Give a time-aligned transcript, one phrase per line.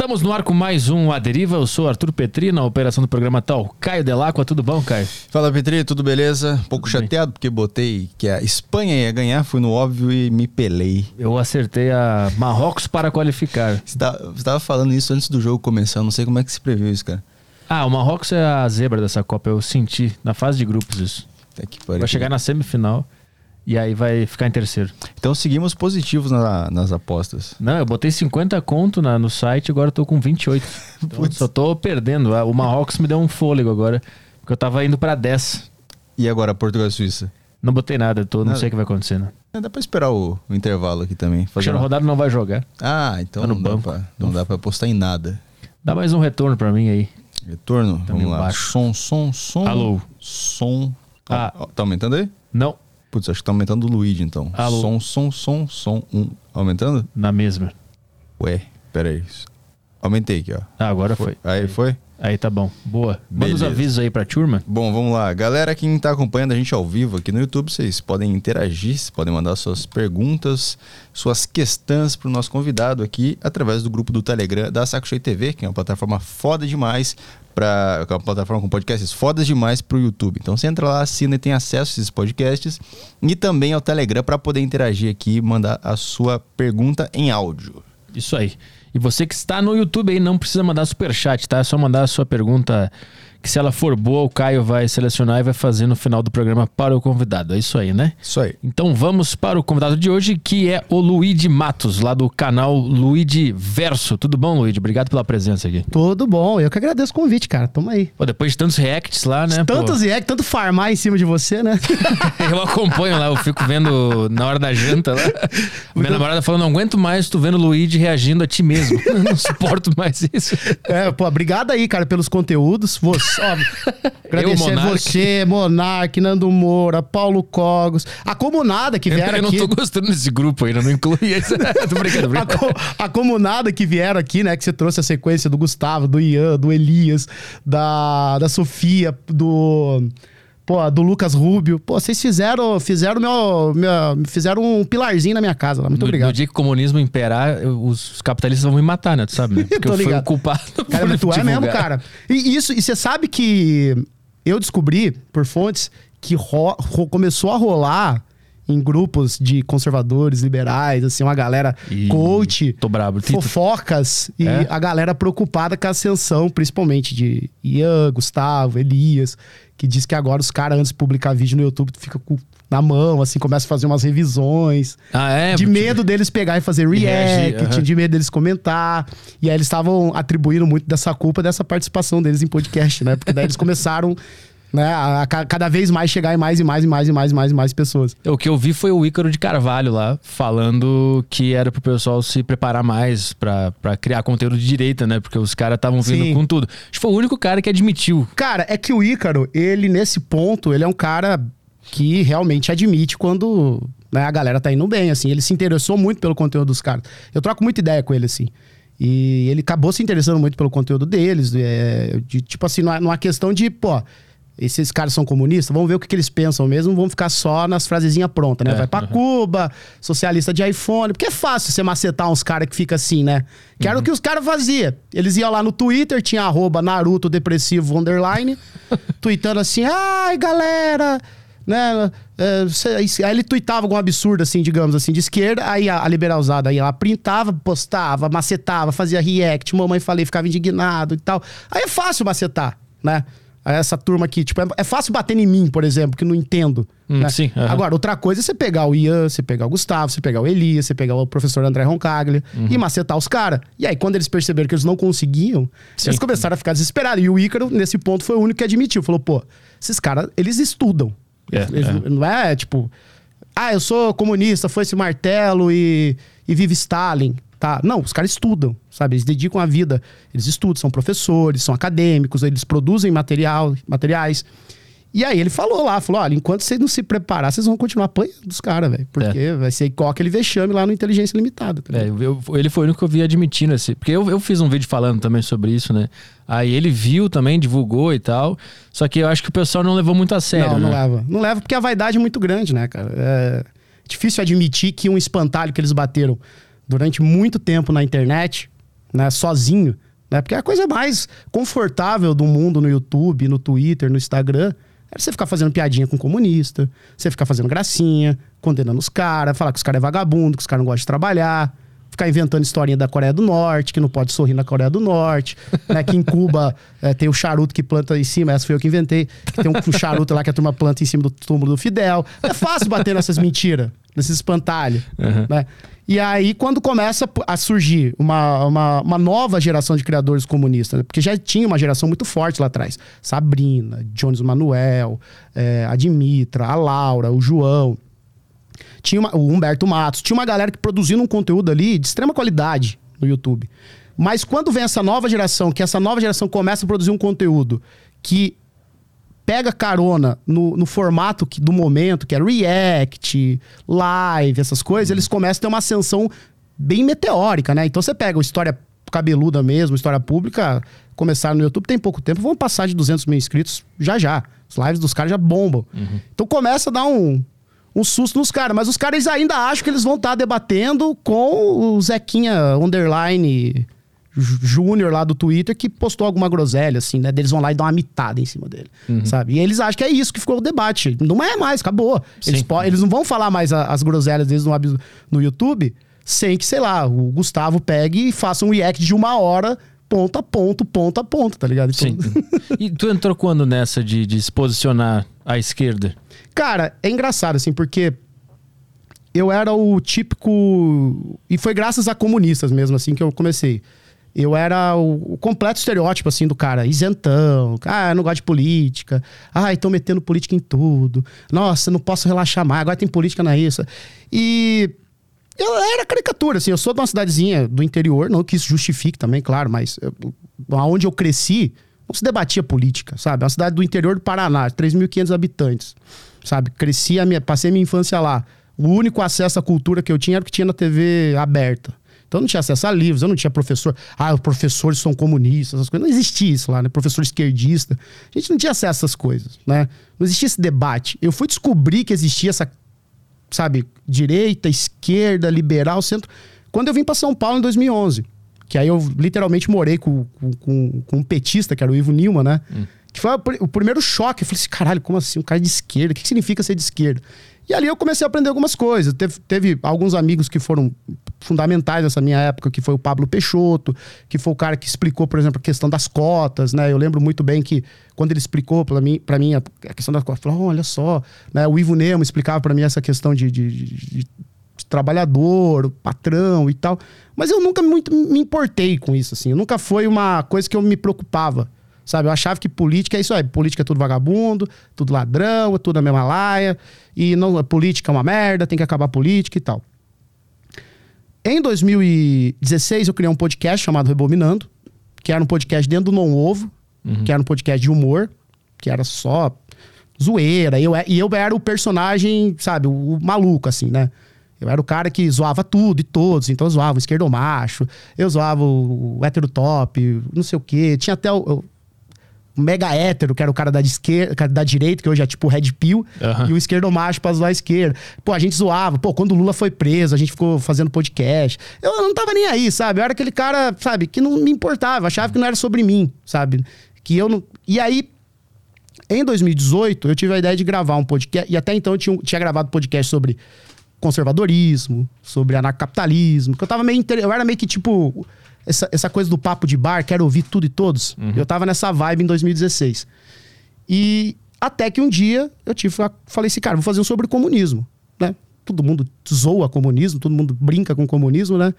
[0.00, 1.56] Estamos no ar com mais um A Deriva.
[1.56, 3.74] Eu sou Arthur Petri, na operação do programa tal.
[3.80, 5.04] Caio Delacqua, tudo bom, Caio?
[5.28, 6.54] Fala, Petri, tudo beleza?
[6.54, 7.02] Um pouco Tudo bem.
[7.08, 11.04] chateado porque botei que a Espanha ia ganhar, fui no óbvio e me pelei.
[11.18, 13.82] Eu acertei a Marrocos para qualificar.
[13.84, 16.52] Você tá- você tava falando isso antes do jogo começar, não sei como é que
[16.52, 17.22] se previu isso, cara.
[17.68, 21.28] Ah, o Marrocos é a zebra dessa Copa, eu senti na fase de grupos isso.
[21.84, 21.98] Pariu.
[21.98, 23.04] Vai chegar na semifinal
[23.70, 24.90] e aí vai ficar em terceiro.
[25.18, 27.54] Então seguimos positivos na- nas apostas.
[27.60, 30.64] Não, eu botei 50 conto na- no site, agora eu tô com 28.
[31.04, 32.34] Então, só tô perdendo.
[32.34, 34.00] Ah, O Marrocos me deu um fôlego agora,
[34.40, 35.70] porque eu tava indo pra 10.
[36.16, 37.30] E agora, Portugal e Suíça?
[37.62, 38.58] Não botei nada, tô, não Nada.
[38.58, 39.28] sei o que vai acontecer, né?
[39.52, 41.44] É, Dá pra esperar o, o intervalo aqui também.
[41.44, 42.64] O Fazer uma- Rodado não vai jogar.
[42.80, 43.82] Ah, então Tá não, dá banco.
[43.82, 45.38] pra, não dá pra apostar em nada.
[45.84, 47.08] Dá mais um retorno pra mim aí.
[47.46, 47.98] Retorno?
[48.06, 48.38] Tá Vamos lá.
[48.38, 48.70] baixo.
[48.72, 49.66] Som, som, som.
[49.68, 50.00] Alô.
[50.18, 50.92] Som.
[51.28, 51.52] Ah.
[51.58, 52.28] Ó, Tá aumentando aí?
[52.52, 52.76] Não,
[53.10, 54.50] Putz, acho que tá aumentando o Luigi, então.
[54.52, 54.80] Alô.
[54.80, 56.02] Som, som, som, som.
[56.12, 56.30] Um.
[56.52, 57.08] Aumentando?
[57.14, 57.72] na mesma.
[58.40, 58.62] Ué,
[58.92, 59.24] pera aí.
[60.00, 60.60] Aumentei aqui, ó.
[60.78, 61.36] Ah, agora foi.
[61.42, 61.96] Aí foi?
[62.20, 62.68] Aí tá bom.
[62.84, 63.20] Boa.
[63.30, 64.60] Manda os avisos aí pra turma.
[64.66, 65.32] Bom, vamos lá.
[65.32, 69.10] Galera, quem tá acompanhando a gente ao vivo aqui no YouTube, vocês podem interagir, vocês
[69.10, 70.76] podem mandar suas perguntas,
[71.12, 75.52] suas questões pro nosso convidado aqui através do grupo do Telegram da Saco Cheio TV,
[75.52, 77.16] que é uma plataforma foda demais
[77.54, 80.38] para uma plataforma com podcasts fodas demais pro YouTube.
[80.40, 82.80] Então você entra lá, assina e tem acesso a esses podcasts
[83.22, 87.82] e também ao Telegram para poder interagir aqui e mandar a sua pergunta em áudio.
[88.14, 88.54] Isso aí.
[88.94, 91.58] E você que está no YouTube aí, não precisa mandar superchat, tá?
[91.58, 92.90] É só mandar a sua pergunta,
[93.42, 96.30] que se ela for boa, o Caio vai selecionar e vai fazer no final do
[96.30, 97.54] programa para o convidado.
[97.54, 98.12] É isso aí, né?
[98.20, 98.54] Isso aí.
[98.62, 102.76] Então vamos para o convidado de hoje, que é o Luigi Matos, lá do canal
[102.76, 104.18] Luigi Verso.
[104.18, 104.78] Tudo bom, Luigi?
[104.78, 105.84] Obrigado pela presença aqui.
[105.90, 107.68] Tudo bom, eu que agradeço o convite, cara.
[107.68, 108.10] Tamo aí.
[108.16, 109.58] Pô, depois de tantos reacts lá, né?
[109.64, 109.74] pô?
[109.74, 111.78] Tantos react, tanto farmar em cima de você, né?
[112.50, 115.20] Eu acompanho lá, eu fico vendo na hora da janta lá.
[115.94, 119.00] Minha namorada falou: não aguento mais tu vendo o Luigi reagindo a ti mesmo.
[119.04, 120.56] Eu não suporto mais isso.
[120.84, 122.98] é, pô, obrigado aí, cara, pelos conteúdos.
[123.00, 123.56] Você, ó,
[124.26, 124.90] agradecer Monark.
[124.98, 129.58] você, Monark, Nando Moura, Paulo Cogos, a comunada que vieram Eu não aqui.
[129.58, 131.54] tô gostando desse grupo ainda, não inclui isso.
[131.88, 132.58] tô brincando, tô A, brincando.
[132.74, 134.56] co- a comunada que vieram aqui, né?
[134.56, 137.26] Que você trouxe a sequência do Gustavo, do Ian, do Elias,
[137.64, 140.08] da, da Sofia, do.
[140.68, 141.78] Pô, do Lucas Rubio.
[141.80, 145.88] Pô, vocês fizeram, fizeram meu, meu- fizeram um pilarzinho na minha casa lá.
[145.88, 146.34] Muito No, no obrigado.
[146.34, 149.24] dia que o comunismo imperar, os capitalistas vão me matar, né?
[149.24, 149.64] Tu sabe, né?
[149.80, 150.60] Porque eu fui o culpado.
[150.90, 151.44] Cara, tu é divulgar.
[151.46, 152.02] mesmo, cara.
[152.28, 153.96] E isso, e você sabe que
[154.44, 155.90] eu descobri por fontes
[156.20, 158.22] que ro- ro- começou a rolar
[158.68, 163.20] em grupos de conservadores, liberais, assim, uma galera Ih, coach, tô brabo.
[163.22, 164.66] Fofocas e É?
[164.68, 169.36] a galera preocupada com a ascensão, principalmente de Ian, Gustavo, Elias,
[169.76, 172.36] que diz que agora os caras, antes de publicar vídeo no YouTube, tu fica com,
[172.70, 174.98] na mão, assim, começa a fazer umas revisões.
[175.14, 175.54] Ah, é?
[175.54, 177.82] de medo deles pegar e fazer reagir, react, aham.
[177.82, 179.06] de medo deles comentar.
[179.40, 183.16] E aí eles estavam atribuindo muito dessa culpa dessa participação deles em podcast, né?
[183.16, 184.14] Porque daí eles começaram,
[184.72, 187.12] né, a, a ca- cada vez mais chegar em mais e mais e mais e
[187.12, 188.14] mais e mais e mais pessoas.
[188.26, 192.22] O que eu vi foi o Ícaro de Carvalho lá, falando que era pro pessoal
[192.22, 195.20] se preparar mais pra, pra criar conteúdo de direita, né?
[195.20, 196.34] Porque os caras estavam vindo Sim.
[196.34, 196.66] com tudo.
[196.68, 198.26] Acho que foi o único cara que admitiu.
[198.36, 201.40] Cara, é que o Ícaro, ele nesse ponto, ele é um cara
[201.82, 205.30] que realmente admite quando né, a galera tá indo bem, assim.
[205.30, 207.02] Ele se interessou muito pelo conteúdo dos caras.
[207.34, 208.48] Eu troco muita ideia com ele, assim.
[209.00, 211.54] E ele acabou se interessando muito pelo conteúdo deles.
[211.54, 214.02] é, de, tipo assim, numa, numa questão de, pô,
[214.58, 217.68] esses caras são comunistas, vamos ver o que, que eles pensam mesmo, vão ficar só
[217.68, 218.72] nas frasezinhas prontas, né?
[218.72, 219.70] É, Vai pra Cuba,
[220.00, 221.12] socialista de iPhone.
[221.12, 223.44] Porque é fácil você macetar uns caras que fica assim, né?
[223.78, 224.92] Que era o que os caras faziam.
[225.14, 228.58] Eles iam lá no Twitter, tinha arroba Naruto Depressivo Underline,
[229.20, 231.20] tweetando assim, ai, galera,
[231.64, 232.10] né?
[232.38, 232.64] é,
[233.24, 236.78] aí ele tweetava algum absurdo, assim, digamos assim, de esquerda, aí a, a liberalzada aí
[236.78, 241.42] ela printava, postava, macetava, fazia react, mamãe falei, ficava indignado e tal.
[241.70, 243.24] Aí é fácil macetar, né?
[243.72, 246.86] Essa turma aqui, tipo, é, é fácil bater em mim, por exemplo, que não entendo.
[247.08, 247.28] Hum, né?
[247.28, 247.68] sim, aham.
[247.72, 250.46] Agora, outra coisa é você pegar o Ian, você pegar o Gustavo, você pegar o
[250.46, 252.68] Elias, você pegar o professor André Roncaglia Uhum.
[252.70, 253.60] e macetar os caras.
[253.78, 256.10] E aí, quando eles perceberam que eles não conseguiam, Sim.
[256.10, 257.22] eles começaram a ficar desesperados.
[257.24, 259.02] E o Ícaro, nesse ponto, foi o único que admitiu.
[259.02, 259.42] Falou, pô,
[259.80, 261.12] esses caras, eles estudam.
[261.52, 262.08] É, Eles- é.
[262.10, 262.90] Não é tipo,
[263.56, 266.16] ah, eu sou comunista, foi esse martelo e,
[266.46, 267.34] e vive Stalin.
[267.58, 267.80] Tá?
[267.82, 269.16] Não, os caras estudam, sabe?
[269.16, 270.00] Eles dedicam a vida.
[270.32, 274.44] Eles estudam, são professores, são acadêmicos, eles produzem material, materiais.
[275.12, 278.04] E aí ele falou lá, falou, olha, enquanto vocês não se preparar, vocês vão continuar
[278.04, 279.08] apanhando dos caras, velho.
[279.10, 281.80] Porque vai ser igual aquele vexame lá no Inteligência Limitada.
[281.82, 283.94] Tá É, eu- ele foi o único que eu vi admitindo esse.
[283.94, 286.08] Porque eu, eu fiz um vídeo falando também sobre isso, né?
[286.46, 288.56] Aí ele viu também, divulgou e tal.
[288.92, 290.72] Só que eu acho que o pessoal não levou muito a sério.
[290.72, 291.02] não, não né?
[291.02, 291.24] leva.
[291.26, 293.10] Não leva porque a vaidade é muito grande, né, cara?
[293.16, 293.64] É
[294.06, 296.38] difícil admitir que um espantalho que eles bateram
[296.88, 298.70] durante muito tempo na internet
[299.12, 299.30] né?
[299.30, 299.96] Sozinho.
[300.30, 300.42] Né?
[300.42, 304.72] Porque é a coisa mais confortável do mundo no YouTube, no Twitter, no Instagram
[305.10, 309.72] era você ficar fazendo piadinha com comunista, você ficar fazendo gracinha, condenando os caras, falar
[309.72, 311.74] que os caras é vagabundo, que os caras não gostam de trabalhar,
[312.18, 315.56] ficar inventando historinha da Coreia do Norte, que não pode sorrir na Coreia do Norte,
[315.88, 316.02] né?
[316.02, 318.88] Que em Cuba é, tem o charuto que planta em cima, essa foi eu que
[318.88, 321.70] inventei, que tem um, um charuto lá que a turma planta em cima do túmulo
[321.72, 322.26] do Fidel.
[322.42, 325.46] É fácil bater nessas mentiras, nesses espantalhos, Uhum.
[325.48, 325.64] né?
[326.08, 331.04] E aí, quando começa a surgir uma, uma, uma nova geração de criadores comunistas, né?
[331.04, 332.98] porque já tinha uma geração muito forte lá atrás.
[333.20, 335.20] Sabrina, Jones Manuel,
[335.54, 337.96] é, a Dimitra, a Laura, o João.
[339.08, 340.20] Tinha uma- o Humberto Matos.
[340.20, 343.68] Tinha uma galera que produzindo um conteúdo ali de extrema qualidade no YouTube.
[344.16, 347.80] Mas quando vem essa nova geração, que essa nova geração começa a produzir um conteúdo
[348.22, 348.56] que
[349.46, 355.26] pega carona no, no formato que- do momento, que é react, live, essas coisas, eles
[355.26, 356.28] começam a ter uma ascensão
[356.76, 357.86] bem meteórica, né?
[357.86, 358.78] Então você pega o História
[359.10, 360.82] Cabeluda mesmo, História Pública,
[361.16, 364.42] começaram no YouTube tem pouco tempo, vão passar de 200 mil inscritos já já.
[364.68, 365.86] As lives dos caras já bombam.
[366.34, 367.42] Então começa a dar um,
[368.00, 371.94] um susto nos caras, mas os caras ainda acham que eles vão estar debatendo com
[371.96, 373.86] o Zequinha Underline
[374.36, 377.30] Jú- Júnior lá do Twitter que postou alguma groselha, assim, né?
[377.36, 378.88] Eles vão lá e dão uma mitada em cima dele,
[379.24, 379.54] sabe?
[379.54, 381.16] E eles acham que é isso que ficou o debate.
[381.20, 382.22] Não é mais, acabou.
[382.46, 382.66] Eles, Sim.
[382.84, 384.72] eles não vão falar mais a- as groselhas deles no,
[385.30, 385.92] no YouTube
[386.24, 389.76] sem que, sei lá, o Gustavo pegue e faça um react de uma hora,
[390.08, 391.90] ponto a ponto, ponto a ponto, tá ligado?
[391.90, 392.44] Então- Sim.
[392.78, 396.14] E tu entrou quando nessa de, de se posicionar à esquerda?
[396.54, 398.12] Cara, é engraçado, assim, porque
[399.34, 401.38] eu era o típico.
[401.48, 403.82] E foi graças a comunistas mesmo, assim, que eu comecei.
[404.34, 407.76] Eu era o, o completo estereótipo, assim, do cara isentão.
[407.84, 409.22] Ah, não gosto de política.
[409.52, 411.24] Ah, estão metendo política em tudo.
[411.52, 412.80] Nossa, não posso relaxar mais.
[412.82, 413.82] Agora tem política na isso.
[414.32, 414.90] E
[415.58, 416.70] eu era caricatura, assim.
[416.70, 420.14] Eu sou de uma cidadezinha do interior, não que isso justifique também, claro, mas eu,
[420.70, 421.72] onde eu cresci,
[422.08, 423.42] não se debatia política, sabe?
[423.42, 425.96] É uma cidade do interior do Paraná, 3.500 habitantes,
[426.44, 426.70] sabe?
[426.70, 428.44] Cresci, a minha, passei a minha infância lá.
[428.76, 431.92] O único acesso à cultura que eu tinha era o que tinha na TV aberta.
[432.28, 433.96] Então eu não tinha acesso a livros, eu não tinha professor.
[434.16, 436.06] Ah, os professores são comunistas, essas coisas.
[436.06, 436.88] Não existia isso lá, né?
[436.88, 437.98] Professor esquerdista.
[438.34, 439.88] A gente não tinha acesso a essas coisas, né?
[440.18, 441.18] Não existia esse debate.
[441.22, 442.70] Eu fui descobrir que existia essa
[443.50, 446.30] sabe, direita, esquerda, liberal, centro.
[446.70, 448.24] Quando eu vim para São Paulo em 2011,
[448.68, 450.26] que aí eu literalmente morei com,
[450.60, 452.60] com, com, um petista, que era o Ivo Nilma, né?
[453.12, 454.42] Que foi o pr- o primeiro choque.
[454.42, 455.38] Eu falei assim, caralho, como assim?
[455.38, 456.12] Um cara de esquerda?
[456.12, 457.22] O que que significa ser de esquerda?
[457.68, 459.12] E ali eu comecei a aprender algumas coisas.
[459.14, 460.94] Teve, teve alguns amigos que foram
[461.40, 463.94] fundamentais nessa minha época, que foi o Pablo Peixoto,
[464.28, 466.90] que foi o cara que explicou, por exemplo, a questão das cotas, né?
[466.92, 467.82] Eu lembro muito bem que
[468.16, 469.60] quando ele explicou para mim, para mim a
[469.94, 471.22] questão das cotas, falou, olha só,
[471.54, 471.66] né?
[471.66, 474.24] O Ivo Nemo explicava para mim essa questão de, de- de-
[474.76, 476.98] de trabalhador, patrão e tal.
[477.36, 479.54] Mas eu nunca muito me importei com isso, assim.
[479.54, 481.68] Nunca foi uma coisa que eu me preocupava.
[482.04, 483.44] Sabe, eu achava que política é isso aí.
[483.44, 486.78] Política é tudo vagabundo, tudo ladrão, tudo a mesma laia.
[487.14, 489.82] E não, política é uma merda, tem que acabar a política e tal.
[491.44, 494.68] Em 2016, eu criei um podcast chamado Rebominando,
[495.22, 496.70] que era um podcast dentro do Non Ovo,
[497.24, 498.30] que era um podcast de humor,
[498.76, 499.56] que era só
[500.22, 500.80] zoeira.
[500.80, 504.10] Eu, e eu era o personagem, sabe, o, o maluco, assim, né?
[504.60, 506.48] Eu era o cara que zoava tudo e todos.
[506.48, 507.86] Então eu zoava o esquerdomacho,
[508.16, 510.96] eu zoava o, o hétero top, não sei o quê.
[510.96, 511.64] Tinha até o, o
[512.58, 515.46] mega hétero, que era o cara da, esquerda, cara da direita, que hoje é tipo
[515.48, 516.04] Red Pill,
[516.48, 517.96] e o esquerdomacho pra zoar a esquerda.
[518.24, 518.98] Pô, a gente zoava.
[518.98, 521.58] Pô, quando o Lula foi preso, a gente ficou fazendo podcast.
[521.82, 523.00] Eu não tava nem aí, sabe?
[523.00, 526.12] Eu era aquele cara, sabe, que não me importava, achava que não era sobre mim,
[526.24, 526.64] sabe?
[527.04, 527.42] Que eu não.
[527.66, 528.08] E aí,
[529.08, 532.16] em 2018, eu tive a ideia de gravar um podcast, e até então eu tinha,
[532.18, 533.36] tinha gravado podcast sobre
[534.00, 536.98] conservadorismo, sobre anarcapitalismo, que eu tava meio.
[536.98, 538.26] inter- Eu era meio que tipo.
[538.68, 541.16] Essa, essa coisa do papo de bar, quero ouvir tudo e todos.
[541.36, 543.06] Eu tava nessa vibe em 2016.
[543.88, 545.94] E até que um dia eu tive,
[546.26, 547.86] falei assim, cara, vou fazer um sobre comunismo,
[548.20, 548.34] né?
[548.64, 551.72] Todo mundo zoa comunismo, todo mundo brinca com comunismo, né?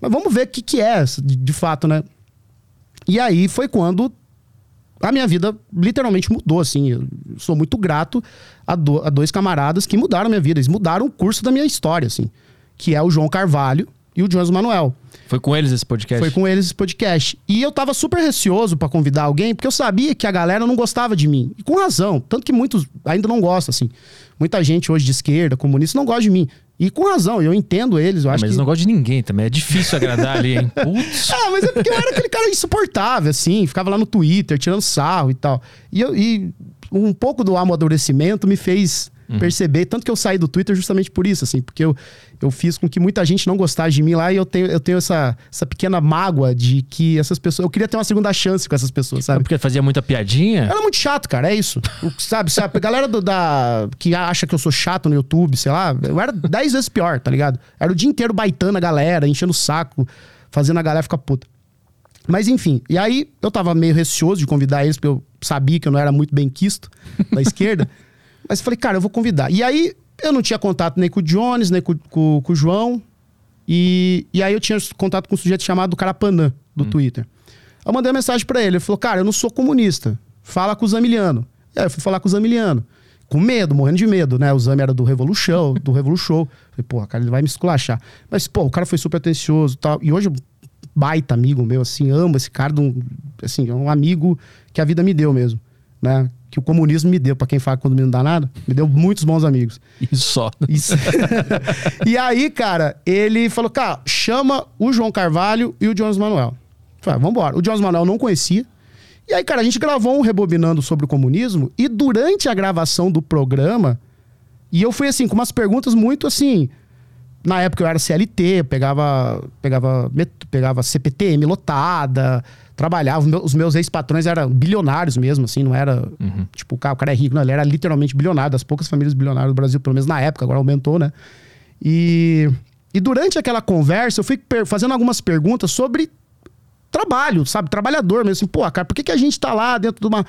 [0.00, 2.02] Mas vamos ver o que, que é, de, de fato, né?
[3.06, 4.10] E aí foi quando
[5.00, 6.90] a minha vida literalmente mudou, assim.
[6.92, 8.22] Eu sou muito grato
[8.66, 10.58] a, do- a dois camaradas que mudaram a minha vida.
[10.60, 12.30] Eles mudaram o curso da minha história, assim.
[12.78, 14.94] Que é o João Carvalho e o Jones Manuel.
[15.26, 16.20] Foi com eles esse podcast?
[16.20, 17.38] Foi com eles esse podcast.
[17.48, 20.76] E eu tava super receoso pra convidar alguém, porque eu sabia que a galera não
[20.76, 21.52] gostava de mim.
[21.56, 22.20] E com razão.
[22.20, 23.88] Tanto que muitos ainda não gostam, assim.
[24.38, 26.48] Muita gente hoje de esquerda, comunista, não gosta de mim.
[26.78, 28.24] E com razão, eu entendo eles.
[28.24, 28.52] Eu Ah, acho mas que...
[28.52, 29.46] eles não gostam de ninguém também.
[29.46, 30.70] É difícil agradar ali, hein?
[30.74, 31.30] Putz.
[31.30, 34.80] Ah, mas é porque eu era aquele cara insuportável, assim, ficava lá no Twitter tirando
[34.82, 35.62] sarro e tal.
[35.92, 36.52] E, eu, e
[36.90, 39.86] um pouco do amadurecimento me fez perceber.
[39.86, 41.96] Tanto que eu saí do Twitter justamente por isso, assim, porque eu,
[42.40, 44.80] eu fiz com que muita gente não gostasse de mim lá e eu tenho, eu
[44.80, 47.64] tenho essa, essa pequena mágoa de que essas pessoas.
[47.64, 49.42] Eu queria ter uma segunda chance com essas pessoas, É sabe?
[49.44, 50.64] porque fazia muita piadinha?
[50.64, 51.80] Era muito chato, cara, é isso.
[52.18, 52.76] Sabe, sabe?
[52.76, 56.20] A galera do- da, que acha que eu sou chato no YouTube, sei lá, eu
[56.20, 57.58] era dez vezes pior, tá ligado?
[57.78, 60.06] Era o dia inteiro baitando a galera, enchendo o saco,
[60.50, 61.46] fazendo a galera ficar puta.
[62.28, 65.88] Mas enfim, e aí eu tava meio receoso de convidar eles, porque eu sabia que
[65.88, 66.88] eu não era muito bem quisto
[67.32, 67.88] da esquerda.
[68.52, 69.50] Mas falei, cara, eu vou convidar.
[69.50, 72.54] E aí eu não tinha contato nem com o Jones, nem com, com- com o
[72.54, 73.00] João.
[73.66, 77.26] E, e aí eu tinha contato com um sujeito chamado Carapanã, do Twitter.
[77.84, 78.76] Eu mandei uma mensagem pra ele.
[78.76, 80.18] Ele falou, cara, eu não sou comunista.
[80.42, 81.46] Fala com o Zamiliano.
[81.74, 82.84] E aí eu fui falar com o Zamiliano.
[83.26, 84.52] Com medo, morrendo de medo, né?
[84.52, 86.44] O Zami era do Revolution, do Revolution.
[86.72, 87.98] Falei, porra, cara, ele vai me esculachar.
[88.30, 89.98] Mas, pô, o cara foi super atencioso e tal.
[90.02, 90.28] E hoje,
[90.94, 93.00] baita amigo meu, assim, amo esse cara, de um,
[93.42, 94.38] assim, é um amigo
[94.74, 95.58] que a vida me deu mesmo,
[96.02, 96.28] né?
[96.52, 98.86] Que o comunismo me deu, pra quem fala que quando não dá nada, me deu
[98.86, 99.80] muitos bons amigos.
[99.98, 100.50] E só.
[100.68, 100.92] Isso.
[102.06, 106.54] e aí, cara, ele falou, cara, chama o João Carvalho e o Jones Manuel.
[107.00, 107.56] Falei, ah, vambora.
[107.56, 108.66] O Jones Manuel não conhecia.
[109.26, 113.10] E aí, cara, a gente gravou um Rebobinando sobre o comunismo e durante a gravação
[113.10, 113.98] do programa,
[114.70, 116.68] e eu fui assim, com umas perguntas muito assim...
[117.44, 120.12] Na época eu era CLT, eu pegava, pegava,
[120.48, 122.44] pegava CPTM lotada,
[122.82, 123.24] trabalhava.
[123.44, 126.02] Os meus- ex-patrões eram bilionários mesmo, assim, não era.
[126.54, 129.14] Tipo, o cara, o cara é rico, não, ele era literalmente bilionário, das poucas famílias
[129.14, 131.12] bilionárias do Brasil, pelo menos na época, agora aumentou, né?
[131.80, 132.50] E,
[132.92, 136.10] e durante aquela conversa, eu fui fazendo algumas perguntas sobre
[136.90, 137.70] trabalho, sabe?
[137.70, 138.32] Trabalhador mesmo.
[138.32, 140.26] Assim, pô, cara, por que, que a gente tá lá dentro de uma.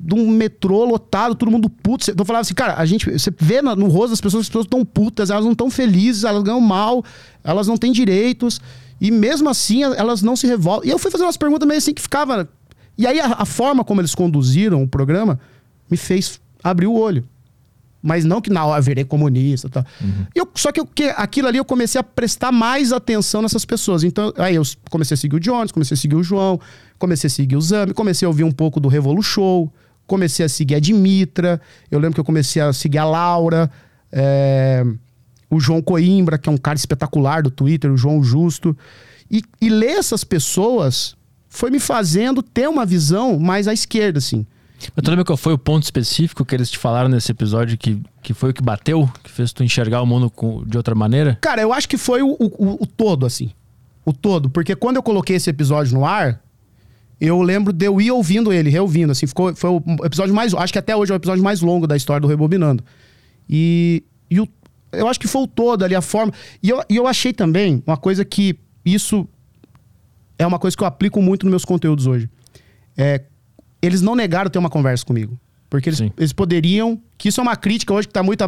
[0.00, 2.10] De um metrô lotado, todo mundo puto.
[2.10, 3.10] Eu falava assim, cara, a gente.
[3.10, 6.24] Você vê na- no rosto das pessoas, as pessoas estão putas, elas não estão felizes,
[6.24, 7.04] elas ganham mal,
[7.44, 8.60] elas não têm direitos.
[9.04, 10.88] E mesmo assim, elas não se revoltam.
[10.88, 12.48] E eu fui fazendo umas perguntas meio assim que ficava.
[12.96, 15.38] E aí, a, a forma como eles conduziram o programa
[15.90, 17.22] me fez abrir o olho.
[18.02, 19.84] Mas não que na hora eu virei comunista e tal.
[20.34, 23.66] E eu, só que, eu, que aquilo ali eu comecei a prestar mais atenção nessas
[23.66, 24.04] pessoas.
[24.04, 26.58] Então, aí eu comecei a seguir o Jones, comecei a seguir o João,
[26.98, 29.70] comecei a seguir o Zami, comecei a ouvir um pouco do Revolu Show,
[30.06, 31.60] comecei a seguir a Dimitra.
[31.90, 33.70] Eu lembro que eu comecei a seguir a Laura,
[34.10, 34.82] é,
[35.54, 38.76] o João Coimbra, que é um cara espetacular do Twitter, o João Justo.
[39.30, 41.16] E, e ler essas pessoas
[41.48, 44.46] foi me fazendo ter uma visão mais à esquerda, assim.
[44.94, 48.02] Mas tu lembra qual foi o ponto específico que eles te falaram nesse episódio que,
[48.22, 49.08] que foi o que bateu?
[49.22, 51.38] Que fez tu enxergar o mundo com- de outra maneira?
[51.40, 53.50] Cara, eu acho que foi o, o- o todo, assim.
[54.04, 54.50] O todo.
[54.50, 56.42] Porque quando eu coloquei esse episódio no ar,
[57.20, 59.26] eu lembro de eu ir ouvindo ele, reouvindo, assim.
[59.26, 60.52] Ficou, foi o episódio mais...
[60.52, 62.84] Acho que até hoje é o episódio mais longo da história do Rebobinando.
[63.48, 64.48] E, e o-
[64.94, 66.32] eu acho que foi o todo ali, a forma...
[66.62, 68.58] E eu, e eu achei também uma coisa que...
[68.84, 69.26] Isso
[70.38, 72.28] é uma coisa que eu aplico muito nos meus conteúdos hoje.
[72.96, 73.22] É,
[73.80, 75.38] eles não negaram ter uma conversa comigo.
[75.74, 77.00] Porque eles, eles poderiam.
[77.18, 78.44] Que isso é uma crítica hoje que tá muito,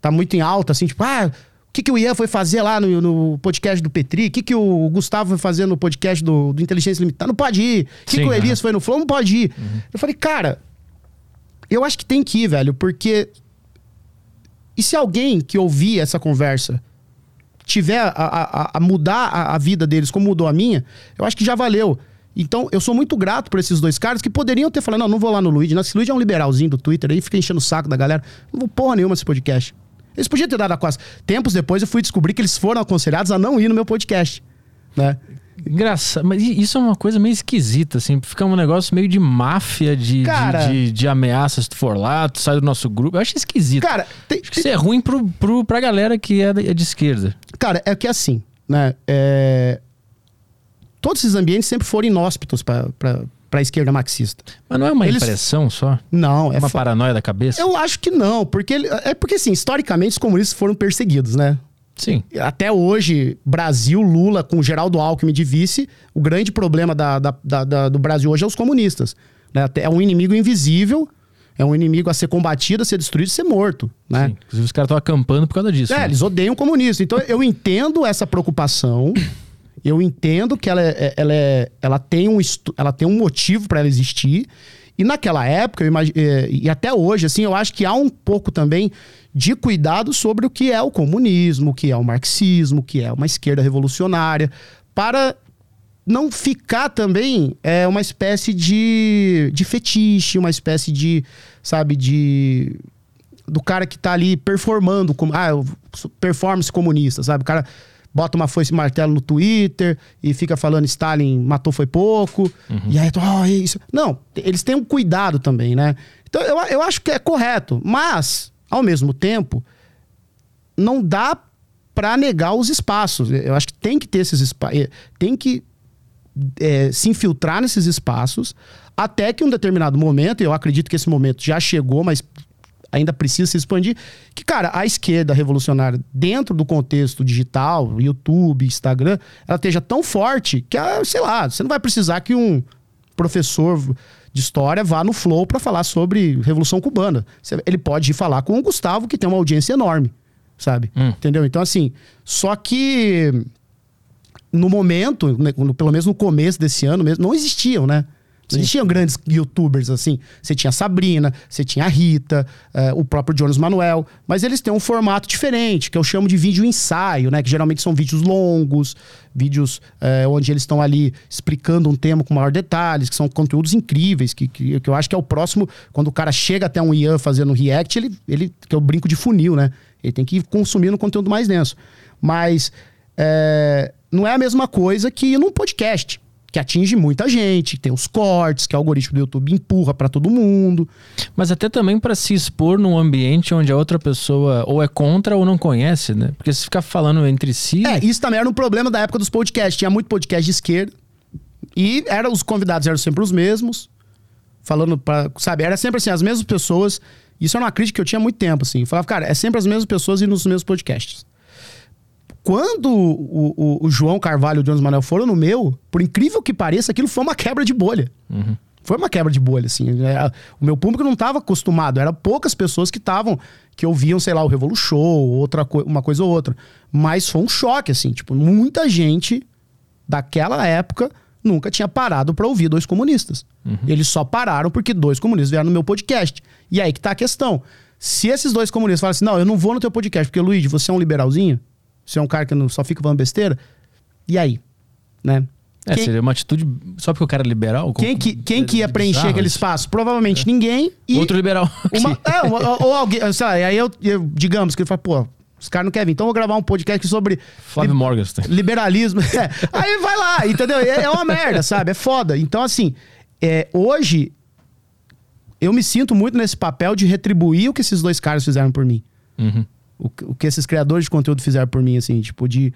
[0.00, 1.32] tá muito em alta, assim, tipo, ah,
[1.68, 4.26] o que, que o Ian foi fazer lá no, no podcast do Petri?
[4.26, 7.28] O que, que o Gustavo foi fazer no podcast do, do Inteligência Limitada?
[7.28, 7.82] Não pode ir.
[7.82, 8.62] O que, que o Elias aham.
[8.62, 8.98] foi no Flow?
[9.00, 9.52] Não pode ir.
[9.92, 10.60] Eu falei, cara,
[11.68, 13.28] eu acho que tem que ir, velho, porque.
[14.80, 16.82] E se alguém que ouvir essa conversa
[17.66, 20.82] tiver a, a- a- mudar a, a vida deles como mudou a minha,
[21.18, 21.98] eu acho que já valeu.
[22.34, 25.18] Então, eu sou muito grato por esses dois caras que poderiam ter falado: não, não
[25.18, 25.76] vou lá no Luigi.
[25.78, 28.22] Esse Luigi é um liberalzinho do Twitter aí, fica enchendo o saco da galera.
[28.50, 29.74] Não vou porra nenhuma nesse podcast.
[30.16, 31.02] Eles podiam ter dado a costa.
[31.26, 34.42] Tempos depois eu fui descobrir que eles foram aconselhados a não ir no meu podcast.
[34.96, 35.16] Né?
[35.66, 38.20] Engraçado, mas isso é uma coisa meio esquisita, assim.
[38.22, 41.60] Fica um negócio meio de máfia, de, de- Cara- de, de ameaça.
[41.62, 43.16] Se tu for lá, tu sai do nosso grupo.
[43.16, 43.82] Eu acho esquisito.
[43.82, 46.74] Cara, tem, acho que isso é ruim pro, pro, pra galera que é de, é
[46.74, 47.34] de esquerda.
[47.58, 48.94] Cara, é que assim, né?
[49.06, 49.80] é,
[51.00, 54.44] Todos esses ambientes sempre foram inóspitos pra, pra, pra esquerda marxista.
[54.68, 55.98] Mas não é uma Eles- impressão só?
[56.12, 57.60] Não, é uma fa- paranoia da cabeça?
[57.60, 58.74] Eu acho que não, porque
[59.04, 61.56] é porque assim, historicamente os comunistas foram perseguidos, né?
[62.00, 62.22] Sim.
[62.40, 67.88] Até hoje, Brasil, Lula com Geraldo Alckmin de vice, o grande problema da- da- da-
[67.88, 69.14] do Brasil hoje é os comunistas.
[69.54, 69.68] né?
[69.76, 71.08] É um inimigo invisível,
[71.58, 73.90] é um inimigo a ser combatido, a ser destruído e ser morto.
[74.08, 74.28] Né?
[74.28, 74.36] Sim.
[74.46, 75.92] Inclusive, os caras estão acampando por causa disso.
[75.92, 76.04] É, né?
[76.06, 77.02] eles odeiam comunista.
[77.02, 79.12] Então eu entendo essa preocupação.
[79.84, 82.38] Eu entendo que ela, é- ela, é- ela, tem, um,
[82.76, 84.46] ela tem um motivo para ela existir.
[85.00, 88.10] E naquela época, eu imagi- eh, e até hoje, assim, eu acho que há um
[88.10, 88.92] pouco também
[89.34, 93.02] de cuidado sobre o que é o comunismo, o que é o marxismo, o que
[93.02, 94.50] é uma esquerda revolucionária,
[94.94, 95.34] para
[96.06, 101.24] não ficar também é, uma espécie de, de fetiche, uma espécie de,
[101.62, 102.76] sabe, de
[103.48, 105.48] do cara que tá ali performando, como, ah,
[106.20, 107.40] performance comunista, sabe?
[107.40, 107.64] O cara
[108.12, 112.50] bota uma foice e martelo no Twitter e fica falando Stalin matou foi pouco,
[112.88, 113.78] e aí, oh, é isso.
[113.92, 115.94] Não, eles têm um cuidado também, né?
[116.28, 119.64] Então eu, eu acho que é correto, mas Ao mesmo tempo,
[120.76, 121.36] não dá
[121.92, 123.30] para negar os espaços.
[123.30, 124.86] Eu acho que tem que ter esses espaços,
[125.18, 125.62] tem que
[126.60, 128.54] é, se infiltrar nesses espaços
[128.96, 132.22] até que um determinado momento, e eu acredito que esse momento já chegou, mas
[132.92, 133.96] ainda precisa se expandir,
[134.34, 140.64] que, cara, a esquerda revolucionária, dentro do contexto digital, YouTube, Instagram, ela esteja tão forte
[140.68, 142.62] que, sei lá, você não vai precisar que um
[143.16, 143.78] professor
[144.32, 147.26] de história vá no Flow para falar sobre Revolução Cubana.
[147.66, 150.12] Ele pode ir falar com o Gustavo, que tem uma audiência enorme,
[150.56, 150.90] sabe?
[150.96, 151.08] Hum.
[151.08, 151.44] Entendeu?
[151.44, 151.92] Então, assim,
[152.24, 153.44] só que
[154.52, 158.04] no momento, né, pelo menos no começo desse ano mesmo, não existiam, né?
[158.52, 160.18] Não existiam grandes youtubers assim.
[160.42, 164.60] Você tinha a Sabrina, você tinha a Rita, uh, o próprio Jonas Manuel, mas eles
[164.60, 167.42] têm um formato diferente, que eu chamo de vídeo ensaio, né?
[167.42, 168.96] Que geralmente são vídeos longos,
[169.34, 173.72] vídeos uh, onde eles estão ali explicando um tema com maior detalhes, que são conteúdos
[173.72, 176.80] incríveis, que, que, que, eu acho que é o próximo, quando o cara chega até
[176.80, 179.70] um Ian fazendo react, ele, ele que é o brinco de funil, né?
[180.02, 181.76] Ele tem que ir consumindo conteúdo mais denso.
[182.20, 182.72] Mas
[183.16, 186.20] é, não é a mesma coisa que num podcast,
[186.52, 190.28] que atinge muita gente, tem os cortes, que o algoritmo do YouTube empurra para todo
[190.28, 190.88] mundo.
[191.36, 195.36] Mas até também para se expor num ambiente onde a outra pessoa ou é contra
[195.36, 196.32] ou não conhece, né?
[196.36, 197.86] Porque se ficar falando entre si.
[197.86, 199.76] É, isso também era um problema da época dos podcasts.
[199.76, 200.92] Tinha muito podcast de esquerda.
[201.76, 203.88] E era, os convidados eram sempre os mesmos.
[204.62, 205.30] Falando para.
[205.38, 207.00] Sabe, era sempre assim, as mesmas pessoas.
[207.40, 208.80] Isso era uma crítica que eu tinha há muito tempo, assim.
[208.80, 211.24] Eu falava, cara, é sempre as mesmas pessoas e nos mesmos podcasts.
[212.42, 216.42] Quando o, o, o, João Carvalho e o Jones Manuel foram no meu, por incrível
[216.42, 218.10] que pareça, aquilo foi uma quebra de bolha.
[218.30, 218.56] Uhum.
[218.82, 220.02] Foi uma quebra de bolha, assim.
[220.02, 222.00] É, o meu público não estava acostumado.
[222.00, 223.38] Era poucas pessoas que estavam,
[223.76, 226.56] que ouviam, sei lá, o Revolu Show, outra co uma coisa ou outra.
[226.90, 228.10] Mas foi um choque, assim.
[228.12, 229.46] Tipo, muita gente
[230.08, 231.10] daquela época
[231.44, 233.44] nunca tinha parado para ouvir dois comunistas.
[233.64, 233.78] Uhum.
[233.86, 236.42] Eles só pararam porque dois comunistas vieram no meu podcast.
[236.70, 237.62] E aí que tá a questão.
[237.98, 240.64] Se esses dois comunistas falam assim, não, eu não vou no teu podcast, porque, Luiz,
[240.64, 241.60] você é um liberalzinho,
[242.10, 243.56] você é um cara que não, só fica falando besteira.
[244.26, 244.60] E aí?
[245.22, 245.44] Né?
[245.86, 246.66] É, quem, seria uma atitude
[246.98, 247.92] só porque o cara é liberal?
[247.94, 249.88] Quem que, quem que ia preencher aquele espaço?
[249.88, 250.52] Provavelmente é.
[250.52, 250.92] ninguém.
[251.06, 251.70] E Outro liberal.
[251.92, 255.26] Uma, é, ou, ou, alguém, sei lá, aí eu, eu, digamos que ele fala, pô,
[255.58, 256.12] os caras não querem vir.
[256.12, 257.38] Então eu vou gravar um podcast sobre.
[257.60, 258.52] Flávio li Morgenstern.
[258.52, 259.20] Liberalismo.
[259.32, 259.48] É.
[259.72, 260.78] Aí vai lá, entendeu?
[260.78, 261.92] É, é, uma merda, sabe?
[261.92, 262.36] É foda.
[262.36, 262.92] Então, assim,
[263.40, 264.32] é, hoje
[265.60, 268.84] eu me sinto muito nesse papel de retribuir o que esses dois caras fizeram por
[268.84, 269.00] mim.
[269.38, 269.64] Uhum
[270.00, 272.72] o, o que esses criadores de conteúdo fizeram por mim, assim, tipo, de,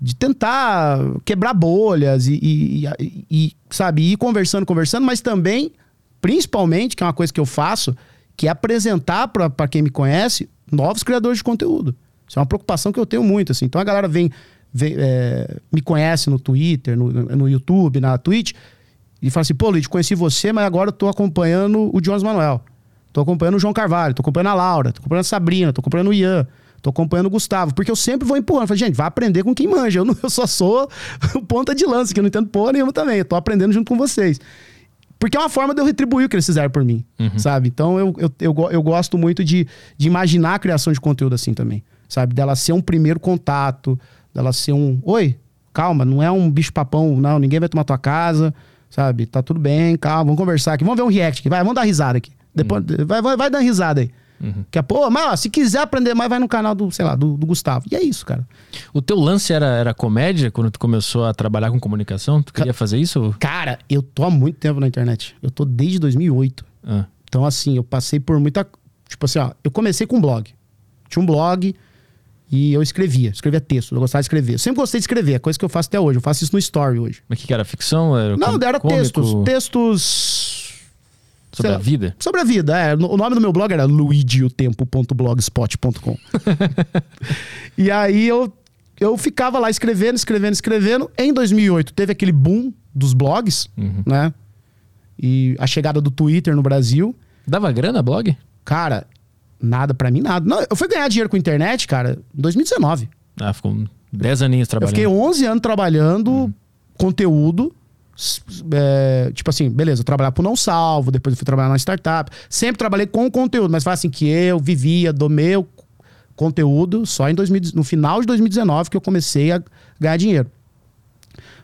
[0.00, 5.72] de tentar quebrar bolhas e, e, e, e, sabe, ir conversando, conversando, mas também,
[6.20, 7.96] principalmente, que é uma coisa que eu faço,
[8.36, 11.94] que é apresentar para quem me conhece novos criadores de conteúdo.
[12.28, 13.66] Isso é uma preocupação que eu tenho muito, assim.
[13.66, 14.30] Então a galera vem,
[14.72, 18.52] vem é, me conhece no Twitter, no, no YouTube, na Twitch,
[19.22, 22.62] e fala assim, pô, Luiz, conheci você, mas agora eu tô acompanhando o Jones Manuel.
[23.16, 26.08] Tô acompanhando o João Carvalho, tô acompanhando a Laura, tô acompanhando a Sabrina, tô acompanhando
[26.08, 26.46] o Ian,
[26.82, 27.72] tô acompanhando o Gustavo.
[27.74, 28.68] Porque eu sempre vou empurrando.
[28.68, 30.00] Falei, gente, vai aprender com quem manja.
[30.00, 30.86] Eu, não, eu só sou
[31.34, 33.16] o ponta de lança, que eu não entendo porra nenhuma também.
[33.16, 34.38] Eu tô aprendendo junto com vocês.
[35.18, 37.38] Porque é uma forma de eu retribuir o que eles fizeram por mim, uhum.
[37.38, 37.68] sabe?
[37.68, 41.54] Então eu, eu, eu, eu, gosto muito de, de imaginar a criação de conteúdo assim
[41.54, 42.34] também, sabe?
[42.34, 43.98] Dela ser um primeiro contato,
[44.34, 45.00] dela ser um.
[45.02, 45.38] Oi,
[45.72, 48.52] calma, não é um bicho-papão, não, ninguém vai tomar tua casa,
[48.90, 49.24] sabe?
[49.24, 51.84] Tá tudo bem, calma, vamos conversar aqui, vamos ver um react aqui, vai, vamos dar
[51.84, 52.35] risada aqui.
[52.56, 53.06] Depois, uhum.
[53.06, 54.10] vai, vai, vai dar risada aí.
[54.40, 54.64] Uhum.
[54.70, 57.14] Que é, pô, mas ó, se quiser aprender mais, vai no canal do, sei lá,
[57.14, 57.86] do, do, Gustavo.
[57.90, 58.46] E é isso, cara.
[58.92, 62.42] O teu lance era, era comédia quando tu começou a trabalhar com comunicação?
[62.42, 63.34] Tu queria fazer isso?
[63.38, 65.36] Cara, eu tô há muito tempo na internet.
[65.42, 66.64] Eu tô desde 2008.
[66.86, 67.06] Ah.
[67.24, 68.66] Então, assim, eu passei por muita.
[69.08, 70.50] Tipo assim, ó, eu comecei com um blog.
[71.08, 71.74] Tinha um blog
[72.50, 74.54] e eu escrevia, escrevia texto, eu gostava de escrever.
[74.54, 76.18] Eu sempre gostei de escrever, é coisa que eu faço até hoje.
[76.18, 77.22] Eu faço isso no story hoje.
[77.28, 78.16] Mas que, que era ficção?
[78.16, 79.00] Era Não, era cômico?
[79.00, 79.44] textos.
[79.44, 80.65] Textos
[81.56, 82.14] Sobre a vida?
[82.18, 82.94] Sobre a vida, é.
[82.94, 86.18] O nome do meu blog era luidiotempo.blogspot.com.
[87.78, 88.52] e aí eu,
[89.00, 91.10] eu ficava lá escrevendo, escrevendo, escrevendo.
[91.16, 94.02] Em 2008 teve aquele boom dos blogs, uhum.
[94.04, 94.34] né?
[95.18, 97.16] E a chegada do Twitter no Brasil.
[97.46, 98.36] Dava grana blog?
[98.62, 99.06] Cara,
[99.58, 100.46] nada para mim, nada.
[100.46, 103.08] Não, eu fui ganhar dinheiro com internet, cara, em 2019.
[103.40, 103.74] Ah, ficou
[104.12, 104.94] 10 aninhos trabalhando.
[104.94, 106.52] Eu fiquei 11 anos trabalhando uhum.
[106.98, 107.74] conteúdo
[108.72, 112.30] é, tipo assim, beleza, eu trabalhava pro Não Salvo, depois eu fui trabalhar na startup.
[112.48, 115.68] Sempre trabalhei com conteúdo, mas fala assim que eu vivia do meu
[116.34, 119.62] conteúdo só em 2000, no final de 2019 que eu comecei a
[120.00, 120.50] ganhar dinheiro.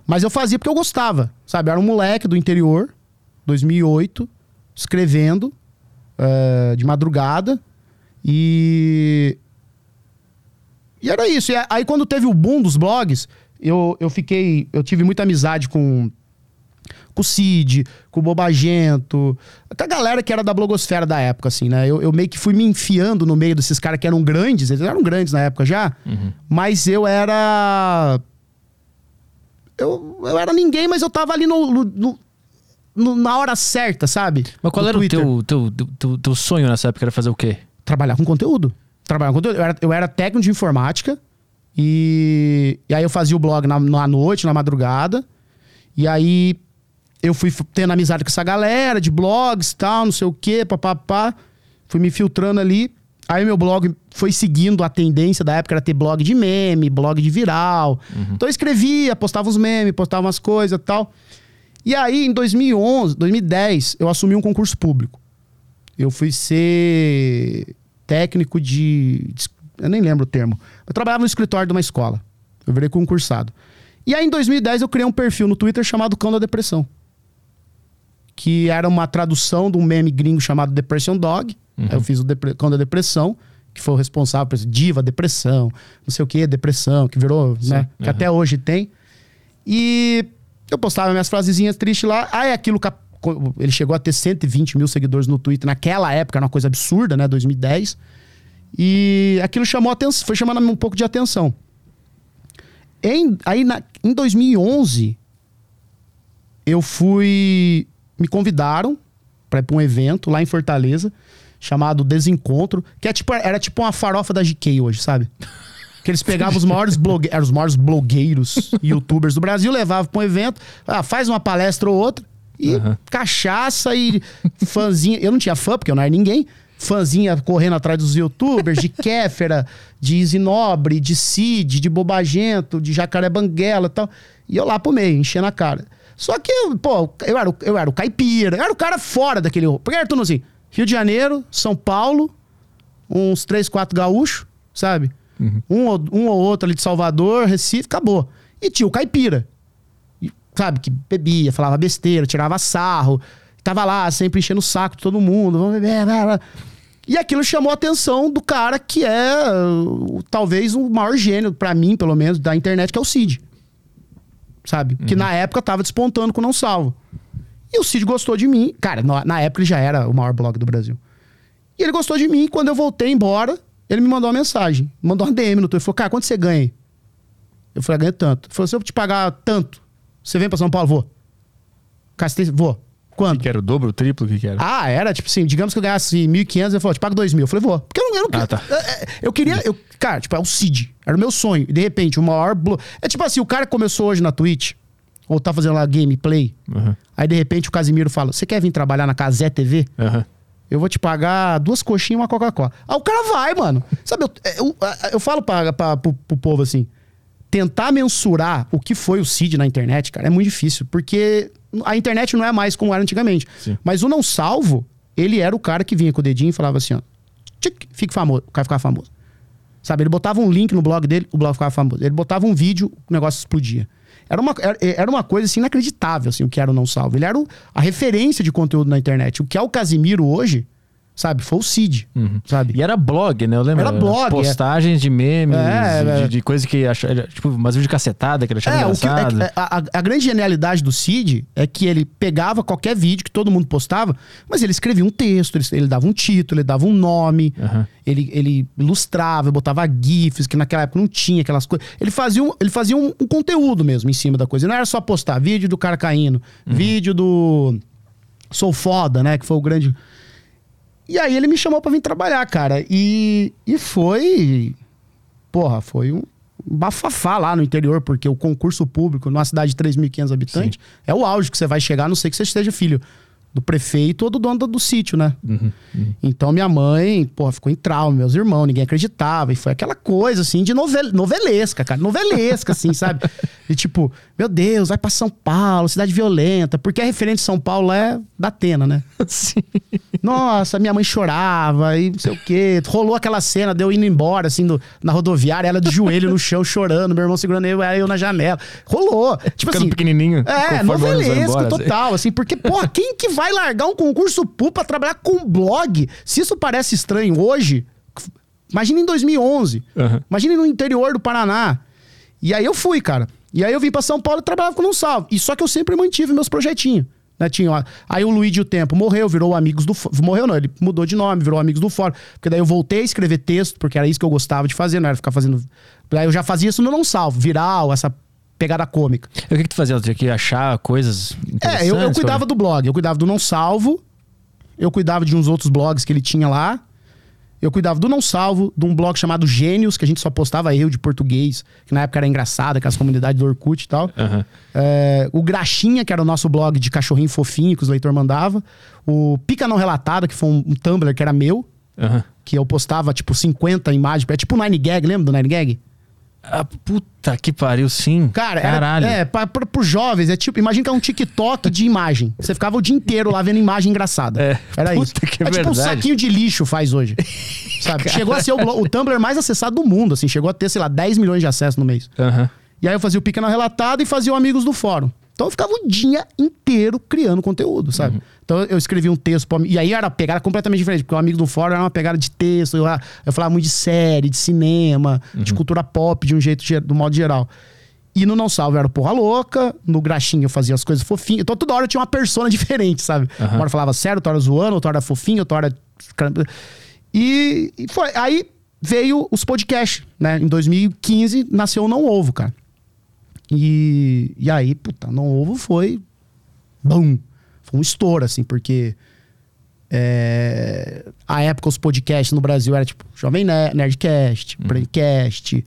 [0.07, 1.71] Mas eu fazia porque eu gostava, sabe?
[1.71, 2.93] Eu era um moleque do interior,
[3.47, 4.29] 2008,
[4.75, 5.53] escrevendo
[6.19, 7.61] uh, de madrugada
[8.25, 9.38] e
[11.01, 11.53] e era isso.
[11.53, 13.29] E aí quando teve o boom dos blogs,
[13.61, 16.11] eu, eu fiquei, eu tive muita amizade com
[17.14, 19.37] Com o Cid, com o Bobagento,
[19.71, 21.87] até a galera que era da blogosfera da época, assim, né?
[21.87, 24.83] Eu, eu meio que fui me enfiando no meio desses caras que eram grandes, eles
[24.83, 25.95] eram grandes na época já,
[26.49, 28.18] mas eu era.
[29.79, 32.18] Eu, eu era ninguém, mas eu tava ali no, no- no-
[32.95, 34.45] no- na hora certa, sabe?
[34.62, 35.27] Mas qual No era Twitter.
[35.27, 37.05] o teu, teu, teu, teu sonho nessa época?
[37.05, 37.59] Era fazer o quê?
[37.85, 38.73] Trabalhar com conteúdo.
[39.05, 39.57] Trabalhar com conteúdo.
[39.59, 41.18] Eu era, eu era técnico de informática
[41.77, 45.25] e, e aí eu fazia o blog na, na noite, na madrugada.
[45.97, 46.61] E aí
[47.23, 50.65] eu fui tendo amizade com essa galera de blogs e tal, não sei o quê,
[50.65, 51.35] papapá.
[51.87, 52.93] Fui me filtrando ali.
[53.29, 57.23] Aí meu blog foi seguindo a tendência da época, era ter blog de meme, blog
[57.23, 58.01] de viral.
[58.33, 61.13] Então eu escrevia, postava os memes, postava umas coisas e tal.
[61.85, 65.21] E aí, em 2011, 2010, eu assumi um concurso público.
[65.99, 67.75] Eu fui ser
[68.07, 69.35] técnico de.
[69.79, 70.59] Eu nem lembro o termo.
[70.87, 72.21] Eu trabalhava no escritório de uma escola.
[72.67, 73.53] Eu virei concursado.
[74.07, 76.87] E aí, em 2010, eu criei um perfil no Twitter chamado Cão da Depressão.
[78.35, 81.57] Que era uma tradução de um meme gringo chamado Depression Dog.
[81.79, 83.37] Aí eu fiz o Depre- Cão da Depressão,
[83.75, 85.71] que foi o responsável por Diva, Depressão,
[86.07, 87.88] não sei o que, Depressão, que virou, né?
[88.03, 88.90] Que até hoje tem.
[89.66, 90.25] E
[90.71, 92.29] eu postava minhas frasezinhas tristes lá.
[92.33, 92.79] Aí aquilo.
[93.59, 97.16] Ele chegou a ter 120 mil seguidores no Twitter naquela época, era uma coisa absurda,
[97.16, 97.29] né?
[97.29, 97.97] 2010.
[98.77, 101.55] E aquilo chamou atenção, foi chamando um pouco de atenção.
[103.03, 105.16] Em, aí na- em 2011,
[106.66, 107.87] eu fui.
[108.18, 108.96] Me convidaram
[109.48, 111.12] para ir pra um evento lá em Fortaleza,
[111.61, 115.31] chamado Desencontro, que é tipo, era tipo uma farofa da GK hoje, sabe?
[116.03, 117.31] Que eles pegavam os maiores, blogue...
[117.40, 121.96] os maiores blogueiros, youtubers do Brasil, levavam pra um evento, ah, faz uma palestra ou
[121.96, 122.25] outra,
[122.59, 122.75] e
[123.11, 124.22] cachaça e
[124.64, 125.18] fãzinha.
[125.18, 126.46] Eu não tinha fã, porque eu não era ninguém.
[126.79, 129.66] Fãzinha correndo atrás dos youtubers, de Kéfera,
[130.01, 134.11] de Easy Nobre, de Cid, de Bobagento, de Jacaré Banguela e tal.
[134.48, 135.85] E eu lá pro meio, enchendo a cara.
[136.16, 139.40] Só que, pô, eu era, o- eu era o caipira, eu era o cara fora
[139.40, 139.66] daquele.
[139.79, 142.35] Porque era tudo assim: Rio de Janeiro, São Paulo,
[143.09, 145.11] uns três, quatro gaúchos, sabe?
[145.68, 148.29] Um, ou, um ou outro ali de Salvador, Recife, acabou.
[148.61, 149.48] E tinha o caipira,
[150.55, 150.79] sabe?
[150.81, 153.20] Que bebia, falava besteira, tirava sarro,
[153.64, 156.40] tava lá sempre enchendo o saco de todo mundo, vamos beber, blá, blá.
[157.09, 159.35] E aquilo chamou a atenção do cara que é
[160.31, 163.40] talvez o maior gênio, pra mim, pelo menos, da internet, que é o Cid.
[164.64, 164.96] Sabe?
[164.96, 166.94] Que na época tava despontando com o Não Salvo.
[167.72, 168.75] E o Cid gostou de mim.
[168.81, 170.96] Cara, na, na época ele já era o maior blog do Brasil.
[171.79, 172.46] E ele gostou de mim.
[172.46, 174.90] Quando eu voltei embora, ele me mandou uma mensagem.
[175.01, 175.79] Mandou uma DM no Twitter.
[175.79, 176.61] Ele falou, cara, quanto você ganha?
[176.62, 176.75] aí?"
[177.75, 178.48] Eu falei, "Ah, ganho tanto.
[178.48, 179.83] Ele falou, se eu te pagar tanto,
[180.22, 180.87] você vem pra São Paulo?
[180.87, 181.11] Vou.
[182.16, 182.79] Castei, vou.
[183.16, 183.40] Quando?
[183.40, 184.57] Que era o dobro, o triplo, o que que era?
[184.61, 187.40] Ah, era tipo assim, digamos que eu ganhasse 1.500, ele falou, te pago 2.000.
[187.40, 187.79] Eu falei, vou.
[187.81, 188.62] Porque eu não, eu não Ah, tá.
[188.70, 190.94] é, é, Eu queria, eu, cara, tipo, é o Cid.
[191.07, 191.66] Era o meu sonho.
[191.68, 192.55] E de repente, o maior.
[192.55, 192.79] Blo...
[193.01, 194.72] É tipo assim, o cara começou hoje na Twitch,
[195.29, 198.70] ou tá fazendo lá gameplay, Aham, aí de repente o Casimiro fala: Você quer vir
[198.72, 199.85] trabalhar na Casé TV?
[199.98, 200.25] aham.
[200.70, 202.72] Eu vou te pagar duas coxinhas e uma Coca-Cola.
[202.88, 203.85] Aí o cara vai, mano.
[204.07, 204.77] Sabe, eu, eu,
[205.12, 206.87] eu falo pra, pra, pro, pro povo assim:
[207.51, 210.87] tentar mensurar o que foi o Cid na internet, cara, é muito difícil.
[210.90, 211.51] Porque
[211.85, 213.47] a internet não é mais como era antigamente.
[213.59, 213.79] Sim.
[213.85, 214.85] Mas o não salvo,
[215.17, 217.01] ele era o cara que vinha com o dedinho e falava assim: ó,
[217.61, 218.43] tic, fique famoso.
[218.47, 219.11] O cara ficava famoso.
[219.83, 222.03] Sabe, ele botava um link no blog dele, o blog ficava famoso.
[222.03, 223.89] Ele botava um vídeo, o negócio explodia.
[224.31, 227.17] Era uma, era, era uma coisa assim inacreditável, assim, o que era o Não Salvo.
[227.17, 229.43] Ele era o- a referência de conteúdo na internet.
[229.43, 230.67] O que é o Casimiro hoje,
[231.14, 232.09] sabe, foi o Cid,
[232.44, 232.72] sabe?
[232.77, 233.57] E era blog, né?
[233.57, 233.83] Eu lembro.
[233.87, 236.29] Era blog, Postagens de memes, É, de, é.
[236.29, 237.22] de coisa que achava.
[237.25, 239.42] Tipo, umas vídeos de cacetada que ele achava É, o que, engraçado.
[239.42, 243.25] é que- a, a- a grande genialidade do Cid é que ele pegava qualquer vídeo
[243.25, 244.16] que todo mundo postava,
[244.48, 247.87] mas ele escrevia um texto, ele, ele dava um título, ele dava um nome, Aham.
[248.07, 251.87] ele, ele ilustrava, botava GIFs, que naquela época não tinha aquelas coisas.
[252.01, 254.66] Ele fazia, um, ele fazia um, um conteúdo mesmo em cima da coisa.
[254.66, 257.79] Não era só postar vídeo do cara caindo, vídeo do
[258.51, 259.38] Sou Foda, né?
[259.38, 259.94] Que foi o grande.
[261.09, 262.85] E aí ele me chamou pra vir trabalhar, cara.
[262.88, 264.75] E, e foi.
[265.51, 266.23] Porra, foi um
[266.65, 271.25] bafafá lá no interior, porque o concurso público, numa cidade de 3.500 habitantes, é o
[271.25, 273.01] auge que você vai chegar, a não sei que você esteja filho
[273.55, 275.35] do prefeito ou do dono do, do sítio, né?
[276.23, 279.53] Então minha mãe, porra, ficou em trauma, meus irmãos, ninguém acreditava.
[279.53, 282.01] E foi aquela coisa, assim, de novel, novelesca, cara.
[282.01, 283.21] Novelesca, assim, sabe?
[283.71, 286.77] E tipo, meu Deus, vai pra São Paulo, cidade violenta.
[286.77, 289.03] Porque a referente de São Paulo é da Atena, né?
[289.27, 289.62] Sim.
[290.23, 292.83] Nossa, minha mãe chorava e não sei o quê.
[292.87, 296.38] Rolou aquela cena de eu indo embora, assim, do- na rodoviária, ela de joelho no
[296.38, 298.59] chão chorando, meu irmão segurando eu, eu na janela.
[298.85, 299.38] Rolou.
[299.38, 299.88] Tipo Ficando assim.
[299.88, 300.45] pequenininho.
[300.47, 301.79] É, novelesco embora, assim.
[301.79, 306.09] total, assim, porque, porra, quem que vai largar um concurso público pra trabalhar com blog?
[306.24, 307.87] Se isso parece estranho hoje,
[308.70, 309.83] imagina em 2011.
[309.96, 310.22] Aham.
[310.31, 311.78] Imagina no interior do Paraná.
[312.40, 313.26] E aí eu fui, cara.
[313.55, 315.26] E aí eu vim pra São Paulo e trabalhava com Não Salvo.
[315.31, 317.07] E só que eu sempre mantive meus projetinhos.
[317.38, 317.48] Né?
[317.48, 319.94] Tinha, ó, aí o Luigi o Tempo morreu, virou Amigos do...
[320.22, 322.14] Morreu não, ele mudou de nome, virou Amigos do Fórum.
[322.35, 325.00] Porque daí eu voltei a escrever texto, porque era isso que eu gostava de fazer,
[325.00, 325.62] não era ficar fazendo...
[326.12, 328.14] Aí eu já fazia isso no Não Salvo, viral, essa
[328.62, 329.29] pegada cômica.
[329.51, 329.96] E o que, que tu fazia?
[329.96, 333.38] Tu tinha que achar coisas É, eu, eu cuidava do blog, eu cuidava do Não
[333.38, 334.01] Salvo,
[334.79, 336.81] eu cuidava de uns outros blogs que ele tinha lá,
[337.61, 340.75] eu cuidava do Não Salvo, de um blog chamado Gênios, que a gente só postava
[340.75, 344.11] erro de português, que na época era engraçado, aquelas comunidades do Orkut e tal.
[344.16, 344.44] Aham.
[344.75, 348.62] É, o Graxinha, que era o nosso blog de cachorrinho fofinho que os leitores mandavam.
[349.07, 351.64] O Pica Não Relatado, que foi um, um Tumblr que era meu,
[351.96, 352.25] Aham.
[352.44, 354.27] que eu postava tipo 50 imagens.
[354.29, 355.81] É tipo o Nine Gag, lembra do Nine Gag?
[356.42, 358.28] Ah, puta que pariu, sim.
[358.28, 359.07] Cara, era, Caralho.
[359.07, 362.35] é, pra, pra, pros jovens, é tipo, imagina que é um TikTok de imagem.
[362.38, 364.42] Você ficava o dia inteiro lá vendo imagem engraçada.
[364.42, 365.12] É, Era isso.
[365.22, 365.76] é tipo um verdade.
[365.78, 367.14] saquinho de lixo faz hoje.
[367.81, 368.09] Sabe?
[368.09, 370.26] Chegou a ser o, o Tumblr mais acessado do mundo, assim.
[370.26, 372.11] Chegou a ter, sei lá, 10 milhões de acessos no mês.
[372.18, 372.50] Aham.
[372.81, 375.11] E aí eu fazia o Pequeno Relatado e fazia o Amigos do Fórum.
[375.35, 378.20] Então eu ficava o dia inteiro criando conteúdo, sabe?
[378.44, 379.46] Então eu escrevia um texto.
[379.46, 379.59] Pra...
[379.64, 382.31] E aí era pegada completamente diferente, porque o Amigo do Fórum era uma pegada de
[382.31, 382.76] texto.
[382.76, 382.85] Eu,
[383.24, 387.14] eu falava muito de série, de cinema, de cultura pop, de um jeito, do modo
[387.14, 387.48] geral.
[388.14, 391.42] E no Não Salvo era o Porra Louca, no Graxinho eu fazia as coisas fofinhas.
[391.42, 393.28] Então toda hora eu tinha uma persona diferente, sabe?
[393.38, 395.76] Uma hora eu falava sério, outra hora zoando, outra hora fofinho, outra hora.
[397.14, 398.11] E, e foi.
[398.14, 398.46] Aí
[398.83, 400.38] veio os podcasts, né?
[400.38, 402.55] Em 2015 nasceu o Não Ovo, cara.
[403.50, 406.00] E, e aí, puta, Não Ovo foi.
[406.83, 407.18] Bum!
[407.73, 408.95] Foi um estouro, assim, porque.
[409.95, 415.65] É, a época os podcasts no Brasil era tipo Jovem Nerd, Nerdcast, Braincast.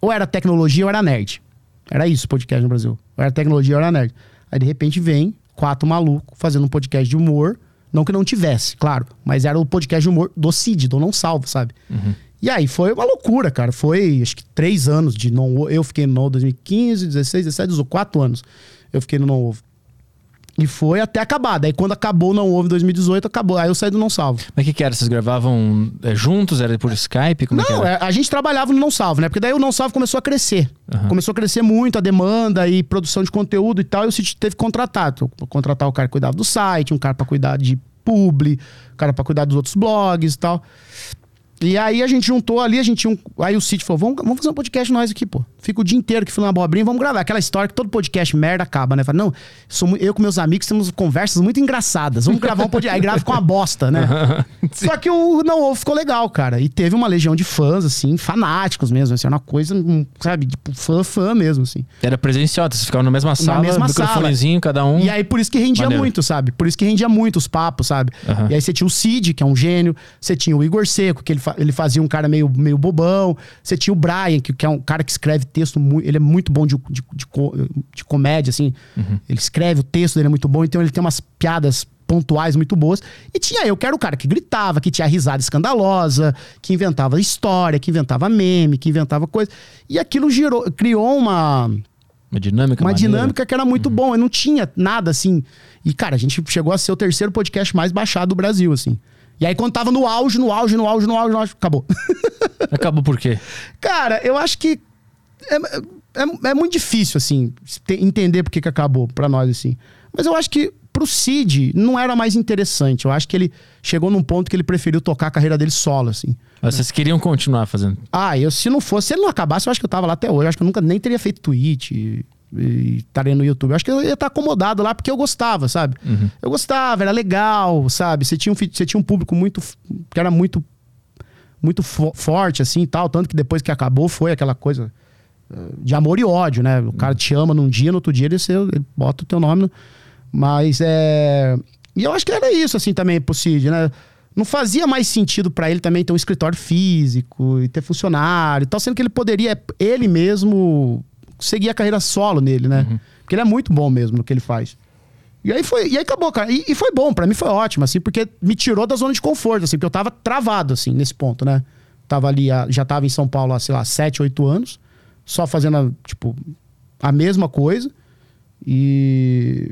[0.00, 1.42] Ou era tecnologia ou era nerd.
[1.90, 2.98] Era isso o podcast no Brasil.
[3.16, 4.14] Ou era tecnologia ou era nerd.
[4.50, 7.58] Aí de repente vem quatro malucos fazendo um podcast de humor.
[7.92, 9.06] Não que não tivesse, claro.
[9.24, 11.74] Mas era o podcast de humor do Cid, do Não Salvo, sabe?
[12.40, 13.72] E aí foi uma loucura, cara.
[13.72, 17.68] Foi acho que três anos de não Eu fiquei no Não Ovo 2015, 16, 17,
[17.70, 18.42] 18, quatro anos.
[18.92, 19.62] Eu fiquei no Não Ovo.
[20.58, 21.56] E foi até acabar.
[21.58, 23.56] Daí quando acabou Não em 2018, acabou.
[23.56, 24.42] Aí eu saí do Não Salvo.
[24.56, 24.92] Mas o que, que era?
[24.92, 26.60] Vocês gravavam é, juntos?
[26.60, 27.46] Era por Skype?
[27.46, 28.04] Como é que Não, era?
[28.04, 29.28] é, a gente trabalhava no Não Salvo, né?
[29.28, 30.68] Porque daí o Não Salvo começou a crescer.
[31.08, 34.04] Começou a crescer muito a demanda e produção de conteúdo e tal.
[34.04, 35.14] E o City teve que contratar.
[35.48, 38.58] Contratar o cara que cuidava do site, um cara pra cuidar de publi,
[38.94, 40.62] um cara pra cuidar dos outros blogs e tal.
[41.60, 43.42] E aí a gente juntou ali, a gente tinha um.
[43.42, 45.44] Aí o City falou: vamos, vamos fazer um podcast nós aqui, pô.
[45.60, 47.20] Fica o dia inteiro que falando abobrinha, vamos gravar.
[47.20, 49.02] Aquela história que todo podcast merda acaba, né?
[49.02, 49.32] Fala, não,
[49.68, 52.26] sou eu com meus amigos temos conversas muito engraçadas.
[52.26, 52.94] Vamos gravar um podcast.
[52.94, 54.08] Aí grava com uma bosta, né?
[54.72, 56.60] Só que o Não Ovo ficou legal, cara.
[56.60, 59.14] E teve uma legião de fãs, assim, fanáticos mesmo.
[59.14, 61.84] Assim, era uma coisa, hum, sabe, tipo, fã, fã mesmo, assim.
[62.02, 64.08] Era presencial, vocês ficavam na mesma sala, mesma sala.
[64.08, 65.00] microfonezinho, cada um.
[65.00, 66.02] E aí, por isso que rendia Maneiro.
[66.02, 66.52] muito, sabe?
[66.52, 68.12] Por isso que rendia muito os papos, sabe?
[68.28, 68.46] Aham.
[68.50, 69.94] E aí você tinha o Cid, que é um gênio.
[70.20, 73.36] Você tinha o Igor Seco, que ele, fa- ele fazia um cara meio, meio bobão.
[73.62, 76.06] Você tinha o Brian, que, que é um cara que escreve texto muito...
[76.06, 77.54] Ele é muito bom de, de, de, co-
[77.94, 78.72] de comédia, assim.
[79.28, 80.64] Ele escreve, o texto dele é muito bom.
[80.64, 83.02] Então ele tem umas piadas pontuais muito boas.
[83.34, 87.20] E tinha eu, que era o cara que gritava, que tinha risada escandalosa, que inventava
[87.20, 89.50] história, que inventava meme, que inventava coisa.
[89.88, 91.66] E aquilo girou, criou uma
[92.30, 93.10] Uma dinâmica uma maneira.
[93.12, 94.14] dinâmica que era muito bom.
[94.14, 95.42] Eu não tinha nada assim.
[95.84, 98.98] E, cara, a gente chegou a ser o terceiro podcast mais baixado do Brasil, assim.
[99.40, 101.84] E aí, quando tava no auge, no auge, no auge, no auge, no auge, acabou.
[102.70, 103.38] Acabou por quê?
[103.80, 104.78] cara, eu acho que
[105.50, 107.52] é, é, é muito difícil, assim,
[107.86, 109.76] te- entender por que, que acabou pra nós, assim.
[110.14, 113.04] Mas eu acho que pro Cid não era mais interessante.
[113.04, 116.10] Eu acho que ele chegou num ponto que ele preferiu tocar a carreira dele solo,
[116.10, 116.34] assim.
[116.60, 117.96] Mas Vocês queriam continuar fazendo.
[118.12, 120.14] Ah, eu se não fosse, se ele não acabasse, eu acho que eu tava lá
[120.14, 120.44] até hoje.
[120.44, 122.24] Eu acho que eu nunca nem teria feito tweet
[122.56, 123.70] e, e estaria no YouTube.
[123.70, 125.96] Eu acho que eu ia estar acomodado lá porque eu gostava, sabe?
[126.42, 128.24] Eu gostava, era legal, sabe?
[128.24, 129.60] Você tinha um, você tinha um público muito
[130.10, 130.62] que era muito
[131.60, 134.92] muito fo- forte assim, e tal, tanto que depois que acabou foi aquela coisa
[135.52, 136.80] eh, de amor e ódio, né?
[136.80, 138.36] O cara te ama num dia, no outro dia ele,
[138.72, 139.62] ele bota o teu nome.
[139.62, 139.70] no-
[140.32, 141.56] Mas é.
[141.96, 143.90] E eu acho que era isso, assim, também pro Cid, né?
[144.36, 148.66] Não fazia mais sentido pra ele também ter um escritório físico e ter funcionário e
[148.66, 151.04] tal, sendo que ele poderia, ele mesmo,
[151.38, 152.86] seguir a carreira solo nele, né?
[153.22, 154.76] Porque ele é muito bom mesmo no que ele faz.
[155.44, 156.50] E aí foi, e aí acabou, cara.
[156.50, 159.20] E, e foi bom, pra mim foi ótimo, assim, porque me tirou da zona de
[159.20, 161.62] conforto, assim, porque eu tava travado, assim, nesse ponto, né?
[162.08, 164.80] Tava ali, já tava em São Paulo há, sei lá, 7, 8 anos,
[165.24, 166.34] só fazendo, tipo,
[167.00, 167.90] a mesma coisa.
[168.66, 169.70] E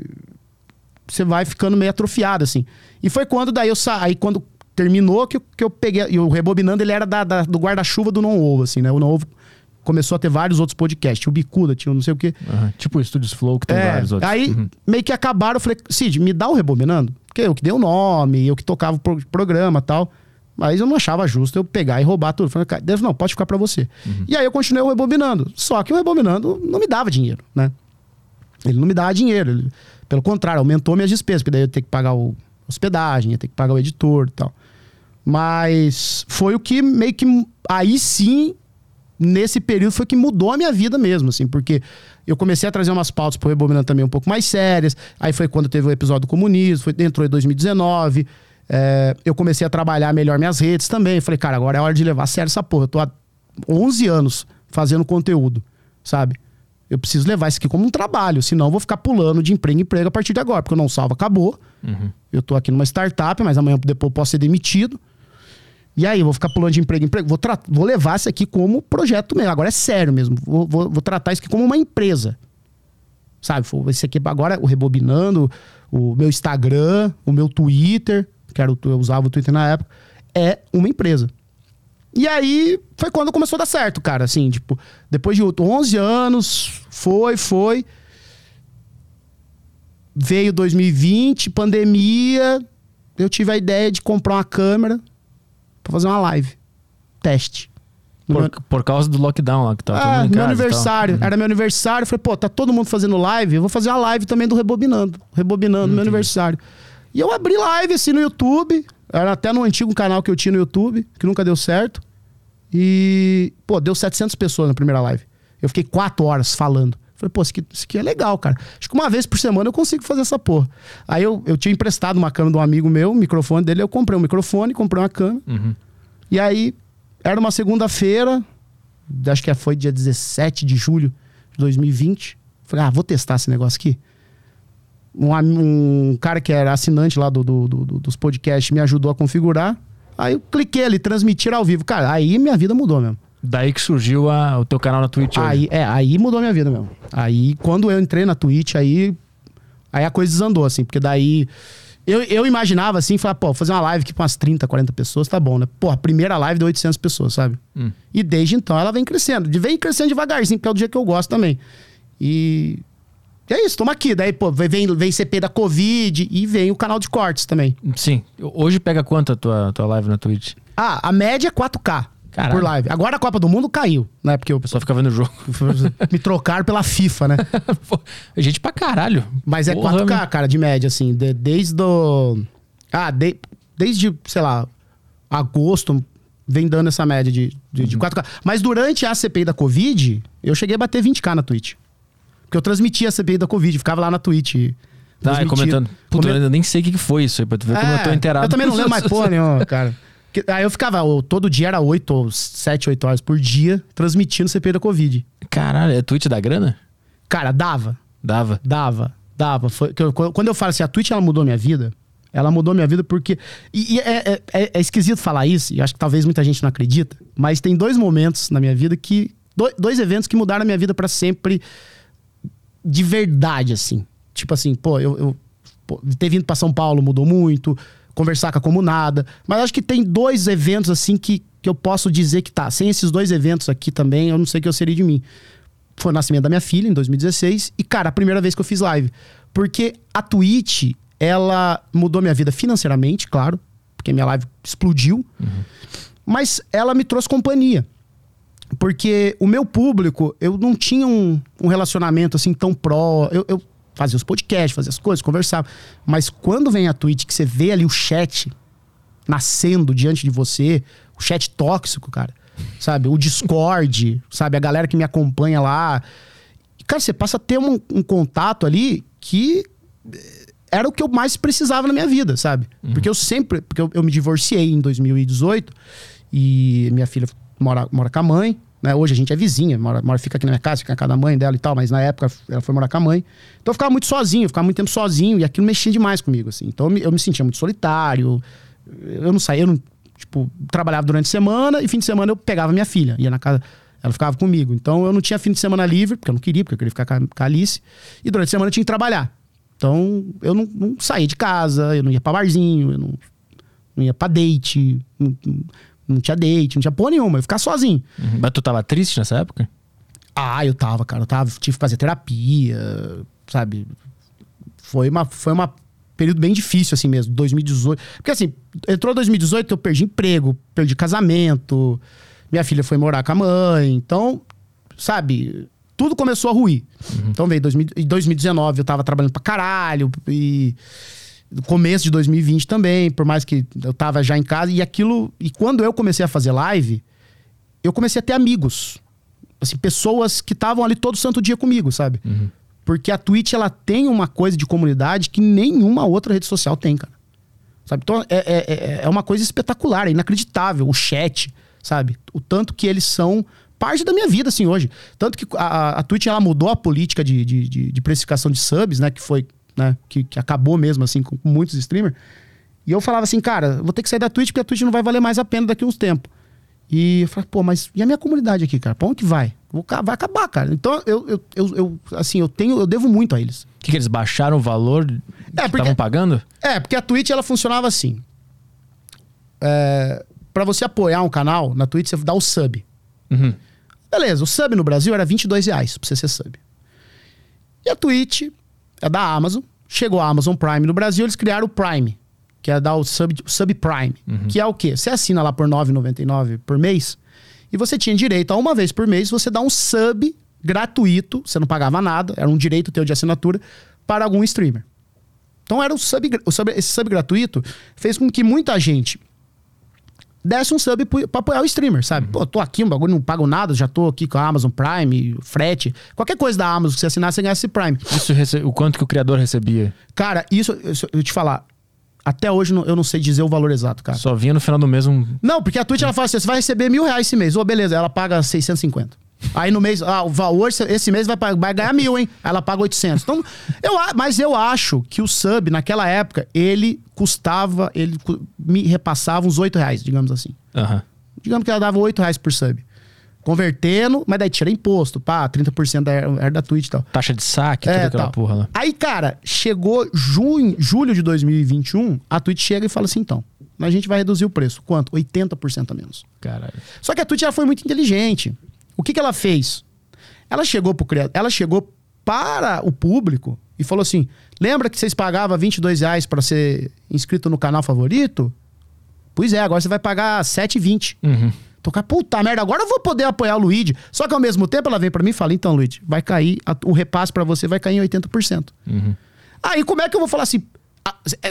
[1.07, 2.65] você vai ficando meio atrofiado, assim.
[3.01, 4.41] E foi quando daí eu saí, quando
[4.75, 6.05] terminou, que eu, que eu peguei.
[6.09, 8.91] E o Rebobinando, ele era da, da- do guarda-chuva do Não Ovo, assim, né?
[8.91, 9.25] O Não Ovo
[9.87, 11.19] começou a ter vários outros podcasts.
[11.19, 12.33] Tinha o Bicuda, tinha o não sei o quê.
[12.47, 12.73] Aham.
[12.77, 14.29] Tipo o Estúdios Flow, que tem É, vários outros.
[14.29, 14.69] Aí, Uhum.
[14.85, 17.13] meio que acabaram, eu falei, Cid, me dá o Rebobinando?
[17.25, 20.11] Porque eu que dei o nome, eu que tocava o pro- programa e tal.
[20.55, 22.49] Mas eu não achava justo eu pegar e roubar tudo.
[22.49, 23.87] Falei, cara, não, pode ficar pra você.
[24.27, 25.51] E aí eu continuei o rebobinando.
[25.55, 27.71] Só que o rebobinando não me dava dinheiro, né?
[28.65, 29.51] Ele não me dava dinheiro.
[29.51, 29.71] ele-
[30.09, 32.35] pelo contrário, aumentou minhas despesas, porque daí eu ia ter que pagar o
[32.67, 34.51] hospedagem, ia ter que pagar o editor e tal.
[35.25, 37.25] Mas foi o que meio que.
[37.69, 38.55] Aí sim,
[39.19, 41.81] nesse período, foi que mudou a minha vida mesmo, assim, porque
[42.25, 44.95] eu comecei a trazer umas pautas pro Rebobinando também um pouco mais sérias.
[45.19, 48.27] Aí foi quando teve o episódio do comunismo, foi, entrou em 2019.
[48.69, 51.21] É, eu comecei a trabalhar melhor minhas redes também.
[51.21, 52.83] Falei, cara, agora é hora de levar a sério essa porra.
[52.83, 53.09] Eu tô há
[53.67, 55.63] 11 anos fazendo conteúdo,
[56.03, 56.35] sabe?
[56.89, 59.77] Eu preciso levar isso aqui como um trabalho, senão eu vou ficar pulando de emprego
[59.77, 61.59] em emprego a partir de agora, porque eu não salvo, acabou.
[62.31, 64.99] Eu tô aqui numa startup, mas amanhã depois eu posso ser demitido.
[65.97, 67.27] E aí, vou ficar pulando de emprego em emprego.
[67.27, 69.49] Vou, vou levar isso aqui como projeto mesmo.
[69.51, 70.35] Agora é sério mesmo.
[70.45, 72.37] Vou, vou- vou tratar isso aqui como uma empresa.
[73.41, 73.65] Sabe?
[73.87, 75.49] Esse aqui agora, o Rebobinando,
[75.91, 79.89] o meu Instagram, o meu Twitter, que era o, eu usava o Twitter na época,
[80.35, 81.27] é uma empresa.
[82.13, 84.23] E aí foi quando começou a dar certo, cara.
[84.25, 84.77] Assim, tipo,
[85.09, 87.83] depois de 11 anos, foi, foi.
[90.15, 92.59] Veio 2020, pandemia.
[93.17, 94.99] Eu tive a ideia de comprar uma câmera
[95.87, 96.53] pra fazer uma live.
[97.21, 97.71] Teste.
[98.27, 101.17] Por, meu- por causa do lockdown lá que tava todo ah, meu casa aniversário.
[101.21, 102.05] Era meu aniversário.
[102.05, 103.55] Falei, pô, tá todo mundo fazendo live.
[103.55, 105.19] Eu vou fazer uma live também do Rebobinando.
[105.33, 106.59] Rebobinando, meu aniversário.
[107.13, 108.85] E eu abri live assim no YouTube.
[109.11, 112.01] Era até no antigo canal que eu tinha no YouTube, que nunca deu certo.
[112.73, 115.23] E, pô, deu 700 pessoas na primeira live.
[115.61, 116.97] Eu fiquei quatro horas falando.
[117.17, 118.55] Falei, pô, isso aqui, isso aqui é legal, cara.
[118.79, 120.69] Acho que uma vez por semana eu consigo fazer essa porra.
[121.07, 123.81] Aí eu, eu tinha emprestado uma câmera de um amigo meu, o microfone dele.
[123.81, 125.41] Eu comprei um microfone, comprei uma câmera.
[125.47, 125.75] Uhum.
[126.29, 126.75] E aí,
[127.23, 128.43] era uma segunda-feira,
[129.27, 131.09] acho que foi dia 17 de julho
[131.53, 132.37] de 2020.
[132.63, 133.97] Falei, ah, vou testar esse negócio aqui.
[135.15, 135.33] Um,
[136.11, 139.75] um cara que era assinante lá do- do- do- dos podcasts me ajudou a configurar.
[140.15, 141.83] Aí eu cliquei ali, transmitir ao vivo.
[141.83, 143.17] Cara, aí minha vida mudou mesmo.
[143.49, 145.47] Daí que surgiu a- o teu canal na Twitch hoje.
[145.47, 146.89] Aí, é, aí mudou minha vida mesmo.
[147.13, 149.15] Aí, quando eu entrei na Twitch, aí,
[149.91, 151.47] aí a coisa desandou, assim, porque daí.
[152.05, 155.27] Eu, eu imaginava assim, falar, pô, fazer uma live aqui com umas 30, 40 pessoas,
[155.27, 155.67] tá bom, né?
[155.77, 157.57] Pô, a primeira live deu 800 pessoas, sabe?
[157.75, 157.91] Hum.
[158.13, 159.49] E desde então ela vem crescendo.
[159.59, 161.59] Vem crescendo devagarzinho, porque é do jeito que eu gosto também.
[162.19, 162.79] E.
[163.49, 164.15] e é isso, toma aqui.
[164.15, 167.75] Daí, pô, vem, vem CP da Covid e vem o canal de cortes também.
[167.95, 168.23] Sim.
[168.41, 170.53] Hoje pega quanto a tua, tua live na Twitch?
[170.77, 172.05] Ah, a média é 4K
[172.37, 172.55] Caralho.
[172.59, 172.89] por live.
[172.89, 174.37] Agora a Copa do Mundo caiu, né?
[174.37, 175.31] Porque eu Só fica vendo o jogo.
[176.11, 177.37] me trocaram pela FIFA, né?
[177.89, 177.99] Pô,
[178.37, 179.23] gente pra caralho.
[179.45, 180.27] Mas é Porra, 4K, meu.
[180.27, 181.13] cara, de média, assim.
[181.15, 182.37] de- desde o.
[182.91, 183.37] Ah, de-
[183.77, 184.67] desde, sei lá,
[185.29, 186.03] agosto,
[186.47, 187.87] vem dando essa média de, de, Uhum.
[187.87, 188.23] de 4K.
[188.43, 191.73] Mas durante a CPI da Covid, eu cheguei a bater 20K na Twitch.
[192.43, 194.71] Porque eu transmitia a CPI da Covid, ficava lá na Twitch.
[195.21, 195.89] Tá, comentando.
[196.09, 198.03] Puta, Come- eu nem sei o que foi isso aí, pra tu ver como eu
[198.03, 198.45] tô É, inteirado.
[198.45, 199.93] Eu também não lembro mais porra nenhuma, cara.
[200.47, 204.73] Aí eu ficava, todo dia era 8 ou 7, 8 horas por dia, transmitindo CPI
[204.73, 205.25] da Covid.
[205.49, 206.77] Caralho, é Twitch da grana?
[207.29, 207.97] Cara, dava.
[208.23, 208.59] Dava.
[208.63, 209.69] Dava, dava.
[209.69, 209.93] Foi,
[210.33, 211.93] quando eu falo assim, a Twitch ela mudou minha vida,
[212.33, 213.37] ela mudou minha vida porque.
[213.73, 216.61] E, e é, é- é- é esquisito falar isso, e acho que talvez muita gente
[216.61, 219.31] não acredita, mas tem dois momentos na minha vida que.
[219.55, 221.61] do- Dois eventos que mudaram a minha vida pra sempre
[222.83, 224.05] de verdade, assim.
[224.33, 225.35] Tipo assim, pô, eu, eu
[225.85, 227.77] pô, ter vindo pra São Paulo mudou muito,
[228.17, 229.27] conversar com a comunada.
[229.47, 232.71] Mas acho que tem dois eventos, assim, que, que eu posso dizer que tá.
[232.71, 235.21] Sem esses dois eventos aqui também, eu não sei o que eu seria de mim
[235.99, 238.65] foi o nascimento da minha filha em 2016 e cara, a primeira vez que eu
[238.65, 239.11] fiz live,
[239.51, 243.59] porque a Twitch, ela mudou minha vida financeiramente, claro,
[243.95, 245.25] porque minha live explodiu.
[246.23, 247.83] Mas ela me trouxe companhia.
[248.77, 253.27] Porque o meu público, eu não tinha um, um relacionamento assim tão pró.
[253.31, 253.61] Eu, eu
[253.97, 255.67] fazia os podcasts, fazia as coisas, conversava.
[256.05, 258.51] Mas quando vem a Twitch, que você vê ali o chat
[259.27, 260.83] nascendo diante de você,
[261.17, 262.33] o chat tóxico, cara.
[262.79, 263.07] Sabe?
[263.07, 264.55] O Discord, sabe?
[264.55, 266.01] A galera que me acompanha lá.
[266.85, 269.63] Cara, você passa a ter um, um contato ali que
[270.11, 272.67] eh, era o que eu mais precisava na minha vida, sabe?
[272.93, 273.61] Porque eu sempre.
[273.61, 275.73] Porque eu, eu me divorciei em 2018
[276.31, 277.27] e minha filha
[277.59, 278.57] mora, mora com a mãe.
[278.87, 278.95] Né?
[278.95, 281.09] Hoje a gente é vizinha, mora, mora, fica aqui na minha casa, fica na casa
[281.09, 283.17] da mãe dela e tal, mas na época ela foi morar com a mãe.
[283.61, 286.65] Então eu ficava muito sozinho, ficava muito tempo sozinho e aquilo mexia demais comigo, assim.
[286.67, 288.41] Então eu me, eu me sentia muito solitário,
[289.03, 289.79] eu não saía, eu não,
[290.17, 293.37] tipo, trabalhava durante a semana e fim de semana eu pegava minha filha, ia na
[293.37, 293.61] casa,
[294.01, 294.73] ela ficava comigo.
[294.73, 296.91] Então eu não tinha fim de semana livre, porque eu não queria, porque eu queria
[296.91, 297.81] ficar com a, com a Alice.
[298.23, 299.37] E durante a semana eu tinha que trabalhar.
[299.75, 303.13] Então eu não, não saía de casa, eu não ia pra barzinho, eu não,
[303.97, 305.59] não ia pra date, não, não-
[306.07, 308.03] não tinha date, não tinha porra nenhuma, eu ia ficar sozinho.
[308.17, 308.39] Uhum.
[308.39, 309.69] Mas tu tava triste nessa época?
[310.35, 311.23] Ah, eu tava, cara.
[311.23, 312.79] Eu tava, tive que fazer terapia,
[313.47, 313.87] sabe?
[314.77, 315.73] Foi uma, foi uma
[316.15, 318.01] período bem difícil, assim mesmo, 2018.
[318.17, 318.53] Porque assim,
[318.87, 321.99] entrou 2018, eu perdi emprego, perdi casamento,
[322.51, 323.93] minha filha foi morar com a mãe.
[323.93, 324.41] Então,
[324.97, 326.83] sabe, tudo começou a ruir.
[327.29, 330.11] Então veio 2000 em 2019, eu tava trabalhando pra caralho.
[330.27, 330.75] E
[331.65, 334.71] começo de 2020 também, por mais que eu tava já em casa.
[334.71, 335.33] E aquilo.
[335.39, 337.03] E quando eu comecei a fazer live,
[337.83, 338.97] eu comecei a ter amigos.
[339.59, 342.19] Assim, pessoas que estavam ali todo santo dia comigo, sabe?
[342.85, 346.95] Porque a Twitch, ela tem uma coisa de comunidade que nenhuma outra rede social tem,
[346.95, 347.11] cara.
[347.85, 348.01] Sabe?
[348.03, 350.87] Então, é, é, é- é uma coisa espetacular, é inacreditável.
[350.87, 352.17] O chat, sabe?
[352.33, 353.45] O tanto que eles são
[353.79, 354.89] parte da minha vida, assim, hoje.
[355.17, 358.51] Tanto que a, a- a Twitch, ela mudou a política de, de, de, de precificação
[358.51, 359.09] de subs, né?
[359.09, 359.47] Que foi,
[359.77, 359.95] né?
[360.09, 362.15] Que, que acabou mesmo, assim, com, muitos streamers.
[362.85, 364.91] E eu falava assim, cara, vou ter que sair da Twitch porque a Twitch não
[364.91, 366.31] vai valer mais a pena daqui a uns tempos.
[366.89, 368.95] E eu falei, pô, mas e a minha comunidade aqui, cara?
[368.95, 369.53] Pra onde que vai?
[369.69, 370.73] Vou Vai acabar, cara.
[370.73, 373.63] Então, eu, eu, eu, eu, assim, eu tenho, eu devo muito a eles.
[373.63, 375.21] O que, que eles baixaram o valor que
[375.53, 376.41] porque- estavam pagando?
[376.61, 378.21] É, porque a Twitch ela funcionava assim.
[379.59, 382.83] É, para você apoiar um canal, na Twitch você dá o sub.
[383.29, 383.53] Uhum.
[384.09, 386.57] Beleza, o sub no Brasil era 22 reais pra você ser sub.
[387.85, 388.43] E a Twitch
[389.01, 389.61] é da Amazon.
[389.87, 392.17] Chegou a Amazon Prime no Brasil, eles criaram o Prime,
[392.61, 394.15] que é dar o sub, sub Prime.
[394.49, 394.95] Que é o quê?
[394.97, 397.17] Você assina lá por R$ 9,99 por mês
[397.71, 401.59] e você tinha direito a uma vez por mês você dá um sub gratuito, você
[401.59, 403.59] não pagava nada, era um direito teu de assinatura
[404.05, 404.83] para algum streamer.
[405.63, 407.63] Então era o sub, o sub- esse sub gratuito
[407.95, 409.19] fez com que muita gente
[410.47, 412.27] desse um sub pra apoiar o streamer, sabe?
[412.27, 415.35] Pô, tô aqui, um bagulho, não pago nada, já tô aqui com a Amazon Prime,
[415.41, 417.97] frete, qualquer coisa da Amazon que você assinar, você ganha esse Prime.
[418.11, 419.93] Isso rece- o quanto que o criador recebia?
[420.15, 421.65] Cara, isso, isso eu te falar,
[422.23, 424.17] até hoje eu não sei dizer o valor exato, cara.
[424.17, 425.25] Só vinha no final do mês um.
[425.41, 427.55] Não, porque a Twitch ela fala assim: você vai receber mil reais esse mês.
[427.55, 429.17] Ô, beleza, ela paga 650.
[429.53, 432.27] Aí no mês, ah, o valor esse mês vai, vai ganhar mil, hein?
[432.43, 433.23] Ela paga 800.
[433.23, 433.43] Então,
[433.83, 438.17] eu, mas eu acho que o sub, naquela época, ele custava, ele
[438.57, 440.49] me repassava uns 8 reais, digamos assim.
[440.75, 441.01] Aham.
[441.41, 442.83] Digamos que ela dava 8 reais por sub.
[443.41, 447.01] Convertendo, mas daí tira imposto, pá, 30% da, era da Twitch e tal.
[447.13, 448.31] Taxa de saque, toda É, aquela tal.
[448.33, 448.69] porra lá.
[448.73, 453.41] Aí, cara, chegou junho, julho de 2021, a Twitch chega e fala assim, então,
[453.79, 454.81] a gente vai reduzir o preço.
[454.85, 455.13] Quanto?
[455.13, 456.25] 80% a menos.
[456.41, 456.73] Caralho.
[457.01, 458.53] Só que a Twitch ela foi muito inteligente.
[458.97, 459.85] O que, que ela fez?
[460.49, 461.93] Ela chegou pro ela chegou
[462.25, 464.27] para o público e falou assim:
[464.59, 468.51] lembra que vocês pagavam 22 reais para ser inscrito no canal favorito?
[469.35, 471.17] Pois é, agora você vai pagar 7,20.
[471.21, 471.51] Uhum.
[471.83, 473.95] Tô com a puta merda, agora eu vou poder apoiar o Luigi.
[474.11, 476.57] Só que ao mesmo tempo ela vem pra mim e fala: então, Luigi, vai cair,
[476.65, 478.69] a- o repasse pra você vai cair em 80%.
[479.61, 480.63] Aí como é que eu vou falar assim?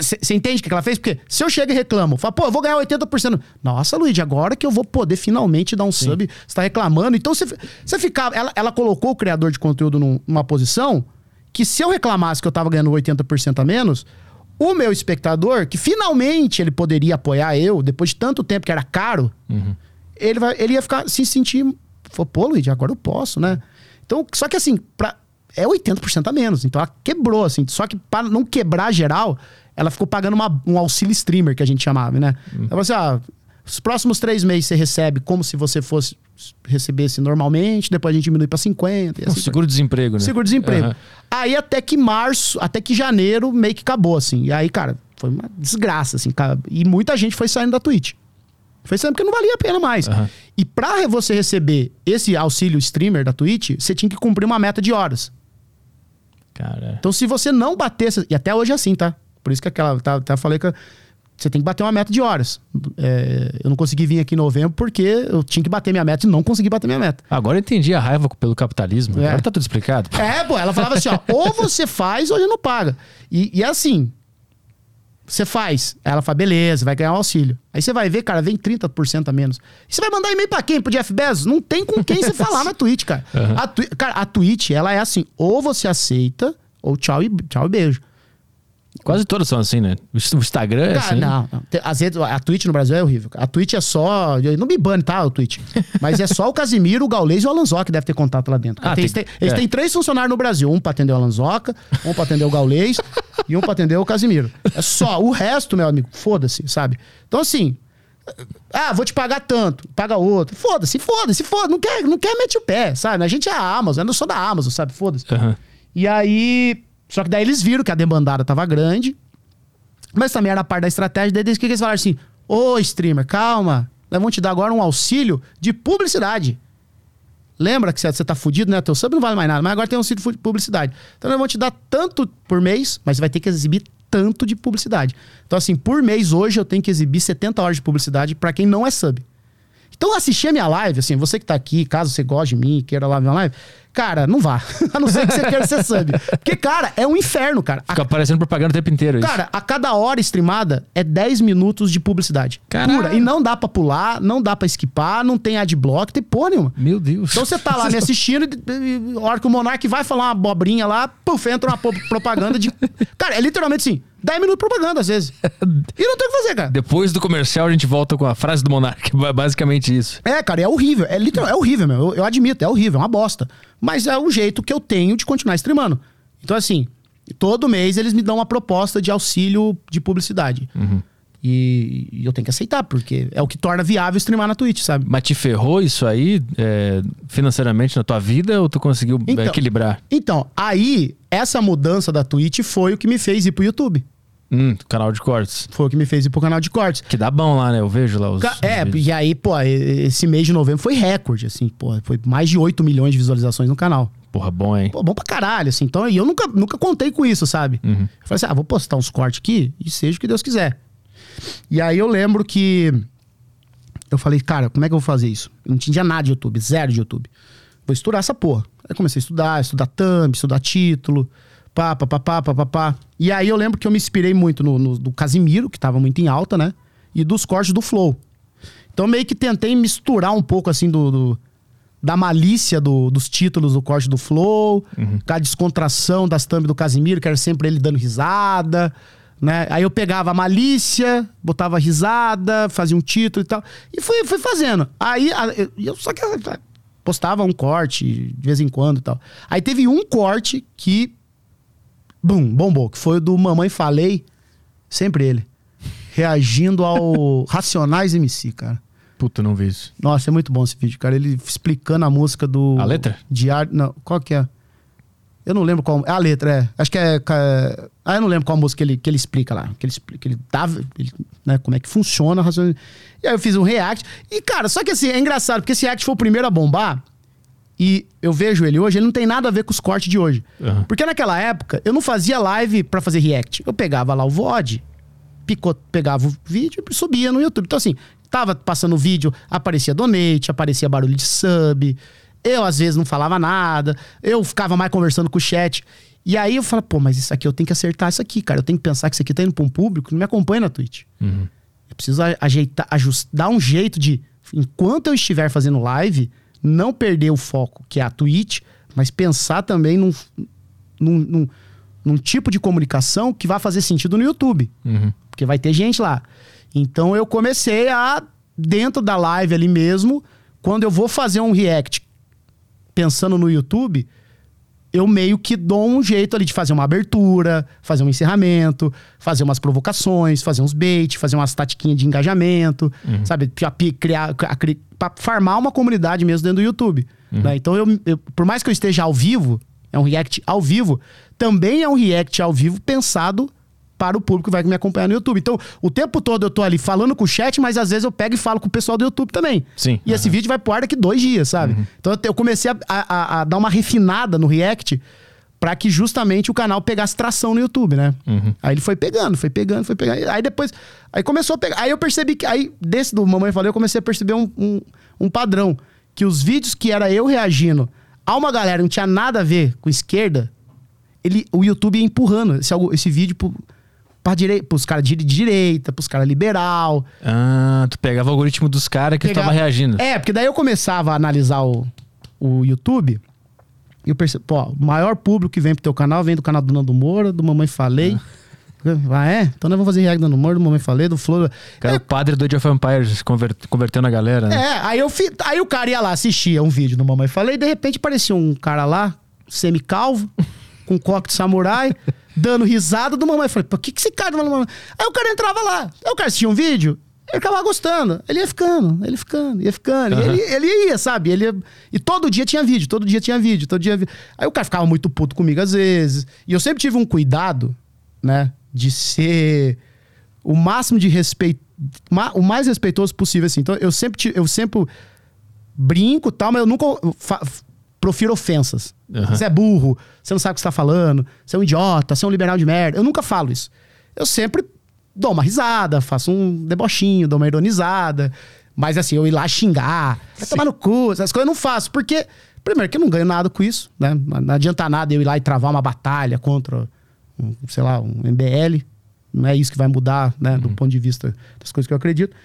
[0.01, 0.99] Você entende o que ela fez?
[0.99, 3.41] Porque se eu chego e reclamo, falo, pô, eu vou ganhar 80%.
[3.63, 7.17] Nossa, Luigi, agora que eu vou poder finalmente dar um sub, você tá reclamando.
[7.17, 7.47] Então você
[7.85, 8.35] você ficava.
[8.35, 11.05] Ela, ela colocou o criador de conteúdo num- numa posição
[11.53, 14.05] que se eu reclamasse que eu tava ganhando 80% a menos,
[14.59, 18.83] o meu espectador, que finalmente ele poderia apoiar eu, depois de tanto tempo que era
[18.83, 19.31] caro,
[20.17, 21.65] ele, vai, ele ia ficar se sentir.
[22.11, 23.61] Falou, pô, Luigi, agora eu posso, né?
[24.05, 25.17] Então, só que assim, pra,
[25.57, 26.65] é 80% a menos.
[26.65, 27.65] Então ela quebrou, assim.
[27.69, 29.39] Só que para não quebrar geral,
[29.77, 32.35] ela ficou pagando uma- um auxílio streamer, que a gente chamava, né?
[32.55, 33.21] Ela falou assim: ah,
[33.65, 36.17] os próximos três meses você recebe como se você fosse
[36.69, 39.23] recebesse normalmente, depois a gente diminui para 50.
[39.23, 40.21] E Um assim seguro-desemprego, né?
[40.21, 40.87] Seguro-desemprego.
[40.89, 40.97] Aham.
[41.31, 44.45] Aí até que março, até que janeiro meio que acabou, assim.
[44.45, 46.31] E aí, cara, foi uma desgraça, assim.
[46.31, 46.59] cara.
[46.71, 48.13] E muita gente foi saindo da Twitch.
[48.85, 50.07] Foi saindo porque não valia a pena mais.
[50.07, 50.29] Aham.
[50.57, 54.81] E pra você receber esse auxílio streamer da Twitch, você tinha que cumprir uma meta
[54.83, 55.33] de horas.
[56.57, 56.97] Cara.
[56.99, 58.27] Então, se você não batesse.
[58.31, 59.15] E até hoje é assim, tá?
[59.45, 60.01] Por isso que aquela.
[60.01, 60.73] Tá, até falei que
[61.37, 62.59] você tem que bater uma meta de horas.
[62.97, 66.27] É, eu não consegui vir aqui em novembro porque eu tinha que bater minha meta
[66.27, 67.23] e não consegui bater minha meta.
[67.29, 69.21] Agora eu entendi a raiva pelo capitalismo.
[69.21, 69.27] É.
[69.27, 70.09] Agora tá tudo explicado.
[70.19, 72.97] É, pô, ela falava assim, ó, ou você faz ou ele não paga.
[73.31, 74.11] E, e é assim,
[75.27, 75.97] você faz.
[76.05, 77.59] Aí ela fala, beleza, vai ganhar um auxílio.
[77.73, 79.59] Aí você vai ver, cara, vem 30% a menos.
[79.89, 80.81] E você vai mandar e-mail pra quem?
[80.81, 81.45] Pro Jeff Bezos?
[81.47, 83.25] Não tem com quem você falar na Twitch, cara.
[83.57, 87.67] A, Twi- cara, a Twitch, ela é assim, ou você aceita, ou tchau e, tchau
[87.67, 88.01] e beijo.
[89.05, 89.95] Quase todas são assim, né?
[90.13, 91.15] O o Instagram é Cara, assim.
[91.21, 91.63] não, não.
[91.85, 93.29] Às vezes, a Twitch no Brasil é horrível.
[93.35, 94.39] A Twitch é só.
[94.59, 95.59] Não me bane, tá, o Twitch.
[96.01, 98.57] Mas é só o Casimiro, o Gaulês e o Alanzoca que deve ter contato lá
[98.57, 98.83] dentro.
[98.89, 99.57] Ah, Tem- tem- tem- eles é.
[99.57, 102.97] têm três funcionários no Brasil: um pra atender o Alanzoca, um pra atender o Gaulês
[103.49, 104.51] e um pra atender o Casimiro.
[104.75, 105.21] É só.
[105.21, 106.99] O resto, meu amigo, foda-se, sabe?
[107.27, 107.77] Então, assim.
[108.73, 110.57] Ah, vou te pagar tanto, paga outro.
[110.57, 111.71] Foda-se, foda-se, foda-se.
[111.71, 113.23] Não quer, não quer mete o pé, sabe?
[113.23, 114.93] A gente é a Amazon, eu sou da Amazon, sabe?
[114.93, 115.25] Foda-se.
[115.33, 115.57] Aham.
[115.95, 116.83] E aí.
[117.09, 119.17] Só que daí eles viram que a demandada tava grande.
[120.13, 121.31] Mas também era parte da estratégia.
[121.33, 122.17] Daí eles, que que eles falaram assim?
[122.49, 123.91] Ô, streamer, calma.
[124.11, 126.59] Nós vamos te dar agora um auxílio de publicidade.
[127.59, 128.81] Lembra que você você tá fudido, né?
[128.81, 130.93] Teu sub não vale mais nada, mas agora tem um auxílio de publicidade.
[131.17, 134.47] Então nós vamos te dar tanto por mês, mas você vai ter que exibir tanto
[134.47, 135.15] de publicidade.
[135.47, 138.67] Então, assim, por mês hoje eu tenho que exibir 70 horas de publicidade para quem
[138.67, 139.23] não é sub.
[139.97, 142.83] Então, assistir a minha live, assim, você que tá aqui, caso você goste de mim,
[142.87, 143.55] queira lá ver a live,
[143.93, 144.63] cara, não vá.
[144.93, 146.13] a não ser que você queira ser sub.
[146.31, 147.83] Porque, cara, é um inferno, cara.
[147.89, 149.19] A Fica aparecendo propaganda o tempo inteiro.
[149.19, 149.27] isso.
[149.27, 152.61] Cara, a cada hora streamada é 10 minutos de publicidade.
[152.69, 152.95] Caralho.
[152.95, 153.15] Pura.
[153.15, 156.75] E não dá pra pular, não dá pra esquipar, não tem adblock, tem porra nenhuma.
[156.77, 157.31] Meu Deus.
[157.31, 160.25] Então você tá lá me assistindo e, e a hora que o Monark vai falar
[160.25, 161.79] uma abobrinha lá, puf, entra uma
[162.09, 162.71] propaganda de.
[163.17, 165.33] Cara, é literalmente assim, 10 minutos de propaganda às vezes.
[165.99, 166.71] E não tem o que fazer, cara.
[166.71, 169.11] Depois do comercial, a gente volta com a frase do Monark.
[169.25, 170.21] É basicamente isso.
[170.25, 171.07] É, cara, é horrível.
[171.09, 171.97] É literal, é horrível, meu.
[172.09, 173.49] Eu, eu admito, é horrível, é uma bosta.
[173.81, 175.99] Mas é o jeito que eu tenho de continuar streamando.
[176.45, 176.87] Então, assim,
[177.39, 180.69] todo mês eles me dão uma proposta de auxílio de publicidade.
[181.43, 184.81] E, e eu tenho que aceitar, porque é o que torna viável streamar na Twitch,
[184.81, 185.05] sabe?
[185.09, 190.01] Mas te ferrou isso aí é, financeiramente na tua vida ou tu conseguiu Então- equilibrar?
[190.11, 194.05] Então, aí, essa mudança da Twitch foi o que me fez ir pro YouTube.
[194.51, 195.69] Hum, canal de cortes.
[195.73, 197.01] Foi o que me fez ir pro canal de cortes.
[197.01, 197.81] Que dá bom lá, né?
[197.81, 198.41] Eu vejo lá os.
[198.43, 199.07] Ca- os É, vídeos.
[199.07, 202.85] e aí, pô, esse mês de novembro foi recorde, assim, pô, foi mais de 8
[202.85, 204.11] milhões de visualizações no canal.
[204.31, 204.91] Porra, bom, hein?
[204.91, 205.85] Pô, bom pra caralho, assim.
[205.85, 207.81] Então, e eu nunca, nunca contei com isso, sabe?
[207.83, 208.03] Uhum.
[208.03, 210.79] Eu falei assim, ah, vou postar uns cortes aqui e seja o que Deus quiser.
[211.71, 212.93] E aí eu lembro que
[214.11, 215.51] eu falei, cara, como é que eu vou fazer isso?
[215.65, 217.29] Eu não tinha nada de YouTube, zero de YouTube.
[217.87, 218.65] Vou estudar essa porra.
[218.89, 221.29] Aí comecei a estudar, estudar thumb, estudar título,
[221.77, 222.95] pá, pá, pá, pá, pá, pá.
[223.19, 226.01] E aí eu lembro que eu me inspirei muito no, no- do Casimiro, que tava
[226.01, 226.73] muito em alta, né?
[227.15, 228.17] E dos cortes do Flow.
[228.93, 231.11] Então meio que tentei misturar um pouco, assim, do...
[231.11, 231.39] do-
[232.03, 234.85] da malícia do- dos títulos do corte do Flow,
[235.27, 238.93] com a descontração das thumb do Casimiro, que era sempre ele dando risada,
[239.41, 239.67] né?
[239.71, 244.39] Aí eu pegava a malícia, botava risada, fazia um título e tal, e fui, fui
[244.39, 244.87] fazendo.
[245.01, 246.21] Aí eu, eu só que
[247.03, 249.19] postava um corte de vez em quando e tal.
[249.51, 251.13] Aí teve um corte que,
[252.27, 254.25] bum, bombou, que foi o do Mamãe Falei,
[254.91, 255.47] sempre ele,
[256.15, 258.81] reagindo ao Racionais MC, cara.
[259.19, 259.95] Puta, não vi isso.
[260.03, 261.17] Nossa, é muito bom esse vídeo, cara.
[261.17, 262.77] Ele explicando a música do.
[262.79, 263.17] A letra?
[263.31, 263.71] Diário.
[263.75, 264.47] Não, qual que é?
[265.47, 266.03] Eu não lembro qual.
[266.07, 266.69] É a letra, é.
[266.77, 267.23] Acho que é.
[268.05, 269.71] Ah, eu não lembro qual música que ele, que ele explica lá.
[269.79, 270.69] Que ele explica, que ele dá.
[270.99, 271.13] ele-
[271.47, 272.69] né, como é que funciona a razão.
[273.23, 274.05] E aí eu fiz um react.
[274.31, 277.03] E, cara, só que assim, é engraçado, porque esse react foi o primeiro a bombar.
[277.79, 280.19] E eu vejo ele hoje, ele não tem nada a ver com os cortes de
[280.19, 280.43] hoje.
[280.61, 280.85] Aham.
[280.85, 283.63] Porque naquela época, eu não fazia live pra fazer react.
[283.67, 284.83] Eu pegava lá o VOD,
[285.45, 287.67] picot, pegava o vídeo e subia no YouTube.
[287.67, 287.95] Então, assim,
[288.31, 291.97] tava passando o vídeo, aparecia donate, aparecia barulho de sub.
[292.43, 293.97] Eu, às vezes, não falava nada.
[294.23, 295.85] Eu ficava mais conversando com o chat.
[296.25, 298.59] E aí eu falo, pô, mas isso aqui eu tenho que acertar isso aqui, cara.
[298.61, 300.25] Eu tenho que pensar que isso aqui tá indo pra um público que não me
[300.25, 301.03] acompanha na Twitch.
[301.21, 301.47] Uhum.
[301.89, 304.21] Eu preciso ajeitar, ajustar, dar um jeito de,
[304.53, 306.31] enquanto eu estiver fazendo live,
[306.67, 308.61] não perder o foco, que é a Twitch,
[308.95, 310.13] mas pensar também num,
[311.01, 311.49] num, num-
[312.05, 314.71] num tipo de comunicação que vai fazer sentido no YouTube.
[314.85, 315.13] Uhum.
[315.31, 316.23] Porque vai ter gente lá.
[316.75, 318.23] Então eu comecei a,
[318.57, 320.25] dentro da live ali mesmo,
[320.63, 322.03] quando eu vou fazer um react
[322.95, 324.07] pensando no YouTube,
[324.97, 329.45] eu meio que dou um jeito ali de fazer uma abertura, fazer um encerramento, fazer
[329.45, 332.93] umas provocações, fazer uns bait, fazer umas tatiquinhas de engajamento,
[333.25, 333.49] sabe?
[333.49, 334.35] Pra pi- criar,
[334.99, 337.07] pra farmar uma comunidade mesmo dentro do YouTube.
[337.31, 337.57] né?
[337.57, 339.61] Então, eu, eu- por mais que eu esteja ao vivo,
[339.93, 341.01] é um react ao vivo,
[341.37, 343.49] também é um react ao vivo pensado
[343.99, 345.39] para o público que vai me acompanhar no YouTube.
[345.39, 348.13] Então, o tempo todo eu tô ali falando com o chat, mas às vezes eu
[348.13, 349.65] pego e falo com o pessoal do YouTube também.
[349.77, 350.01] Sim.
[350.05, 351.75] E esse vídeo vai pro ar daqui dois dias, sabe?
[351.99, 355.01] Então eu comecei a, a- a dar uma refinada no React
[355.59, 358.15] pra que justamente o canal pegasse tração no YouTube, né?
[358.63, 360.29] Aí ele foi pegando, foi pegando, foi pegando.
[360.29, 360.71] Aí depois.
[361.11, 361.81] Aí começou a pegar.
[361.81, 362.45] Aí eu percebi que.
[362.45, 364.81] Aí, desse do Mamãe Falei, eu comecei a perceber um, um,
[365.19, 365.77] um padrão.
[366.15, 367.89] Que os vídeos que era eu reagindo
[368.27, 370.53] a uma galera não tinha nada a ver com esquerda,
[371.25, 373.55] ele, o YouTube ia empurrando esse, esse vídeo pro,
[374.27, 377.05] pra direi, pros caras de direita, pros caras liberal.
[377.25, 380.03] Ah, tu pegava o algoritmo dos caras que tu Pegava- tava reagindo.
[380.03, 381.87] É, porque daí eu começava a analisar o,
[382.41, 383.21] o YouTube
[384.05, 386.61] e eu percebo, pô, o maior público que vem pro teu canal vem do canal
[386.61, 388.19] do Nando Moura, do Mamãe Falei.
[389.13, 389.43] Ah, é?
[389.43, 391.49] Então nós vamos fazer react do Nando Moura, do Mamãe Falei, do Flor.
[391.79, 394.57] Cara, o padre do Age of Empires conver- convertendo a galera, né?
[394.57, 397.55] É, aí, eu fi- aí o cara ia lá, assistia um vídeo do Mamãe Falei,
[397.55, 399.15] e de repente aparecia um cara lá,
[399.49, 400.29] semicalvo,
[400.85, 401.93] com coque de samurai,
[402.37, 403.49] dando risada do Mamãe.
[403.49, 404.67] Falei, pô, o que, que esse cara do Mamãe?
[404.99, 408.39] Aí o cara entrava lá, aí o cara assistia um vídeo, ele acabava gostando, ele
[408.41, 411.31] ia ficando, ele ia ficando, ia ficando, e ele, ele ia, sabe?
[411.31, 411.57] Ele ia-
[411.93, 413.99] e todo dia tinha vídeo, todo dia tinha vídeo, todo dia.
[414.39, 417.75] Aí o cara ficava muito puto comigo às vezes, e eu sempre tive um cuidado,
[418.23, 419.79] né, de ser
[420.45, 421.61] o máximo de respeito,
[422.35, 423.61] o mais respeitoso possível, assim.
[423.61, 424.85] Então, eu sempre, eu sempre
[425.75, 426.87] brinco e tal, mas eu nunca
[428.07, 428.95] profiro ofensas.
[429.13, 429.35] Aham.
[429.35, 432.15] Você é burro, você não sabe o que você tá falando, você é um idiota,
[432.15, 432.99] você é um liberal de merda.
[432.99, 433.69] Eu nunca falo isso.
[434.15, 434.65] eu sempre
[435.15, 438.33] dou uma risada, faço um debochinho, dou uma ironizada.
[438.77, 441.91] Mas assim, eu ir lá xingar, vai tomar no cu, essas coisas eu não faço.
[441.91, 442.25] Porque,
[442.63, 444.15] primeiro, que eu não ganho nada com isso, né?
[444.15, 446.89] Não adianta nada eu ir lá e travar uma batalha contra,
[447.43, 448.85] um, sei lá, um MBL.
[449.35, 450.59] Não é isso que vai mudar, né?
[450.59, 452.37] Do ponto de vista das coisas que eu acredito.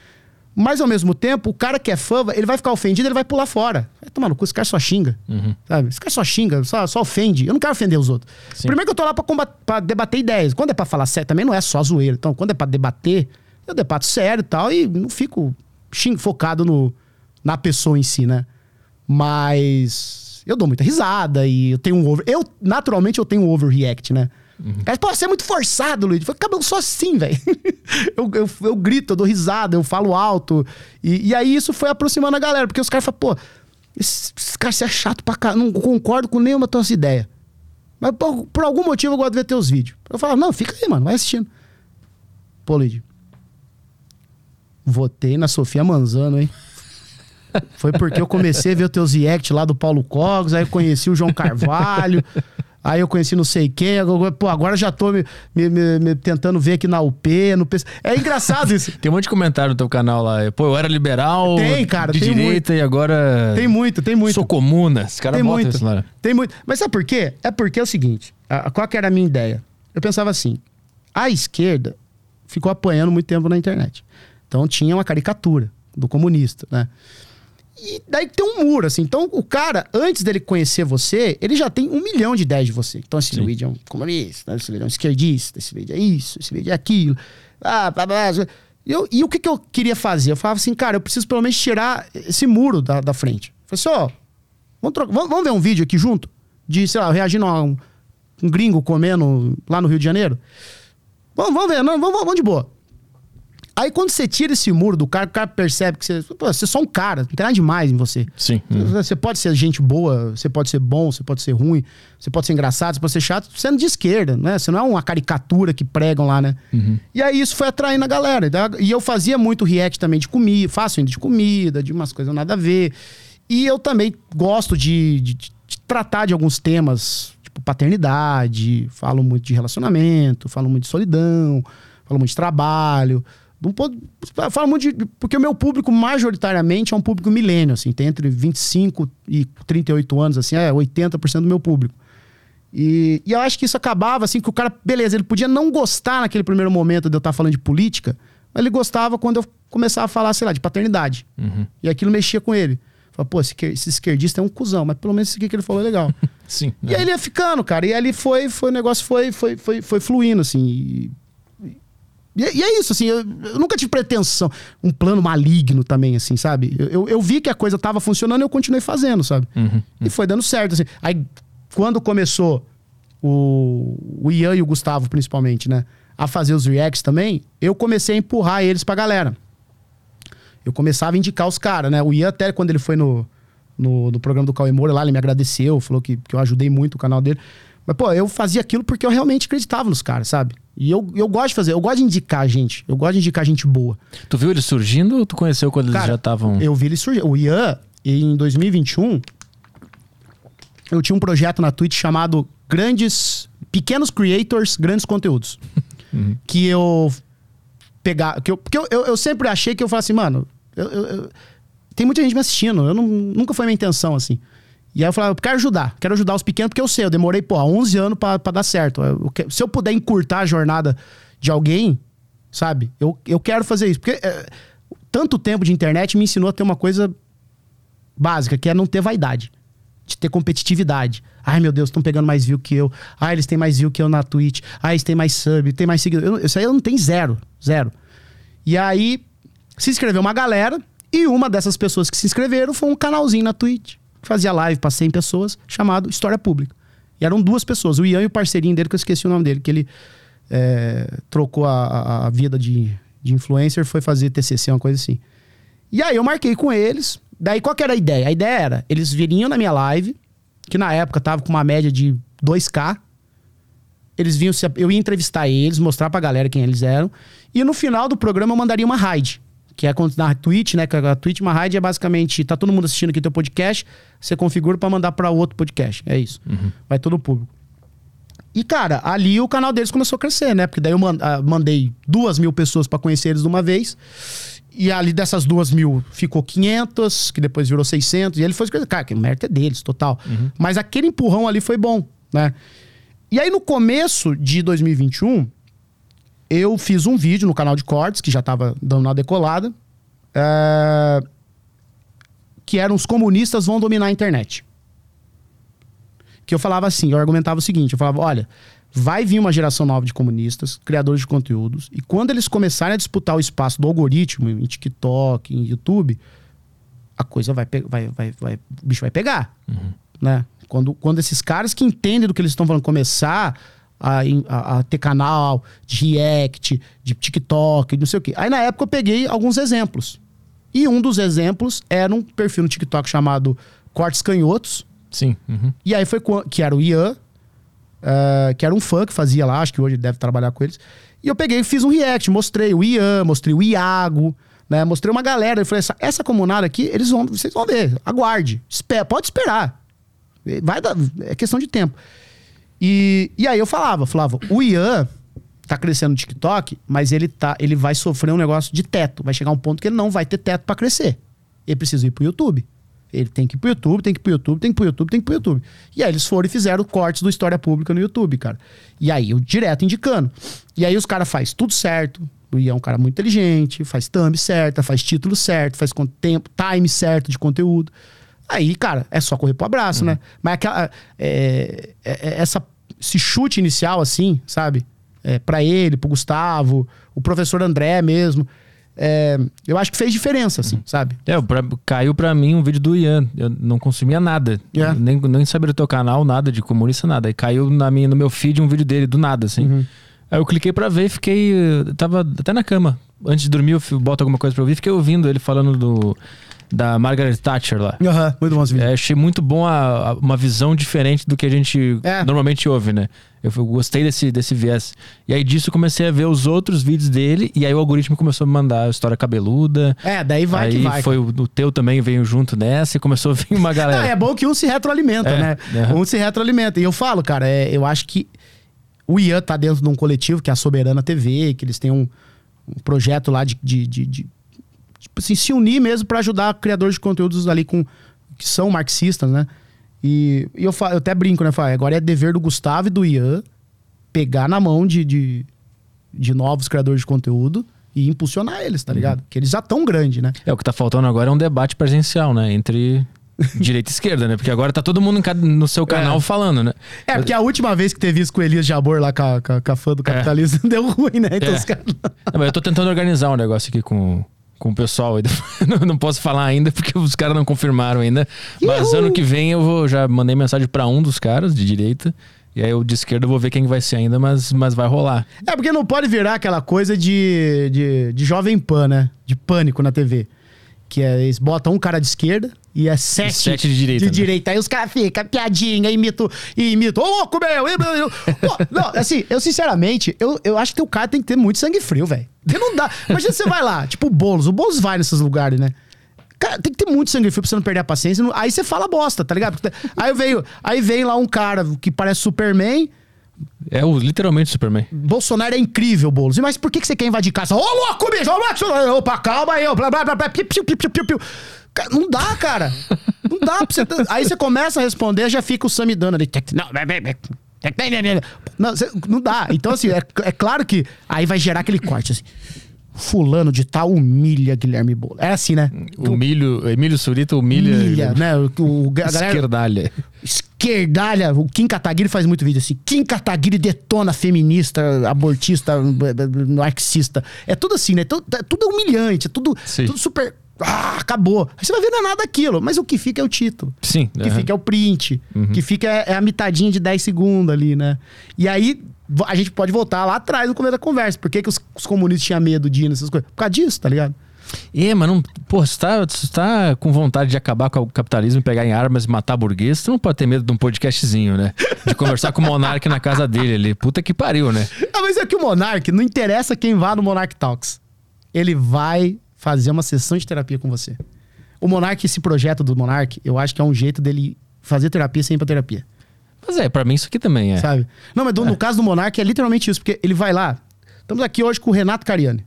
[0.53, 3.23] Mas ao mesmo tempo, o cara que é fã, ele vai ficar ofendido, ele vai
[3.23, 3.89] pular fora.
[4.01, 5.17] Vai tomar no cu, esse cara só xinga.
[5.65, 5.87] Sabe?
[5.89, 7.47] Esse cara só xinga, só, só ofende.
[7.47, 8.29] Eu não quero ofender os outros.
[8.53, 8.67] Sim.
[8.67, 10.53] Primeiro que eu tô lá pra, combat- pra debater ideias.
[10.53, 12.15] Quando é pra falar sério, também não é só zoeira.
[12.15, 13.29] Então, quando é pra debater,
[13.65, 15.55] eu debato sério e tal, e não fico
[15.89, 16.93] xing, focado no,
[17.41, 18.45] na pessoa em si, né?
[19.07, 22.25] Mas eu dou muita risada e eu tenho um over.
[22.27, 24.29] Eu, naturalmente, eu tenho um overreact, né?
[24.85, 26.21] Cara, pô, você é muito forçado, Luiz.
[26.21, 27.37] Eu falei, cara, eu sou assim, velho.
[28.15, 30.65] eu, eu, eu grito, eu dou risada, eu falo alto.
[31.03, 33.35] E, e aí isso foi aproximando a galera, porque os caras falam, pô,
[33.97, 37.27] esse, esse cara você é chato pra caralho, não concordo com nenhuma tua ideia.
[37.99, 39.97] Mas por, por algum motivo eu gosto de ver teus vídeos.
[40.09, 41.47] Eu falo, não, fica aí, mano, vai assistindo.
[42.65, 43.01] Pô, Luiz,
[44.85, 46.49] votei na Sofia Manzano, hein?
[47.77, 51.09] Foi porque eu comecei a ver os teus react lá do Paulo Cogos, aí conheci
[51.09, 52.23] o João Carvalho,
[52.83, 55.23] aí eu conheci não sei quem, agora, pô, agora já tô me,
[55.55, 57.27] me- me- me tentando ver aqui na UP,
[57.57, 57.85] no PC.
[58.03, 58.91] É engraçado isso.
[58.99, 60.51] Tem um monte de comentário no teu canal lá.
[60.51, 64.33] Pô, eu era liberal, Tem, cara, de tem direita e agora Tem muito, tem muito.
[64.35, 65.01] sou comuna.
[65.03, 65.75] Esse cara Tem bota muito.
[65.75, 66.03] isso lá.
[66.21, 66.53] Tem muito.
[66.65, 67.33] Mas sabe por quê?
[67.43, 69.63] É porque é o seguinte: a- qual que era a minha ideia?
[69.93, 70.57] Eu pensava assim:
[71.13, 71.95] a esquerda
[72.47, 74.03] ficou apanhando muito tempo na internet.
[74.47, 76.87] Então tinha uma caricatura do comunista, né?
[77.79, 79.01] E daí tem um muro, assim.
[79.01, 82.71] Então o cara, antes dele conhecer você, ele já tem um milhão de ideias de
[82.71, 82.99] você.
[82.99, 83.45] Então esse Sim.
[83.45, 86.71] vídeo é um comunista, esse vídeo é um esquerdista, esse vídeo é isso, esse vídeo
[86.71, 87.15] é aquilo.
[87.59, 88.47] Ah, blá, blá, blá.
[88.85, 90.31] E eu- e o que, que eu queria fazer?
[90.31, 93.53] Eu falava assim, cara, eu preciso pelo menos tirar esse muro da, da frente.
[93.71, 94.21] Eu falei assim, ó,
[94.81, 96.27] Vamos, trocar- vamos- vamos ver um vídeo aqui junto?
[96.67, 97.77] De, sei lá, reagindo a um,
[98.41, 100.39] um gringo comendo lá no Rio de Janeiro?
[101.35, 102.67] Vamos, vamos ver, não, vamos, vamos de boa.
[103.81, 106.65] Aí quando você tira esse muro do cara, o cara percebe que você, pô, você
[106.65, 108.25] é só um cara, não tem nada demais em você.
[108.37, 108.61] Sim.
[108.69, 108.85] Uhum.
[108.91, 111.83] Você pode ser gente boa, você pode ser bom, você pode ser ruim,
[112.19, 114.59] você pode ser engraçado, você pode ser chato, sendo de esquerda, né?
[114.59, 116.55] Você não é uma caricatura que pregam lá, né?
[117.15, 118.49] E aí isso foi atraindo a galera.
[118.79, 122.33] E eu fazia muito react também de comida, faço ainda de comida, de umas coisas
[122.35, 122.93] nada a ver.
[123.49, 125.51] E eu também gosto de, de- de
[125.87, 131.63] tratar de alguns temas, tipo paternidade, falo muito de relacionamento, falo muito de solidão,
[132.05, 133.23] falo muito de trabalho.
[133.63, 133.97] Um ponto-
[134.49, 135.05] falo muito de.
[135.19, 140.19] Porque o meu público, majoritariamente, é um público milênio, assim, tem entre 25 e 38
[140.19, 141.93] anos, assim, é 80% do meu público.
[142.73, 145.69] E, e eu acho que isso acabava, assim, que o cara, beleza, ele podia não
[145.71, 148.17] gostar naquele primeiro momento de eu estar falando de política,
[148.53, 151.25] mas ele gostava quando eu começava a falar, sei lá, de paternidade.
[151.83, 152.79] E aquilo mexia com ele.
[153.11, 155.63] Falei, pô, esse, esse esquerdista é um cuzão, mas pelo menos isso aqui que ele
[155.63, 156.13] falou é legal.
[156.47, 156.73] Sim.
[156.81, 157.85] E aí ele ia ficando, cara.
[157.85, 160.65] E ali foi, foi o negócio foi, foi, foi, foi fluindo, assim.
[160.65, 161.11] E,
[162.35, 164.49] e- e é isso, assim, eu, eu nunca tive pretensão,
[164.83, 166.75] um plano maligno também, assim, sabe?
[166.79, 169.47] Eu, eu, eu vi que a coisa tava funcionando e eu continuei fazendo, sabe?
[169.99, 170.83] E foi dando certo, assim.
[171.01, 171.21] Aí,
[171.75, 172.65] quando começou
[173.21, 175.85] o, o Ian e o Gustavo, principalmente, né?
[176.17, 179.35] A fazer os reacts também, eu comecei a empurrar eles pra galera.
[180.65, 182.01] Eu começava a indicar os caras, né?
[182.03, 183.25] O Ian, até quando ele foi no,
[183.77, 186.69] no, no programa do Cauê Moura lá, ele me agradeceu, falou que, que eu ajudei
[186.69, 187.39] muito o canal dele.
[187.85, 190.53] Mas, pô, eu fazia aquilo porque eu realmente acreditava nos caras, sabe?
[190.75, 192.83] E eu, eu gosto de fazer, eu gosto de indicar gente.
[192.87, 193.97] Eu gosto de indicar gente boa.
[194.29, 196.61] Tu viu eles surgindo ou tu conheceu quando eles Cara, já estavam.
[196.61, 197.21] Eu vi ele surgir.
[197.25, 199.21] O Ian, em 2021,
[200.91, 203.49] eu tinha um projeto na Twitch chamado Grandes.
[203.71, 205.59] Pequenos Creators, Grandes Conteúdos.
[206.45, 207.09] Que eu
[208.03, 208.41] pegar.
[208.41, 210.45] Que eu, porque eu, eu, eu sempre achei que eu falava assim, mano,
[210.75, 211.29] eu- eu- eu-
[211.95, 212.81] tem muita gente me assistindo.
[212.85, 214.37] Eu não, nunca foi minha intenção, assim.
[214.93, 217.09] E aí eu falava, eu quero ajudar, quero ajudar os pequenos, porque eu sei, eu
[217.09, 219.01] demorei, pô, 11 anos pra dar certo.
[219.01, 220.97] Eu que- se eu puder encurtar a jornada
[221.39, 221.97] de alguém,
[222.51, 222.91] sabe?
[222.99, 223.99] Eu, eu quero fazer isso.
[223.99, 224.45] Porque é,
[225.11, 227.09] tanto tempo de internet me ensinou a ter uma coisa
[228.17, 229.51] básica, que é não ter vaidade.
[230.05, 231.23] De ter competitividade.
[231.45, 232.91] Ai, meu Deus, estão pegando mais view que eu.
[233.19, 234.59] Ai, eles têm mais view que eu na Twitch.
[234.81, 236.39] Ai, eles têm mais sub, tem mais seguidor.
[236.39, 237.37] Eu- Isso aí eu não tenho zero.
[237.63, 237.91] Zero.
[238.65, 239.23] E aí,
[239.77, 240.79] se inscreveu uma galera.
[241.13, 243.95] E uma dessas pessoas que se inscreveram foi um canalzinho na Twitch.
[244.23, 246.75] Fazia live pra 100 pessoas, chamado História Pública.
[247.19, 247.99] E eram duas pessoas.
[247.99, 249.59] O Ian e o parceirinho dele, que eu esqueci o nome dele.
[249.59, 249.87] Que ele
[250.49, 252.91] é, trocou a, a- vida de,
[253.23, 255.19] de influencer, foi fazer TCC, uma coisa assim.
[255.91, 257.19] E aí eu marquei com eles.
[257.39, 258.27] Daí qual que era a ideia?
[258.27, 260.15] A ideia era, eles viriam na minha live,
[260.69, 262.97] que na época tava com uma média de 2K.
[264.17, 267.09] Eles vinham, eu ia entrevistar eles, mostrar pra galera quem eles eram.
[267.53, 269.41] E no final do programa eu mandaria uma raid.
[269.75, 270.85] Que é na Twitch, né?
[270.85, 273.85] que A Twitch, uma raid é basicamente, tá todo mundo assistindo aqui teu podcast,
[274.19, 276.03] você configura pra mandar pra outro podcast.
[276.05, 276.41] É isso.
[276.87, 277.51] Vai todo o público.
[278.53, 280.67] E, cara, ali o canal deles começou a crescer, né?
[280.67, 283.97] Porque daí eu ah, mandei duas mil pessoas pra conhecer eles de uma vez.
[284.73, 288.39] E ali dessas duas mil ficou 500, que depois virou 600.
[288.39, 288.67] E ele foi...
[288.67, 290.19] Cara, que mérito é deles, total.
[290.57, 292.53] Mas aquele empurrão ali foi bom, né?
[293.31, 295.49] E aí no começo de 2021,
[296.53, 299.73] eu fiz um vídeo no canal de cortes, que já tava dando uma decolada.
[300.33, 301.19] é,
[302.65, 304.63] Que eram os comunistas vão dominar a internet
[306.51, 308.49] que eu falava assim, eu argumentava o seguinte, eu falava, olha,
[308.91, 312.97] vai vir uma geração nova de comunistas, criadores de conteúdos, e quando eles começarem a
[312.97, 316.19] disputar o espaço do algoritmo em TikTok, em YouTube,
[317.17, 319.55] a coisa vai, vai, vai, vai o bicho vai pegar,
[320.19, 320.45] né?
[320.67, 323.57] Quando, quando esses caras que entendem do que eles estão falando começar
[324.01, 328.33] a, a- a ter canal de react, de TikTok, não sei o quê.
[328.35, 330.19] Aí na época eu peguei alguns exemplos.
[330.73, 333.57] E um dos exemplos era um perfil no TikTok chamado
[333.93, 335.35] Cortes Canhotos, Sim.
[335.47, 335.73] uhum.
[335.85, 337.15] e aí foi que era o Ian,
[338.01, 340.79] eh, que era um fã que fazia lá, acho que hoje deve trabalhar com eles.
[341.23, 344.33] E eu peguei e fiz um react, mostrei o Ian, mostrei o Iago,
[344.69, 344.83] né?
[344.85, 345.61] Mostrei uma galera.
[345.61, 349.79] Eu falei, essa, essa comunada aqui, eles vão, vocês vão ver, aguarde, espera, pode esperar.
[350.63, 351.93] Vai dar, é questão de tempo.
[352.81, 355.07] E, e aí eu falava, falava, o Ian
[355.67, 359.23] tá crescendo no TikTok, mas ele tá, ele vai sofrer um negócio de teto.
[359.23, 361.17] Vai chegar um ponto que ele não vai ter teto pra crescer.
[361.67, 362.65] Ele precisa ir pro YouTube.
[363.13, 364.85] Ele tem que ir pro YouTube, tem que ir pro YouTube, tem que ir pro
[364.85, 365.61] YouTube, tem que ir pro YouTube.
[365.95, 368.57] E aí eles foram e fizeram cortes do História Pública no YouTube, cara.
[368.99, 370.31] E aí eu direto indicando.
[370.75, 372.27] E aí os caras faz tudo certo.
[372.53, 376.49] O Ian é um cara muito inteligente, faz thumb certa, faz título certo, faz tempo,
[376.55, 377.91] time certo de conteúdo.
[378.47, 380.19] Aí, cara, é só correr pro abraço, né?
[380.43, 382.61] Mas aquela, é, é- é- essa,
[383.01, 384.85] esse chute inicial, assim, sabe?
[385.23, 388.47] É, para ele, pro Gustavo, o professor André mesmo.
[388.97, 391.15] é, eu acho que fez diferença, assim, sabe?
[391.25, 393.27] É, pra- caiu pra mim um vídeo do Ian.
[393.37, 394.59] Eu não consumia nada.
[394.75, 394.93] É.
[394.93, 397.29] Nem, nem sabia do teu canal, nada de comunista, nada.
[397.29, 399.65] E caiu na minha, no meu feed um vídeo dele, do nada, assim.
[399.65, 399.85] Uhum.
[400.29, 401.53] Aí eu cliquei pra ver e fiquei.
[401.53, 402.97] eh, Tava até na cama.
[403.25, 404.75] Antes de dormir, eu boto alguma coisa pra ouvir.
[404.75, 406.17] Fiquei ouvindo ele falando do.
[406.71, 407.97] Da Margaret Thatcher lá.
[408.01, 408.87] Aham, muito bom esse vídeo.
[408.87, 412.23] É, achei muito bom a, a- uma visão diferente do que a gente É.
[412.23, 413.07] normalmente ouve, né?
[413.43, 414.93] Eu, eu gostei desse, desse viés.
[415.27, 418.15] E aí disso eu comecei a ver os outros vídeos dele, e aí o algoritmo
[418.15, 419.97] começou a me mandar a história cabeluda.
[420.03, 421.01] É, daí vai aí que vai.
[421.01, 424.07] foi o, o teu também veio junto nessa e começou a vir uma Não, galera.
[424.07, 425.57] é bom que um se retroalimenta, É, né?
[425.83, 425.95] aham.
[425.95, 426.79] Um se retroalimenta.
[426.79, 428.27] E eu falo, cara, é, eu acho que
[429.07, 431.91] o Ian tá dentro de um coletivo que é a Soberana TV, que eles têm
[431.91, 432.07] um,
[432.67, 434.27] um projeto lá de, de, de- de-
[435.01, 437.83] tipo assim, se unir mesmo pra ajudar criadores de conteúdos ali com
[438.37, 439.45] que são marxistas, né?
[440.03, 441.51] E, e eu, eu até brinco, né?
[441.51, 443.43] Falo, agora é dever do Gustavo e do Ian
[444.13, 445.45] pegar na mão de, de,
[446.13, 449.21] de novos criadores de conteúdo e impulsionar eles, tá ligado?
[449.29, 450.31] Que eles já tão grande, né?
[450.45, 452.51] É, o que tá faltando agora é um debate presencial, né?
[452.51, 453.05] Entre
[453.59, 454.37] direita e esquerda, né?
[454.37, 456.73] Porque agora tá todo mundo no seu canal falando, né?
[457.05, 459.41] É, porque a última vez que teve isso com o Elias Jabor lá com a,
[459.61, 461.29] com a- fã do capitalismo deu ruim, né?
[461.33, 461.55] Então É.
[461.57, 461.85] os caras.
[461.85, 464.23] Não, mas eu tô tentando organizar um negócio aqui com,
[464.61, 465.15] com o pessoal.
[465.87, 468.27] não, posso falar ainda porque os caras não confirmaram ainda.
[468.61, 468.99] Mas Uhul!
[468.99, 472.13] ano que vem eu vou já mandei mensagem pra um dos caras de direita.
[472.55, 474.87] E aí eu de esquerda eu vou ver quem vai ser ainda, mas, mas vai
[474.87, 475.25] rolar.
[475.47, 479.09] É, porque não pode virar aquela coisa de, de, de jovem pan, né?
[479.25, 480.27] De pânico na TV.
[480.87, 484.05] Que é, eles botam um cara de esquerda e é sete, sete de direita, De
[484.05, 484.11] né?
[484.11, 484.51] direita.
[484.51, 487.01] Aí os caras ficam, piadinha, imito, e imito.
[487.01, 487.67] Ô, louco, meu!
[487.67, 491.19] e- meu, eu- Pô, não, assim, eu sinceramente, eu, eu acho que o cara tem
[491.21, 492.27] que ter muito sangue frio, velho.
[492.43, 492.89] Porque não dá.
[493.09, 494.47] Imagina você vai lá, tipo o Boulos.
[494.47, 495.69] O Boulos vai nesses lugares, né?
[496.39, 498.25] Cara, tem que ter muito sangue frio pra você não perder a paciência.
[498.33, 499.59] Aí você fala bosta, tá ligado?
[499.95, 502.89] Aí veio, aí vem lá um cara que parece Superman.
[503.69, 504.87] É o literalmente Superman.
[504.91, 506.39] Bolsonaro é incrível, Boulos.
[506.39, 507.55] Mas por que, que você quer invadir casa?
[507.55, 508.31] Ô, louco, bicho!
[508.31, 508.97] Ô, louco!
[508.97, 509.65] Opa, calma aí.
[509.75, 511.19] Blá, blá, blá, blá, piu, piu, piu, piu, piu,
[511.91, 512.73] Não dá, cara.
[513.29, 513.81] Não dá pra você...
[514.09, 516.29] Aí você começa a responder, já fica o Samidana ali.
[516.53, 516.69] Não,
[518.61, 519.47] não, você- não dá.
[519.51, 522.21] Então, assim, é, é claro que aí vai gerar aquele corte, assim.
[522.93, 525.17] Fulano de tal humilha Guilherme Boulos.
[525.19, 525.71] É assim, né?
[525.97, 527.73] O milho, Emílio Surita humilha.
[527.73, 528.35] Humilha, né?
[528.37, 529.91] O, o, a galera, Esquerdalha.
[530.21, 531.33] esquerdalha.
[531.33, 532.77] O Kim Kataguiri faz muito vídeo assim.
[532.85, 535.73] Kim Kataguiri detona feminista, abortista,
[536.47, 537.23] marxista.
[537.47, 538.03] É tudo assim, né?
[538.03, 539.85] Tudo, é tudo humilhante, é tudo, Sim.
[539.85, 540.35] tudo super.
[540.65, 541.49] Ah, acabou.
[541.57, 542.61] Aí você vai ver não é nada daquilo.
[542.61, 543.73] Mas o que fica é o título.
[543.81, 544.09] Sim.
[544.15, 544.37] O que aham.
[544.37, 545.21] fica é o print.
[545.35, 545.43] Uhum.
[545.43, 547.97] O que fica é, é a mitadinha de 10 segundos ali, né?
[548.37, 548.81] E aí
[549.25, 551.17] a gente pode voltar lá atrás no começo da conversa.
[551.17, 553.29] Por que, que os, os comunistas tinham medo de ir nessas coisas?
[553.29, 554.15] Por causa disso, tá ligado?
[554.73, 555.21] É, mas não.
[555.47, 559.05] Pô, você tá, você tá com vontade de acabar com o capitalismo, pegar em armas
[559.05, 561.53] e matar burguês, você não pode ter medo de um podcastzinho, né?
[561.85, 563.75] De conversar com o Monark na casa dele ali.
[563.75, 564.67] Puta que pariu, né?
[564.93, 567.79] Ah, mas é que o Monark, não interessa quem vá no Monark Talks.
[568.33, 570.95] Ele vai fazer uma sessão de terapia com você.
[571.59, 575.23] O Monark, esse projeto do Monark, eu acho que é um jeito dele fazer terapia
[575.23, 575.83] sem ir pra terapia.
[576.45, 577.57] Mas é, pra mim isso aqui também é.
[577.57, 577.87] sabe?
[578.15, 580.59] Não, mas do- no caso do Monark é literalmente isso, porque ele vai lá.
[580.99, 582.45] Estamos aqui hoje com o Renato Cariani.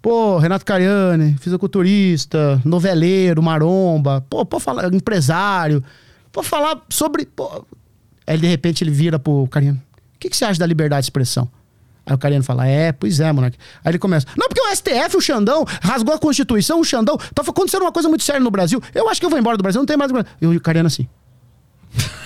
[0.00, 5.82] Pô, Renato Cariani, fisiculturista, noveleiro, maromba, pô, pode falar, empresário,
[6.30, 7.26] pode falar sobre.
[7.26, 7.64] Pô.
[8.24, 9.78] Aí de repente ele vira pro Cariani.
[10.14, 11.48] O que, que você acha da liberdade de expressão?
[12.04, 13.56] Aí o Cariano fala, é, pois é, Monark.
[13.84, 17.42] Aí ele começa, não, porque o STF, o Xandão, rasgou a Constituição, o Xandão, tá
[17.46, 18.82] acontecendo uma coisa muito séria no Brasil.
[18.94, 20.10] Eu acho que eu vou embora do Brasil, não tem mais...
[20.40, 21.06] E o Cariano assim...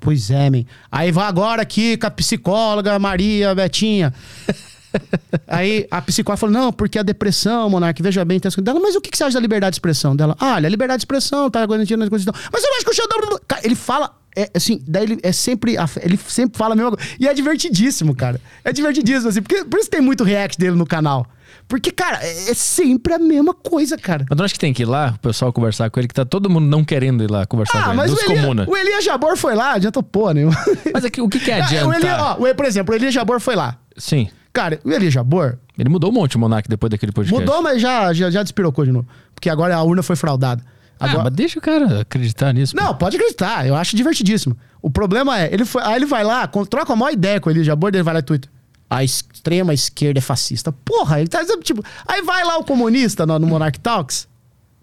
[0.00, 0.64] Pois é, man.
[0.90, 4.14] Aí vai agora aqui com a psicóloga Maria Betinha.
[5.46, 8.80] Aí a psicóloga falou: não, porque a depressão, Monark, veja bem, tem as coisas dela,
[8.80, 10.34] mas o que que você acha da liberdade de expressão dela?
[10.40, 12.48] Ah, olha, a liberdade de expressão, tá garantindo na Constituição.
[12.50, 13.40] Mas eu acho que o Xandão.
[13.62, 14.16] Ele fala.
[14.36, 15.76] É, assim, daí ele é sempre.
[16.02, 17.10] Ele sempre fala a mesma coisa.
[17.18, 18.40] E é divertidíssimo, cara.
[18.64, 19.42] É divertidíssimo, assim.
[19.42, 21.26] Porque, por isso tem muito react dele no canal.
[21.66, 24.24] Porque, cara, é, é sempre a mesma coisa, cara.
[24.28, 26.24] Mas não acha que tem que ir lá, o pessoal conversar com ele, que tá
[26.24, 28.66] todo mundo não querendo ir lá conversar com Ah, ele, mas dos o comuna.
[28.68, 30.56] o Elias Jabor foi lá, adiantou porra nenhuma.
[30.92, 32.40] Mas aqui, o que que é Ah, o Elias, adiantar?
[32.40, 33.76] ó, o- por exemplo, o Elias Jabor foi lá.
[33.96, 34.28] Sim.
[34.52, 37.38] Cara, o Elias Jabor Ele mudou um monte o Monark depois daquele podcast.
[37.40, 39.06] mudou, mas já, já, já despirocou de novo.
[39.34, 40.62] Porque agora a urna foi fraudada.
[41.00, 41.24] Ah, Agora...
[41.24, 42.76] mas deixa o cara acreditar nisso.
[42.76, 42.82] pô.
[42.82, 44.56] Não, pode acreditar, eu acho divertidíssimo.
[44.82, 47.52] O problema é, ele foi, aí ele vai lá, troca a maior ideia com o
[47.52, 48.48] Elias Jabor, daí ele vai lá e tuita.
[48.88, 50.72] A extrema esquerda é fascista.
[50.72, 51.82] Porra, ele tá dizendo, tipo.
[52.06, 54.28] Aí vai lá o comunista no, no Monarch Talks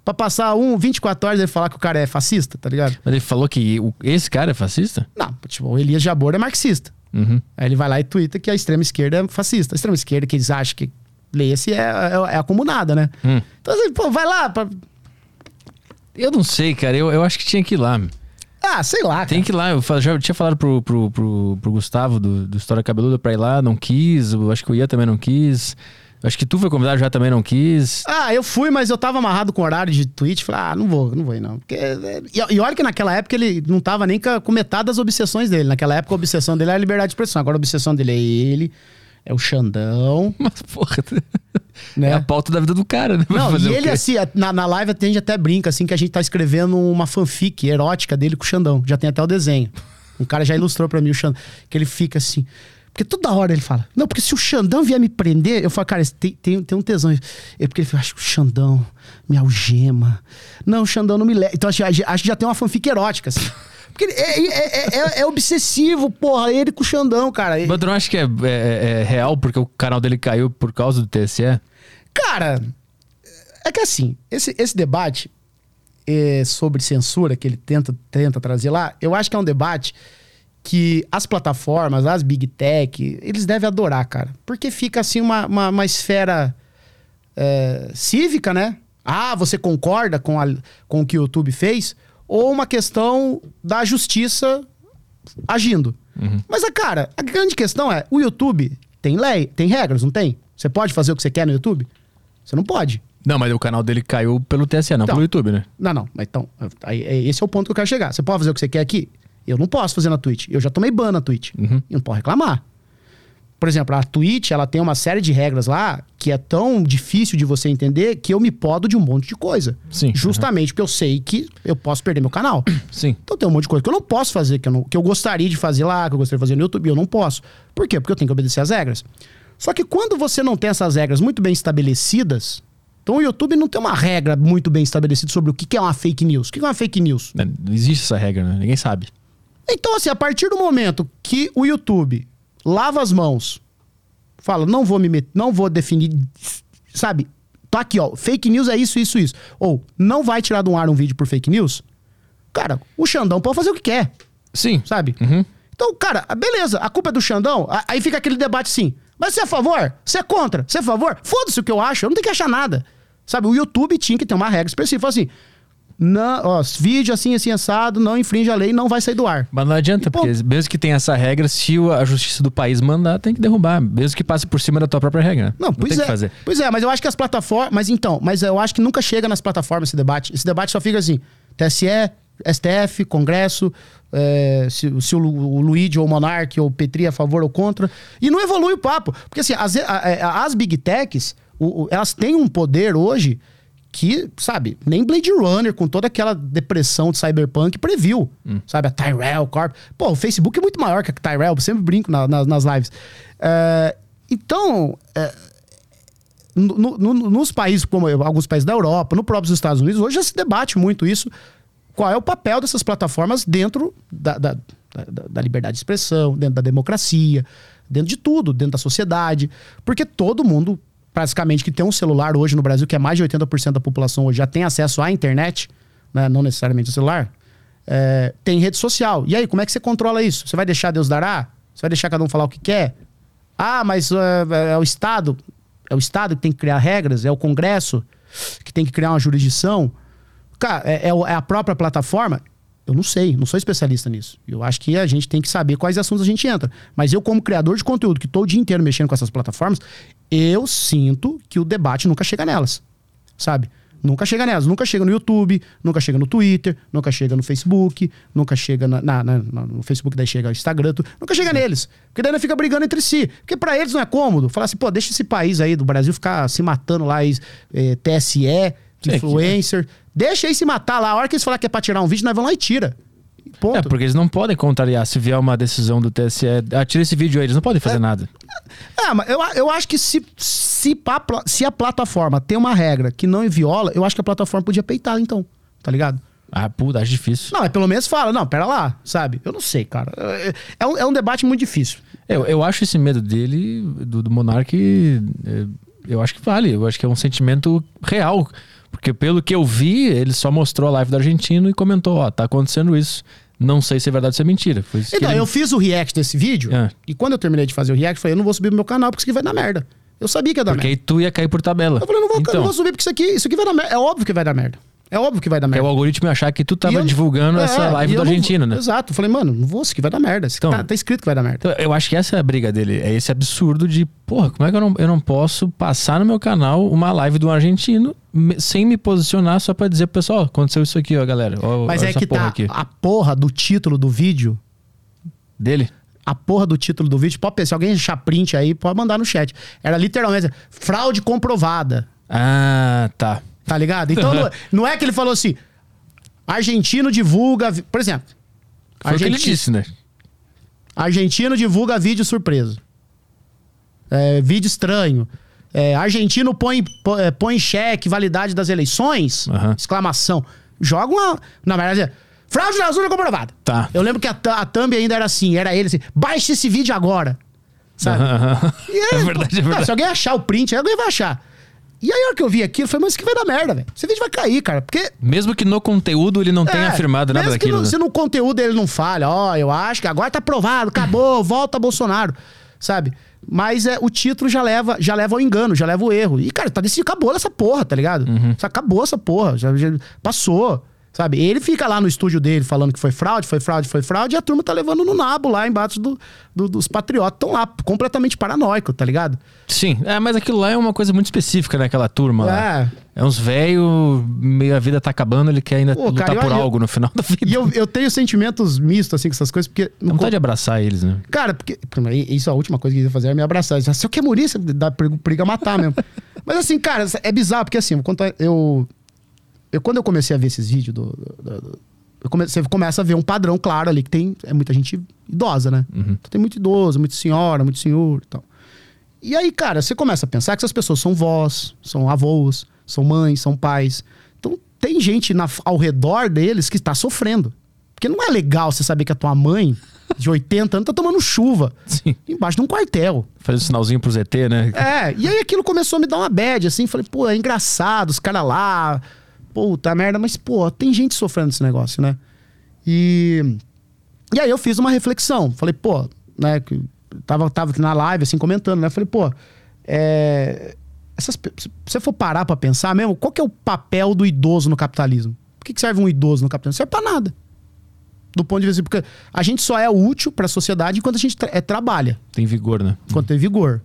[0.06, 2.98] pra passar um, 24 horas e ele falar que o cara é fascista, tá ligado?
[3.04, 5.06] Mas ele falou que o- esse cara é fascista?
[5.14, 6.94] Não, tipo, o Elias Jabor é marxista.
[7.14, 7.42] Uhum.
[7.58, 9.76] Aí ele vai lá e twitta que a extrema esquerda é fascista.
[9.76, 10.90] A extrema esquerda que eles acham que
[11.34, 13.10] lê-se é, é, é a comunada, né?
[13.26, 13.42] Hum.
[13.62, 14.50] Então, assim, pô, vai lá.
[14.50, 14.70] Pra...
[16.18, 16.98] Eu não sei, cara.
[16.98, 18.00] Eu, eu acho que tinha que ir lá.
[18.62, 19.28] Ah, sei lá, cara.
[19.28, 19.70] Tem que ir lá.
[19.70, 23.38] Eu já tinha falado pro, pro, pro, pro Gustavo do, do História Cabeluda pra ir
[23.38, 24.34] lá, não quis.
[24.34, 25.76] Eu acho que o Ian também não quis.
[26.22, 28.04] Eu acho que tu foi convidado já também não quis.
[28.08, 30.44] Ah, eu fui, mas eu tava amarrado com o horário de tweet.
[30.44, 31.60] Falei, ah, não vou, não vou ir não.
[31.60, 34.88] Porque, é, e, e olha que naquela época ele não tava nem com, com metade
[34.88, 35.70] das obsessões dele.
[35.70, 37.40] Naquela época a obsessão dele era a liberdade de expressão.
[37.40, 38.72] Agora a obsessão dele é ele,
[39.28, 41.04] é o Xandão, Mas, porra,
[41.96, 42.10] né?
[42.12, 43.26] é a pauta da vida do cara, né?
[43.28, 45.98] Vai Não, e ele, assim, na, na live a gente até brinca, assim, que a
[45.98, 48.82] gente tá escrevendo uma fanfic erótica dele com o Xandão.
[48.86, 49.70] Já tem até o desenho.
[50.18, 51.40] Um cara já ilustrou pra mim o Xandão.
[51.70, 52.46] Que ele fica assim.
[52.94, 55.86] Porque toda hora ele fala, não, porque se o Xandão vier me prender, eu falo,
[55.86, 57.12] cara, tem, tem, tem um tesão.
[57.60, 58.84] É porque ele fala, acho que o Xandão
[59.30, 60.20] me algema.
[60.66, 61.52] Não, o Xandão não me leva.
[61.54, 63.52] Então acho, acho que já tem uma fanfic erótica, assim.
[63.98, 67.56] Porque é, é, é- é- é obsessivo, porra, ele com o Xandão, cara.
[67.66, 70.72] Mas tu não acha que é, é- é real porque o canal dele caiu por
[70.72, 71.60] causa do TSE?
[72.14, 72.62] Cara,
[73.66, 75.32] é que assim, esse, esse debate
[76.06, 79.94] é, sobre censura que ele tenta, tenta trazer lá, eu acho que é um debate
[80.64, 84.30] que as plataformas, as big tech, eles devem adorar, cara.
[84.46, 86.56] Porque fica assim uma, uma, uma esfera
[87.36, 88.78] é, cívica, né?
[89.04, 90.46] Ah, você concorda com, a,
[90.88, 91.96] com o que o YouTube fez?
[92.28, 94.62] Ou uma questão da justiça
[95.48, 95.96] agindo.
[96.48, 98.72] Mas, a cara, a grande questão é: o YouTube
[99.02, 100.38] tem lei, tem regras, não tem?
[100.56, 101.86] Você pode fazer o que você quer no YouTube?
[102.44, 103.02] Você não pode.
[103.26, 105.16] Não, mas o canal dele caiu pelo TSE, não Então.
[105.16, 105.66] pelo YouTube, né?
[105.78, 106.10] Não, não.
[106.14, 106.48] Mas Então,
[106.84, 108.14] aí, é- esse é o ponto que eu quero chegar.
[108.14, 109.10] Você pode fazer o que você quer aqui?
[109.46, 110.48] Eu não posso fazer na Twitch.
[110.50, 111.52] Eu já tomei ban na Twitch.
[111.58, 111.82] Uhum.
[111.90, 112.64] E não pode reclamar.
[113.60, 117.36] Por exemplo, a Twitch, ela tem uma série de regras lá que é tão difícil
[117.38, 119.76] de você entender que eu me podo de um monte de coisa.
[119.90, 120.12] Sim.
[120.14, 122.64] Justamente porque eu sei que eu posso perder meu canal.
[122.92, 123.16] Sim.
[123.24, 124.96] Então tem um monte de coisa que eu não posso fazer, que eu, não- que
[124.96, 127.06] eu gostaria de fazer lá, que eu gostaria de fazer no YouTube, e eu não
[127.08, 127.42] posso.
[127.74, 128.00] Por quê?
[128.00, 129.04] Porque eu tenho que obedecer às regras.
[129.58, 132.62] Só que quando você não tem essas regras muito bem estabelecidas,
[133.02, 135.94] então o YouTube não tem uma regra muito bem estabelecida sobre o que é uma
[135.94, 136.50] fake news.
[136.50, 137.32] O que é uma fake news?
[137.34, 138.58] Né, Não existe essa regra, né?
[138.60, 139.08] Ninguém sabe.
[139.68, 142.28] Então, assim, a partir do momento que o YouTube
[142.68, 143.62] lava as mãos,
[144.40, 146.12] fala, não vou me meter, não vou definir,
[146.94, 147.28] sabe?
[147.72, 149.34] Tá aqui, ó, fake news é isso, isso, isso.
[149.58, 151.82] Ou não vai tirar do ar um vídeo por fake news,
[152.52, 154.12] cara, o Xandão pode fazer o que quer,
[154.54, 154.82] Sim.
[154.86, 155.16] sabe?
[155.22, 155.46] Uhum.
[155.74, 159.42] Então, cara, beleza, a culpa é do Xandão, aí fica aquele debate assim, mas você
[159.42, 159.94] é a favor?
[160.04, 160.66] Você é contra?
[160.68, 161.18] Você é a favor?
[161.24, 162.86] Foda-se o que eu acho, eu não tenho que achar nada.
[163.26, 165.30] Sabe, o YouTube tinha que ter uma regra específica, Fala assim,
[166.00, 169.48] não, ó, vídeo assim, assim, assado, não infringe a lei, não vai sair do ar.
[169.52, 172.52] Mas não adianta, E, pô- porque mesmo que tenha essa regra, se a justiça do
[172.52, 173.82] país mandar, tem que derrubar.
[173.82, 175.56] Mesmo que passe por cima da tua própria regra.
[175.58, 176.02] Não, pois tem é.
[176.04, 176.32] que fazer.
[176.46, 177.70] Pois é, mas eu acho que as plataformas.
[177.74, 180.34] Mas então, mas eu acho que nunca chega nas plataformas esse debate.
[180.34, 181.20] Esse debate só fica assim:
[181.58, 181.88] TSE,
[182.46, 183.74] STF, Congresso,
[184.12, 187.42] é, se, se o, o Luigi ou o Monark ou o Petri é a favor
[187.42, 187.90] ou contra.
[188.22, 189.14] E não evolui o papo.
[189.28, 193.40] Porque assim, as, as Big Techs, o- o- elas têm um poder hoje
[194.00, 198.30] que, sabe, nem Blade Runner, com toda aquela depressão de cyberpunk, previu.
[198.68, 199.74] Sabe, a Tyrell Corp.
[199.98, 202.64] Pô, o Facebook é muito maior que a Tyrell, eu sempre brinco na- na- nas
[202.64, 202.92] lives.
[203.40, 203.98] É,
[204.30, 204.96] então,
[206.56, 210.16] no- no- no- nos países, como alguns países da Europa, no próprio Estados Unidos, hoje
[210.16, 211.30] já se debate muito isso
[211.96, 216.56] qual é o papel dessas plataformas dentro da, da, da, da liberdade de expressão, dentro
[216.56, 217.44] da democracia,
[217.90, 219.50] dentro de tudo, dentro da sociedade.
[219.84, 220.80] Porque todo mundo,
[221.18, 224.28] praticamente, que tem um celular hoje no Brasil, que é mais de 80% da população
[224.28, 225.68] hoje, já tem acesso à internet,
[226.14, 226.30] né?
[226.30, 227.34] não necessariamente o celular,
[227.88, 229.24] é, tem rede social.
[229.26, 230.48] E aí, como é que você controla isso?
[230.48, 231.48] Você vai deixar Deus dará?
[231.74, 232.96] Você vai deixar cada um falar o que quer?
[233.58, 235.36] Ah, mas é, é o Estado.
[235.90, 238.06] É o Estado que tem que criar regras, é o Congresso
[238.64, 239.92] que tem que criar uma jurisdição.
[240.60, 242.42] Cara, é, é a própria plataforma.
[242.88, 244.40] Eu não sei, não sou especialista nisso.
[244.48, 246.72] Eu acho que a gente tem que saber quais assuntos a gente entra.
[246.96, 249.78] Mas eu, como criador de conteúdo, que estou o dia inteiro mexendo com essas plataformas,
[250.32, 252.82] eu sinto que o debate nunca chega nelas.
[253.38, 253.70] Sabe?
[254.02, 254.66] Nunca chega nelas.
[254.66, 259.02] Nunca chega no YouTube, nunca chega no Twitter, nunca chega no Facebook, nunca chega na,
[259.02, 261.90] na, na, no Facebook, daí chega o Instagram, tu, nunca chega neles.
[262.08, 263.28] Porque daí não fica brigando entre si.
[263.28, 264.48] Porque para eles não é cômodo.
[264.48, 268.46] Falar assim, pô, deixa esse país aí do Brasil ficar se matando lá, é, TSE,
[269.06, 269.84] influencer.
[269.84, 271.12] Que, Deixa aí se matar lá.
[271.12, 272.58] A hora que eles falar que é pra tirar um vídeo, nós vamos lá e
[272.58, 272.98] tira.
[273.60, 273.78] Ponto.
[273.78, 276.48] É, porque eles não podem contrariar se vier uma decisão do TSE.
[276.74, 278.28] Ah, tira esse vídeo aí, eles não podem fazer é, nada.
[279.00, 281.00] É, mas eu, eu acho que se, se,
[281.46, 284.82] se a plataforma tem uma regra que não viola, eu acho que a plataforma podia
[284.82, 285.46] peitar, então.
[285.84, 286.20] Tá ligado?
[286.52, 287.56] Ah, puta, acho difícil.
[287.56, 289.40] Não, é pelo menos fala, não, pera lá, sabe?
[289.46, 290.12] Eu não sei, cara.
[290.18, 292.00] É, é um, é um debate muito difícil.
[292.28, 294.76] Eu, eu acho esse medo dele, do, do Monark,
[295.46, 295.68] é,
[296.08, 296.72] eu acho que vale.
[296.72, 298.50] Eu acho que é um sentimento real.
[298.92, 302.32] Porque pelo que eu vi, ele só mostrou a live do argentino e comentou: ó,
[302.32, 303.24] tá acontecendo isso.
[303.60, 304.86] Não sei se é verdade ou se é mentira.
[305.14, 305.40] Então, ele...
[305.40, 306.92] eu fiz o react desse vídeo é.
[307.08, 308.76] e quando eu terminei de fazer o react, eu falei: eu não vou subir pro
[308.76, 309.86] meu canal porque isso aqui vai dar merda.
[310.20, 311.02] Eu sabia que ia dar porque merda.
[311.02, 312.00] Porque aí tu ia cair por tabela.
[312.00, 312.54] Eu falei: não vou, então.
[312.56, 313.94] não vou subir porque isso aqui, isso aqui vai dar merda.
[313.94, 314.78] É óbvio que vai dar merda.
[315.10, 315.84] É óbvio que vai dar merda.
[315.84, 318.76] É o algoritmo achar que tu tava eu, divulgando é, essa live do Argentina, não,
[318.76, 318.80] né?
[318.80, 319.12] Exato.
[319.12, 320.48] Eu falei, mano, não vou, isso aqui vai dar merda.
[320.54, 321.60] Então, tá, tá, escrito que vai dar merda.
[321.60, 323.00] Então, eu acho que essa é a briga dele.
[323.00, 326.26] É esse absurdo de, porra, como é que eu não, eu não posso passar no
[326.26, 328.16] meu canal uma live do argentino
[328.60, 331.58] sem me posicionar só pra dizer pro pessoal, aconteceu isso aqui, ó, galera.
[331.62, 332.68] Ó, Mas é que tá aqui.
[332.70, 334.60] a porra do título do vídeo.
[335.60, 335.90] Dele?
[336.28, 337.40] a porra do título do vídeo.
[337.40, 339.56] Pode pensar, se alguém achar print aí, pode mandar no chat.
[339.82, 342.06] Era literalmente fraude comprovada.
[342.30, 343.42] Ah, tá.
[343.68, 344.12] Tá ligado?
[344.12, 345.56] Então não, não, é que ele falou assim:
[346.48, 347.72] argentino divulga.
[347.92, 348.30] Por exemplo.
[349.02, 349.84] Foi o que ele disse, né?
[350.96, 352.78] Argentino divulga vídeo surpresa.
[354.10, 355.28] É, vídeo estranho.
[355.74, 356.84] É, argentino põe,
[357.20, 359.48] é, põe em xeque validade das eleições.
[359.48, 359.74] Uhum.
[359.78, 360.44] Exclamação.
[360.80, 361.40] Joga uma.
[361.66, 362.12] Na verdade,
[362.48, 363.54] fraude na urna comprovada.
[363.66, 363.90] Tá.
[363.94, 366.96] Eu lembro que a, a thumb ainda era assim: era ele assim, baixe esse vídeo
[366.96, 367.38] agora.
[367.98, 368.24] Sabe?
[368.24, 368.96] Uhum.
[368.96, 369.86] É, é, verdade, é verdade.
[369.86, 371.44] se alguém achar o print, alguém vai achar.
[372.02, 373.46] E aí, a hora que eu vi aquilo, eu falei, mas isso que vai dar
[373.46, 373.88] merda, velho.
[373.96, 374.82] Esse vídeo vai cair, cara.
[374.82, 375.12] Porque.
[375.20, 377.78] Mesmo que no conteúdo ele não é, tenha afirmado nada daquilo.
[377.78, 377.90] No, né?
[377.90, 381.42] Se no conteúdo ele não falha, ó, oh, eu acho que agora tá aprovado, acabou,
[381.44, 382.36] volta Bolsonaro.
[382.80, 383.12] Sabe?
[383.50, 386.40] Mas é, o título já leva, já leva ao engano, já leva ao erro.
[386.40, 388.30] E, cara, tá decidido, acabou essa porra, tá ligado?
[388.30, 388.56] Uhum.
[388.62, 389.58] Acabou essa porra.
[389.58, 390.86] Já, já passou.
[391.18, 391.40] Sabe?
[391.40, 394.38] Ele fica lá no estúdio dele falando que foi fraude, foi fraude, foi fraude, e
[394.38, 396.16] a turma tá levando no nabo lá embaixo do,
[396.56, 397.38] do dos patriotas.
[397.38, 399.36] Estão lá, completamente paranoico, tá ligado?
[399.68, 402.46] Sim, é, mas aquilo lá é uma coisa muito específica naquela né, turma é.
[402.46, 402.92] lá.
[403.16, 406.52] É uns velhos, meio a vida tá acabando, ele quer ainda Pô, lutar cara, por
[406.52, 407.48] eu, algo no final da vida.
[407.48, 409.92] E eu, eu tenho sentimentos mistos, assim, com essas coisas, porque...
[410.00, 411.18] Não pode abraçar eles, né?
[411.32, 411.80] Cara, porque...
[412.30, 413.82] Isso é a última coisa que eu ia fazer, é me abraçar.
[413.82, 414.94] Se eu quer morrer, você dá
[415.24, 415.96] briga matar mesmo.
[416.46, 418.00] mas assim, cara, é bizarro, porque assim,
[418.38, 418.88] eu
[419.72, 421.06] eu, quando eu comecei a ver esses vídeos do,
[421.42, 421.80] do, do
[422.30, 425.72] come, você começa a ver um padrão claro ali, que tem é muita gente idosa,
[425.72, 425.86] né?
[425.94, 426.02] Uhum.
[426.02, 428.44] Então, tem muito idoso, muita senhora, muito senhor e tal.
[429.22, 433.04] E aí, cara, você começa a pensar que essas pessoas são vós, são avós, são
[433.04, 434.04] mães, são pais.
[434.40, 437.52] Então tem gente na, ao redor deles que está sofrendo.
[437.94, 439.76] Porque não é legal você saber que a tua mãe,
[440.18, 441.74] de 80 anos, tá tomando chuva.
[441.88, 442.16] Sim.
[442.28, 443.26] Embaixo de um quartel.
[443.40, 444.72] Faz um sinalzinho pro ZT, né?
[444.76, 446.86] É, e aí aquilo começou a me dar uma bad, assim.
[446.86, 449.02] Falei, pô, é engraçado, os caras lá,
[449.58, 452.16] puta merda, mas, pô, tem gente sofrendo esse negócio, né?
[452.86, 453.58] E.
[454.32, 455.50] E aí eu fiz uma reflexão.
[455.52, 456.62] Falei, pô, né?
[457.26, 458.90] Tava, tava na live, assim, comentando, né?
[458.92, 459.34] Falei, pô,
[459.84, 460.76] é.
[461.18, 464.70] Essas, se você for parar pra pensar mesmo, qual que é o papel do idoso
[464.70, 465.36] no capitalismo?
[465.58, 466.78] Por que, que serve um idoso no capitalismo?
[466.78, 467.34] Serve pra nada.
[468.36, 468.84] Do ponto de vista.
[468.84, 469.04] Porque
[469.34, 472.20] a gente só é útil pra sociedade enquanto a gente tra é, trabalha.
[472.32, 472.96] Tem vigor, né?
[473.10, 473.82] Enquanto tem vigor.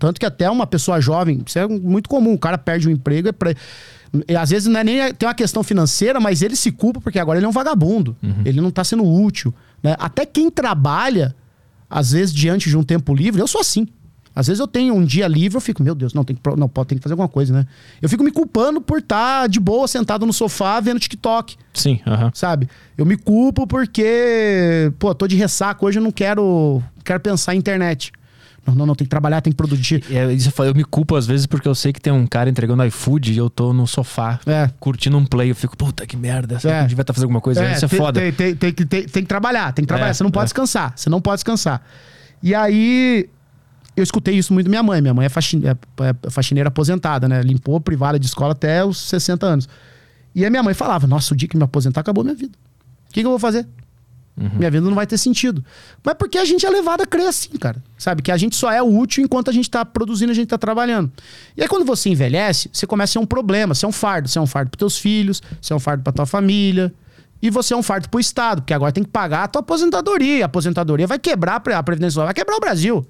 [0.00, 3.28] Tanto que até uma pessoa jovem, isso é muito comum, o cara perde um emprego,
[3.28, 3.54] é pra,
[4.38, 7.38] às vezes não é nem tem uma questão financeira, mas ele se culpa porque agora
[7.38, 8.16] ele é um vagabundo.
[8.22, 8.42] Uhum.
[8.44, 9.54] Ele não está sendo útil.
[9.82, 9.96] Né?
[9.98, 11.34] Até quem trabalha,
[11.88, 13.86] às vezes, diante de um tempo livre, eu sou assim.
[14.34, 16.68] Às vezes eu tenho um dia livre, eu fico, meu Deus, não, tem que, não
[16.68, 17.66] pode, tem que fazer alguma coisa, né?
[18.00, 21.56] Eu fico me culpando por estar tá de boa, sentado no sofá, vendo TikTok.
[21.74, 22.30] Sim, uhum.
[22.32, 22.68] Sabe?
[22.96, 27.58] Eu me culpo porque, pô, tô de ressaca hoje, eu não quero, quero pensar em
[27.58, 28.10] internet.
[28.66, 30.04] Não, não, não, tem que trabalhar, tem que produzir.
[30.08, 32.84] É, isso eu, me culpo às vezes porque eu sei que tem um cara entregando
[32.84, 34.70] iFood e eu tô no sofá É.
[34.78, 35.50] curtindo um play.
[35.50, 36.76] Eu fico, puta que merda, será É.
[36.78, 37.64] que a gente vai estar fazendo alguma coisa?
[37.72, 38.20] isso é tem, foda.
[38.20, 40.10] Tem, tem, tem, que- tem- que trabalhar, tem que trabalhar.
[40.10, 40.46] É, você não pode é.
[40.46, 40.92] descansar.
[40.94, 41.82] Você não pode descansar.
[42.40, 43.28] E aí,
[43.96, 45.00] eu escutei isso muito da minha mãe.
[45.00, 45.76] Minha mãe é, faxine- é-
[46.26, 47.42] é faxineira aposentada, né?
[47.42, 49.68] Limpou privada de escola até os 60 anos.
[50.34, 52.52] E a minha mãe falava: Nossa, o dia que me aposentar acabou minha vida.
[53.10, 53.66] O que, que eu vou fazer?
[54.34, 55.62] Minha vida não vai ter sentido.
[56.02, 57.82] Mas porque a gente é levado a crer assim, cara.
[57.98, 58.22] Sabe?
[58.22, 61.12] Que a gente só é útil enquanto a gente tá produzindo, a gente tá trabalhando.
[61.56, 64.28] E aí, quando você envelhece, você começa a ser um problema, você é um fardo.
[64.28, 66.92] Você é um fardo pros teus filhos, você é um fardo pra tua família.
[67.42, 70.44] E você é um fardo pro Estado, porque agora tem que pagar a tua aposentadoria.
[70.44, 73.06] A aposentadoria vai quebrar a Previdência Social, vai quebrar o Brasil.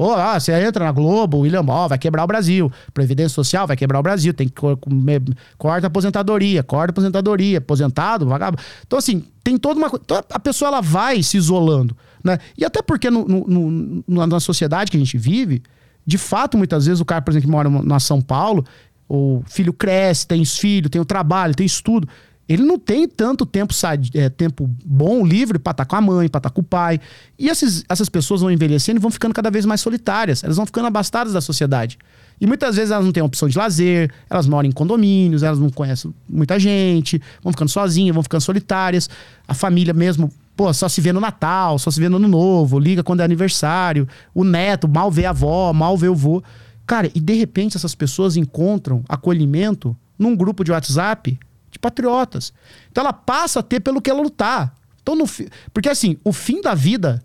[0.00, 2.72] Pô, ah, você entra na Globo, William Ball, vai quebrar o Brasil.
[2.94, 4.32] Previdência Social vai quebrar o Brasil.
[4.32, 5.22] Tem que co- comer-
[5.58, 8.62] corta aposentadoria, corta aposentadoria, aposentado, vagabundo.
[8.86, 10.02] Então, assim, tem toda uma coisa.
[10.02, 11.94] Então, a pessoa ela vai se isolando.
[12.24, 12.38] Né?
[12.56, 15.62] E até porque no, no- no- na sociedade que a gente vive,
[16.06, 18.64] de fato, muitas vezes o cara, por exemplo, que mora na São Paulo,
[19.06, 22.08] o filho cresce, tem os filhos, tem o trabalho, tem estudo.
[22.50, 23.72] Ele não tem tanto tempo,
[24.12, 26.98] é, tempo bom, livre, pra estar com a mãe, pra estar com o pai.
[27.38, 30.42] E esses, essas pessoas vão envelhecendo e vão ficando cada vez mais solitárias.
[30.42, 31.96] Elas vão ficando abastadas da sociedade.
[32.40, 35.70] E muitas vezes elas não têm opção de lazer, elas moram em condomínios, elas não
[35.70, 39.08] conhecem muita gente, vão ficando sozinhas, vão ficando solitárias.
[39.46, 42.80] A família mesmo, pô, só se vê no Natal, só se vê no Ano Novo,
[42.80, 44.08] liga quando é aniversário.
[44.34, 46.42] O neto mal vê a avó, mal vê o vô.
[46.84, 51.38] Cara, e de repente essas pessoas encontram acolhimento num grupo de WhatsApp
[51.70, 52.52] de patriotas.
[52.90, 54.74] Então ela passa a ter pelo que ela lutar.
[55.02, 55.48] Então, no fi...
[55.72, 57.22] Porque assim, o fim da vida,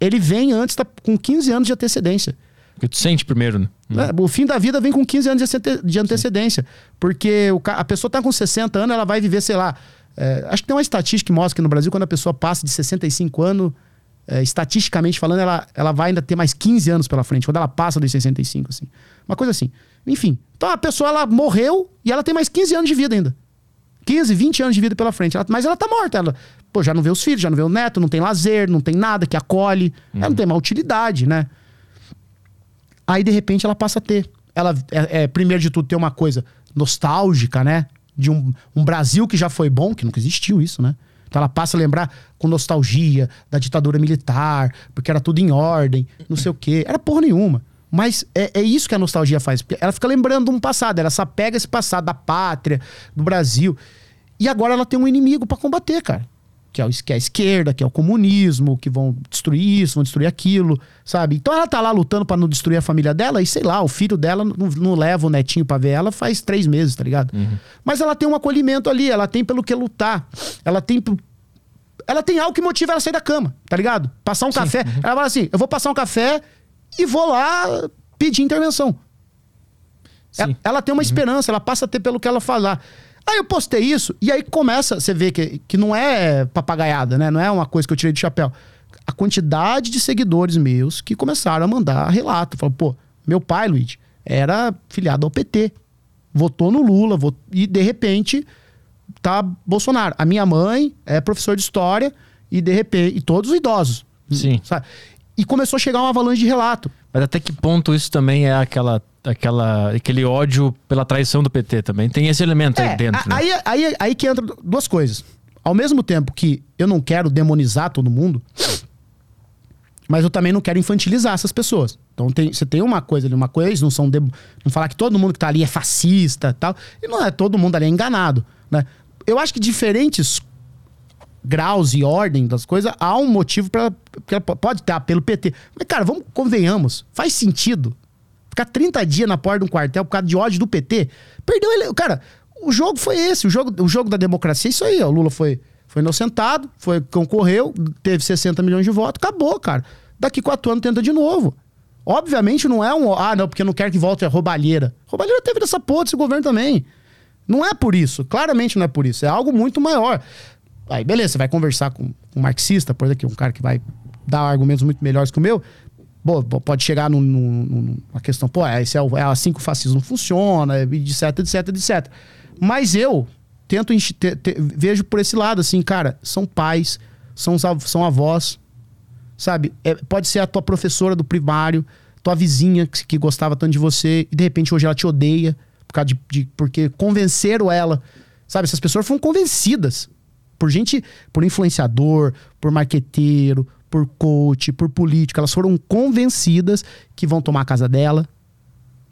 [0.00, 0.84] ele vem antes, da...
[0.84, 2.36] com 15 anos de antecedência.
[2.74, 3.68] Porque tu sente primeiro, né?
[3.88, 4.10] né?
[4.18, 6.66] O fim da vida vem com 15 anos de ante- de antecedência.
[7.00, 9.74] Porque o a pessoa tá com 60 anos, ela vai viver, sei lá.
[10.16, 12.66] é, acho que tem uma estatística que mostra que no Brasil, quando a pessoa passa
[12.66, 13.72] de 65 anos,
[14.26, 17.68] é, estatisticamente falando, ela, ela vai ainda ter mais 15 anos pela frente, quando ela
[17.68, 18.86] passa dos 65, assim.
[19.26, 19.70] Uma coisa assim.
[20.06, 20.38] Enfim.
[20.56, 23.36] Então a pessoa, ela morreu e ela tem mais 15 anos de vida ainda.
[24.04, 25.36] 15, 20 anos de vida pela frente.
[25.36, 26.18] Ela- mas ela tá morta.
[26.18, 26.34] Ela,
[26.72, 28.80] pô, já não vê os filhos, já não vê o neto, não tem lazer, não
[28.80, 29.92] tem nada que acolhe.
[30.14, 31.46] Ela não tem uma utilidade, né?
[33.06, 34.28] Aí, de repente, ela passa a ter.
[34.54, 36.44] Ela, é, é, primeiro de tudo, tem uma coisa
[36.74, 37.86] nostálgica, né?
[38.16, 40.94] De um, um Brasil que já foi bom, que nunca existiu isso, né?
[41.28, 46.06] Então ela passa a lembrar com nostalgia da ditadura militar, porque era tudo em ordem,
[46.28, 46.84] não sei o quê.
[46.86, 47.62] Era porra nenhuma.
[47.90, 49.62] Mas é, é isso que a nostalgia faz.
[49.62, 52.80] porque Ela fica lembrando de um passado, ela se apega a esse passado da pátria,
[53.14, 53.76] do Brasil.
[54.38, 56.26] E agora ela tem um inimigo pra combater, cara.
[56.72, 59.94] Que é, o, que é a esquerda, que é o comunismo, que vão destruir isso,
[59.94, 61.36] vão destruir aquilo, sabe?
[61.36, 63.88] Então ela tá lá lutando pra não destruir a família dela e sei lá, o
[63.88, 67.32] filho dela não, não leva o netinho pra ver ela faz três meses, tá ligado?
[67.82, 70.28] Mas ela tem um acolhimento ali, ela tem pelo que lutar.
[70.66, 71.02] Ela tem.
[72.06, 74.10] Ela tem algo que motiva ela a sair da cama, tá ligado?
[74.22, 74.84] Passar um café.
[75.02, 76.42] Ela fala assim: eu vou passar um café
[76.98, 78.96] e vou lá pedir intervenção.
[80.38, 82.82] Ela, ela tem uma esperança, ela passa a ter pelo que ela falar.
[83.26, 87.30] Aí eu postei isso, e aí começa, você vê que, que não é papagaiada, né?
[87.30, 88.52] Não é uma coisa que eu tirei do chapéu.
[89.06, 92.56] A quantidade de seguidores meus que começaram a mandar relato.
[92.56, 92.94] Falaram, pô,
[93.26, 95.72] meu pai, Luiz, era filiado ao PT.
[96.32, 98.46] Votou no Lula, vot- e de repente
[99.22, 100.14] tá Bolsonaro.
[100.18, 102.12] A minha mãe é professor de história,
[102.50, 104.04] e de repente, e todos os idosos.
[104.30, 104.60] Sim.
[104.62, 104.86] Sabe?
[105.36, 106.90] E começou a chegar uma avalanche de relato.
[107.12, 111.82] Mas até que ponto isso também é aquela, aquela, aquele ódio pela traição do PT
[111.82, 112.08] também?
[112.08, 113.34] Tem esse elemento aí É, dentro, a- né?
[113.36, 115.24] aí, aí, aí que entra duas coisas.
[115.62, 118.40] Ao mesmo tempo que eu não quero demonizar todo mundo,
[120.08, 121.98] mas eu também não quero infantilizar essas pessoas.
[122.14, 124.96] Então tem, você tem uma coisa ali, uma coisa, não são de- não falar que
[124.96, 127.88] todo mundo que tá ali é fascista, tal, e não é todo mundo ali é
[127.88, 128.86] enganado, né?
[129.26, 130.40] Eu acho que diferentes
[131.46, 133.92] graus e ordem das coisas, há um motivo para
[134.60, 135.54] pode ter apelo PT.
[135.76, 137.96] Mas cara, vamos convenhamos, faz sentido
[138.50, 141.08] ficar 30 dias na porta de um quartel por causa de ódio do PT?
[141.44, 142.20] Perdeu ele, cara.
[142.62, 145.08] O jogo foi esse, o jogo, o jogo da democracia é isso aí, ó.
[145.08, 147.72] O Lula foi foi inocentado, foi concorreu,
[148.02, 149.84] teve 60 milhões de votos, acabou, cara.
[150.18, 151.54] Daqui quatro anos tenta de novo.
[152.04, 154.94] Obviamente não é um, ah, não, porque não quero que volte a roubalheira.
[155.06, 156.84] Roubalheira teve dessa porra desse governo também.
[157.46, 159.24] Não é por isso, claramente não é por isso.
[159.24, 160.20] É algo muito maior.
[160.88, 162.04] Aí, beleza, você vai conversar com
[162.34, 163.80] um marxista, por exemplo, um cara que vai
[164.26, 165.62] dar argumentos muito melhores que o meu.
[166.24, 169.58] Pô, pode chegar num- num- num- numa questão, pô, é, esse é, é assim que
[169.60, 172.08] o fascismo funciona, etc, etc, etc.
[172.60, 173.26] Mas eu
[173.68, 176.98] tento te- te- vejo por esse lado, assim, cara, são pais,
[177.34, 178.58] são, são avós,
[179.36, 179.72] sabe?
[179.84, 181.86] É, pode ser a tua professora do primário,
[182.24, 185.56] tua vizinha que, que gostava tanto de você, e de repente hoje ela te odeia,
[185.86, 188.02] por causa de, de- porque convenceram ela.
[188.48, 190.08] Sabe, essas pessoas foram convencidas
[190.58, 191.02] por gente,
[191.32, 196.84] por influenciador, por marqueteiro, por coach, por político, elas foram convencidas
[197.14, 198.28] que vão tomar a casa dela,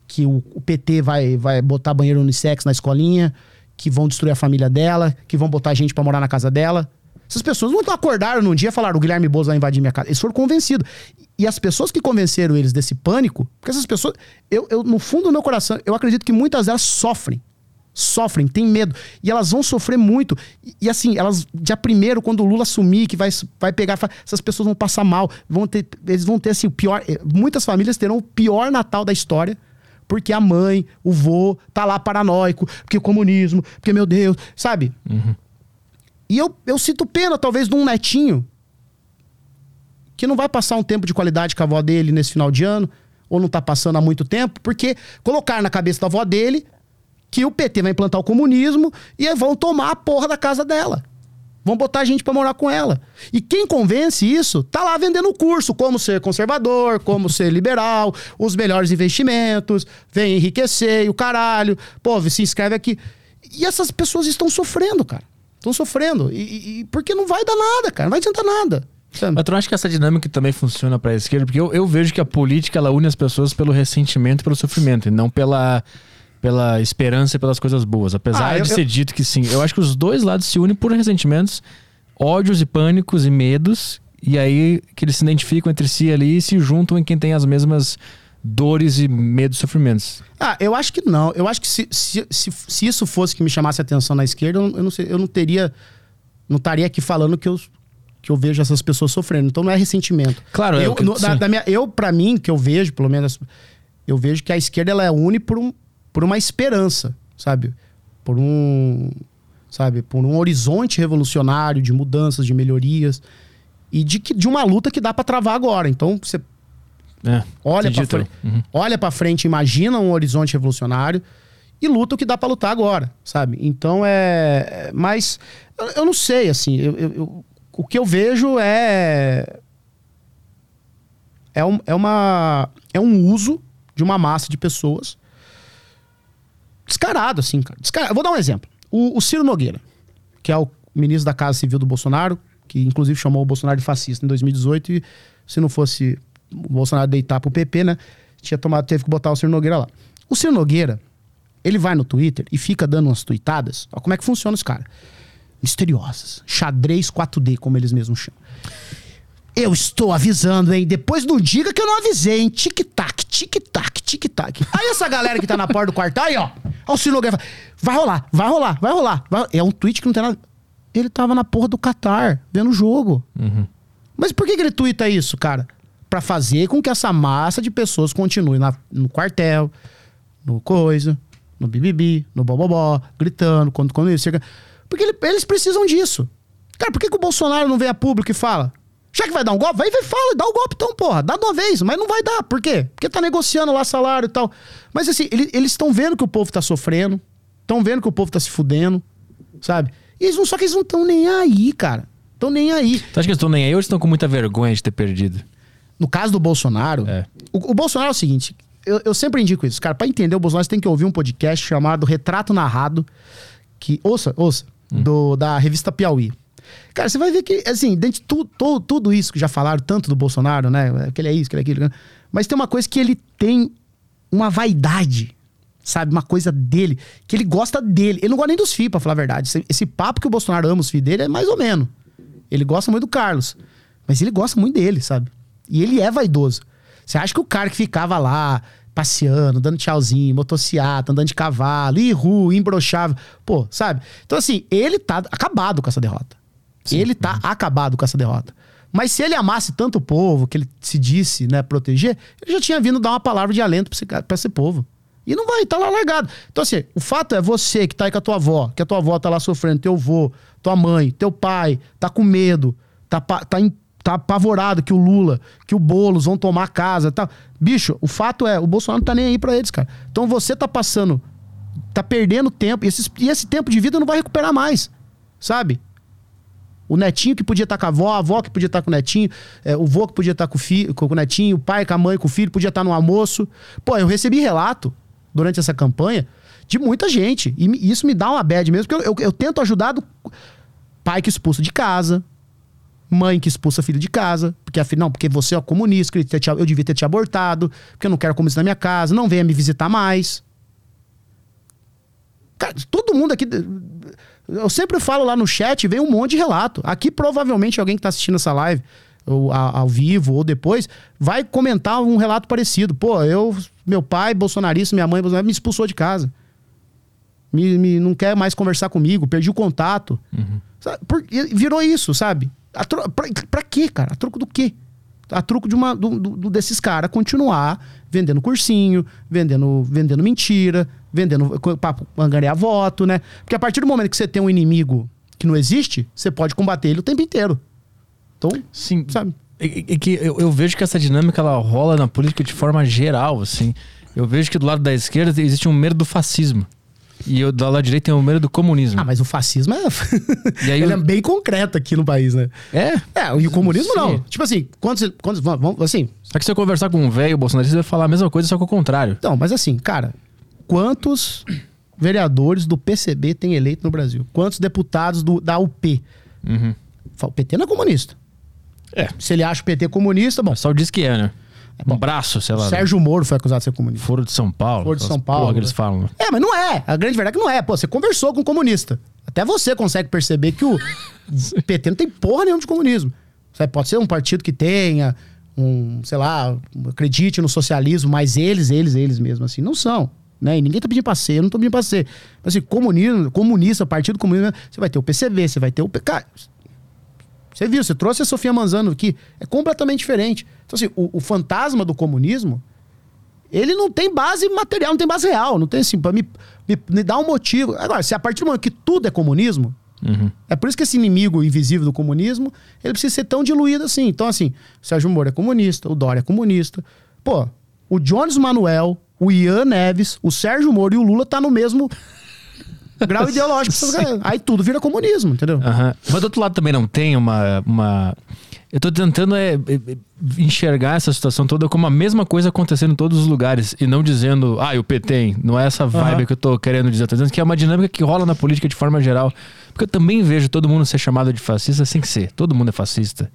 [0.07, 3.33] que o, o PT vai, vai botar banheiro unissex na escolinha,
[3.77, 6.89] que vão destruir a família dela, que vão botar gente para morar na casa dela.
[7.29, 10.09] Essas pessoas não acordaram num dia e falaram: o Guilherme Bozo vai invadir minha casa.
[10.09, 10.89] Eles foram convencidos.
[11.39, 14.15] E as pessoas que convenceram eles desse pânico, porque essas pessoas,
[14.51, 17.43] eu, eu no fundo do meu coração, eu acredito que muitas delas sofrem.
[17.95, 18.95] Sofrem, têm medo.
[19.23, 20.37] E elas vão sofrer muito.
[20.63, 23.97] E, e assim, elas, dia primeiro, quando o Lula assumir, que vai, vai pegar,
[24.27, 25.31] essas pessoas vão passar mal.
[25.49, 27.03] Vão ter, eles vão ter assim, o pior.
[27.09, 29.57] Eh, muitas famílias terão o pior Natal da história
[30.07, 34.93] porque a mãe, o vô, tá lá paranoico, porque o comunismo, porque meu Deus, sabe?
[35.09, 35.35] Uhum.
[36.29, 38.47] E eu, eu sinto pena, talvez, de um netinho
[40.17, 42.65] que não vai passar um tempo de qualidade com a avó dele nesse final de
[42.65, 42.89] ano,
[43.29, 46.67] ou não tá passando há muito tempo, porque colocar na cabeça da avó dele
[47.35, 51.03] que o PT vai implantar o comunismo e vão tomar a porra da casa dela.
[51.65, 53.01] Vão botar a gente para morar com ela.
[53.33, 58.15] E quem convence isso, tá lá vendendo o curso, como ser conservador, como ser liberal,
[58.39, 61.77] os melhores investimentos, vem enriquecer e o caralho.
[62.01, 62.97] Pô, se inscreve aqui.
[63.53, 65.25] E essas pessoas estão sofrendo, cara.
[65.57, 66.31] Estão sofrendo.
[66.33, 68.07] E, e, porque não vai dar nada, cara.
[68.07, 68.87] Não vai adiantar nada.
[69.35, 71.47] Mas tu não acha que essa dinâmica também funciona para a esquerda?
[71.47, 74.55] Porque eu, eu vejo que a política ela une as pessoas pelo ressentimento e pelo
[74.55, 75.83] sofrimento, e não pela
[76.45, 78.15] pela esperança e pelas coisas boas.
[78.15, 78.85] Apesar ah, eu, de ser eu...
[78.85, 79.47] dito que sim.
[79.47, 81.63] Eu acho que os dois lados se unem por ressentimentos,
[82.21, 83.99] ódios e pânicos e medos.
[84.23, 87.33] E aí que eles se identificam entre si ali e se juntam em quem tem
[87.33, 87.97] as mesmas
[88.43, 90.23] dores e medos e sofrimentos.
[90.39, 91.33] Ah, eu acho que não.
[91.33, 94.59] Eu acho que se, se, se, se isso fosse que me chamasse atenção na esquerda,
[94.59, 95.73] eu não, sei, eu não teria.
[96.47, 97.59] Não estaria aqui falando que eu,
[98.21, 99.49] que eu vejo essas pessoas sofrendo.
[99.49, 100.43] Então não é ressentimento.
[100.53, 103.09] Claro, eu, é que, no, da, da minha, eu para mim, que eu vejo, pelo
[103.09, 103.41] menos,
[104.07, 105.73] eu vejo que a esquerda ela é une por um,
[106.15, 107.75] por uma esperança, sabe?
[108.23, 109.11] Por um,
[109.69, 113.21] sabe, por um horizonte revolucionário de mudanças, de melhorias
[113.91, 115.89] e de, que, de uma luta que dá para travar agora.
[115.89, 116.41] Então você
[117.27, 118.63] é, olha para frente, uhum.
[118.73, 121.21] olha para frente, imagina um horizonte revolucionário
[121.83, 123.59] e luta o que dá para lutar agora, sabe?
[123.61, 125.41] Então é, é mas
[125.77, 129.59] eu, eu, não sei assim, eu, eu, o que eu vejo é
[131.53, 133.61] é, um, é uma é um uso
[133.97, 135.19] de uma massa de pessoas
[136.87, 137.79] descarado, assim, cara.
[137.81, 138.15] Descarado.
[138.15, 138.69] Vou dar um exemplo.
[138.91, 139.81] O, o, Ciro Nogueira,
[140.43, 142.39] que é o ministro da Casa Civil do Bolsonaro,
[142.69, 145.03] que inclusive chamou o Bolsonaro de fascista em 2018, e
[145.47, 146.19] se não fosse
[146.53, 147.99] o Bolsonaro deitar pro PP, né?
[148.41, 149.87] Tinha tomado, teve que botar o Ciro Nogueira lá.
[150.29, 151.01] O Ciro Nogueira,
[151.63, 153.89] ele vai no Twitter e fica dando umas tweetadas.
[153.91, 154.85] Ó, como é que funciona os caras?
[155.63, 156.43] Misteriosas.
[156.47, 158.41] Xadrez 4D, como eles mesmos chamam.
[159.57, 160.87] Eu estou avisando, hein?
[160.87, 162.51] Depois não diga que eu não avisei, hein?
[162.51, 164.67] Tic-tac, tic-tac, tic-tac.
[164.73, 166.51] Aí essa galera que tá na porta do quarto, aí, ó.
[167.11, 167.39] Nogueira
[167.81, 169.25] vai rolar, vai rolar, vai rolar.
[169.31, 169.47] Vai...
[169.53, 170.39] É um tweet que não tem nada...
[170.93, 173.23] Ele tava na porra do Qatar, vendo o jogo.
[173.39, 173.67] Uhum.
[174.17, 175.67] Mas por que, que ele twitta isso, cara?
[176.09, 179.71] Para fazer com que essa massa de pessoas continue na, no quartel,
[180.45, 181.19] no coisa,
[181.59, 184.31] no bibibi, no bobobó, gritando, quando, quando isso.
[184.89, 186.29] Porque ele, eles precisam disso.
[186.79, 188.73] Cara, por que, que o Bolsonaro não vem a público e fala?
[189.17, 191.23] Já que vai dar um golpe, vai e fala, dá o um golpe então, porra.
[191.23, 192.43] Dá de uma vez, mas não vai dar.
[192.43, 192.89] Por quê?
[192.97, 194.51] Porque tá negociando lá salário e tal.
[194.93, 197.21] Mas assim, ele, eles estão vendo que o povo tá sofrendo,
[197.63, 199.01] estão vendo que o povo tá se fudendo,
[199.61, 199.93] sabe?
[200.21, 202.09] E eles não, só que eles não estão nem aí, cara.
[202.35, 202.99] Estão nem aí.
[202.99, 204.91] Tu acha que eles estão nem aí ou eles estão com muita vergonha de ter
[204.91, 205.41] perdido?
[205.97, 207.25] No caso do Bolsonaro, é.
[207.53, 209.95] o, o, Bolsonaro é o seguinte: eu, eu sempre indico isso, cara.
[209.95, 213.07] Pra entender o Bolsonaro, você tem que ouvir um podcast chamado Retrato Narrado,
[213.79, 214.01] que.
[214.03, 215.03] Ouça, ouça, hum.
[215.03, 216.33] do, da revista Piauí.
[216.93, 219.83] Cara, você vai ver que, assim, dentro de tu, tu, tudo isso que já falaram,
[219.83, 221.11] tanto do Bolsonaro, né?
[221.13, 221.91] Que ele é isso, que ele é aquilo.
[222.31, 223.73] Mas tem uma coisa que ele tem
[224.31, 225.35] uma vaidade,
[225.83, 226.13] sabe?
[226.13, 228.19] Uma coisa dele, que ele gosta dele.
[228.21, 229.49] Ele não gosta nem dos filhos, pra falar a verdade.
[229.49, 231.89] Esse, esse papo que o Bolsonaro ama os filhos dele é mais ou menos.
[232.51, 233.57] Ele gosta muito do Carlos.
[234.07, 235.31] Mas ele gosta muito dele, sabe?
[235.69, 236.63] E ele é vaidoso.
[237.05, 238.63] Você acha que o cara que ficava lá,
[238.95, 244.01] passeando, dando tchauzinho, motociata, andando de cavalo, irru, imbrochável, pô, sabe?
[244.25, 246.37] Então, assim, ele tá acabado com essa derrota.
[246.85, 246.99] Sim.
[246.99, 248.55] Ele tá acabado com essa derrota.
[248.93, 252.61] Mas se ele amasse tanto o povo, que ele se disse, né, proteger, ele já
[252.61, 254.87] tinha vindo dar uma palavra de alento pra esse, pra esse povo.
[255.27, 256.29] E não vai, tá lá largado.
[256.53, 258.87] Então, assim, o fato é você que tá aí com a tua avó, que a
[258.87, 260.31] tua avó tá lá sofrendo, teu avô,
[260.63, 262.77] tua mãe, teu pai, tá com medo,
[263.09, 263.45] tá, tá,
[264.03, 267.29] tá apavorado que o Lula, que o Boulos vão tomar casa tal.
[267.59, 269.89] Bicho, o fato é, o Bolsonaro não tá nem aí pra eles, cara.
[270.13, 271.21] Então você tá passando,
[271.93, 274.91] tá perdendo tempo, e, esses, e esse tempo de vida não vai recuperar mais,
[275.41, 275.81] sabe?
[276.89, 278.85] O netinho que podia estar tá com a avó, a avó que podia estar tá
[278.85, 279.31] com o netinho,
[279.65, 281.87] é, o vô que podia estar tá com, o filho, com o netinho, o pai
[281.87, 283.49] com a mãe, com o filho, podia estar no almoço.
[283.85, 284.93] Pô, eu recebi relato
[285.35, 286.27] durante essa campanha
[286.67, 287.55] de muita gente.
[287.57, 290.05] E isso me dá uma bad mesmo, porque eu, eu, eu tento ajudar do
[291.03, 292.23] pai que expulso de casa,
[293.11, 296.19] Mãe que expulsa filho de casa, porque afinal, porque você é comunista,
[296.59, 299.45] eu devia ter te abortado, porque eu não quero comunista na minha casa, não venha
[299.45, 300.43] me visitar mais.
[302.59, 303.47] Cara, todo mundo aqui.
[304.49, 306.81] Eu sempre falo lá no chat, vem um monte de relato.
[306.85, 308.83] Aqui, provavelmente, alguém que está assistindo essa live,
[309.27, 310.89] ou ao vivo ou depois,
[311.19, 312.95] vai comentar um relato parecido.
[312.95, 313.57] Pô, eu,
[313.87, 316.33] meu pai, bolsonarista, minha mãe, bolsonarista, me expulsou de casa.
[317.53, 320.19] Me, me, não quer mais conversar comigo, perdi o contato.
[320.37, 320.61] Uhum.
[321.07, 322.51] Por, virou isso, sabe?
[322.89, 324.13] Tro, pra, pra quê, cara?
[324.13, 324.75] A troco do quê?
[325.31, 327.81] A troco de uma, do, do desses caras continuar
[328.11, 333.21] vendendo cursinho, vendendo, vendendo mentira, vendendo para angariar voto, né?
[333.45, 335.09] Porque a partir do momento que você tem um inimigo
[335.39, 337.59] que não existe, você pode combater ele o tempo inteiro.
[338.37, 339.33] Então, sim, sabe?
[339.61, 342.85] É, é que eu, eu, vejo que essa dinâmica ela rola na política de forma
[342.85, 343.73] geral, assim.
[344.17, 346.67] Eu vejo que do lado da esquerda existe um medo do fascismo.
[347.27, 349.01] E eu, do lado direito tem o medo do comunismo.
[349.01, 349.87] Ah, mas o fascismo é.
[350.69, 350.91] Ele eu...
[350.91, 352.51] é bem concreto aqui no país, né?
[352.73, 352.95] É?
[353.15, 353.99] É, e o comunismo Sim.
[353.99, 354.19] não.
[354.21, 355.11] Tipo assim, quantos.
[355.23, 356.09] quantos vamos, assim.
[356.23, 358.49] Só que se eu conversar com um velho bolsonarista, ele vai falar a mesma coisa,
[358.49, 359.17] só que o contrário.
[359.19, 360.13] Então, mas assim, cara,
[360.67, 361.45] quantos
[361.97, 364.27] vereadores do PCB tem eleito no Brasil?
[364.33, 366.03] Quantos deputados do, da UP?
[366.47, 366.75] Uhum.
[367.23, 368.17] O PT não é comunista.
[368.93, 369.09] É.
[369.19, 370.55] Se ele acha o PT comunista, bom.
[370.55, 371.31] Só diz que é, né?
[371.79, 372.69] É um braço, sei lá.
[372.69, 374.07] Sérgio Moro foi acusado de ser comunista.
[374.07, 374.85] Foro de São Paulo.
[374.85, 375.43] Foro de São Paulo.
[375.43, 376.03] Porra que eles falam.
[376.03, 376.09] Né?
[376.19, 376.85] É, mas não é.
[376.87, 377.61] A grande verdade é que não é.
[377.63, 378.99] Pô, você conversou com um comunista.
[379.27, 380.79] Até você consegue perceber que o
[381.67, 383.13] PT não tem porra nenhuma de comunismo.
[383.73, 385.17] Pode ser um partido que tenha
[385.57, 386.57] um, sei lá,
[386.89, 390.11] acredite no socialismo, mas eles, eles, eles mesmo, assim, não são.
[390.41, 390.59] Né?
[390.59, 392.07] E ninguém tá pedindo pra ser, eu não tô pedindo pra ser.
[392.43, 395.89] Mas assim, comunismo, comunista, partido comunista, você vai ter o PCB, você vai ter o.
[395.89, 396.27] Cara,
[397.55, 399.17] você viu, você trouxe a Sofia Manzano aqui.
[399.39, 400.45] É completamente diferente.
[400.67, 402.61] Então, assim, o, o, fantasma do comunismo,
[403.51, 405.57] ele não tem base material, não tem base real.
[405.57, 406.29] Não tem assim, pra me,
[406.69, 407.77] me, me dar um motivo.
[407.77, 410.31] Agora, se a partir do momento que tudo é comunismo, uhum.
[410.49, 412.53] é por isso que esse inimigo invisível do comunismo,
[412.83, 414.09] ele precisa ser tão diluído assim.
[414.09, 414.53] Então, assim,
[414.83, 416.85] o Sérgio Moro é comunista, o Dória é comunista.
[417.23, 417.49] Pô,
[417.89, 421.89] o Jones Manuel, o Ian Neves, o Sérgio Moro e o Lula tá no mesmo
[423.07, 423.77] grau ideológico.
[424.23, 425.57] Aí tudo vira comunismo, entendeu?
[425.57, 425.95] Uhum.
[426.11, 427.63] Mas do outro lado também não tem uma.
[427.67, 428.17] uma...
[428.73, 429.97] Eu tô tentando é, é, é,
[430.37, 434.03] enxergar essa situação toda como a mesma coisa acontecendo em todos os lugares e não
[434.03, 436.27] dizendo, ah, o PT, não é essa vibe uhum.
[436.27, 437.07] que eu tô querendo dizer.
[437.07, 439.33] Tô dizendo que é uma dinâmica que rola na política de forma geral.
[439.73, 442.33] Porque eu também vejo todo mundo ser chamado de fascista sem ser.
[442.33, 443.31] Todo mundo é fascista.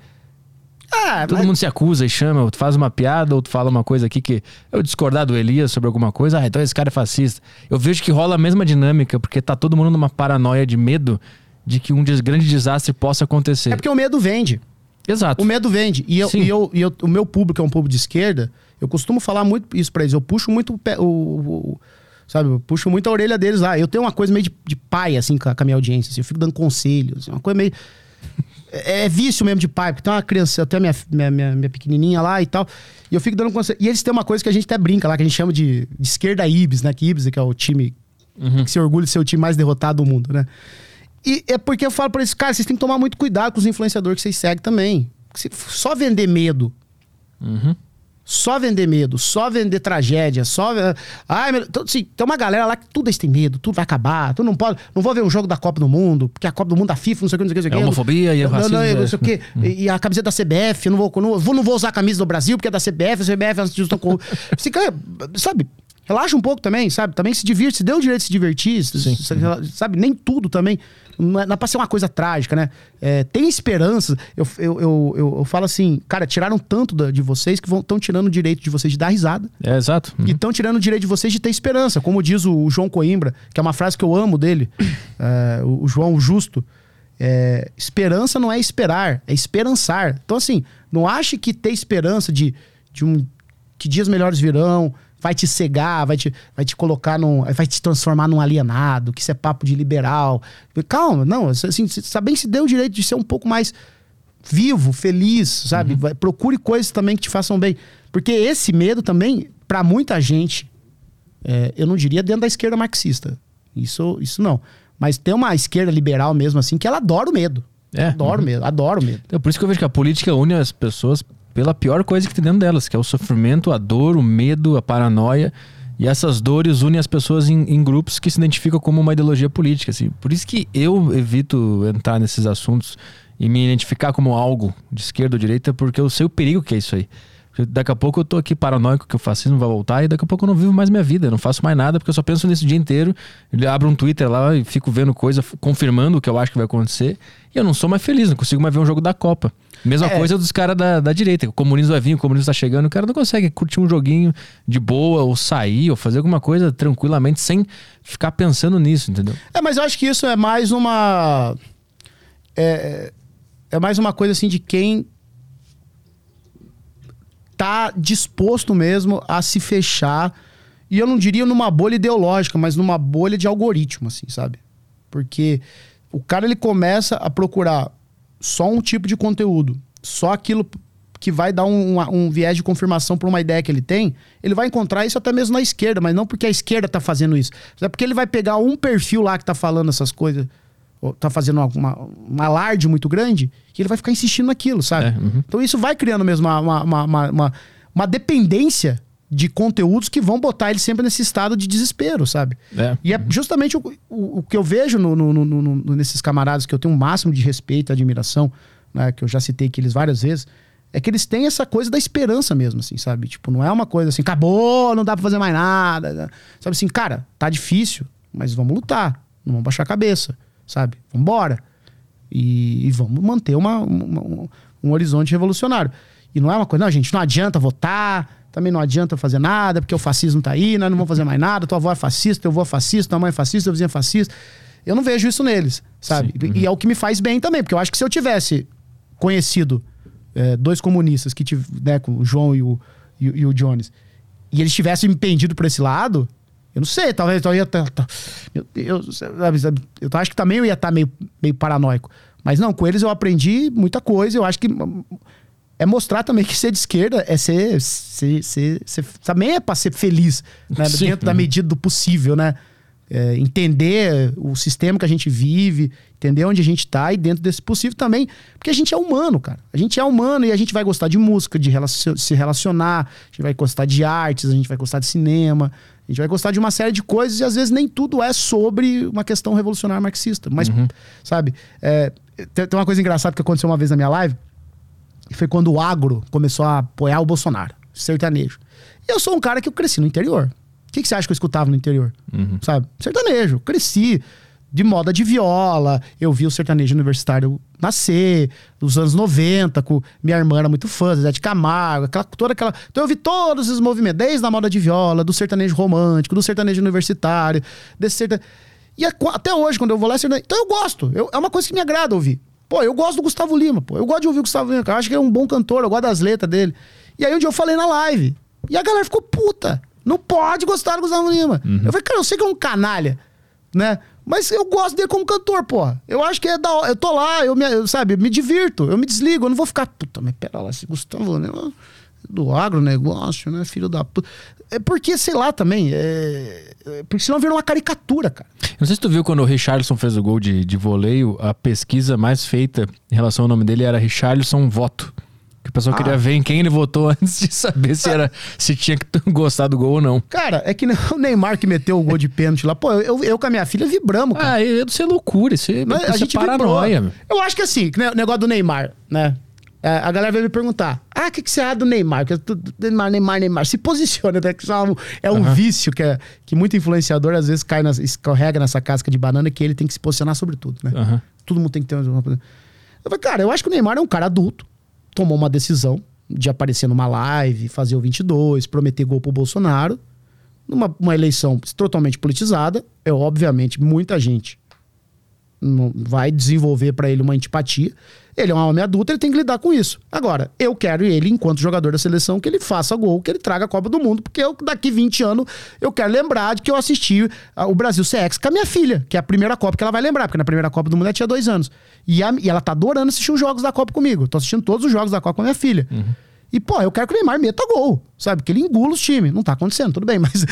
[0.91, 1.45] Ah, Todo mas...
[1.45, 4.07] mundo se acusa e chama, ou tu faz uma piada, ou tu fala uma coisa
[4.07, 4.41] aqui que
[4.71, 7.41] eu discordar do Elias sobre alguma coisa, ah, então esse cara é fascista.
[7.69, 11.19] Eu vejo que rola a mesma dinâmica, porque tá todo mundo numa paranoia de medo
[11.65, 13.71] de que um grande desastre possa acontecer.
[13.71, 14.59] É porque o medo vende.
[15.07, 15.41] Exato.
[15.41, 16.03] O medo vende.
[16.07, 18.51] E, eu, e, eu, e eu, o meu público é um público de esquerda,
[18.81, 20.13] eu costumo falar muito isso pra eles.
[20.13, 21.81] Eu puxo muito o, o, o
[22.27, 23.77] sabe, eu puxo muito a orelha deles lá.
[23.77, 26.11] Eu tenho uma coisa meio de, de pai, assim, com a, com a minha audiência.
[26.11, 27.71] Assim, eu fico dando conselhos, assim, uma coisa meio
[28.71, 31.69] é, é vício mesmo de pai, porque tem uma criança, até minha, minha, minha, minha,
[31.69, 32.67] pequenininha lá e tal.
[33.11, 33.77] E eu fico dando conselho.
[33.81, 35.51] E eles têm uma coisa que a gente até brinca lá, que a gente chama
[35.51, 36.93] de, de esquerda Ibis, né?
[36.93, 37.93] Que Ibis, que é o time
[38.39, 38.63] uhum.
[38.63, 40.45] que se orgulha de ser o time mais derrotado do mundo, né?
[41.25, 43.59] E é porque eu falo pra eles, cara, vocês têm que tomar muito cuidado com
[43.59, 45.11] os influenciadores que vocês seguem também.
[45.51, 46.71] Só vender medo.
[47.41, 47.75] Uhum.
[48.29, 50.71] Só vender medo, só vender tragédia, só.
[51.27, 51.63] Ai, meu...
[51.63, 54.43] então, assim, tem uma galera lá que tudo eles têm medo, tudo vai acabar, tu
[54.43, 54.77] não pode.
[54.93, 56.95] Não vou ver um jogo da Copa do Mundo, porque a Copa do Mundo da
[56.95, 57.69] FIFA, não sei o que, não sei o que.
[57.69, 58.77] Não sei é homofobia e é racismo.
[58.77, 59.39] Não, não, não sei o que.
[59.57, 59.65] Hum.
[59.65, 62.25] E a camiseta da CBF, não vou, não, vou, não vou usar a camisa do
[62.27, 64.19] Brasil, porque é da CBF, a CBF elas estão com.
[64.55, 64.69] Assim,
[65.33, 65.67] sabe?
[66.05, 67.15] Relaxa um pouco também, sabe?
[67.15, 69.17] Também se divirte, se deu o direito de se divertir, Sim.
[69.73, 69.99] sabe?
[69.99, 70.77] Nem tudo também
[71.19, 72.69] não é, pra ser uma coisa trágica, né?
[73.01, 74.17] É, tem esperança.
[74.37, 78.27] Eu, eu, eu, eu, falo assim, cara, tiraram tanto da, de vocês que estão tirando
[78.27, 79.49] o direito de vocês de dar risada.
[79.61, 80.15] É, exato.
[80.17, 80.27] Uhum.
[80.27, 81.99] E estão tirando o direito de vocês de ter esperança.
[81.99, 84.69] Como diz o, o João Coimbra, que é uma frase que eu amo dele,
[85.19, 86.63] é, o, o, João Justo.
[87.19, 90.21] É, esperança não é esperar, é esperançar.
[90.23, 92.55] Então, assim, não ache que ter esperança de,
[92.93, 93.25] de um.
[93.77, 97.43] que dias melhores virão, vai te cegar, vai te, vai te colocar num.
[97.43, 100.41] vai te transformar num alienado, que isso é papo de liberal.
[100.87, 103.73] Calma, não, assim, saber se deu o direito de ser um pouco mais
[104.49, 105.93] vivo, feliz, sabe?
[105.93, 105.99] Uhum.
[105.99, 107.75] Vai, procure coisas também que te façam bem.
[108.11, 110.69] Porque esse medo também, para muita gente,
[111.43, 113.37] é, eu não diria dentro da esquerda marxista.
[113.75, 114.59] Isso, isso não.
[114.97, 117.63] Mas tem uma esquerda liberal mesmo assim que ela adora o medo.
[117.93, 118.07] É.
[118.07, 118.45] Adoro uhum.
[118.45, 119.21] medo, adoro medo.
[119.31, 121.23] É por isso que eu vejo que a política une as pessoas
[121.53, 124.77] pela pior coisa que tem dentro delas, que é o sofrimento, a dor, o medo,
[124.77, 125.51] a paranoia.
[125.97, 129.49] E essas dores unem as pessoas em, em, grupos que se identificam como uma ideologia
[129.49, 129.91] política.
[129.91, 130.09] Assim.
[130.21, 132.97] Por isso que eu evito entrar nesses assuntos
[133.37, 136.75] e me identificar como algo de esquerda ou direita, porque eu sei o perigo que
[136.75, 137.07] é isso aí.
[137.67, 140.27] Daqui a pouco eu tô aqui paranoico que o fascismo vai voltar e daqui a
[140.27, 142.21] pouco eu não vivo mais minha vida, eu não faço mais nada porque eu só
[142.23, 143.13] penso nisso o dia inteiro.
[143.51, 146.57] Eu abro um Twitter lá e fico vendo coisa, confirmando o que eu acho que
[146.57, 147.17] vai acontecer.
[147.53, 149.51] E eu não sou mais feliz, não consigo mais ver um jogo da Copa.
[149.83, 150.17] Mesma É.
[150.17, 151.47] coisa dos caras da, da direita.
[151.49, 154.33] O comunismo vai vir, o comunismo tá chegando, o cara não consegue curtir um joguinho
[154.67, 157.65] de boa, ou sair, ou fazer alguma coisa tranquilamente, sem
[158.03, 159.33] ficar pensando nisso, entendeu?
[159.53, 161.55] É, mas eu acho que isso é mais uma.
[162.55, 163.11] É,
[163.71, 165.05] é mais uma coisa assim de quem
[167.59, 170.33] tá disposto mesmo a se fechar.
[170.89, 174.57] E eu não diria numa bolha ideológica, mas numa bolha de algoritmo, assim, sabe?
[175.11, 175.59] Porque
[176.09, 177.91] o cara ele começa a procurar
[178.39, 180.65] só um tipo de conteúdo, só aquilo
[181.19, 184.15] que vai dar um, uma- um viés de confirmação para uma ideia que ele tem,
[184.41, 187.35] ele vai encontrar isso até mesmo na esquerda, mas não porque a esquerda tá fazendo
[187.35, 187.51] isso.
[187.81, 190.47] É porque ele vai pegar um perfil lá que tá falando essas coisas,
[191.19, 191.97] tá fazendo uma, uma,
[192.29, 195.07] um alarde muito grande, e ele vai ficar insistindo naquilo, sabe?
[195.07, 195.43] É, uhum.
[195.47, 197.53] Então isso vai criando mesmo uma, uma, uma,
[197.95, 199.01] uma, dependência
[199.31, 202.57] de conteúdos que vão botar ele sempre nesse estado de desespero, sabe?
[202.75, 202.97] É.
[203.03, 206.73] E é justamente o, o, o que eu vejo no, no- no- nesses camaradas que
[206.73, 208.51] eu tenho o máximo de respeito e admiração,
[208.93, 210.47] né, que eu já citei que eles várias vezes,
[210.91, 213.27] é que eles têm essa coisa da esperança mesmo, assim, sabe?
[213.27, 216.11] Tipo, não é uma coisa assim, acabou, não dá pra fazer mais nada.
[216.11, 216.27] né?
[216.59, 220.35] Sabe assim, cara, tá difícil, mas vamos lutar, não vamos baixar a cabeça,
[220.69, 220.97] sabe?
[221.13, 221.59] Vambora.
[222.31, 224.47] E, e vamos manter uma, uma-
[224.83, 225.91] um, horizonte revolucionário.
[226.33, 229.81] E não é uma coisa, não, gente, não adianta votar, também não adianta fazer nada,
[229.81, 232.43] porque o fascismo tá aí, nós não vamos fazer mais nada, tua avó é fascista,
[232.43, 234.33] teu avô é fascista, tua mãe é fascista, teu vizinho é fascista.
[234.85, 236.31] Eu não vejo isso neles, sabe?
[236.55, 238.67] E é o que me faz bem também, porque eu acho que se eu tivesse
[239.17, 239.83] conhecido
[240.35, 242.79] é, dois comunistas, que tive, né, o João e o,
[243.19, 243.91] e, e o Jones,
[244.51, 246.27] e eles tivessem me pendido por esse lado,
[246.79, 248.07] eu não sei, talvez eu ia tá, tá-
[248.55, 249.19] meu Deus,
[250.01, 251.11] eu acho que também eu ia estar meio,
[251.41, 252.09] meio paranoico.
[252.43, 255.03] Mas não, com eles eu aprendi muita coisa, eu acho que hum,
[255.77, 259.75] é mostrar também que ser de esquerda é ser, ser, ser, ser- também é para
[259.75, 260.85] ser feliz, né?
[260.85, 261.05] Sim.
[261.07, 262.55] dentro da medida do possível, né?
[263.11, 267.41] É, entender o sistema que a gente vive, entender onde a gente tá e dentro
[267.41, 269.57] desse possível também, porque a gente é humano, cara.
[269.73, 273.07] A gente é humano e a gente vai gostar de música, de relacion- se relacionar,
[273.07, 275.71] a gente vai gostar de artes, a gente vai gostar de cinema,
[276.09, 278.33] a gente vai gostar de uma série de coisas e às vezes nem tudo é
[278.33, 280.49] sobre uma questão revolucionária marxista.
[280.51, 280.67] Mas,
[281.23, 282.11] sabe, é,
[282.51, 284.35] tem, tem uma coisa engraçada que aconteceu uma vez na minha live,
[285.27, 288.59] que foi quando o agro começou a apoiar o Bolsonaro, sertanejo.
[289.07, 290.49] E eu sou um cara que eu cresci no interior.
[290.87, 292.11] O que, que você acha que eu escutava no interior?
[292.63, 292.87] Sabe?
[292.99, 293.59] Sertanejo.
[293.59, 294.19] Cresci
[294.71, 296.01] de moda de viola.
[296.19, 298.49] Eu vi o sertanejo universitário nascer,
[298.81, 302.73] nos anos 90, com minha irmã era muito fã, Zé de Camargo, aquela, toda aquela.
[302.89, 306.43] Então eu vi todos esses movimentos, desde a moda de viola, do sertanejo romântico, do
[306.43, 307.61] sertanejo universitário,
[307.97, 308.47] desse sertanejo.
[308.97, 310.43] E a- até hoje, quando eu vou lá, é sertanejo.
[310.45, 311.11] Então eu gosto.
[311.15, 312.39] Eu- é uma coisa que me agrada ouvir.
[312.67, 313.97] Pô, eu gosto do Gustavo Lima, pô.
[313.97, 314.97] Eu gosto de ouvir o Gustavo Lima, cara.
[314.97, 316.75] Eu acho que é um bom cantor, eu gosto das letras dele.
[317.17, 318.35] E aí um dia eu falei na live.
[318.69, 319.81] E a galera ficou puta.
[320.05, 321.61] Não pode gostar do Gustavo Lima.
[321.85, 323.17] Eu falei, cara, eu sei que é um canalha,
[323.73, 323.97] né?
[324.29, 325.99] Mas eu gosto dele como cantor, porra.
[326.07, 326.89] Eu acho que é da hora.
[326.89, 329.65] Eu tô lá, eu me, eu, sabe, me divirto, eu me desligo, eu não vou
[329.65, 333.65] ficar, puta, mas pera lá, esse Gustavo Lima é do agronegócio, né?
[333.65, 334.29] Filho da puta.
[334.69, 335.91] É porque, sei lá, também.
[335.91, 336.73] É...
[336.85, 338.47] é porque senão vira uma caricatura, cara.
[338.79, 341.51] Não sei se tu viu quando o Richarlison fez o gol de, de voleio, a
[341.51, 345.11] pesquisa mais feita em relação ao nome dele era Richarlison voto.
[345.69, 348.75] Que o pessoal queria ver em quem ele votou antes de saber se, era, se
[348.75, 350.19] tinha que gostar do gol ou não.
[350.21, 352.73] Cara, é que o Neymar que meteu o gol de pênalti lá.
[352.73, 354.55] Pô, eu, eu com a minha filha vibramos, cara.
[354.55, 357.01] Ah, isso é loucura, isso é, Mas isso é paranoia.
[357.01, 357.19] vibrou.
[357.29, 359.35] Eu acho que assim, o negócio do Neymar, né?
[359.81, 362.25] É, a galera veio me perguntar: ah, o que, que você acha do Neymar?
[362.79, 363.65] Neymar, Neymar, Neymar.
[363.65, 364.53] Se posiciona, né?
[364.53, 367.97] Que é um, é um vício que, é, que muito influenciador às vezes cai nas,
[367.99, 370.91] escorrega nessa casca de banana que ele tem que se posicionar sobre tudo, né?
[370.93, 371.21] Aham.
[371.45, 372.17] Todo mundo tem que ter uma.
[372.17, 372.33] Eu
[373.03, 374.65] falei, cara, eu acho que o Neymar é um cara adulto,
[375.13, 379.99] tomou uma decisão de aparecer numa live, fazer o 22, prometer gol pro Bolsonaro,
[380.67, 382.85] numa uma eleição totalmente politizada.
[383.03, 384.59] É obviamente muita gente
[385.93, 387.91] vai desenvolver pra ele uma antipatia.
[388.41, 389.99] Ele é um homem adulto, ele tem que lidar com isso.
[390.11, 393.65] Agora, eu quero ele, enquanto jogador da seleção, que ele faça gol, que ele traga
[393.65, 395.45] a Copa do Mundo, porque eu, daqui 20 anos
[395.81, 399.05] eu quero lembrar de que eu assisti ah, o Brasil CX com a minha filha,
[399.09, 401.05] que é a primeira Copa que ela vai lembrar, porque na primeira Copa do Mundo
[401.07, 401.69] ela tinha dois anos.
[402.07, 404.27] E, a- e ela tá adorando assistir os jogos da Copa comigo.
[404.27, 405.87] Tô assistindo todos os jogos da Copa com a minha filha.
[406.51, 408.41] E, pô, eu quero que o Neymar meta gol, sabe?
[408.41, 409.31] Que ele engula os times.
[409.31, 410.43] Não tá acontecendo, tudo bem, mas.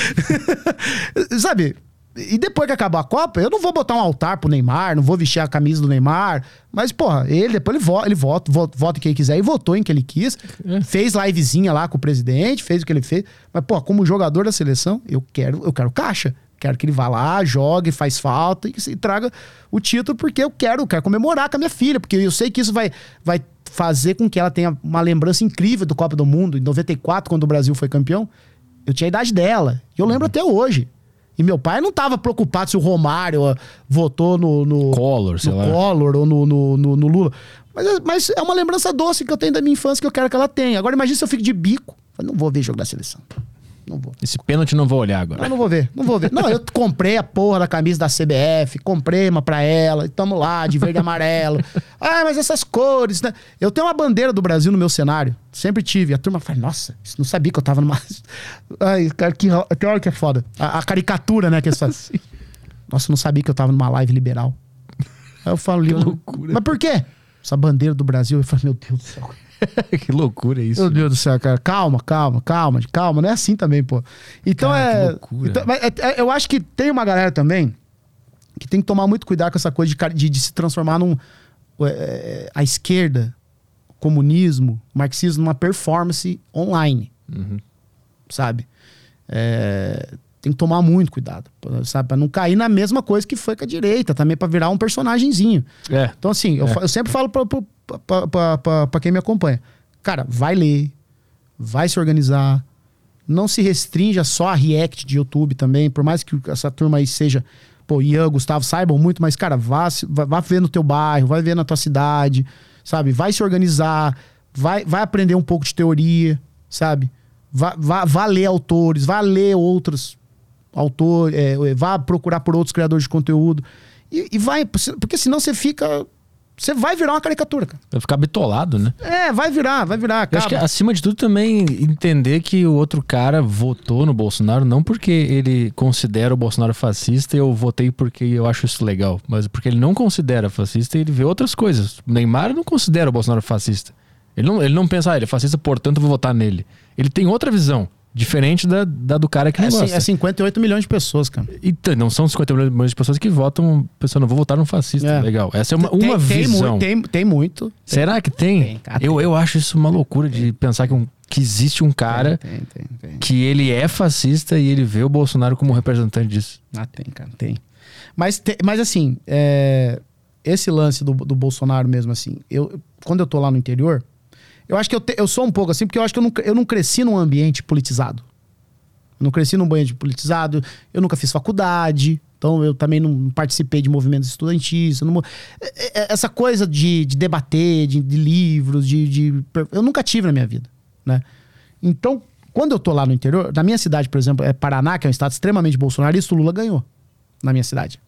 [1.42, 1.76] sabe?
[2.18, 5.04] E depois que acabar a Copa, eu não vou botar um altar pro Neymar, não
[5.04, 6.44] vou vestir a camisa do Neymar.
[6.72, 9.76] Mas, porra, ele depois ele vota, ele vota, vota, vota em quem quiser e votou
[9.76, 10.38] em quem ele quis.
[10.66, 10.82] É.
[10.82, 13.24] Fez livezinha lá com o presidente, fez o que ele fez.
[13.54, 16.36] Mas, pô, como jogador da seleção, eu quero, eu quero caixa.
[16.60, 19.32] Quero que ele vá lá, jogue, faz falta e, e traga
[19.70, 22.50] o título, porque eu quero, eu quero comemorar com a minha filha, porque eu sei
[22.50, 22.92] que isso vai,
[23.24, 23.40] vai
[23.72, 27.44] fazer com que ela tenha uma lembrança incrível do Copa do Mundo, em 94, quando
[27.44, 28.28] o Brasil foi campeão.
[28.86, 29.82] Eu tinha a idade dela.
[29.98, 30.88] E eu lembro até hoje.
[31.38, 33.56] E meu pai não tava preocupado se o Romário ó,
[33.88, 35.66] votou no, no Collor, sei no lá.
[35.72, 37.32] Collor ou no, no, no- no Lula.
[37.76, 40.12] Mas, é- mas é uma lembrança doce que eu tenho da minha infância que eu
[40.12, 40.80] quero que ela tenha.
[40.80, 41.96] Agora imagina se eu fico de bico.
[42.18, 43.22] Eu não vou ver jogo da seleção.
[43.88, 44.14] Não vou.
[44.22, 45.42] Esse pênalti não vou olhar agora.
[45.44, 46.32] Não, não vou ver, não vou ver.
[46.32, 50.36] Não, eu comprei a porra da camisa da CBF, comprei uma pra ela, e tamo
[50.36, 51.64] lá, de verde e amarelo.
[52.00, 53.34] Ah, mas essas cores, né?
[53.60, 56.14] Eu tenho uma bandeira do Brasil no meu cenário, sempre tive.
[56.14, 58.00] A turma fala, nossa, não sabia que eu tava numa.
[58.80, 59.48] Ai, cara, que,
[59.80, 60.46] que hora que é foda.
[60.60, 62.22] A, a caricatura, né, que eles fazem.
[62.92, 64.54] Nossa, eu não sabia que eu tava numa live liberal.
[65.44, 66.54] Aí eu falo, que loucura.
[66.54, 67.04] Mas por quê?
[67.44, 68.38] Essa bandeira do Brasil.
[68.38, 69.30] Eu falo, meu Deus do céu.
[70.02, 70.82] que loucura isso.
[70.82, 71.58] Meu Deus do céu, cara.
[71.58, 73.22] Calma, calma, calma, calma.
[73.22, 74.04] Não é assim também, pô.
[74.46, 75.10] Então Cara, que é.
[75.10, 75.50] loucura.
[75.50, 77.74] então, é- é- eu acho que tem uma galera também
[78.60, 81.16] que tem que tomar muito cuidado com essa coisa de, de- de se transformar num.
[81.82, 83.36] é, a esquerda,
[83.88, 87.12] o comunismo, marxismo, numa performance online.
[87.32, 87.58] Uhum.
[88.30, 88.68] Sabe?
[89.30, 90.10] É,
[90.42, 91.52] tem que tomar muito cuidado,
[91.84, 92.08] sabe?
[92.08, 94.78] Pra não cair na mesma coisa que foi com a direita, também pra virar um
[94.78, 95.64] personagemzinho.
[95.92, 96.10] É.
[96.18, 96.76] Então, assim, eu, É.
[96.84, 97.60] eu sempre falo pra, pra,
[98.92, 99.62] pra quem me acompanha.
[100.04, 100.92] Cara, vai ler,
[101.58, 102.64] vai se organizar.
[103.28, 107.08] Não se restrinja só a react de YouTube também, por mais que essa turma aí
[107.08, 107.44] seja.
[107.86, 111.56] Pô, Ian, Gustavo, saibam muito, mas, cara, vá, vá, ver no teu bairro, vai ver
[111.56, 112.46] na tua cidade,
[112.84, 113.14] sabe?
[113.14, 114.18] Vai se organizar,
[114.54, 116.40] vai, vai aprender um pouco de teoria,
[116.70, 117.10] sabe?
[117.52, 120.18] Vá, vá, vá ler autores, vá ler outros
[120.74, 123.64] autores, é, vá procurar por outros criadores de conteúdo.
[124.12, 126.06] E, e vai, porque senão você fica.
[126.60, 127.80] Você vai virar uma caricatura, cara.
[127.92, 128.92] Vai ficar bitolado, né?
[129.00, 130.28] É, vai virar, vai virar.
[130.32, 130.66] Eu acho que, acaba.
[130.66, 135.72] acima de tudo, também entender que o outro cara votou no Bolsonaro não porque ele
[135.76, 139.80] considera o Bolsonaro fascista e eu votei porque eu acho isso legal, mas porque ele
[139.80, 142.00] não considera fascista e ele vê outras coisas.
[142.00, 143.94] O Neymar não considera o Bolsonaro fascista.
[144.36, 146.66] Ele não, ele não pensa, ah, ele é fascista, portanto eu vou votar nele.
[146.98, 147.88] Ele tem outra visão,
[148.18, 149.96] diferente da, da do cara que não É, cin- gosta.
[149.96, 151.48] é 58 milhões de pessoas, cara.
[151.62, 155.08] Então, não são 50 milhões de pessoas que votam pensando, eu vou votar num fascista.
[155.08, 155.22] É.
[155.22, 155.50] Legal.
[155.54, 156.80] Essa é uma, Tem- uma tem, visão.
[156.80, 157.72] Tem, tem muito.
[157.86, 158.64] Será que tem?
[158.64, 161.92] Tem, cara, eu, eu acho isso uma loucura de pensar que, um- que existe um
[161.92, 163.18] cara Tem, tem, tem.
[163.20, 166.60] que ele é fascista e ele vê o Bolsonaro como representante disso.
[166.76, 167.58] Ah, tem, cara, tem.
[168.16, 170.02] Mas, mas assim, é,
[170.44, 174.04] esse lance do, do Bolsonaro mesmo, assim, eu, quando eu tô lá no interior,
[174.68, 176.24] eu acho que eu, te- eu sou um pouco assim, porque eu acho que eu
[176.24, 178.24] não, eu não cresci num ambiente politizado.
[179.20, 180.62] Eu não cresci num ambiente politizado,
[180.94, 185.02] eu nunca fiz faculdade, então eu também não participei de movimentos estudantis.
[185.02, 185.22] não
[185.60, 190.28] é- é- essa coisa de, de debater, de, de livros, de, de- Eu nunca tive
[190.28, 190.70] na minha vida,
[191.06, 191.22] né?
[191.82, 192.22] Então,
[192.54, 195.10] quando eu tô lá no interior, na minha cidade, por exemplo, é Paraná, que é
[195.10, 196.84] um estado extremamente bolsonarista, o Lula ganhou
[197.42, 198.00] na minha cidade.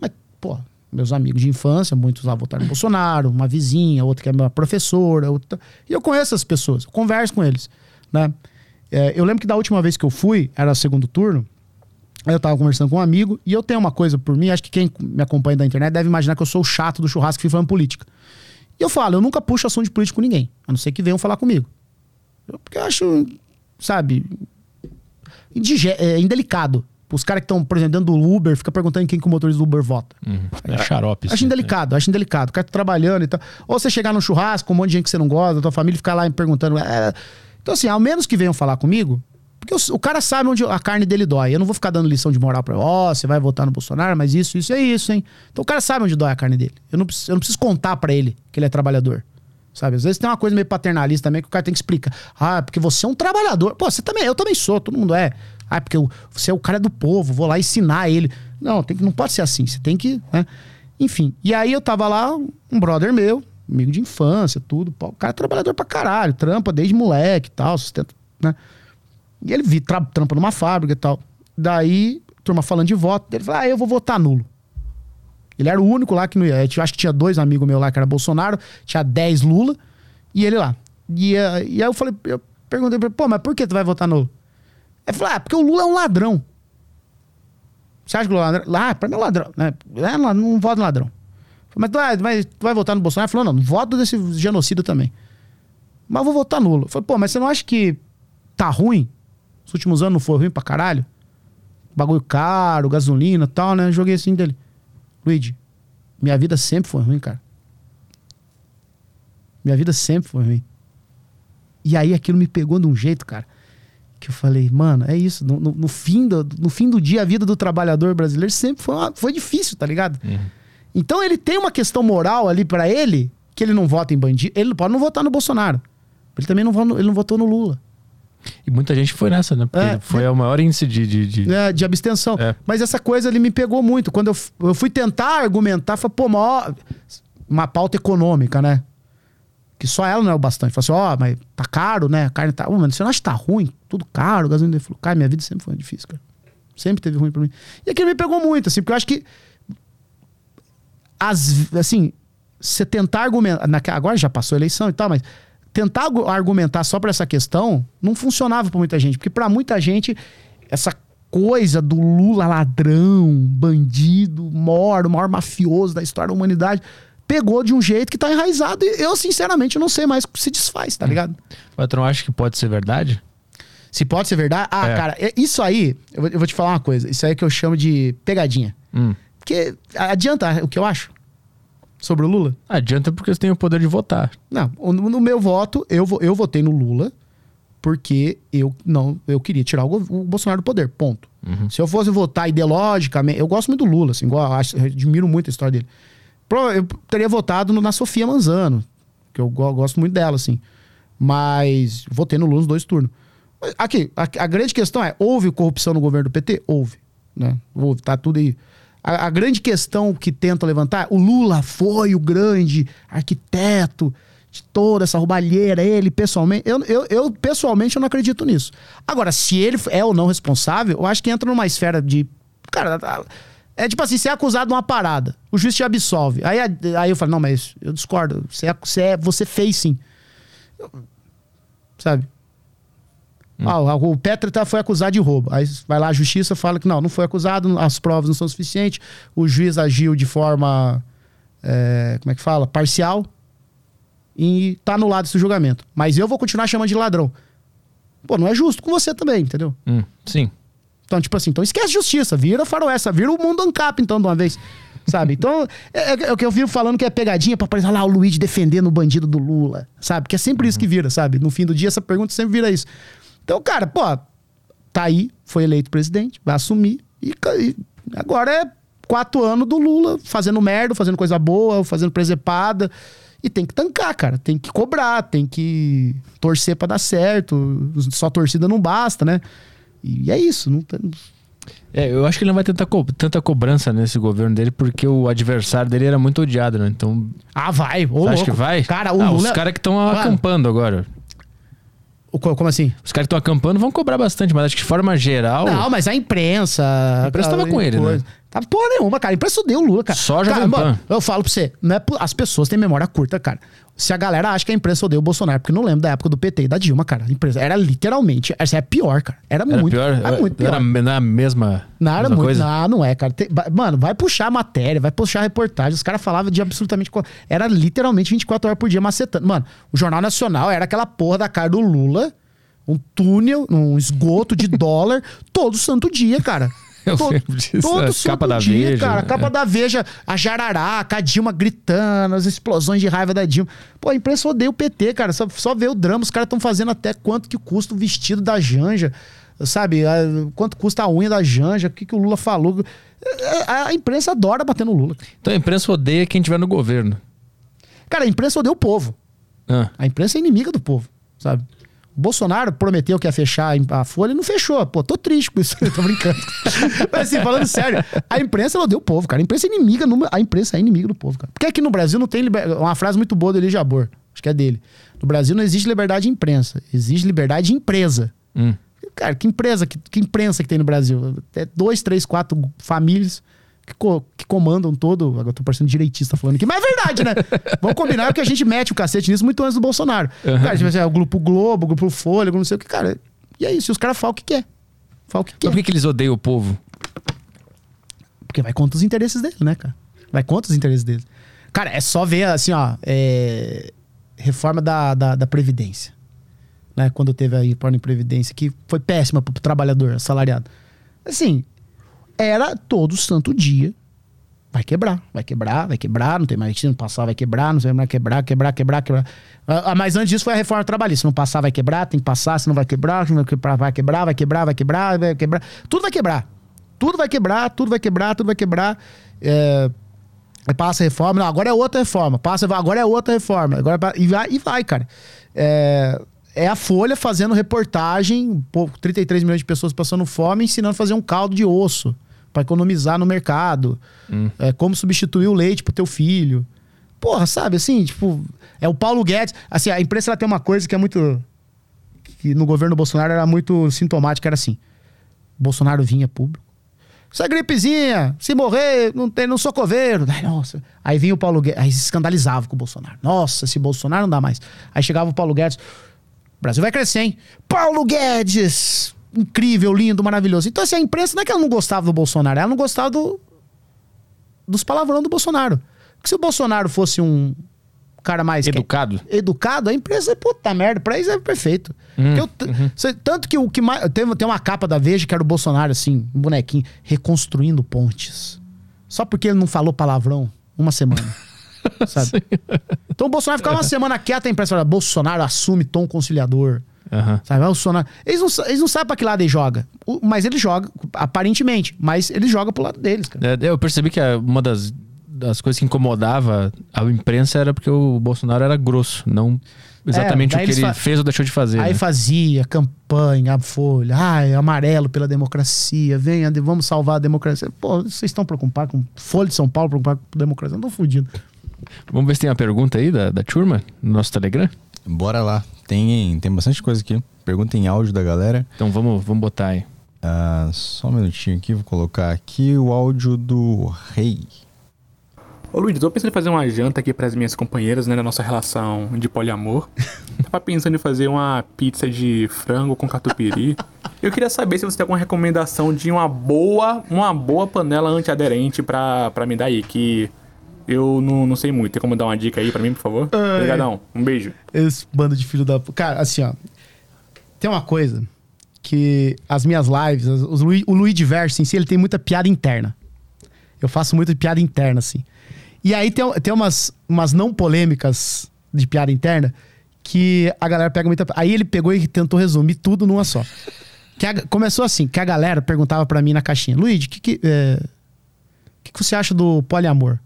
[0.00, 0.10] Mas,
[0.40, 0.58] pô,
[0.92, 4.50] meus amigos de infância, muitos lá votaram no Bolsonaro, uma vizinha, outra que é minha
[4.50, 5.58] professora, outra...
[5.88, 7.70] e eu conheço essas pessoas, converso com eles,
[8.12, 8.32] né?
[8.90, 11.46] É, eu lembro que da última vez que eu fui, era segundo turno,
[12.26, 14.70] eu tava conversando com um amigo, e eu tenho uma coisa por mim, acho que
[14.70, 17.42] quem me acompanha da internet deve imaginar que eu sou o chato do churrasco que
[17.42, 18.04] fica falando política.
[18.78, 21.02] E eu falo, eu nunca puxo assunto de política com ninguém, a não ser que
[21.02, 21.68] venham falar comigo.
[22.64, 23.26] Porque eu acho,
[23.78, 24.26] sabe,
[25.54, 26.84] indige- é, indelicado.
[27.12, 29.30] Os caras que estão, por exemplo, dentro do Uber, fica perguntando em quem que o
[29.30, 30.14] motorista do Uber vota.
[30.64, 31.26] É xarope.
[31.26, 31.46] isso, Acho né?
[31.46, 32.50] indelicado, acho indelicado.
[32.50, 33.40] O cara tá trabalhando e tal.
[33.66, 35.60] Ou você chegar num churrasco com um monte de gente que você não gosta, da
[35.62, 36.78] tua família, ficar lá perguntando.
[36.78, 37.12] é.
[37.62, 39.22] Então, assim, ao menos que venham falar comigo,
[39.58, 41.54] porque o, o cara sabe onde a carne dele dói.
[41.54, 42.82] Eu não vou ficar dando lição de moral pra ele.
[42.82, 45.22] Ó, você vai votar no Bolsonaro, mas isso, isso é isso, hein?
[45.52, 46.72] Então o cara sabe onde dói a carne dele.
[46.90, 49.22] Eu não, preciso- eu não preciso contar pra ele que ele é trabalhador.
[49.72, 49.94] Sabe?
[49.96, 52.12] Às vezes tem uma coisa meio paternalista também que o cara tem que explicar.
[52.38, 53.76] Ah, porque você é um trabalhador.
[53.76, 55.30] Pô, você também, eu também sou, todo mundo é.
[55.70, 58.28] Ah, porque eu- você é o cara do povo, vou lá ensinar ele.
[58.60, 59.64] Não, tem que, não pode ser assim.
[59.66, 60.20] Você tem que.
[60.32, 60.44] Né?
[60.98, 61.32] Enfim.
[61.44, 64.92] E aí eu tava lá, um brother meu, amigo de infância, tudo.
[65.00, 68.54] O cara é trabalhador pra caralho, trampa desde moleque e tal, sustenta, né?
[69.42, 71.18] E ele vi, tra- trampa numa fábrica e tal.
[71.56, 74.44] Daí, turma falando de voto, ele falou: Ah, eu vou votar nulo.
[75.58, 76.64] Ele era o único lá que não ia.
[76.64, 79.76] Eu acho que tinha dois amigos meus lá que era Bolsonaro, tinha 10 Lula,
[80.34, 80.74] e ele lá.
[81.08, 83.74] E, eh, e aí eu falei, eu perguntei pra ele, pô, mas por que tu
[83.74, 84.28] vai votar nulo?
[85.06, 86.44] Ele falou, ah, porque o Lula é um ladrão.
[88.06, 88.72] Você acha que o Lula é ladrão?
[88.72, 89.52] Lá, pra mim é um ladrão.
[89.56, 89.74] Né?
[89.96, 91.10] É, não, não voto no ladrão.
[91.76, 93.26] Mas tu vai, tu vai votar no Bolsonaro?
[93.26, 95.12] Ele falou, não, não voto desse genocida também.
[96.08, 96.88] Mas eu vou votar nulo.
[96.88, 97.96] Falei, pô, mas você não acha que
[98.56, 99.08] tá ruim?
[99.64, 101.06] Os últimos anos não foi ruim pra caralho?
[101.94, 103.92] Bagulho caro, gasolina e tal, né?
[103.92, 104.56] Joguei assim dele.
[105.24, 105.56] Luigi,
[106.20, 107.40] minha vida sempre foi ruim, cara.
[109.64, 110.64] Minha vida sempre foi ruim.
[111.84, 113.46] E aí aquilo me pegou de um jeito, cara,
[114.20, 115.44] que eu falei, mano, é isso.
[115.44, 118.82] No, no- no fim, do, no fim do dia, a vida do trabalhador brasileiro sempre
[118.82, 120.18] foi, uma- foi difícil, tá ligado?
[120.94, 124.52] Então ele tem uma questão moral ali pra ele que ele não vota em bandido.
[124.58, 125.80] Ele pode não votar no Bolsonaro.
[126.36, 127.80] Ele também não, ele não votou no Lula.
[128.66, 129.66] E muita gente foi nessa, né?
[129.70, 131.06] Porque É, foi o maior índice de.
[131.06, 132.36] de, de- É, de abstenção.
[132.38, 132.54] É.
[132.66, 134.10] Mas essa coisa ele me pegou muito.
[134.10, 134.36] Quando eu,
[134.68, 136.74] eu fui tentar argumentar, falei, pô, maior,
[137.48, 138.82] uma pauta econômica, né?
[139.80, 140.72] Que só ela não é o bastante.
[140.74, 142.26] Falei assim, ó, mas tá caro, né?
[142.26, 142.68] A carne tá.
[142.68, 143.72] Ô, mano, você não acha que tá ruim?
[143.88, 144.76] Tudo caro, gasolina.
[144.76, 146.20] Ele falou, cara, minha vida sempre foi difícil, cara.
[146.76, 147.50] Sempre teve ruim pra mim.
[147.86, 149.24] E aquilo me pegou muito, assim, porque eu acho que.
[151.18, 152.12] As, assim,
[152.60, 153.94] você tentar argumentar.
[153.94, 155.22] Agora já passou a eleição e tal, mas
[155.72, 159.18] tentar argu- argumentar só pra essa questão não funcionava pra muita gente.
[159.18, 160.16] Porque pra muita gente,
[160.68, 160.92] essa
[161.30, 166.82] coisa do Lula ladrão, bandido, moro, o maior mafioso da história da humanidade,
[167.30, 168.84] pegou de um jeito que tá enraizado.
[168.84, 171.30] E eu, sinceramente, não sei mais se desfaz, tá ligado?
[171.72, 173.22] O patrão acha que pode ser verdade?
[173.92, 174.68] Se pode ser verdade.
[174.72, 174.96] Ah, É.
[174.96, 177.08] cara, é- isso aí, eu vou, eu vou te falar uma coisa.
[177.08, 178.74] Isso aí é que eu chamo de pegadinha.
[178.92, 179.14] Hum.
[179.38, 181.10] Porque adianta o que eu acho
[181.98, 182.54] sobre o Lula?
[182.68, 184.30] Adianta porque você tem o poder de votar.
[184.50, 187.12] Não, no meu voto, eu, eu votei no Lula
[187.82, 191.28] porque eu não eu queria tirar o, o Bolsonaro do poder, ponto.
[191.70, 195.48] Se eu fosse votar ideologicamente, eu gosto muito do Lula, assim, igual, acho- admiro muito
[195.48, 195.86] a história dele.
[196.74, 198.84] Eu teria votado na Sofia Manzano,
[199.32, 200.60] que eu go- gosto muito dela, assim.
[201.18, 203.10] Mas votei no Lula nos dois turnos.
[203.76, 206.62] Aqui, a, a grande questão é: houve corrupção no governo do PT?
[206.66, 206.96] Houve.
[207.36, 207.56] Né?
[207.74, 208.56] Houve, tá tudo aí.
[209.04, 214.12] A, a grande questão que tenta levantar: o Lula foi o grande arquiteto
[214.50, 216.68] de toda essa roubalheira, ele pessoalmente.
[216.68, 218.72] Eu, eu, eu, pessoalmente eu não acredito nisso.
[219.06, 222.26] Agora, se ele é ou não responsável, eu acho que entra numa esfera de.
[222.72, 222.98] Cara,
[223.84, 226.42] é tipo assim, você é acusado de uma parada, o juiz te absolve.
[226.44, 226.58] Aí,
[226.98, 228.44] aí eu falo, não, mas eu discordo.
[228.48, 229.98] Você, é, você, é- você fez sim.
[231.98, 232.26] Sabe?
[233.62, 235.52] Ah, o Petra tá, foi acusado de roubo.
[235.52, 238.48] Aí vai lá a justiça fala que não, não foi acusado, as provas não são
[238.48, 239.00] suficientes,
[239.36, 241.04] o juiz agiu de forma.
[241.62, 242.66] é, como é que fala?
[242.66, 243.24] Parcial.
[244.34, 245.84] E tá anulado esse julgamento.
[245.94, 247.30] Mas eu vou continuar chamando de ladrão.
[248.26, 249.74] Pô, não é justo com você também, entendeu?
[249.86, 250.50] Hum, sim.
[251.10, 254.34] Então, tipo assim, então esquece justiça, vira faroessa, vira o mundo ancap, então, de uma
[254.36, 254.56] vez.
[255.08, 255.34] Sabe?
[255.34, 258.06] Então, é, é o que eu vivo falando que é pegadinha pra aparecer lá o
[258.06, 260.28] Luiz defendendo o bandido do Lula, sabe?
[260.28, 261.40] Que é sempre isso que vira, sabe?
[261.40, 262.86] No fim do dia, essa pergunta sempre vira isso.
[263.42, 264.02] Então, cara, pô,
[264.92, 267.00] tá aí, foi eleito presidente, vai assumir.
[267.20, 267.74] E, e
[268.14, 268.70] agora é
[269.08, 272.88] quatro anos do Lula fazendo merda, fazendo coisa boa, fazendo presepada.
[273.42, 274.38] E tem que tancar, cara.
[274.38, 277.90] Tem que cobrar, tem que torcer pra dar certo.
[278.12, 279.40] Só torcida não basta, né?
[280.02, 280.70] E é isso.
[280.70, 280.98] Não tem...
[281.92, 285.06] É, eu acho que ele não vai tentar co tanta cobrança nesse governo dele, porque
[285.06, 286.88] o adversário dele era muito odiado, né?
[286.88, 288.06] Então, Ah, vai.
[288.10, 288.82] Ô, acha que vai?
[288.82, 289.48] Cara, o Ah, Lula...
[289.48, 290.18] Os caras que estão Mano.
[290.18, 291.06] acampando agora.
[292.32, 292.92] O co- Como assim?
[293.04, 295.66] Os caras que estão acampando vão cobrar bastante, mas acho que de forma geral.
[295.66, 296.84] Não, mas a imprensa.
[297.24, 298.20] A imprensa tava com ele, né?
[298.48, 299.32] Tá porra nenhuma, cara.
[299.32, 300.16] A imprensa odeia o Lula, cara.
[300.18, 300.78] Só cara, Jovem Pan.
[300.78, 303.58] mano, Eu falo pra você, não é, as pessoas têm memória curta, cara.
[304.00, 306.28] Se a galera acha que a imprensa odeia o Bolsonaro, porque não lembro da época
[306.30, 307.24] do PT e da Dilma, cara.
[307.28, 308.54] A imprensa era literalmente.
[308.58, 309.38] Essa é pior, cara.
[309.48, 309.92] Era, Era muito.
[309.92, 310.12] pior?
[310.14, 310.68] Era muito pior.
[310.68, 312.46] Era na mesma, Não, era mesma muito.
[312.46, 312.64] coisa?
[312.64, 313.32] Não, não é, cara.
[313.32, 315.94] Tem- mano, vai puxar matéria, vai puxar reportagem.
[315.94, 317.10] Os caras falavam de absolutamente.
[317.48, 319.46] Era literalmente 24 horas por dia macetando.
[319.46, 322.32] Mano, o Jornal Nacional era aquela porra da cara do Lula,
[322.88, 325.22] um túnel, um esgoto de dólar,
[325.52, 326.70] todo santo dia, cara.
[327.06, 329.20] Eu todo, lembro disso, todo capa da dia, Veja, cara.
[329.20, 329.50] A capa é.
[329.50, 333.68] da Veja, a jararaca, a Dilma gritando, as explosões de raiva da Dilma.
[334.00, 335.32] Pô, a imprensa odeia o PT, cara.
[335.32, 336.22] Só, só vê o drama.
[336.22, 339.12] Os caras estão fazendo até quanto que custa o vestido da Janja.
[339.60, 340.04] Sabe?
[340.06, 340.24] A-
[340.54, 341.88] quanto custa a unha da Janja.
[341.88, 342.84] O que, que o Lula falou.
[343.66, 345.16] A, a imprensa adora bater no Lula.
[345.40, 347.20] Então a imprensa odeia quem tiver no governo.
[348.08, 349.14] Cara, a imprensa odeia o povo.
[349.68, 351.08] Ah, A imprensa é inimiga do povo,
[351.38, 351.62] sabe?
[352.16, 354.84] Bolsonaro prometeu que ia fechar a Folha e não fechou.
[354.86, 355.76] Pô, tô triste com isso.
[355.94, 356.38] tô brincando.
[357.12, 359.40] Mas assim, falando sério, a imprensa ela odeia o povo, cara.
[359.40, 361.50] A imprensa é inimiga, número- a imprensa é inimiga do povo, cara.
[361.52, 362.76] Porque aqui no Brasil não tem liber...
[362.78, 364.80] uma frase muito boa do Eli Jabor, acho que é dele.
[365.20, 368.32] No Brasil não existe liberdade de imprensa, existe liberdade de empresa.
[368.54, 368.74] hum.
[369.14, 371.36] Cara, que empresa, que, que imprensa que tem no Brasil?
[371.54, 373.42] É dois, três, quatro famílias
[373.90, 375.26] que, co- que comandam todo.
[375.28, 377.34] Agora eu tô parecendo direitista falando aqui, mas é verdade, né?
[377.82, 380.30] Vamos combinar que a gente mete o cacete nisso muito antes do Bolsonaro.
[380.42, 383.18] Cara, tipo assim, é o Grupo Globo, o Grupo Folha, não sei o que, cara.
[383.58, 384.64] E é isso, e os caras falam o que quer.
[385.28, 385.68] Falam o que Mas quer.
[385.70, 386.78] por que, que eles odeiam o povo?
[388.46, 389.94] Porque vai contra os interesses dele, né, cara?
[390.32, 391.22] Vai contra os interesses dele.
[391.72, 393.92] Cara, é só ver, assim, ó, é,
[394.36, 396.12] reforma da, da, da Previdência.
[396.96, 397.10] Né?
[397.10, 400.68] Quando teve a reforma em Previdência, que foi péssima pro trabalhador assalariado.
[401.24, 401.64] Assim,
[402.42, 403.94] era todo santo dia.
[404.72, 407.80] Vai quebrar, vai quebrar, vai quebrar, não tem mais se não passar, vai quebrar, não
[407.80, 409.26] sei mais quebrar, quebrar, quebrar, quebrar.
[409.66, 411.22] Ah, ah, mas antes disso foi a reforma trabalhista.
[411.22, 413.92] Se não passar, vai quebrar, tem que passar, se não vai quebrar, vai quebrar, vai
[413.92, 415.62] quebrar, vai quebrar, vai quebrar, vai quebrar.
[415.88, 416.48] Tudo vai quebrar.
[417.00, 418.96] Tudo vai quebrar, tudo vai quebrar, tudo vai quebrar.
[419.40, 419.90] É,
[420.76, 422.38] passa a reforma, não, agora é outra reforma.
[422.38, 423.76] Passa, agora é outra reforma.
[423.76, 425.08] Agora, é e, vai, e vai, cara.
[425.52, 426.22] É,
[426.54, 431.14] é a Folha fazendo reportagem, pô, 33 milhões de pessoas passando fome, ensinando a fazer
[431.14, 432.14] um caldo de osso
[432.52, 433.98] para economizar no mercado.
[434.30, 434.50] Hum.
[434.58, 436.66] É, como substituir o leite pro teu filho.
[437.20, 438.42] Porra, sabe, assim, tipo,
[438.80, 439.54] é o Paulo Guedes.
[439.70, 441.42] Assim, a imprensa ela tem uma coisa que é muito.
[442.38, 444.78] que no governo Bolsonaro era muito sintomática, era assim.
[445.58, 446.64] Bolsonaro vinha público.
[447.32, 450.26] Isso é gripezinha, se morrer, não, tem, não sou coveiro.
[450.28, 450.82] Ai, nossa.
[451.04, 453.18] Aí vinha o Paulo Guedes, aí se escandalizava com o Bolsonaro.
[453.22, 454.60] Nossa, esse Bolsonaro não dá mais.
[454.92, 455.76] Aí chegava o Paulo Guedes.
[455.76, 457.38] O Brasil vai crescer, hein?
[457.68, 459.14] Paulo Guedes!
[459.36, 460.68] Incrível, lindo, maravilhoso.
[460.68, 463.10] Então, assim, a imprensa não é que ela não gostava do Bolsonaro, ela não gostava
[463.10, 463.40] do,
[464.66, 465.80] dos palavrão do Bolsonaro.
[466.16, 467.54] Porque se o Bolsonaro fosse um
[468.22, 469.18] cara mais Educado.
[469.20, 471.94] que- educado, a empresa, puta merda, pra eles é perfeito.
[472.18, 472.90] Hum, eu uhum.
[472.94, 474.06] cê- tanto que o que mais.
[474.10, 478.60] Tem, tem uma capa da Veja que era o Bolsonaro, assim, um bonequinho, reconstruindo pontes.
[479.08, 481.24] Só porque ele não falou palavrão uma semana.
[482.06, 482.44] sabe?
[483.08, 486.82] Então o Bolsonaro ficava uma semana quieto, a imprensa falava, Bolsonaro assume tom conciliador.
[487.12, 487.40] Aham.
[487.44, 487.60] Sabe?
[487.60, 488.06] Ah, o Bolsonaro.
[488.24, 489.86] Eles não, eles não sabem pra que lado ele joga.
[490.22, 491.94] Mas ele joga, aparentemente.
[491.98, 493.58] Mas ele joga pro lado deles, cara.
[493.60, 494.92] É, Eu percebi que uma das,
[495.28, 499.60] das coisas que incomodava a imprensa era porque o Bolsonaro era grosso, não
[500.06, 501.78] exatamente É, o que ele fa- fez ou deixou de fazer.
[501.78, 501.94] Aí né?
[501.98, 507.68] fazia campanha, a folha, ai, amarelo pela democracia, venha, vamos salvar a democracia.
[507.80, 510.76] Pô, vocês estão preocupados com Folha de São Paulo, preocupados com democracia?
[510.76, 511.28] Eu tô fudido.
[512.12, 514.68] Vamos ver se tem uma pergunta aí da, da turma no nosso Telegram?
[515.06, 515.64] Bora lá.
[515.90, 517.20] Tem, tem bastante coisa aqui.
[517.44, 518.64] Pergunta em áudio da galera.
[518.76, 519.84] Então vamos, vamos botar aí.
[520.22, 524.38] Ah, só um minutinho aqui, vou colocar aqui o áudio do Rei.
[525.72, 528.40] Ô Luiz, tô pensando em fazer uma janta aqui pras minhas companheiras, né, na nossa
[528.40, 529.88] relação de poliamor.
[530.44, 533.76] Tava pensando em fazer uma pizza de frango com catupiry.
[534.22, 538.80] Eu queria saber se você tem alguma recomendação de uma boa, uma boa panela antiaderente
[538.80, 540.30] pra, pra me dar aí, que
[540.94, 541.92] eu não, não sei muito.
[541.92, 543.28] Tem como dar uma dica aí pra mim, por favor?
[543.32, 543.56] Ai.
[543.56, 544.00] Obrigadão.
[544.14, 544.52] Um beijo.
[544.72, 545.80] Esse bando de filho da.
[545.94, 546.52] Cara, assim, ó.
[547.58, 548.22] Tem uma coisa
[548.82, 552.96] que as minhas lives, os o Luiz Diverso em si, ele tem muita piada interna.
[553.80, 555.24] Eu faço muita piada interna, assim.
[555.82, 559.54] E aí tem, tem umas, umas não polêmicas de piada interna
[560.02, 561.26] que a galera pega muita.
[561.36, 563.44] Aí ele pegou e tentou resumir tudo numa só.
[564.18, 567.20] Que a- começou assim, que a galera perguntava pra mim na caixinha, Luiz, o que,
[567.20, 567.82] que, é,
[568.84, 570.18] que, que você acha do poliamor?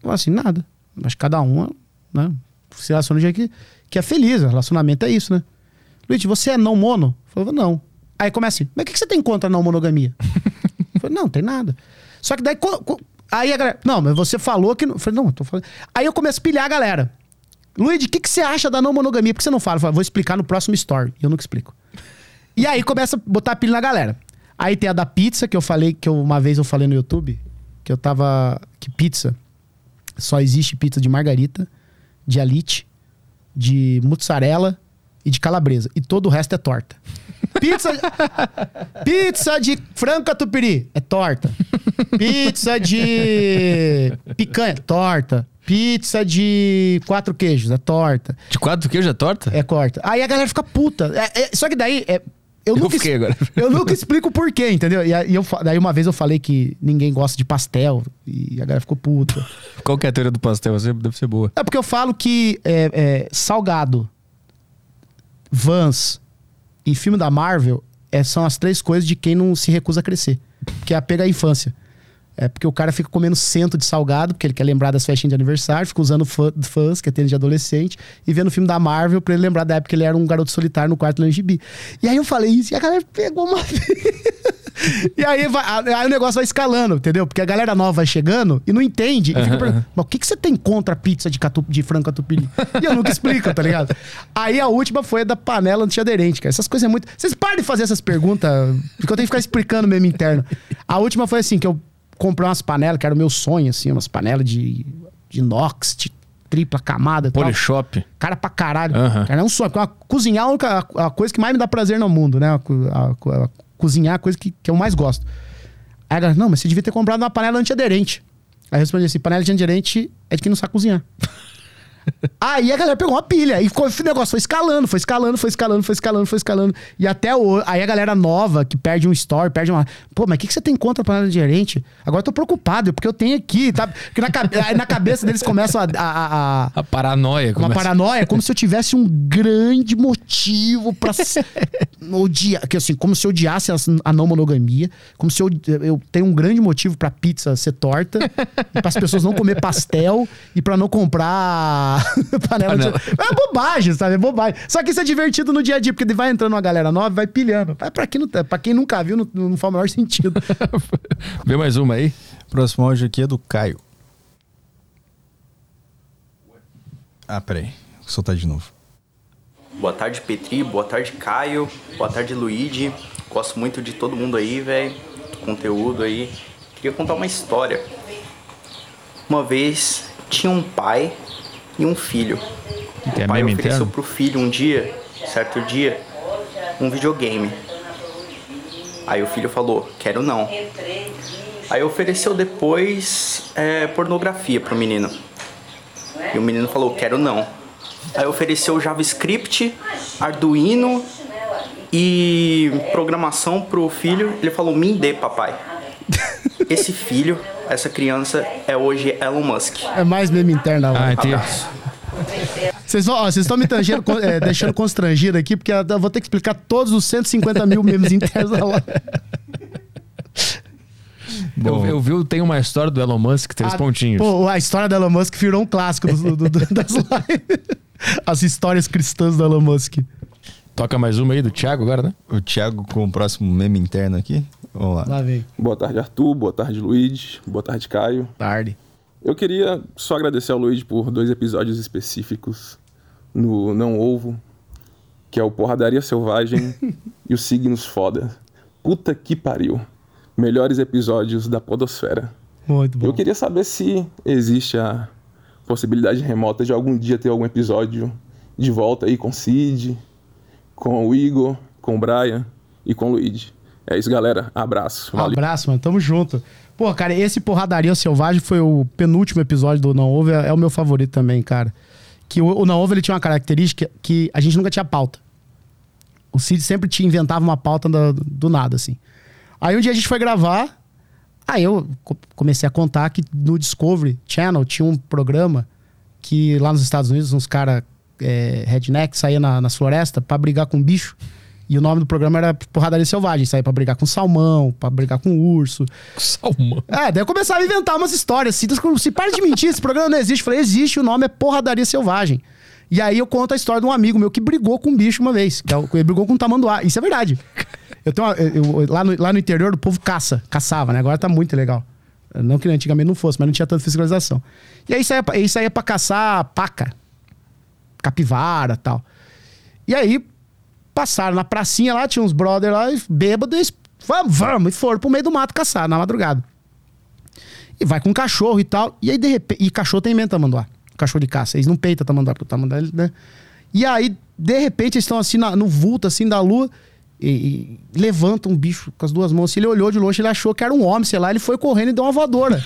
[0.00, 0.64] Falei assim, nada.
[0.94, 1.68] Mas cada um,
[2.12, 2.32] né?
[2.76, 3.50] Se relaciona do jeito que,
[3.90, 4.42] que é feliz.
[4.42, 5.42] Relacionamento é isso, né?
[6.08, 7.14] Luiz, você é não mono?
[7.36, 7.80] Eu falei, não.
[8.18, 10.14] Aí começa assim, mas o que, você tem contra a não monogamia?
[10.94, 11.74] Eu falei, não, tem nada.
[12.20, 12.58] Só que daí.
[13.32, 13.78] Aí a galera.
[13.84, 14.84] Não, mas você falou que.
[14.84, 15.64] não- Eu falei, não, tô falando.
[15.94, 17.12] Aí eu começo a pilhar a galera.
[17.78, 19.32] Luiz, o que, que você acha da não monogamia?
[19.32, 19.76] Por que você não fala?
[19.76, 21.14] Eu falo, vou explicar no próximo story.
[21.22, 21.74] Eu nunca explico.
[22.56, 24.18] E aí começa a botar pilha na galera.
[24.58, 26.94] Aí tem a da pizza, que eu falei, que eu- uma vez eu falei no
[26.94, 27.38] YouTube,
[27.84, 28.60] que eu tava.
[28.78, 29.34] Que pizza.
[30.20, 31.66] Só existe pizza de margarita,
[32.26, 32.86] de alite,
[33.56, 34.78] de mussarela
[35.24, 35.90] e de calabresa.
[35.96, 36.96] E todo o resto é torta.
[37.60, 37.90] Pizza,
[39.04, 41.50] pizza de frango catupiry é torta.
[42.16, 45.46] Pizza de picanha, torta.
[45.66, 48.36] Pizza de quatro queijos é torta.
[48.50, 49.50] De quatro queijo é torta?
[49.56, 50.00] É corta.
[50.04, 51.12] Aí a galera fica puta.
[51.14, 52.04] É- é- só que daí.
[52.08, 52.22] é-
[52.70, 53.36] eu, Eu nunca, fiquei agora.
[53.56, 55.04] eu nunca explico o porquê, entendeu?
[55.04, 58.02] E, aí eu, daí uma vez eu falei que ninguém gosta de pastel.
[58.26, 59.46] E a galera ficou puta.
[59.84, 60.72] Qual que é a teoria do pastel?
[60.72, 61.52] Você Deve ser boa.
[61.56, 64.08] É porque eu falo que é, é, salgado,
[65.50, 66.20] Vans
[66.86, 67.82] e filme da Marvel
[68.12, 70.38] é, são as três coisas de quem não se recusa a crescer.
[70.84, 71.74] Que é apego à infância.
[72.42, 75.30] É porque o cara fica comendo cento de salgado, porque ele quer lembrar das festinhas
[75.30, 78.66] de aniversário, fica usando fã- fãs, que é tênis de adolescente, e vendo o filme
[78.66, 81.20] da Marvel pra ele lembrar da época que ele era um garoto solitário no quarto
[81.20, 81.60] lendo gibi.
[82.02, 83.58] E aí eu falei isso, e a galera pegou uma.
[85.16, 85.64] e aí, vai-
[85.94, 87.26] aí o negócio vai escalando, entendeu?
[87.26, 89.32] Porque a galera nova vai chegando e não entende.
[89.32, 91.82] E fica perguntando, mas o que, que você tem contra a pizza de, catu, de
[91.82, 92.48] frango catupiry?
[92.80, 93.94] E eu nunca explico, tá ligado?
[94.34, 96.50] Aí a última foi a da panela antiaderente, cara.
[96.50, 97.06] Essas coisas é muito.
[97.16, 98.50] Vocês parem de fazer essas perguntas,
[98.96, 100.44] porque eu tenho que ficar explicando mesmo interno.
[100.88, 101.78] A última foi assim: que eu
[102.20, 104.84] comprei umas panelas, que era o meu sonho, assim, umas panelas de,
[105.30, 106.12] de inox, de
[106.50, 107.30] tripla camada.
[107.30, 108.04] Polishop.
[108.18, 108.94] Cara pra caralho.
[109.26, 109.70] Cara, é um sonho.
[109.74, 112.48] Uma- cozinhar é a coisa que mais me dá prazer no mundo, né?
[112.48, 113.48] A a- a-
[113.78, 115.24] cozinhar é a coisa que, que eu mais gosto.
[116.10, 118.22] Aí a galera, não, mas você devia ter comprado uma panela antiaderente.
[118.70, 121.02] Aí eu respondi assim: panela antiaderente é de quem não sabe cozinhar.
[122.40, 125.48] Aí a galera pegou uma pilha e ficou, esse negócio foi escalando, foi escalando, foi
[125.48, 126.74] escalando, foi escalando, foi escalando.
[126.98, 129.86] E até o, aí a galera nova que perde um story, perde uma.
[130.14, 131.84] Pô, mas o que, que você tem contra a panela de gerente?
[132.04, 133.86] Agora eu tô preocupado, porque eu tenho aqui, tá?
[133.86, 137.48] Porque na, cabe- na cabeça deles começa a- a- a, A paranoia.
[137.48, 141.12] uma começa- paranoia, como se eu tivesse um grande motivo pra
[142.12, 142.66] odiar.
[142.66, 145.48] Que assim, como se eu odiasse as- a não monogamia, como se eu,
[145.82, 148.18] eu tenho um grande motivo pra pizza ser torta,
[148.74, 151.89] e as pessoas não comer pastel e pra não comprar
[152.48, 152.98] panela, Panela.
[152.98, 153.10] de.
[153.10, 154.14] É bobagem, sabe?
[154.14, 154.60] É bobagem.
[154.68, 157.10] Só que isso é divertido no dia a dia, porque vai entrando uma galera nova,
[157.10, 157.76] vai pilhando.
[157.78, 160.32] Mas pra quem, não, tá- pra quem nunca viu, não, não faz o menor sentido.
[161.46, 162.12] Vê mais uma aí.
[162.50, 163.78] Próximo áudio aqui é do Caio.
[167.26, 167.72] Ah, peraí.
[168.00, 168.70] Vou soltar de novo.
[169.74, 170.62] Boa tarde, Petri.
[170.64, 171.68] Boa tarde, Caio.
[171.96, 172.92] Boa tarde, Luigi.
[173.30, 174.94] Gosto muito de todo mundo aí, velho.
[175.30, 176.30] Do conteúdo aí.
[176.74, 177.80] Queria contar uma história.
[179.28, 181.12] Uma vez tinha um pai
[181.80, 182.38] e um filho.
[183.14, 183.92] Que é o pai meme ofereceu interno?
[183.92, 184.94] pro filho um dia,
[185.26, 186.00] certo dia,
[186.80, 187.50] um videogame.
[189.06, 190.48] Aí o filho falou, quero não.
[191.70, 195.10] Aí ofereceu depois é, pornografia pro menino.
[196.34, 197.46] E o menino falou, quero não.
[198.14, 199.74] Aí ofereceu JavaScript,
[200.20, 201.04] Arduino
[201.92, 204.34] e programação pro filho.
[204.42, 205.54] Ele falou, me dê, papai.
[206.68, 207.38] Esse filho,
[207.72, 209.76] essa criança, é hoje Elon Musk.
[209.96, 210.88] É mais meme interno.
[210.96, 211.36] Ah, entendi.
[212.86, 213.06] Vocês
[213.36, 217.04] estão me tangendo, é, deixando constrangido aqui, porque eu vou ter que explicar todos os
[217.04, 218.84] 150 mil memes internos da live.
[221.64, 224.18] Eu, eu vi, tem uma história do Elon Musk, três Ah, pontinhos.
[224.18, 227.58] Pô, a história da Elon Musk virou um clássico do- do- do- das lives.
[228.26, 229.98] As histórias cristãs do Elon Musk.
[230.74, 232.14] Toca mais uma aí do Thiago agora, né?
[232.28, 234.44] O Thiago com o próximo meme interno aqui.
[234.72, 235.04] Vamos lá.
[235.06, 235.44] Lá vem.
[235.58, 236.34] Boa tarde, Arthur.
[236.34, 237.40] Boa tarde, Luiz.
[237.46, 238.28] Boa tarde, Caio.
[238.38, 238.76] Tarde.
[239.22, 242.78] Eu queria só agradecer ao Luiz por dois episódios específicos
[243.34, 244.40] no Não Ovo,
[245.30, 246.74] que é o Porradaria Selvagem
[247.28, 248.30] e os Signos Foda.
[248.82, 249.80] Puta que pariu.
[250.36, 252.32] Melhores episódios da Podosfera.
[252.66, 253.06] Muito bom.
[253.06, 255.08] Eu queria saber se existe a
[255.66, 258.10] possibilidade remota de algum dia ter algum episódio
[258.56, 259.98] de volta aí com o Cid,
[260.74, 262.46] com o Igor, com o Brian
[262.86, 263.52] e com o Luigi.
[263.90, 264.50] É isso, galera.
[264.54, 265.10] Abraço.
[265.16, 265.32] Valeu.
[265.32, 265.80] abraço, mano.
[265.80, 266.42] Tamo junto.
[266.76, 270.30] Pô, cara, esse Porradaria Selvagem foi o penúltimo episódio do Não Houve.
[270.30, 271.74] É, o meu favorito também, cara.
[272.28, 275.18] Que o, o Não Houve, ele tinha uma característica que a gente nunca tinha pauta.
[276.32, 278.96] O Cid sempre te inventava uma pauta do, do nada, assim.
[279.60, 280.78] Aí um dia a gente foi gravar.
[281.46, 285.66] Aí eu co- comecei a contar que no Discovery Channel tinha um programa
[286.22, 287.82] que lá nos Estados Unidos uns caras
[288.20, 291.16] é, redneck saía na, nas florestas pra brigar com bicho.
[291.70, 293.46] E o nome do programa era Porradaria Selvagem.
[293.46, 295.86] Saía pra brigar com salmão, pra brigar com urso.
[296.18, 296.82] Salmão.
[296.88, 298.56] É, daí eu começava a inventar umas histórias.
[298.56, 298.66] Se,
[298.98, 300.40] se para de mentir, esse programa não existe.
[300.40, 302.42] Eu falei, existe, o nome é Porradaria Selvagem.
[302.90, 305.22] E aí eu conto a história de um amigo meu que brigou com um bicho
[305.22, 305.60] uma vez.
[305.60, 306.82] Que é ele brigou com um tamanduá.
[306.82, 307.38] Isso é verdade.
[308.04, 310.98] Eu tenho uma- eu- lá, no, lá no interior o povo caça, caçava, né?
[310.98, 311.84] Agora tá muito legal.
[312.34, 314.42] Não que antigamente não fosse, mas não tinha tanta fiscalização.
[314.88, 316.92] E aí saía, pra- aí saía pra caçar paca,
[318.02, 319.04] capivara tal.
[319.86, 320.24] E aí
[320.94, 323.72] passaram na pracinha lá, tinha uns brother lá, bêbados, eles,
[324.06, 326.42] vamos, vamos, e foram pro meio do mato caçar na madrugada.
[327.80, 328.98] E vai com cachorro e tal.
[329.00, 329.64] E aí, de repente.
[329.64, 330.66] E cachorro tem medo de tamanduá.
[330.98, 331.56] Cachorro de caça.
[331.56, 333.10] Eles não peitam tamanduá, porque o tamanduá, né?
[333.72, 336.68] E aí, de repente, eles estão assim na- no vulto, assim, da lua.
[337.18, 339.56] E, e levantam um bicho com as duas mãos.
[339.56, 341.30] Ele olhou de longe, ele achou que era um homem, sei lá.
[341.30, 342.62] Ele foi correndo e deu uma voadora.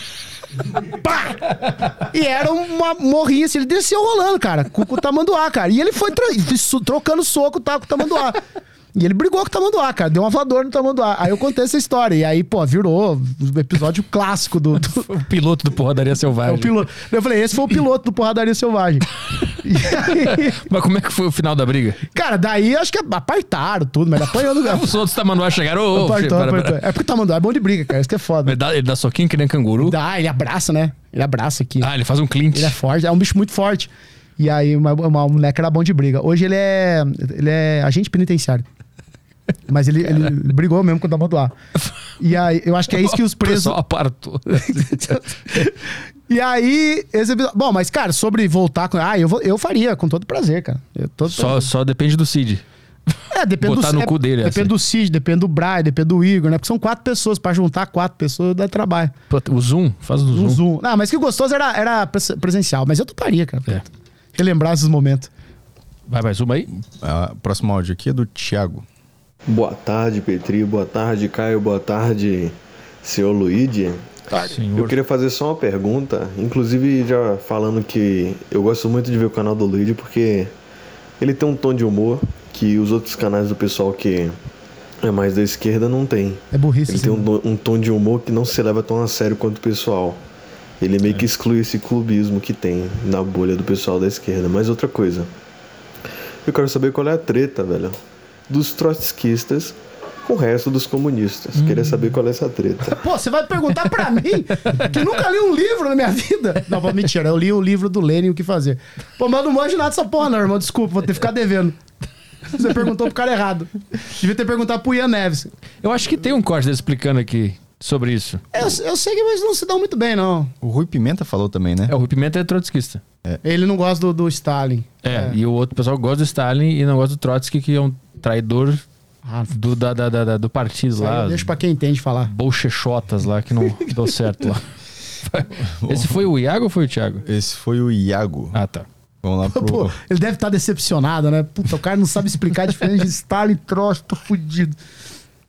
[1.02, 2.10] Pá!
[2.12, 3.58] E era uma morrinha assim.
[3.58, 5.70] Ele desceu rolando, cara, com, o tamanduá, cara.
[5.70, 6.12] E ele foi
[6.84, 8.32] trocando soco tá, com o tamanduá.
[8.96, 10.08] E ele brigou com o tamanduá, cara.
[10.08, 11.16] Deu uma voadora no tamanduá.
[11.18, 12.14] Aí eu contei essa história.
[12.14, 16.54] E aí, pô, virou o episódio clássico do, do, O piloto do Porradaria é Selvagem.
[16.54, 16.92] o piloto.
[17.10, 19.00] Eu falei, esse foi o piloto do Porradaria Selvagem.
[19.64, 21.96] Aí, Mas como é que foi o final da briga?
[22.14, 24.76] cara, daí acho que apartaram tudo, mas apanhou no lugar.
[24.80, 25.82] Os outros tamanduá chegaram.
[25.82, 26.76] Ô, Apartou, apartou.
[26.76, 28.00] É porque o tamanduá é bom de briga, cara.
[28.00, 28.50] Isso que é foda.
[28.50, 29.90] Ele dá, ele dá soquinho que nem canguru.
[29.90, 30.92] Dá, ele abraça, né?
[31.12, 31.80] Ele abraça aqui.
[31.82, 32.56] Ah, ele faz um clint.
[32.56, 33.90] Ele é forte, é um bicho muito forte.
[34.38, 36.24] E aí, uma, uma moleque era bom de briga.
[36.24, 37.02] Hoje ele é.
[37.36, 38.64] Ele é agente penitenciário.
[39.70, 41.50] Mas ele, ele brigou mesmo com o tamanduá.
[42.20, 43.64] E aí, eu acho que é isso que os O presos.
[43.64, 44.40] pessoal apartou.
[46.28, 47.56] E aí, esse episódio...
[47.56, 48.96] Bom, mas, cara, sobre voltar com.
[48.96, 50.80] Ah, eu, vou- eu faria, com todo prazer, cara.
[50.94, 52.64] Eu, todo Só, só depende do Cid.
[53.30, 54.68] É, depende botar do, no é, cu dele, Depende essa.
[54.68, 56.56] do Cid, depende do Brian, depende do Igor, né?
[56.56, 57.38] Porque são quatro pessoas.
[57.38, 59.10] Pra juntar quatro pessoas dá trabalho.
[59.52, 60.44] O Zoom, faz o Zoom.
[60.46, 60.80] Um zoom.
[60.82, 62.86] Ah, mas que gostoso era, era pres- presencial.
[62.88, 63.62] Mas eu toparia, cara.
[63.68, 63.82] É.
[64.32, 65.30] Relembrar esses momentos.
[66.08, 66.66] Vai mais uma aí?
[67.02, 68.82] Ah, próximo áudio aqui é do Thiago.
[69.46, 70.64] Boa tarde, Petri.
[70.64, 71.60] Boa tarde, Caio.
[71.60, 72.50] Boa tarde,
[73.02, 73.92] senhor Luigi.
[74.48, 74.78] Senhor.
[74.78, 79.26] Eu queria fazer só uma pergunta, inclusive já falando que eu gosto muito de ver
[79.26, 80.46] o canal do Luigi porque
[81.20, 82.18] ele tem um tom de humor
[82.52, 84.30] que os outros canais do pessoal que
[85.02, 86.36] é mais da esquerda não tem.
[86.50, 86.92] É burrice.
[86.92, 87.40] Ele tem assim.
[87.44, 90.16] um, um tom de humor que não se leva tão a sério quanto o pessoal.
[90.80, 94.48] Ele meio que exclui esse clubismo que tem na bolha do pessoal da esquerda.
[94.48, 95.26] Mas outra coisa.
[96.46, 97.90] Eu quero saber qual é a treta, velho,
[98.48, 99.74] dos trotskistas
[100.26, 101.60] com o resto dos comunistas.
[101.62, 102.96] Queria saber qual é essa treta.
[102.96, 104.44] Pô, você vai perguntar pra mim
[104.92, 106.64] que nunca li um livro na minha vida?
[106.68, 108.78] Não, mentira, eu li o livro do Lenin O que fazer.
[109.18, 110.58] Pô, mas eu não manjo nada dessa porra, não, irmão.
[110.58, 111.72] Desculpa, vou ter que ficar devendo.
[112.50, 113.68] Você perguntou pro cara errado.
[114.20, 115.46] Devia ter perguntado pro Ian Neves.
[115.82, 117.54] Eu acho que tem um corte dele explicando aqui
[117.86, 118.40] sobre isso.
[118.52, 120.48] Eu, eu sei que eles não se dão muito bem, não.
[120.60, 121.86] O Rui Pimenta falou também, né?
[121.90, 123.02] É, o Rui Pimenta é trotskista.
[123.44, 124.82] Ele não gosta do, do Stalin.
[125.02, 127.80] É, e o outro pessoal gosta do Stalin e não gosta do Trotsky, que é
[127.80, 127.92] um
[128.22, 128.74] traidor
[129.22, 131.26] Ah, do, da, da- da- da- do partido lá.
[131.28, 132.26] deixa pra quem entende falar.
[132.28, 134.60] Bolchechotas lá, que não deu certo lá.
[135.90, 137.22] Esse foi o Iago ou foi o Thiago?
[137.26, 138.50] Esse foi o Iago.
[138.52, 138.82] Ah, tá.
[139.22, 139.64] Vamos lá pro.
[139.64, 141.42] Pô, ele deve estar decepcionado, né?
[141.42, 144.76] Puta, o cara não sabe explicar a diferença de Stalin e Trotsky, tô fudido.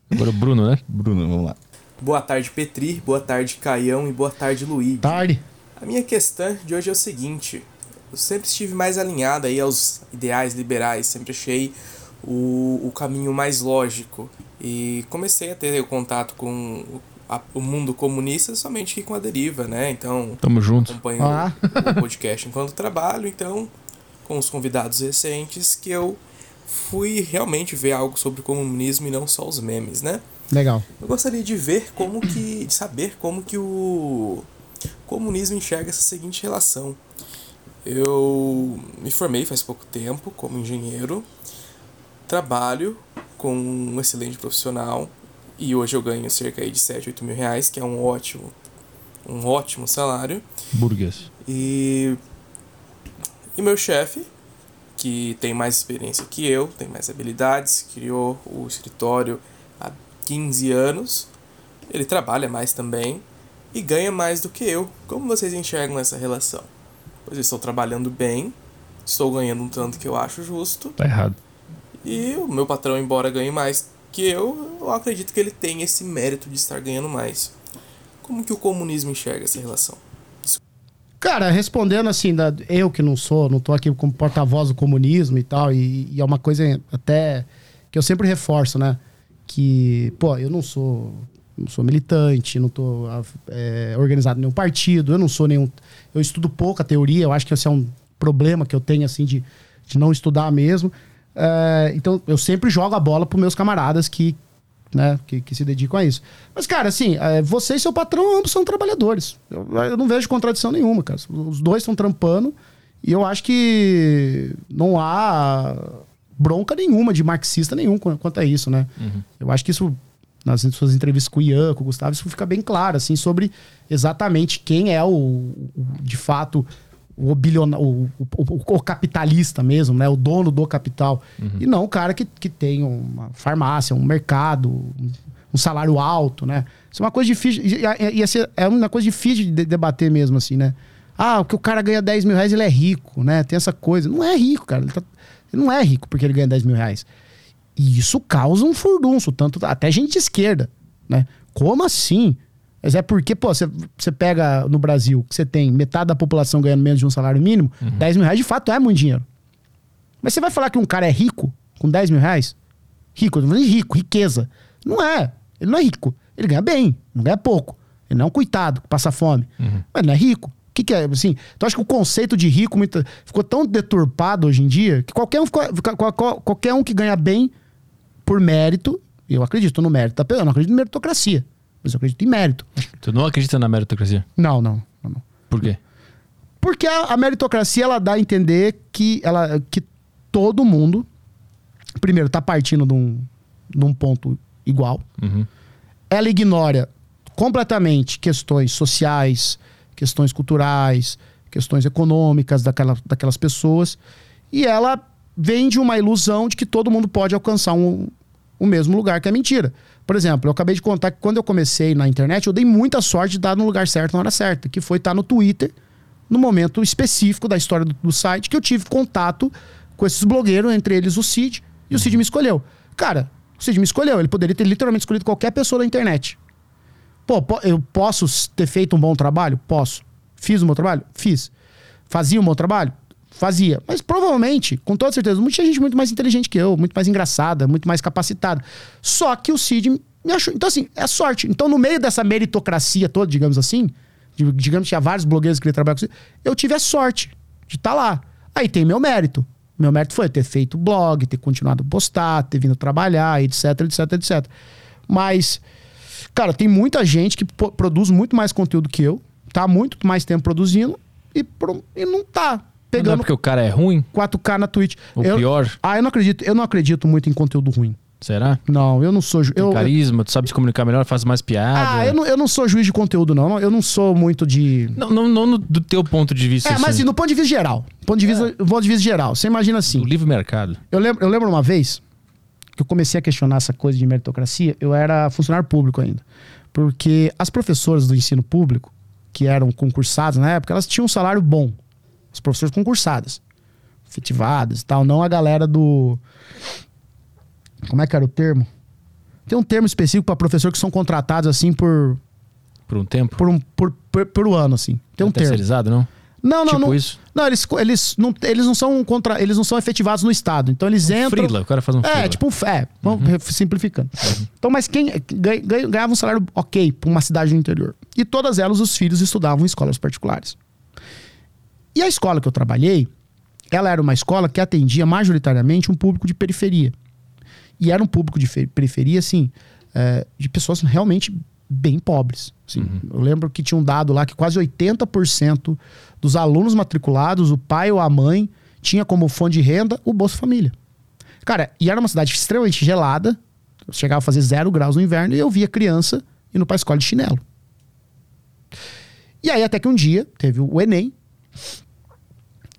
[0.10, 0.78] Agora o Bruno, né?
[0.88, 1.56] Bruno, vamos lá.
[2.02, 3.02] Boa tarde, Petri.
[3.06, 4.08] Boa tarde, Caião.
[4.08, 4.98] E boa tarde, Luigi.
[4.98, 5.42] Tarde.
[5.82, 7.64] A minha questão de hoje é o seguinte:
[8.12, 11.74] eu sempre estive mais alinhado aí aos ideais liberais, sempre achei
[12.24, 14.30] o, o caminho mais lógico.
[14.60, 19.14] E comecei a ter o contato com o, a- o mundo comunista somente que com
[19.14, 19.92] a deriva, né?
[19.92, 20.92] Então, Tamo junto.
[20.92, 21.54] acompanho Ah.
[21.92, 23.70] o podcast enquanto trabalho, então,
[24.28, 26.18] com os convidados recentes, que eu
[26.66, 30.20] fui realmente ver algo sobre o comunismo e não só os memes, né?
[30.52, 30.84] Legal.
[31.02, 32.66] Eu gostaria de ver como que.
[32.66, 34.44] de saber como que o
[35.08, 36.96] comunismo enxerga essa seguinte relação.
[37.86, 41.24] Eu me formei faz pouco tempo como engenheiro,
[42.28, 42.98] trabalho
[43.38, 45.10] com um excelente profissional
[45.58, 48.52] e hoje eu ganho cerca aí de 7, 8 mil reais, que é um ótimo,
[49.28, 50.42] um ótimo salário.
[50.74, 51.32] Burguês.
[51.48, 52.18] E,
[53.56, 54.26] e meu chefe,
[54.98, 59.40] que tem mais experiência que eu, tem mais habilidades, criou o escritório
[60.26, 61.28] 15 anos,
[61.92, 63.22] ele trabalha mais também
[63.74, 64.90] e ganha mais do que eu.
[65.08, 66.64] Como vocês enxergam essa relação?
[67.26, 68.54] Pois eu estou trabalhando bem,
[69.06, 71.36] estou ganhando um tanto que eu acho justo, Tá errado.
[72.04, 76.04] e o meu patrão, embora ganhe mais que eu, eu acredito que ele tem esse
[76.04, 77.52] mérito de estar ganhando mais.
[78.22, 79.98] Como que o comunismo enxerga essa relação?
[81.20, 85.38] Cara, respondendo assim, da, eu que não sou, não tô aqui como porta-voz do comunismo
[85.38, 87.46] e tal, e, e é uma coisa até
[87.92, 88.98] que eu sempre reforço, né?
[89.48, 91.14] Que, pô, eu não sou,
[91.58, 95.70] não sou militante, não tô ah, é, organizado em nenhum partido, eu não sou nenhum.
[96.14, 97.86] Eu estudo pouca teoria, eu acho que esse é um
[98.20, 99.44] problema que eu tenho, assim, de,
[99.86, 100.92] de não estudar mesmo.
[101.36, 104.36] É, então, eu sempre jogo a bola pros meus camaradas que,
[104.94, 106.22] né, que, que se dedicam a isso.
[106.54, 109.38] Mas, cara, assim, é, você e seu patrão ambos são trabalhadores.
[109.50, 111.20] Eu, eu não vejo contradição nenhuma, cara.
[111.30, 112.54] Os dois estão trampando
[113.04, 115.76] e eu acho que não há
[116.38, 118.86] bronca nenhuma de marxista nenhum qu- quanto a isso, né?
[119.40, 119.95] Eu acho que isso,
[120.45, 123.52] nas suas entrevistas com o Ian, com o Gustavo, isso fica bem claro, assim, sobre
[123.90, 125.72] exatamente quem é o, o-
[126.02, 126.66] de fato,
[127.18, 130.07] o, bilioná- o, o, o- o capitalista mesmo, né?
[130.10, 131.22] O dono do capital.
[131.60, 134.70] E não o cara que, que tem uma farmácia, um mercado,
[135.53, 136.66] um, salário alto, né?
[136.91, 137.64] Isso é uma coisa difícil.
[138.28, 140.74] Ser, é uma coisa difícil de de- debater mesmo, assim, né?
[141.18, 143.41] Ah, porque o cara ganha 10 mil reais, ele é rico, né?
[143.45, 144.10] Tem essa coisa.
[144.10, 144.84] Não é rico, cara.
[144.84, 145.02] Ele, tá-
[145.52, 147.06] ele não é rico porque ele ganha 10 mil reais.
[147.78, 150.70] E isso causa um furdunço, tanto até gente de esquerda,
[151.10, 151.28] né?
[151.54, 152.38] Como assim?
[152.82, 156.84] Mas é porque, pô, você, pega no Brasil, que você tem metade da população ganhando
[156.84, 159.26] menos de um salário mínimo, 10 mil reais de fato é muito dinheiro.
[160.22, 162.56] Mas você vai falar que um cara é rico com 10 mil reais?
[163.14, 164.50] Rico, eu não rico, riqueza.
[164.86, 165.32] Não é.
[165.60, 166.14] Ele não é rico.
[166.38, 167.78] Ele ganha bem, não ganha pouco.
[168.10, 169.48] Ele não é um coitado que passa fome.
[169.94, 170.52] Mas não é rico.
[170.76, 171.38] O que, que é, assim?
[171.56, 172.78] Então, acho que o conceito de rico
[173.24, 176.12] ficou tão deturpado hoje em dia que qualquer um, ficou-
[176.44, 177.50] qualquer um que ganha bem
[178.26, 179.00] por mérito,
[179.30, 180.36] eu acredito no mérito, tá?
[180.36, 181.46] eu não acredito em meritocracia,
[181.82, 182.66] mas eu acredito em mérito.
[183.00, 184.26] Tu não acredita na meritocracia?
[184.36, 185.12] Não, não, não.
[185.12, 185.22] não.
[185.50, 185.78] Por quê?
[186.60, 189.82] Porque a, a meritocracia ela dá a entender que, ela, que
[190.30, 191.08] todo mundo,
[192.02, 193.18] primeiro, tá partindo de um,
[193.70, 195.00] de um ponto igual.
[195.22, 195.46] Uhum.
[196.10, 196.90] Ela ignora
[197.34, 199.58] completamente questões sociais,
[199.96, 201.18] questões culturais,
[201.50, 203.98] questões econômicas daquela, daquelas pessoas.
[204.52, 205.00] E ela
[205.38, 208.08] vende uma ilusão de que todo mundo pode alcançar um,
[208.60, 209.74] o mesmo lugar, que é mentira.
[210.06, 213.02] Por exemplo, eu acabei de contar que quando eu comecei na internet, eu dei muita
[213.02, 215.72] sorte de estar no lugar certo na hora certa, que foi estar no Twitter,
[216.30, 219.52] no momento específico da história do, do site, que eu tive contato
[219.98, 222.62] com esses blogueiros, entre eles o Cid, e o Cid me escolheu.
[222.96, 226.38] Cara, o Cid me escolheu, ele poderia ter literalmente escolhido qualquer pessoa da internet.
[227.26, 229.60] Pô, eu posso ter feito um bom trabalho?
[229.68, 230.04] Posso.
[230.36, 231.02] Fiz o meu trabalho?
[231.14, 231.52] Fiz.
[232.08, 232.94] Fazia um bom trabalho?
[233.32, 233.82] Fazia.
[233.88, 237.68] Mas provavelmente, com toda certeza, tinha gente muito mais inteligente que eu, muito mais engraçada,
[237.68, 238.64] muito mais capacitada.
[239.02, 240.54] Só que o Cid me achou.
[240.54, 241.48] Então, assim, é sorte.
[241.48, 243.90] Então, no meio dessa meritocracia toda, digamos assim,
[244.36, 247.32] digamos que tinha vários blogueiros que queriam trabalhar com isso, eu tive a sorte
[247.68, 248.22] de estar lá.
[248.54, 249.46] Aí tem meu mérito.
[249.78, 254.00] Meu mérito foi ter feito blog, ter continuado a postar, ter vindo trabalhar, etc, etc,
[254.14, 254.46] etc.
[255.08, 255.60] Mas,
[256.36, 259.20] cara, tem muita gente que produz muito mais conteúdo que eu,
[259.52, 260.99] tá muito mais tempo produzindo
[261.34, 264.03] e, pro- e não tá Não é pegando porque o cara é ruim?
[264.14, 264.95] 4K na Twitch.
[265.16, 265.70] Ou Eu- pior?
[265.82, 267.95] Ah, eu não acredito, eu não acredito muito em conteúdo ruim.
[268.22, 268.57] Será?
[268.68, 269.44] Não, eu não sou.
[269.44, 271.99] ju- Eu, Carisma, tu sabe se comunicar melhor, faz mais piada.
[271.99, 273.60] ah, eu não, eu não sou juiz de conteúdo, não.
[273.60, 274.90] Eu não sou muito de.
[274.95, 276.70] Não, não, não no- do teu ponto de vista.
[276.70, 277.86] É, mas assim, assim, no ponto de vista geral.
[278.06, 279.36] Ponto de vista, ponto de vista geral.
[279.36, 279.99] Você imagina assim.
[279.99, 280.78] do livre mercado.
[280.91, 282.02] Eu lembro, eu lembro uma vez
[282.76, 284.76] que eu comecei a questionar essa coisa de meritocracia.
[284.80, 286.22] Eu era funcionário público ainda.
[286.74, 288.94] Porque as professoras do ensino público,
[289.32, 291.72] que eram concursadas na época, elas tinham um salário bom.
[292.34, 293.42] As professoras concursadas.
[294.10, 295.06] Efetivadas e tal.
[295.06, 296.20] Não a galera do.
[297.90, 298.68] Como é que era o termo?
[299.48, 302.18] Tem um termo específico para professor que são contratados assim por,
[302.88, 303.36] Por um tempo.
[303.36, 305.00] por, um, por, por, por um ano, assim.
[305.16, 305.50] Tem um termo.
[305.50, 306.08] terceirizado, não?
[306.48, 306.94] Não, não, Tipo não.
[306.94, 307.20] isso?
[307.34, 310.72] Não, eles, eles, não, eles não são contra, eles não são efetivados no estado.
[310.72, 311.44] Então eles entram.
[311.44, 312.30] Frila, o cara faz um É, frila.
[312.30, 312.88] tipo um fé.
[313.02, 314.10] Vamos re- simplificando.
[314.58, 317.96] Então, mas quem ganha- ganha- ganhava um salário ok pra uma cidade do interior.
[318.16, 320.56] E todas elas, os filhos estudavam em escolas particulares.
[321.96, 323.08] E a escola que eu trabalhei,
[323.72, 326.94] ela era uma escola que atendia majoritariamente um público de periferia.
[327.80, 329.50] E era um público de fe- periferia, assim,
[329.94, 331.36] é, de pessoas realmente
[331.70, 332.54] bem pobres.
[332.68, 332.86] assim.
[333.12, 335.78] Eu lembro que tinha um dado lá que quase 80%
[336.22, 338.50] dos alunos matriculados, o pai ou a mãe,
[338.82, 340.72] tinha como fonte de renda o Bolsa Família.
[341.46, 343.38] Cara, e era uma cidade extremamente gelada.
[343.92, 346.24] Chegava a fazer zero graus no inverno e eu via criança
[346.54, 347.38] indo pra escola de chinelo.
[349.44, 351.14] E aí, até que um dia, teve o Enem.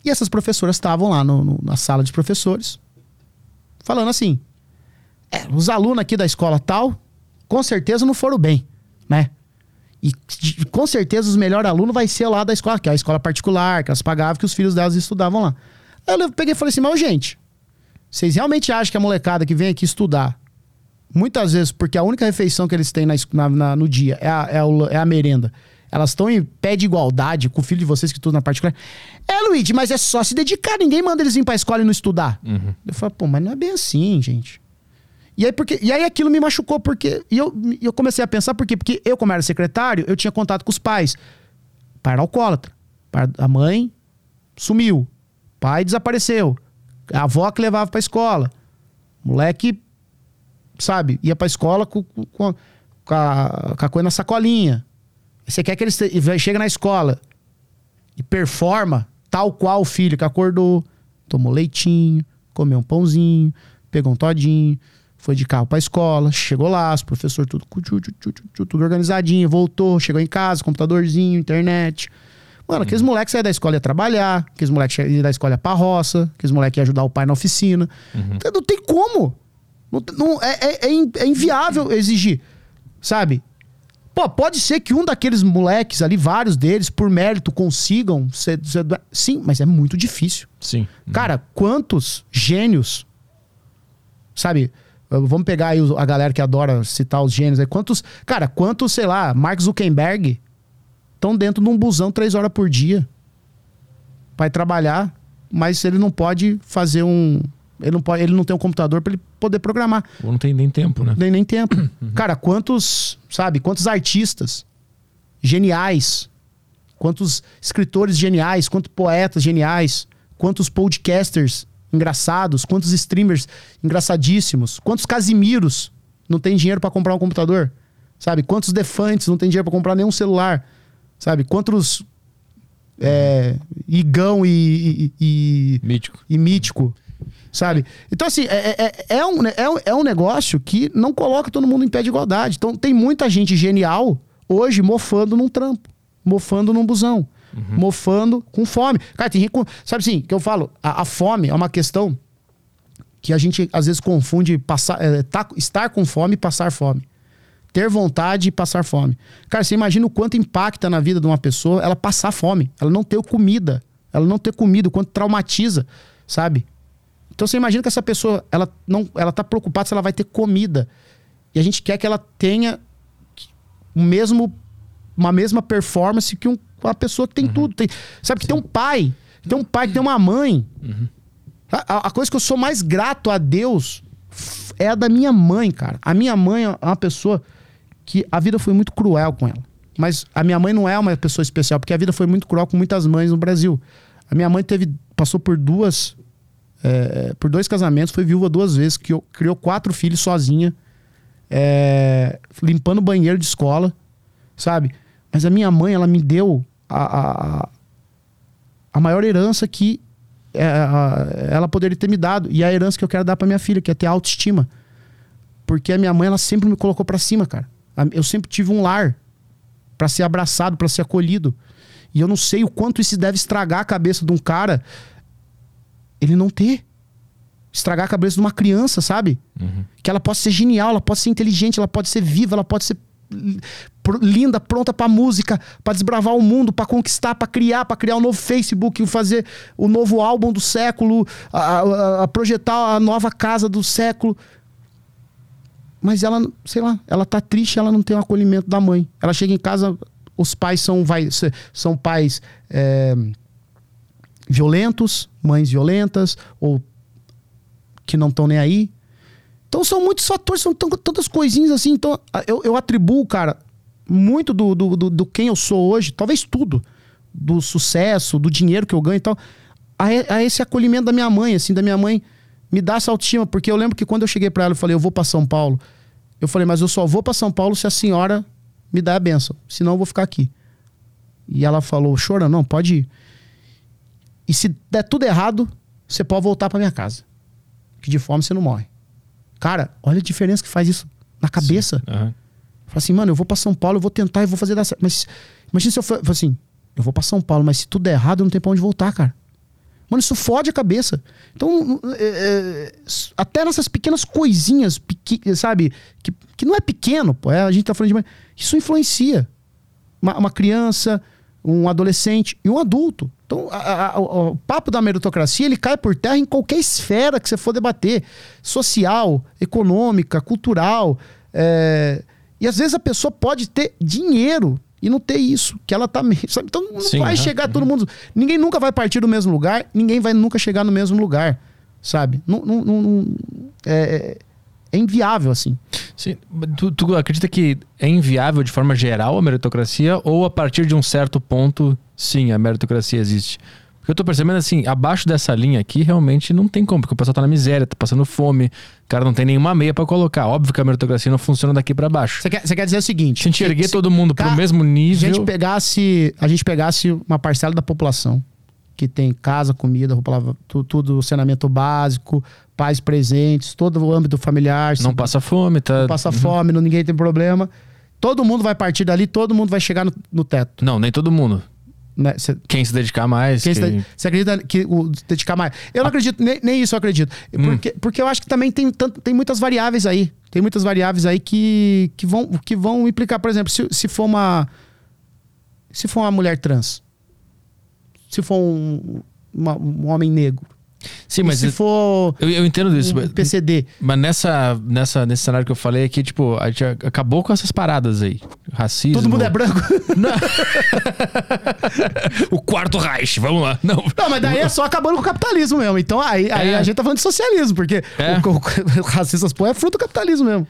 [0.05, 2.79] E essas professoras estavam lá no- no- na sala de professores,
[3.85, 4.39] falando assim:
[5.31, 7.01] é, os alunos aqui da escola tal,
[7.49, 8.67] com certeza não foram bem,
[9.09, 9.31] né?
[10.03, 10.13] E
[10.71, 13.83] com certeza os melhores alunos vai ser lá da escola, que é a escola particular,
[13.83, 15.55] que elas pagavam, que os filhos delas estudavam lá.
[16.07, 17.39] Aí eu peguei e falei assim: mas, gente,
[18.11, 20.39] vocês realmente acham que a molecada que vem aqui estudar,
[21.13, 23.15] muitas vezes, porque a única refeição que eles têm na
[23.49, 25.53] na- no dia é a, é, o- é a merenda,
[25.91, 28.75] elas estão em pé de igualdade com o filho de vocês que estudam na particular?
[29.27, 31.91] É, Luigi, mas é só se dedicar, ninguém manda eles vir pra escola e não
[31.93, 32.39] estudar.
[32.87, 34.61] Eu falei, pô, mas não é bem assim, gente.
[35.37, 37.25] E aí, porque, e aí aquilo me machucou, porque.
[37.31, 38.77] E eu, eu comecei a pensar, por quê?
[38.77, 41.15] Porque eu, como era secretário, eu tinha contato com os pais.
[42.03, 42.73] Pai era alcoólatra.
[43.13, 43.93] Pai- A mãe
[44.57, 45.07] sumiu.
[45.61, 46.57] Pai desapareceu.
[47.13, 48.51] A avó que levava pra escola.
[49.23, 49.81] Moleque,
[50.79, 54.85] sabe, ia pra escola com, com, com a, com a- coisa na sacolinha.
[55.47, 57.21] Você quer que ele e chega na escola
[58.17, 60.85] e performa tal qual o filho que acordou,
[61.29, 63.53] tomou leitinho, comeu um pãozinho,
[63.91, 64.79] pegou um todinho,
[65.27, 67.67] foi de carro pra escola, chegou lá, os professores tudo,
[68.65, 72.09] tudo organizadinho, voltou, chegou em casa, computadorzinho, internet.
[72.69, 75.73] Mano, aqueles moleques saíam da escola ia trabalhar, aqueles moleques iam da escola ia pra
[75.73, 77.89] roça, aqueles moleques iam ajudar o pai na oficina.
[78.15, 79.37] Então, Não tem como.
[79.91, 82.41] Não, não- é, é- é é inviável exigir,
[83.01, 83.43] sabe?
[84.15, 88.61] Pô, pode ser que um daqueles moleques ali, vários deles, por mérito, consigam ser.
[88.65, 90.47] ser- sim, mas é muito difícil.
[90.61, 90.87] Sim.
[91.13, 93.05] Cara, quantos gênios,
[94.35, 94.71] sabe?
[95.09, 97.67] Vamos pegar aí a galera que adora citar os gênios aí.
[97.67, 100.41] Quantos, cara, quantos, sei lá, Mark Zuckerberg
[101.15, 103.09] estão dentro de um busão três horas por dia
[104.37, 105.15] para trabalhar,
[105.51, 107.41] mas ele não pode fazer um.
[107.81, 110.03] Ele não, pode, ele não tem um computador para ele poder programar.
[110.25, 111.15] Ou não tem nem tempo, né?
[111.17, 111.77] Nem, nem tempo.
[112.15, 114.65] Cara, quantos, sabe, quantos artistas
[115.43, 116.29] geniais,
[116.99, 120.09] quantos escritores geniais, quantos poetas geniais,
[120.39, 121.67] quantos podcasters
[121.97, 123.49] engraçados, quantos streamers
[123.83, 125.91] engraçadíssimos, quantos Casimiros
[126.29, 127.73] não tem dinheiro pra comprar um computador,
[128.19, 128.43] sabe?
[128.43, 130.65] Quantos Defantes não tem dinheiro pra comprar nenhum celular,
[131.19, 131.43] sabe?
[131.45, 132.03] Quantos
[133.01, 133.57] é,
[133.87, 136.25] Igão e, e- e- Mítico.
[136.29, 136.95] e mítico,
[137.53, 137.85] sabe?
[138.11, 138.75] Então, assim, é,
[139.09, 142.03] é, é, um, é, um- é um negócio que não coloca todo mundo em pé
[142.03, 142.57] de igualdade.
[142.57, 144.19] Então, tem muita gente genial
[144.49, 145.89] hoje mofando num trampo,
[146.25, 147.27] mofando num busão,
[147.77, 148.99] mofando com fome.
[149.17, 152.17] Cara, tem com, Sabe assim, que eu falo, a, a fome é uma questão
[153.23, 157.03] que a gente às vezes confunde passar, é, tá- estar com fome e passar fome.
[157.73, 159.19] Ter vontade e passar fome.
[159.51, 162.91] Cara, você imagina o quanto impacta na vida de uma pessoa ela passar fome, ela
[162.91, 165.87] não ter comida, ela não ter comida, o quanto traumatiza,
[166.27, 166.65] sabe?
[167.35, 170.25] Então você imagina que essa pessoa, ela não, ela tá preocupada se ela vai ter
[170.25, 170.89] comida.
[171.55, 172.79] E a gente quer que ela tenha
[173.95, 174.55] o mesmo,
[175.17, 177.75] uma mesma performance que um- uma pessoa que tem tudo.
[177.75, 177.89] Tem,
[178.23, 179.13] sabe que tem um pai,
[179.49, 180.67] tem um pai, que tem uma mãe.
[181.73, 184.03] A, a- a coisa que eu sou mais grato a Deus
[184.79, 185.99] é a da minha mãe, cara.
[186.03, 187.43] A minha mãe é uma pessoa
[188.05, 189.63] que a vida foi muito cruel com ela.
[189.99, 192.67] Mas a minha mãe não é uma pessoa especial, porque a vida foi muito cruel
[192.67, 193.81] com muitas mães no Brasil.
[194.31, 196.15] A minha mãe teve, passou por duas,
[196.85, 200.75] é, por dois casamentos, foi viúva duas vezes, criou, criou quatro filhos sozinha,
[201.49, 203.93] é, limpando banheiro de escola,
[204.57, 204.93] sabe?
[205.37, 207.69] Mas a minha mãe, ela me deu a, a,
[208.91, 210.01] a maior herança que
[210.55, 210.67] é,
[211.51, 212.49] ela poderia ter me dado.
[212.51, 214.67] E a herança que eu quero dar pra minha filha, que é ter autoestima.
[215.67, 217.69] Porque a minha mãe, ela sempre me colocou pra cima, cara.
[218.13, 219.15] Eu sempre tive um lar
[219.99, 221.55] pra ser abraçado, pra ser acolhido.
[222.15, 224.83] E eu não sei o quanto isso deve estragar a cabeça de um cara
[226.19, 226.83] ele não ter.
[227.71, 229.39] Estragar a cabeça de uma criança, sabe?
[230.03, 232.87] Que ela pode ser genial, ela pode ser inteligente, ela pode ser viva, ela pode
[232.87, 232.97] ser
[234.23, 238.21] linda, pronta pra música, pra desbravar o mundo, pra conquistar, pra criar, pra criar o
[238.21, 239.45] novo Facebook, fazer
[239.77, 244.37] o novo álbum do século, a, a- a projetar a nova casa do século.
[246.01, 249.09] Mas ela, sei lá, ela tá triste, ela não tem o acolhimento da mãe.
[249.21, 249.99] Ela chega em casa,
[250.37, 251.29] os pais são, vai,
[251.73, 252.41] são pais
[252.71, 253.17] é,
[254.49, 256.81] violentos, mães violentas, ou
[258.05, 258.91] que não estão nem aí.
[259.77, 261.93] Então são muitos fatores, são tantas coisinhas assim.
[261.93, 263.59] Então eu, eu atribuo, cara,
[264.09, 266.83] muito do, do, do, do quem eu sou hoje, talvez tudo,
[267.33, 269.37] do sucesso, do dinheiro que eu ganho e tal,
[269.99, 272.23] a, a esse acolhimento da minha mãe, assim, da minha mãe
[272.73, 273.47] me dar essa autoestima.
[273.47, 275.45] Porque eu lembro que quando eu cheguei pra ela e falei, eu vou pra São
[275.45, 275.79] Paulo,
[276.41, 278.43] eu falei, mas eu só vou pra São Paulo se a senhora
[278.91, 280.51] me der a benção, senão eu vou ficar aqui.
[281.47, 283.09] E ela falou, chora, não, pode ir.
[284.49, 285.69] E se der tudo errado,
[286.09, 287.25] você pode voltar pra minha casa.
[288.01, 288.87] Que de fome você não morre.
[289.61, 291.07] Cara, olha a diferença que faz isso
[291.41, 292.03] na cabeça.
[292.07, 292.35] Aham.
[292.87, 294.85] Fala assim, mano, eu vou pra São Paulo, eu vou tentar e vou fazer dar
[294.85, 295.01] certo.
[295.03, 295.27] Mas
[295.73, 296.57] imagina se eu for, assim,
[296.95, 298.81] eu vou pra São Paulo, mas se tudo der errado, eu não tenho pra onde
[298.81, 299.35] voltar, cara.
[300.09, 301.21] Mano, isso fode a cabeça.
[301.55, 302.93] Então, é, é,
[303.37, 305.93] até nessas pequenas coisinhas, pequi- sabe?
[306.23, 307.51] Que, que não é pequeno, pô.
[307.51, 308.25] é, a gente tá falando de.
[308.57, 309.49] Isso influencia.
[310.23, 311.21] Uma, uma criança,
[311.67, 313.29] um adolescente e um adulto.
[313.45, 317.49] Então, a- a- o, papo da meritocracia, ele cai por terra em qualquer esfera que
[317.49, 318.23] você for debater.
[318.63, 321.19] Social, econômica, cultural.
[321.53, 322.23] é,
[322.61, 326.23] E às vezes a pessoa pode ter dinheiro e não ter isso, que ela tá
[326.49, 326.69] sabe?
[326.69, 328.09] Então não Sim, vai aham, chegar todo mundo.
[328.35, 331.61] Ninguém nunca vai partir do mesmo lugar, ninguém vai nunca chegar no mesmo lugar,
[332.01, 332.41] sabe?
[332.47, 333.27] Não, não- não- não-
[333.85, 334.39] é,
[334.97, 335.77] é inviável, assim.
[336.17, 336.37] Sim.
[336.77, 340.95] Tu, tu acredita que é inviável de forma geral a meritocracia ou a partir de
[340.95, 343.59] um certo ponto, sim, a meritocracia existe?
[343.99, 347.17] Porque eu tô percebendo assim, abaixo dessa linha aqui, realmente não tem como, porque o
[347.17, 348.71] pessoal tá na miséria, tá passando fome, o
[349.09, 350.47] cara não tem nenhuma meia pra colocar.
[350.47, 352.41] Óbvio que a meritocracia não funciona daqui pra baixo.
[352.41, 354.45] Você quer, você quer dizer o seguinte: Se a gente erguer se- todo mundo pro
[354.47, 355.35] Ca- mesmo a nível.
[355.35, 358.41] gente pegasse, a gente pegasse uma parcela da população
[358.97, 362.45] que tem casa, comida, roupa, lava- tu- tudo, saneamento básico,
[362.77, 366.01] pais presentes, todo o âmbito familiar, Não se- passa fome, tá?
[366.03, 367.71] não passa fome, não, ninguém tem problema.
[368.21, 370.85] Todo mundo vai partir dali, todo mundo vai chegar no, no teto.
[370.85, 371.63] Não, nem todo mundo.
[372.17, 372.35] Né?
[372.39, 373.63] Cê- Quem se dedicar mais.
[373.63, 375.73] Quem que- Você você acredita que o dedicar mais?
[375.93, 377.31] Eu não acredito, nem, nem isso eu acredito.
[377.53, 380.33] Porque, porque eu acho que também tem, tanto, tem muitas variáveis aí.
[380.51, 383.39] Tem muitas variáveis aí que, que, vão, que vão implicar.
[383.39, 384.67] Por exemplo, se, se for uma.
[385.91, 387.03] Se for uma mulher trans.
[388.31, 389.21] Se for um,
[389.53, 390.67] uma- um homem negro.
[391.29, 393.13] Sim, e mas se for eu, eu entendo isso.
[393.13, 393.87] um mas- PCD.
[394.01, 397.71] Mas nessa, nessa, nesse cenário que eu falei aqui, tipo, a gente acabou com essas
[397.71, 398.41] paradas aí.
[398.73, 399.15] Racismo.
[399.21, 399.79] Todo mundo é branco.
[402.51, 403.79] o quarto Reich, vamos lá.
[403.83, 405.99] Não, Não, mas daí é só acabando com o capitalismo mesmo.
[405.99, 406.77] Então aí, aí É.
[406.79, 408.39] a gente tá falando de socialismo, porque É.
[408.45, 410.67] o, o, o racistas pô é fruto do capitalismo mesmo.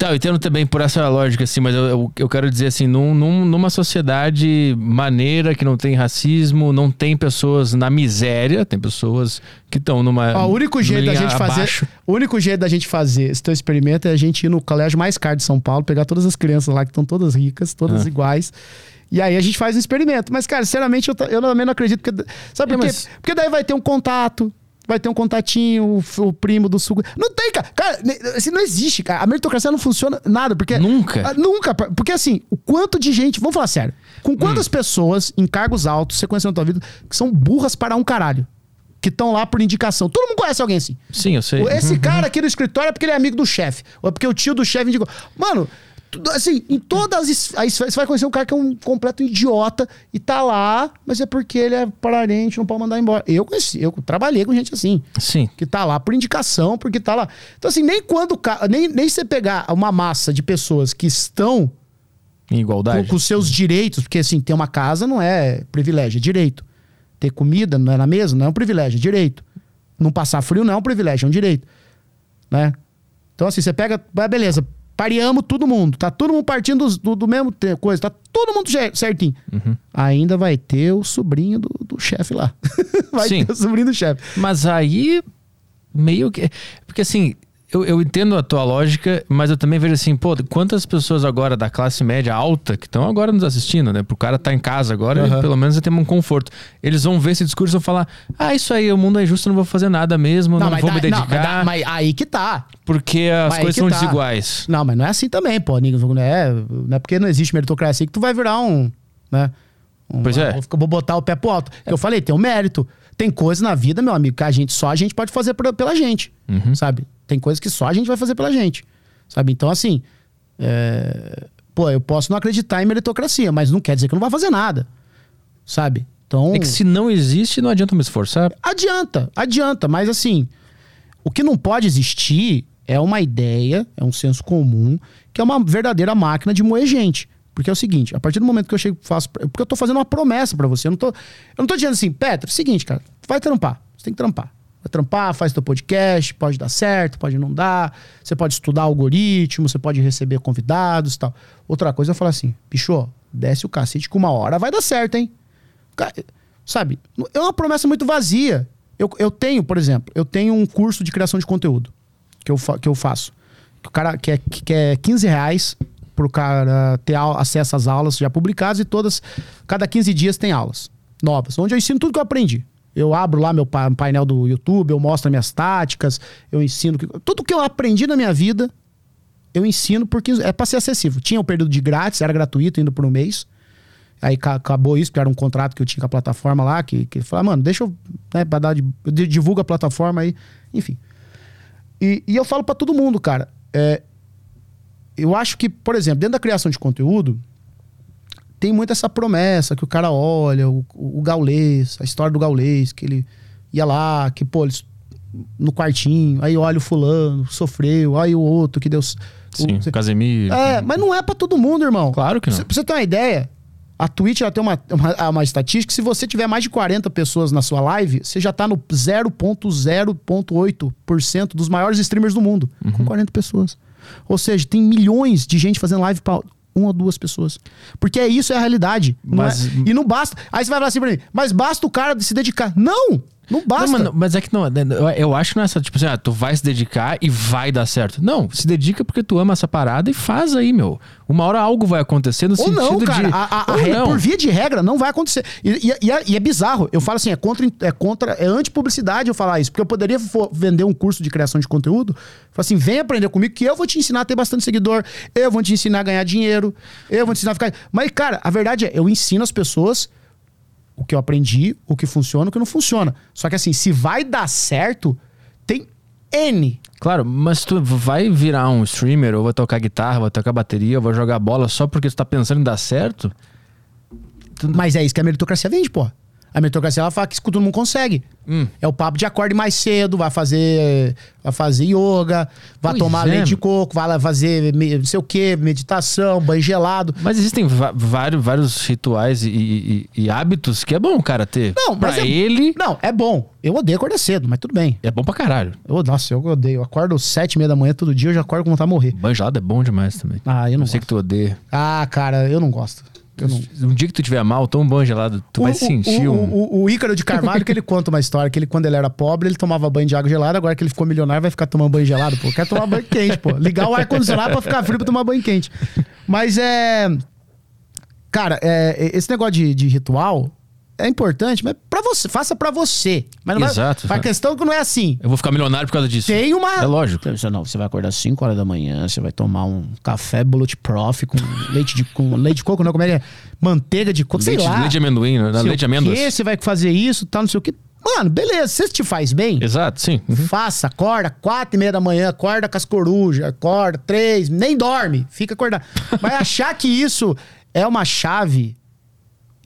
[0.00, 3.14] Tá, eu entendo também por essa lógica, assim, mas eu, eu, quero dizer assim, num,
[3.14, 9.42] num- numa sociedade maneira, que não tem racismo, não tem pessoas na miséria, tem pessoas
[9.70, 10.32] que estão numa.
[10.38, 11.52] Ó, o único jeito da gente fazer.
[11.52, 11.86] abaixo.
[12.06, 14.98] O único jeito da gente fazer esse teu experimento é a gente ir no colégio
[14.98, 18.06] mais caro de São Paulo, pegar todas as crianças lá que estão todas ricas, todas
[18.06, 18.08] Ah.
[18.08, 18.52] iguais.
[19.12, 20.32] E aí a gente faz um experimento.
[20.32, 22.00] Mas, cara, sinceramente, eu, eu também não acredito.
[22.00, 22.24] Porque,
[22.54, 22.86] sabe É, por quê?
[22.86, 24.50] mas- Porque daí vai ter um contato.
[24.90, 25.84] Vai ter um contatinho,
[26.18, 27.00] o, o primo do suco.
[27.16, 27.68] Não tem, cara.
[27.76, 28.00] Cara,
[28.36, 29.22] assim, não existe, cara.
[29.22, 30.56] A meritocracia não funciona nada.
[30.56, 31.28] Porque, Nunca.
[31.30, 31.72] Ah, Nunca.
[31.72, 33.38] Porque assim, o quanto de gente.
[33.38, 33.94] Vamos falar sério.
[34.24, 34.70] Com quantas Hum.
[34.70, 38.44] pessoas em cargos altos você conhece na tua vida que são burras para um caralho?
[39.00, 40.10] Que estão lá por indicação.
[40.10, 40.96] Todo mundo conhece alguém assim.
[41.12, 41.62] Sim, eu sei.
[41.68, 43.84] Esse cara aqui no escritório é porque ele é amigo do chefe.
[44.02, 45.08] Ou é porque o tio do chefe indicou.
[45.38, 45.68] Mano,
[46.30, 47.28] assim, em todas as.
[47.28, 50.90] es- Aí você vai conhecer um cara que é um completo idiota e tá lá,
[51.06, 53.22] mas é porque ele é parente, não pode mandar embora.
[53.26, 55.02] Eu conheci, eu trabalhei com gente assim.
[55.18, 55.48] Sim.
[55.56, 57.28] Que tá lá por indicação, porque tá lá.
[57.58, 58.38] Então, assim, nem quando.
[58.68, 61.70] Nem, nem você pegar uma massa de pessoas que estão
[62.50, 63.02] Em igualdade.
[63.06, 66.64] com, com seus direitos, porque assim, ter uma casa não é privilégio, é direito.
[67.18, 69.44] Ter comida não é na mesa, não é um privilégio, é direito.
[69.98, 71.68] Não passar frio não é um privilégio, é um direito.
[72.50, 72.72] Né?
[73.34, 74.02] Então, assim, você pega.
[74.28, 74.66] Beleza,
[75.00, 75.96] pareamos todo mundo.
[75.96, 79.34] Tá todo mundo partindo do, do mesmo coisa, tá todo mundo certinho.
[79.50, 79.74] Uhum.
[79.94, 82.52] Ainda vai ter o sobrinho do, do chefe lá.
[83.10, 83.46] vai Sim.
[83.46, 84.20] ter o sobrinho do chefe.
[84.38, 85.22] Mas aí,
[85.94, 86.50] meio que.
[86.86, 87.34] Porque assim,
[87.72, 91.56] eu, eu entendo a tua lógica, mas eu também vejo assim, pô, quantas pessoas agora
[91.56, 94.02] da classe média alta que estão agora nos assistindo, né?
[94.02, 96.50] Pro cara tá em casa agora, ele, pelo menos ele tem um conforto.
[96.82, 99.48] Eles vão ver esse discurso e vão falar: ah, isso aí, o mundo é justo,
[99.48, 101.64] eu não vou fazer nada mesmo, não, mas vou dá- me não, dedicar, mas, dá-
[101.64, 102.66] mas aí que tá.
[102.84, 103.94] porque as Mas coisas são tá.
[103.98, 104.64] desiguais.
[104.68, 105.78] Não, mas não é assim também, pô.
[105.78, 105.98] Nico.
[106.14, 108.90] Não é, não é porque não existe meritocracia que tu vai virar um.
[109.30, 109.50] Né?
[110.12, 110.58] Um- Pois é.
[110.76, 111.70] Vou, botar o pé pro alto.
[111.86, 112.86] Eu falei, tem um mérito.
[113.16, 115.72] Tem coisa na vida, meu amigo, que a gente só a gente pode fazer pra-
[115.72, 116.32] pela gente.
[116.48, 116.74] Uhum.
[116.74, 117.06] Sabe?
[117.30, 118.82] Tem coisas que só a gente vai fazer pela gente.
[119.28, 119.52] Sabe?
[119.52, 120.02] Então, assim.
[120.58, 124.20] é, Pô, eu posso não acreditar em meritocracia, mas não quer dizer que eu não
[124.20, 124.84] vai fazer nada.
[125.64, 126.04] Sabe?
[126.26, 126.52] Então.
[126.56, 128.52] É que se não existe, não adianta me esforçar.
[128.60, 130.48] Adianta, adianta, mas assim,
[131.22, 134.98] o que não pode existir é uma ideia, é um senso comum,
[135.32, 137.28] que é uma verdadeira máquina de moer gente.
[137.54, 139.28] Porque é o seguinte, a partir do momento que eu chego faço.
[139.30, 140.88] Porque eu tô fazendo uma promessa pra você.
[140.88, 141.14] Eu não tô, eu
[141.60, 143.80] não tô dizendo assim, Petro, é o seguinte, cara, vai trampar.
[143.96, 144.52] Você tem que trampar.
[144.82, 147.94] Vai trampar, faz teu podcast, pode dar certo, pode não dar.
[148.22, 151.34] Você pode estudar algoritmo, você pode receber convidados tal.
[151.68, 155.16] Outra coisa é falar assim, bicho, desce o cacete que uma hora vai dar certo,
[155.16, 155.30] hein?
[156.64, 156.98] Sabe?
[157.34, 158.66] É uma promessa muito vazia.
[158.98, 161.92] Eu, eu tenho, por exemplo, eu tenho um curso de criação de conteúdo
[162.44, 163.32] que eu, que eu faço.
[163.82, 165.76] Que o cara que é, que é 15 reais
[166.14, 169.22] pro cara ter acesso às aulas já publicadas e todas,
[169.66, 170.90] cada 15 dias tem aulas
[171.22, 172.64] novas, onde eu ensino tudo que eu aprendi.
[172.94, 177.44] Eu abro lá meu pa- painel do YouTube, eu mostro minhas táticas, eu ensino tudo
[177.44, 178.68] que eu aprendi na minha vida,
[179.54, 181.20] eu ensino porque é para ser acessível.
[181.20, 183.46] Tinha um período de grátis, era gratuito indo por um mês.
[184.22, 186.82] Aí ca- acabou isso, porque era um contrato que eu tinha com a plataforma lá,
[186.82, 187.94] que, que falou, mano, deixa eu,
[188.34, 190.34] né, pra dar eu di- divulgo a plataforma aí,
[190.74, 190.98] enfim.
[192.00, 194.02] E, e eu falo pra todo mundo, cara, é,
[195.16, 197.38] eu acho que, por exemplo, dentro da criação de conteúdo,
[198.60, 202.92] tem muito essa promessa que o cara olha, o, o Gaulês, a história do Gaulês,
[202.92, 203.26] que ele
[203.72, 204.84] ia lá, que, pô, eles,
[205.58, 209.00] no quartinho, aí olha o fulano, sofreu, aí o outro que deu...
[209.02, 209.16] Sim,
[209.84, 210.54] o, Casemiro.
[210.54, 212.12] é, mas não é pra todo mundo, irmão.
[212.12, 212.56] Claro que não.
[212.58, 213.50] Pra você ter uma ideia,
[213.98, 217.50] a Twitch ela tem uma, uma, uma estatística se você tiver mais de 40 pessoas
[217.50, 222.70] na sua live, você já tá no 0.0.8% dos maiores streamers do mundo.
[222.84, 222.92] Uhum.
[222.92, 223.76] Com 40 pessoas.
[224.28, 226.38] Ou seja, tem milhões de gente fazendo live pra
[226.74, 227.58] uma ou duas pessoas.
[227.98, 229.16] Porque é isso, é a realidade.
[229.24, 230.36] Não Mas- é- e não basta.
[230.52, 232.72] Aí você vai falar assim pra mim, mas basta o cara se dedicar.
[232.76, 233.22] Não!
[233.50, 233.86] Não basta.
[233.86, 235.96] Não, mas, não- mas é que não, eu, eu acho que não é essa, tipo
[235.96, 238.22] assim, ah, tu vai se dedicar e vai dar certo.
[238.22, 241.00] Não, se dedica porque tu ama essa parada e faz aí, meu.
[241.28, 243.28] Uma hora algo vai acontecer no Ou sentido não, cara.
[243.28, 243.34] de.
[243.34, 244.06] A- a- ou não.
[244.08, 245.44] Por via de regra, não vai acontecer.
[245.64, 246.88] E, e- e é, e é bizarro.
[246.92, 249.70] Eu falo assim, é contra, é contra, é anti-publicidade eu falar isso.
[249.72, 250.18] Porque eu poderia
[250.52, 252.14] vender um curso de criação de conteúdo.
[252.52, 255.04] Falar assim, vem aprender comigo que eu vou te ensinar a ter bastante seguidor.
[255.34, 256.74] Eu vou te ensinar a ganhar dinheiro.
[257.08, 257.72] Eu vou te ensinar a ficar...
[257.92, 260.08] Mas, cara, a verdade é, eu ensino as pessoas
[261.00, 263.14] o que eu aprendi, o que funciona, o que não funciona.
[263.32, 265.18] Só que assim, se vai dar certo,
[265.66, 265.88] tem
[266.30, 270.98] N Claro, mas tu vai virar um streamer, ou vai tocar guitarra, vai tocar bateria,
[270.98, 273.32] ou vai jogar bola só porque tu tá pensando em dar certo?
[274.62, 276.06] Mas é isso que a meritocracia vende, pô.
[276.52, 278.22] A meritocracia ela fala que isso todo mundo consegue.
[278.48, 278.66] Hum.
[278.82, 281.14] É o papo de acorde mais cedo, vai fazer,
[281.44, 282.48] vai fazer yoga,
[282.82, 283.30] vai Pois tomar é.
[283.32, 287.14] leite de coco, vai fazer não sei o que, meditação, banho gelado.
[287.22, 291.72] Mas existem vários, vários rituais e, e- e hábitos que é bom o cara ter.
[291.76, 293.48] Não, pra é- ele, Não, é bom.
[293.62, 294.98] Eu odeio acordar cedo, mas tudo bem.
[295.02, 295.72] é bom pra caralho.
[295.86, 296.76] Eu, nossa, eu odeio.
[296.78, 298.94] Eu acordo sete e meia da manhã todo dia, eu já acordo com vontade de
[298.94, 299.12] morrer.
[299.12, 300.40] Banho gelado é bom demais também.
[300.44, 301.00] Ah, eu não Eu sei gosto.
[301.00, 301.58] que tu odeia.
[301.70, 303.04] Ah, cara, eu não gosto.
[303.46, 303.88] Não...
[303.88, 306.32] Um dia que tu tiver mal, toma um banho gelado, tu vai o, sentir o,
[306.32, 306.52] um.
[306.52, 309.08] o, o Ícaro de Carvalho, que ele conta uma história, que ele, quando ele era
[309.10, 311.90] pobre, ele tomava banho de água gelada, agora que ele ficou milionário, vai ficar tomando
[311.90, 312.52] banho gelado, pô.
[312.52, 313.50] Quer tomar banho quente, pô.
[313.52, 315.70] Ligar o ar-condicionado pra ficar frio pra tomar banho quente.
[316.26, 317.08] Mas é.
[318.30, 320.50] Cara, é, esse negócio de, de ritual
[321.00, 323.24] é importante, mas pra você, faça pra você.
[323.44, 324.06] Mas não vai- Exato.
[324.12, 325.18] A questão é que não é assim.
[325.22, 326.28] Eu vou ficar milionário por causa disso.
[326.28, 326.74] Tem uma.
[326.82, 327.28] É lógico.
[327.30, 330.44] Você não, você vai acordar às 5 horas da manhã, você vai tomar um café
[330.44, 331.38] Bulletproof com
[331.72, 333.22] leite de, com leite de coco, não, como é que é?
[333.60, 334.78] Manteiga de coco, sei Leite, lá.
[334.80, 335.52] leite de amendoim, né?
[335.52, 336.18] Sei leite de amêndoas.
[336.18, 337.74] quê, você vai fazer isso, tal, não sei o quê.
[338.02, 340.22] Mano, beleza, se te faz bem, Exato, sim.
[340.26, 340.34] Uhum.
[340.34, 345.26] faça, acorda, quatro e meia da manhã, acorda com as corujas, acorda, três, nem dorme,
[345.30, 345.84] fica acordado.
[346.18, 347.36] Vai achar que isso
[347.74, 348.74] é uma chave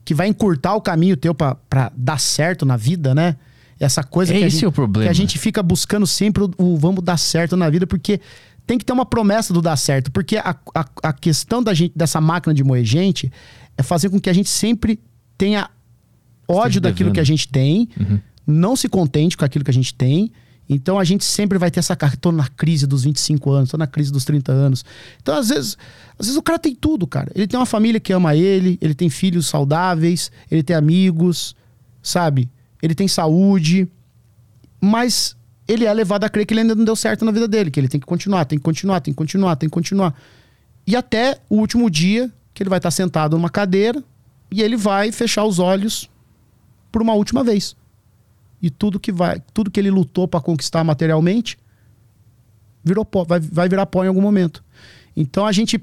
[0.05, 3.35] que vai encurtar o caminho teu pra, pra dar certo na vida, né?
[3.79, 5.05] Essa coisa que, a gente, é o problema.
[5.05, 8.21] que a gente fica buscando sempre o, o vamos dar certo na vida, porque
[8.65, 11.91] tem que ter uma promessa do dar certo, porque a, a, a questão da gente,
[11.95, 13.31] dessa máquina de moer gente
[13.77, 14.99] é fazer com que a gente sempre
[15.37, 15.69] tenha
[16.47, 17.89] ódio daquilo que a gente tem,
[18.45, 20.31] não se contente com aquilo que a gente tem.
[20.67, 23.77] Então a gente sempre vai ter essa cara, tô na crise dos 25 anos, tô
[23.77, 24.83] na crise dos 30 anos.
[25.21, 25.77] Então às vezes,
[26.17, 27.31] às vezes o cara tem tudo, cara.
[27.35, 31.55] Ele tem uma família que ama ele, ele tem filhos saudáveis, ele tem amigos,
[32.01, 32.49] sabe?
[32.81, 33.87] Ele tem saúde,
[34.81, 35.35] mas
[35.67, 37.79] ele é levado a crer que ele ainda não deu certo na vida dele, que
[37.79, 40.15] ele tem que continuar, tem que continuar, tem que continuar, tem que continuar.
[40.87, 44.03] E até o último dia que ele vai estar sentado numa cadeira
[44.51, 46.09] e ele vai fechar os olhos
[46.91, 47.75] por uma última vez.
[48.65, 51.55] E tudo que vai, tudo que ele lutou para conquistar materialmente
[52.83, 54.63] virou pó, vai, vai virar pó em algum momento.
[55.15, 55.79] Então a gente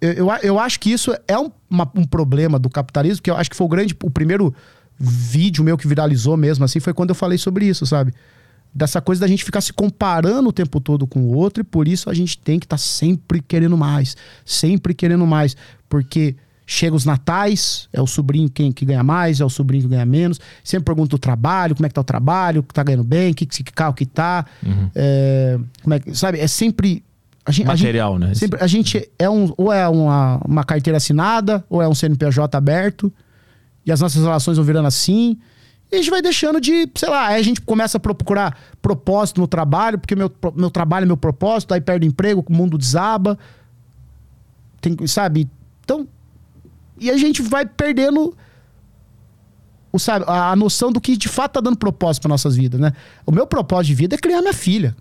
[0.00, 3.50] eu, eu, acho que isso é um, uma- um problema do capitalismo, que eu acho
[3.50, 4.54] que foi o grande, o primeiro
[4.98, 8.14] vídeo meu que viralizou mesmo, assim, foi quando eu falei sobre isso, sabe?
[8.74, 11.86] Dessa coisa da gente ficar se comparando o tempo todo com o outro, e por
[11.86, 15.54] isso a gente tem que estar sempre querendo mais, sempre querendo mais,
[15.86, 16.34] porque
[16.66, 20.04] chega os natais, é o sobrinho quem que ganha mais, é o sobrinho que ganha
[20.04, 23.46] menos, sempre pergunta o trabalho, como é que tá o trabalho, tá ganhando bem, que,
[23.46, 24.44] que carro que tá,
[24.94, 26.40] é, como é que, sabe?
[26.40, 27.04] É sempre...
[27.44, 28.34] A gente, a gente- Material, né?
[28.34, 32.58] Sempre, a gente é um, ou é uma, uma carteira assinada, ou é um CNPJ
[32.58, 33.12] aberto,
[33.86, 35.38] e as nossas relações vão virando assim.
[35.92, 39.40] E a gente vai deixando de, sei lá, aí a gente começa a procurar propósito
[39.40, 43.38] no trabalho, porque meu, meu trabalho é meu propósito, aí perde emprego, o mundo desaba.
[44.80, 45.48] Tem, sabe?
[45.84, 46.08] Então.
[46.98, 48.34] E a gente vai perdendo
[49.92, 52.80] o, sabe, a, a noção do que de fato tá dando propósito para nossas vidas,
[52.80, 52.92] né?
[53.24, 54.96] O meu propósito de vida é criar minha filha.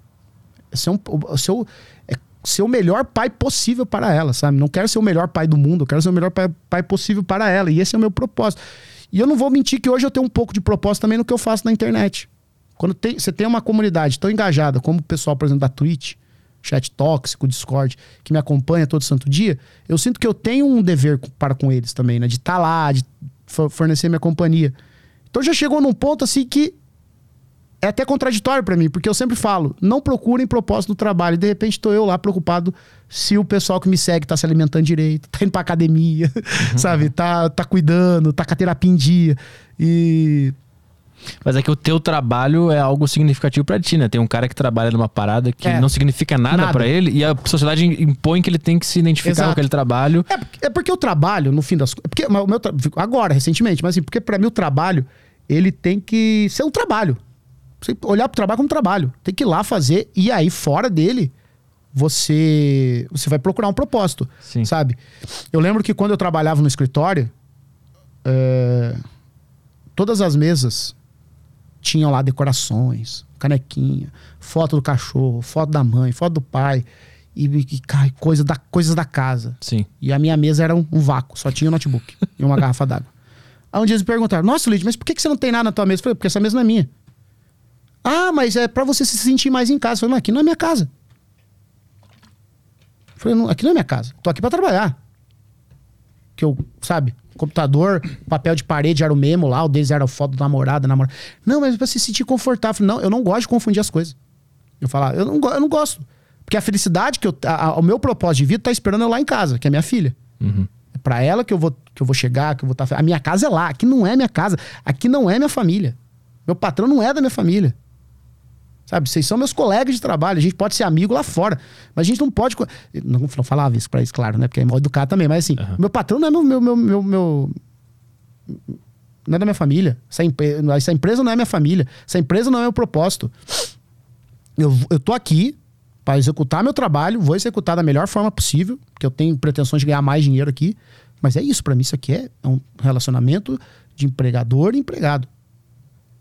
[0.71, 1.65] É ser, um, o- ser, o,
[2.07, 2.13] é
[2.43, 4.57] ser o melhor pai possível para ela, sabe?
[4.57, 6.83] Não quero ser o melhor pai do mundo, eu quero ser o melhor pai, pai
[6.83, 7.71] possível para ela.
[7.71, 8.61] E esse é o meu propósito.
[9.11, 11.23] E eu não vou mentir que hoje eu tenho um pouco de propósito também no
[11.25, 12.29] que eu faço na internet.
[12.77, 16.15] Quando tem, você tem uma comunidade tão engajada como o pessoal, por exemplo, da Twitch,
[16.65, 20.81] chat tóxico, Discord, que me acompanha todo santo dia, eu sinto que eu tenho um
[20.81, 22.27] dever para com eles também, né?
[22.27, 23.03] De estar lá, de
[23.45, 24.73] for- fornecer minha companhia.
[25.29, 26.73] Então já chegou num ponto assim que
[27.81, 31.37] é até contraditório pra mim, porque eu sempre falo, não procurem propósito no trabalho.
[31.37, 32.73] De repente tô eu lá preocupado
[33.07, 36.31] se o pessoal que me segue tá se alimentando direito, tá indo pra academia,
[36.75, 37.09] sabe?
[37.11, 39.35] Tá, tá cuidando, tá com a terapia em dia.
[39.79, 40.51] E
[41.43, 44.07] Mas é que o teu trabalho é algo significativo pra ti, né?
[44.07, 45.79] Tem um cara que trabalha numa parada que É.
[45.79, 46.71] não significa nada, Nada.
[46.73, 49.47] pra ele e a sociedade impõe que ele tem que se identificar Exato.
[49.47, 50.25] com aquele trabalho.
[50.29, 52.07] É, porque- é porque o trabalho, no fim das coisas.
[52.09, 55.05] Porque o meu tra- agora, recentemente, mas assim, porque pra mim o trabalho,
[55.49, 57.17] ele tem que ser um trabalho.
[57.81, 59.11] Você olhar pro trabalho como trabalho.
[59.23, 61.31] Tem que ir lá fazer e aí, fora dele,
[61.93, 64.27] você você vai procurar um propósito.
[64.41, 64.65] Sim.
[64.65, 64.97] Sabe?
[65.51, 67.31] Eu lembro que quando eu trabalhava no escritório,
[68.23, 68.95] é,
[69.95, 70.95] todas as mesas
[71.85, 76.83] tinham lá decorações, canequinha, foto do cachorro, foto da mãe, foto do pai
[77.35, 77.81] e, e
[78.19, 79.55] coisa da, coisas da casa.
[79.61, 79.85] Sim.
[80.01, 82.87] E a minha mesa era um, um vácuo, só tinha um notebook e uma garrafa
[82.87, 83.07] d'água.
[83.71, 85.51] Aí um dia eles me perguntaram: Nossa, Lid, mas por que que você não tem
[85.51, 85.99] nada na tua mesa?
[85.99, 86.89] Eu falei: Porque essa mesa não é minha.
[88.03, 89.99] Ah, mas é pra você se sentir mais em casa.
[89.99, 90.89] Eu falei: Mas aqui não é minha casa.
[93.15, 94.11] Eu falei: "Não, Aqui não é minha casa.
[94.23, 94.99] Tô aqui pra trabalhar.
[96.35, 100.35] Que eu, sabe, computador, papel de parede era o mesmo lá, o deles era foto
[100.35, 101.13] do namorado, namorada.
[101.45, 102.85] Não, mas pra se sentir confortável.
[102.85, 104.15] Não, eu não gosto de confundir as coisas.
[104.81, 106.01] Eu falar, eu não, eu não gosto.
[106.45, 107.35] Porque a felicidade que eu.
[107.45, 109.69] a- a- o meu propósito de vida tá esperando eu lá em casa, que é
[109.69, 110.15] minha filha.
[110.93, 112.97] É pra ela que eu vou, que eu vou chegar, que eu vou estar.
[112.97, 113.67] a minha casa é lá.
[113.69, 114.57] Aqui não é minha casa.
[114.83, 115.97] Aqui não é minha família.
[116.45, 117.75] Meu patrão não é da minha família.
[118.85, 119.09] Sabe?
[119.09, 120.37] Vocês são meus colegas de trabalho.
[120.37, 121.59] A gente pode ser amigo lá fora.
[121.95, 122.55] Mas a gente não pode.
[123.03, 124.47] Não, não falava isso pra eles, claro, né?
[124.47, 125.27] Porque é mal educado também.
[125.27, 126.43] Mas assim, meu patrão não é meu.
[126.43, 127.51] meu, meu, meu, meu-
[129.27, 129.97] não é da minha família.
[130.09, 131.87] Essa, empre- essa empresa não é minha família.
[132.07, 133.31] Essa empresa não é meu propósito.
[134.55, 135.57] Eu, eu tô aqui
[136.03, 139.87] para executar meu trabalho, vou executar da melhor forma possível, porque eu tenho pretensões de
[139.87, 140.77] ganhar mais dinheiro aqui.
[141.19, 143.59] Mas é isso, para mim, isso aqui é um relacionamento
[143.95, 145.27] de empregador e empregado.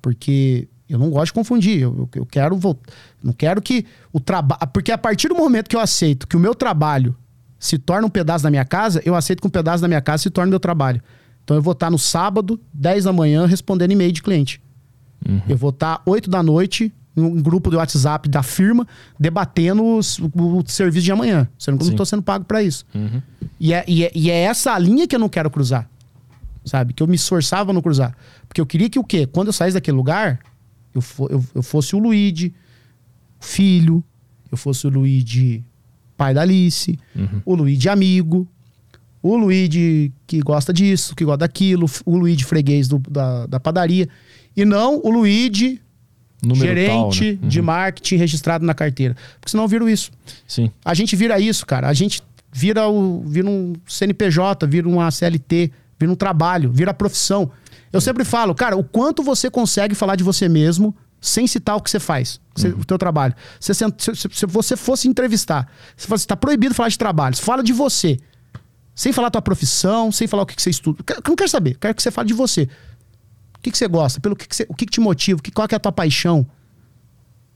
[0.00, 1.80] Porque eu não gosto de confundir.
[1.80, 2.92] Eu, eu- quero voltar.
[3.22, 4.60] Não quero que o trabalho.
[4.72, 7.14] Porque a partir do momento que eu aceito que o meu trabalho
[7.58, 10.22] se torna um pedaço da minha casa, eu aceito que um pedaço da minha casa
[10.24, 11.00] se torne meu trabalho.
[11.42, 14.60] Então eu vou estar no sábado, 10 da manhã, respondendo e-mail de cliente.
[15.48, 18.86] Eu vou estar 8 da noite em um grupo do WhatsApp da firma
[19.18, 21.48] debatendo os- o, o serviço de amanhã.
[21.58, 22.84] Sendo que eu não estou sendo pago para isso.
[23.58, 25.88] E, é, e, é, e é essa a linha que eu não quero cruzar.
[26.64, 26.92] Sabe?
[26.92, 28.14] Que eu me esforçava a não cruzar.
[28.48, 29.26] Porque eu queria que o quê?
[29.26, 30.40] Quando eu saísse daquele lugar,
[30.94, 32.54] eu, fo- eu, eu fosse o Luigi,
[33.40, 34.02] filho,
[34.50, 35.64] eu fosse o Luigi,
[36.16, 36.98] pai da Alice,
[37.44, 38.46] o Luigi amigo,
[39.22, 44.08] o Luigi que gosta disso, que gosta daquilo, o Luigi freguês do- da, da padaria.
[44.56, 45.80] E não o Luigi
[46.42, 47.48] Número gerente tal, né?
[47.48, 47.64] de Uhum.
[47.66, 49.16] marketing registrado na carteira.
[49.40, 50.10] Porque senão viram isso.
[50.46, 50.70] Sim.
[50.84, 51.88] A gente vira isso, cara.
[51.88, 52.22] A gente
[52.52, 57.50] vira, o, vira um CNPJ, vira uma CLT, vira um trabalho, vira profissão.
[57.94, 61.80] Eu sempre falo, cara, o quanto você consegue falar de você mesmo sem citar o
[61.80, 63.34] que você faz, você- o teu trabalho.
[63.58, 63.84] Se, se-
[64.30, 65.66] se você fosse entrevistar,
[65.96, 67.36] você fala assim, tá proibido falar de trabalho.
[67.36, 68.18] Fala de você.
[68.94, 70.98] Sem falar a tua profissão, sem falar o que, que você estuda.
[71.08, 72.68] Eu não quero saber, quero que você fale de você.
[73.56, 74.20] O que, que você gosta?
[74.20, 75.40] Pelo que, que você- o que, te motiva?
[75.40, 76.46] Que, qual é a tua paixão?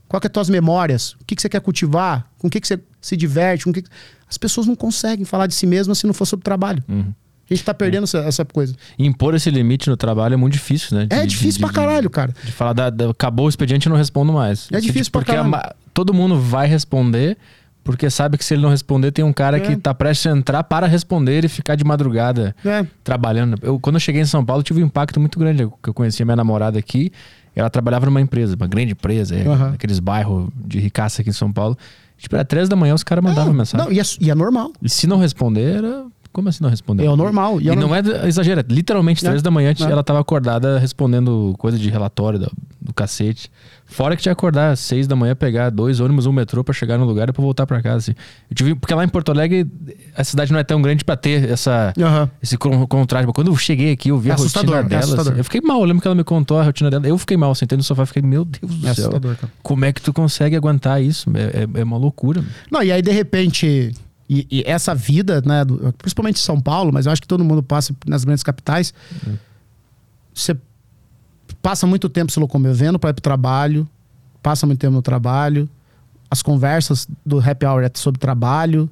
[0.08, 1.12] Qual que é as tuas memórias?
[1.20, 2.30] O que, que você quer cultivar?
[2.38, 3.64] Com o que, que você se diverte?
[3.64, 3.84] Com que-
[4.28, 6.82] As pessoas não conseguem falar de si mesmas se não for sobre trabalho.
[6.88, 7.12] Uhum.
[7.50, 8.74] A gente tá perdendo essa, essa coisa.
[8.98, 11.06] E impor esse limite no trabalho é muito difícil, né?
[11.06, 12.34] De- É difícil de- pra caralho, cara.
[12.44, 14.68] De falar, da, da- acabou o expediente e não respondo mais.
[14.72, 15.50] É difícil pra porque a caralho.
[15.50, 17.38] ma- todo mundo vai responder,
[17.82, 19.60] porque sabe que se ele não responder, tem um cara É.
[19.60, 22.84] que tá prestes a entrar para responder e ficar de madrugada É.
[23.02, 23.56] trabalhando.
[23.62, 25.62] Eu, quando eu cheguei em São Paulo, tive um impacto muito grande.
[25.62, 27.10] Eu, eu conheci a minha namorada aqui,
[27.56, 29.72] ela trabalhava numa empresa, uma grande empresa, é, Aham.
[29.72, 31.76] aqueles bairros de ricaça aqui em São Paulo.
[32.18, 33.86] Tipo, era três da manhã, os caras mandavam mensagem.
[33.86, 34.72] Não, e é, e é normal.
[34.82, 36.04] E se não responder, era.
[36.38, 37.04] Como assim não responder?
[37.04, 37.60] É o normal.
[37.60, 38.72] E, é o não é exagerado.
[38.72, 39.28] Literalmente, É.
[39.28, 39.82] três da manhã, É.
[39.90, 43.50] ela tava acordada respondendo coisa de relatório do, do cacete.
[43.86, 46.72] Fora que tinha que acordar às seis da manhã, pegar dois ônibus, um metrô pra
[46.72, 47.96] chegar no lugar e depois voltar pra casa.
[47.96, 48.12] assim.
[48.48, 49.66] Eu tive, porque lá em Porto Alegre,
[50.14, 52.30] a cidade não é tão grande pra ter essa, Aham.
[52.40, 53.26] esse con- contraste.
[53.26, 55.02] Mas quando eu cheguei aqui, eu vi É a assustador, rotina é dela.
[55.02, 55.32] assustador.
[55.32, 55.80] assim, eu fiquei mal.
[55.80, 57.04] Eu lembro que ela me contou a rotina dela.
[57.08, 59.10] Eu fiquei mal, sentei no sofá e fiquei, meu Deus do É céu.
[59.60, 61.28] Como é que tu consegue aguentar isso?
[61.34, 62.44] É, é- é uma loucura.
[62.70, 63.92] Não, e aí de repente.
[64.28, 67.42] E, e essa vida, né, do- principalmente em São Paulo, mas eu acho que todo
[67.44, 68.92] mundo passa nas grandes capitais.
[70.34, 70.56] Você
[71.62, 73.88] passa muito tempo se locomovendo para ir pro trabalho,
[74.42, 75.68] passa muito tempo no trabalho.
[76.30, 78.88] As conversas do happy hour é sobre trabalho,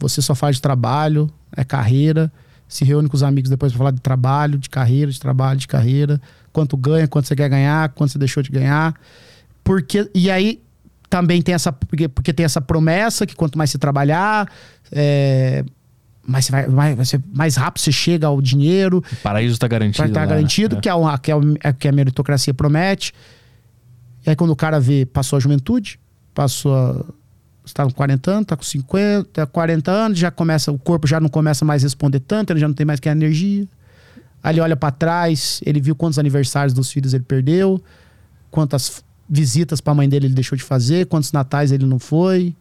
[0.00, 2.32] você só faz de trabalho, é carreira.
[2.66, 5.66] Se reúne com os amigos depois para falar de trabalho, de carreira, de trabalho, de
[5.68, 6.20] carreira.
[6.52, 8.94] Quanto ganha, quanto você quer ganhar, quanto você deixou de ganhar.
[9.64, 10.60] Porque, e aí
[11.08, 11.72] também tem essa.
[11.72, 14.48] Porque, porque tem essa promessa que quanto mais você trabalhar,
[14.92, 15.64] é,
[16.26, 19.98] mais, você vai, mais, ser- mais rápido você chega ao dinheiro, O paraíso tá garantido.
[20.02, 20.82] vai estar lá, garantido, né?
[20.82, 23.12] que, é uma, que, é o- é que a meritocracia promete.
[24.26, 25.98] E aí quando o cara vê, passou a juventude,
[26.34, 26.74] passou.
[26.74, 27.04] A,
[27.64, 31.28] está com 40 anos, está com 50, 40 anos, já começa, o corpo já não
[31.28, 33.66] começa mais a responder tanto, ele já não tem mais que energia.
[34.42, 37.82] Aí ele olha para trás, ele viu quantos aniversários dos filhos ele perdeu,
[38.50, 42.54] quantas visitas para a mãe dele ele deixou de fazer, quantos natais ele não foi,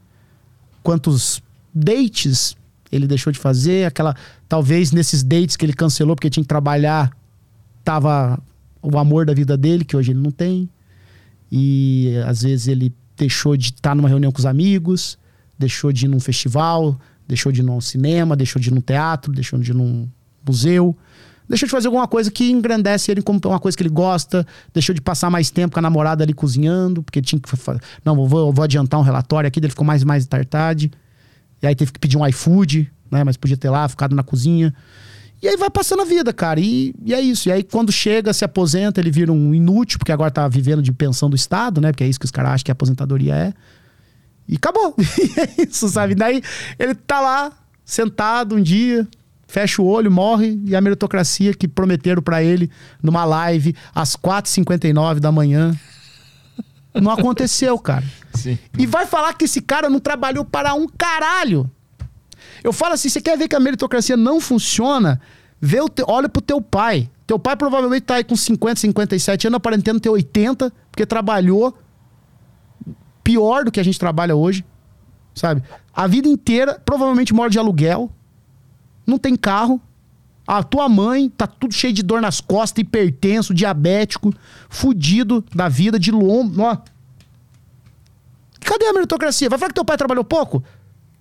[0.84, 1.42] quantos
[1.74, 2.56] dates
[2.92, 4.16] ele deixou de fazer, aquela
[4.48, 7.12] talvez nesses dates que ele cancelou porque tinha que trabalhar,
[7.84, 8.40] tava
[8.82, 10.70] o amor da vida dele que hoje ele não tem.
[11.52, 15.18] E às vezes ele deixou de estar numa reunião com os amigos,
[15.58, 19.32] deixou de ir num festival, deixou de ir num cinema, deixou de ir num teatro,
[19.32, 20.08] deixou de ir num
[20.46, 20.96] museu.
[21.50, 24.46] Deixou de fazer alguma coisa que engrandece ele como uma coisa que ele gosta.
[24.74, 27.48] Deixou de passar mais tempo com a namorada ali cozinhando, porque tinha que.
[27.56, 29.60] fa- Não, vou, vou adiantar um relatório aqui.
[29.60, 30.92] Ele ficou mais mais tarde.
[31.62, 33.24] E aí teve que pedir um iFood, né?
[33.24, 34.74] Mas podia ter lá, ficado na cozinha.
[35.42, 36.60] E aí vai passando a vida, cara.
[36.60, 37.48] E, e é isso.
[37.48, 40.92] E aí quando chega, se aposenta, ele vira um inútil, porque agora tá vivendo de
[40.92, 41.92] pensão do Estado, né?
[41.92, 43.54] Porque é isso que os caras acham que a aposentadoria é.
[44.48, 44.96] E acabou.
[45.00, 46.14] E é isso, sabe?
[46.16, 46.42] Daí
[46.78, 47.52] ele tá lá,
[47.86, 49.08] sentado um dia,
[49.48, 52.70] fecha o olho, morre, e a meritocracia que prometeram pra ele
[53.02, 55.76] numa live às 4h59 da manhã.
[56.94, 58.04] Não aconteceu, cara.
[58.34, 58.58] Sim.
[58.78, 61.70] E vai falar que esse cara não trabalhou para um caralho.
[62.64, 65.22] Eu falo assim, você quer ver que a meritocracia não funciona?
[65.62, 66.04] Vê o te...
[66.08, 67.10] Olha pro teu pai.
[67.26, 71.78] Teu pai provavelmente tá aí com 50, 57 anos, aparentando ter 80, porque trabalhou
[73.24, 74.64] pior do que a gente trabalha hoje,
[75.36, 75.62] sabe?
[75.94, 78.10] A vida inteira, provavelmente mora de aluguel,
[79.08, 79.82] não tem carro.
[80.46, 84.34] A tua mãe tá tudo cheio de dor nas costas, hipertenso, diabético,
[84.70, 86.62] fudido da vida, de lombo.
[86.62, 86.78] Ó.
[88.62, 89.50] Cadê a meritocracia?
[89.50, 90.64] Vai falar que teu pai trabalhou pouco?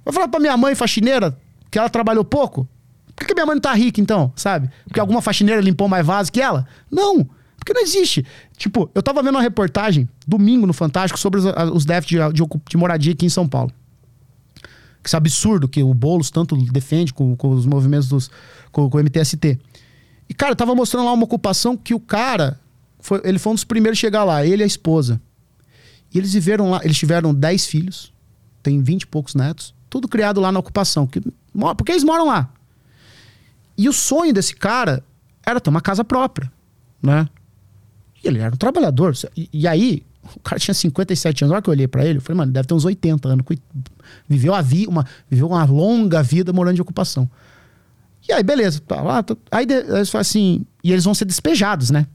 [0.05, 1.37] Vai falar pra minha mãe faxineira
[1.71, 2.69] que ela trabalhou pouco?
[3.15, 4.33] Por que, que minha mãe não tá rica, então?
[4.37, 4.71] Sabe?
[4.85, 6.67] Porque alguma faxineira limpou mais vaso que ela?
[6.91, 7.27] Não!
[7.57, 8.25] Porque não existe.
[8.57, 12.49] Tipo, eu tava vendo uma reportagem domingo no Fantástico sobre os, os déficits de, de,
[12.69, 13.73] de moradia aqui em São Paulo.
[15.07, 18.31] Isso é absurdo que o Boulos tanto defende com, com os movimentos dos.
[18.73, 19.59] Com, com o MTST.
[20.29, 22.61] E, cara, tava mostrando lá uma ocupação que o cara.
[22.99, 25.21] Foi, ele foi um dos primeiros a chegar lá, ele e a esposa.
[26.13, 28.13] E eles viveram lá, eles tiveram 10 filhos,
[28.63, 31.07] tem 20 e poucos netos, tudo criado lá na ocupação.
[31.07, 31.21] Que,
[31.77, 32.49] porque eles moram lá.
[33.77, 35.05] E o sonho desse cara
[35.45, 36.51] era ter uma casa própria,
[37.03, 37.29] né?
[38.23, 39.15] E ele era um trabalhador.
[39.37, 41.51] E, e aí, o cara tinha 57 anos.
[41.51, 43.45] Na hora que eu olhei pra ele, eu falei, mano, deve ter uns 80 anos.
[44.29, 47.29] Viveu, a vi, uma, viveu uma longa vida morando de ocupação.
[48.29, 48.81] E aí, beleza.
[48.81, 52.07] Tá lá, tá- aí eles falam assim, e eles vão ser despejados, né?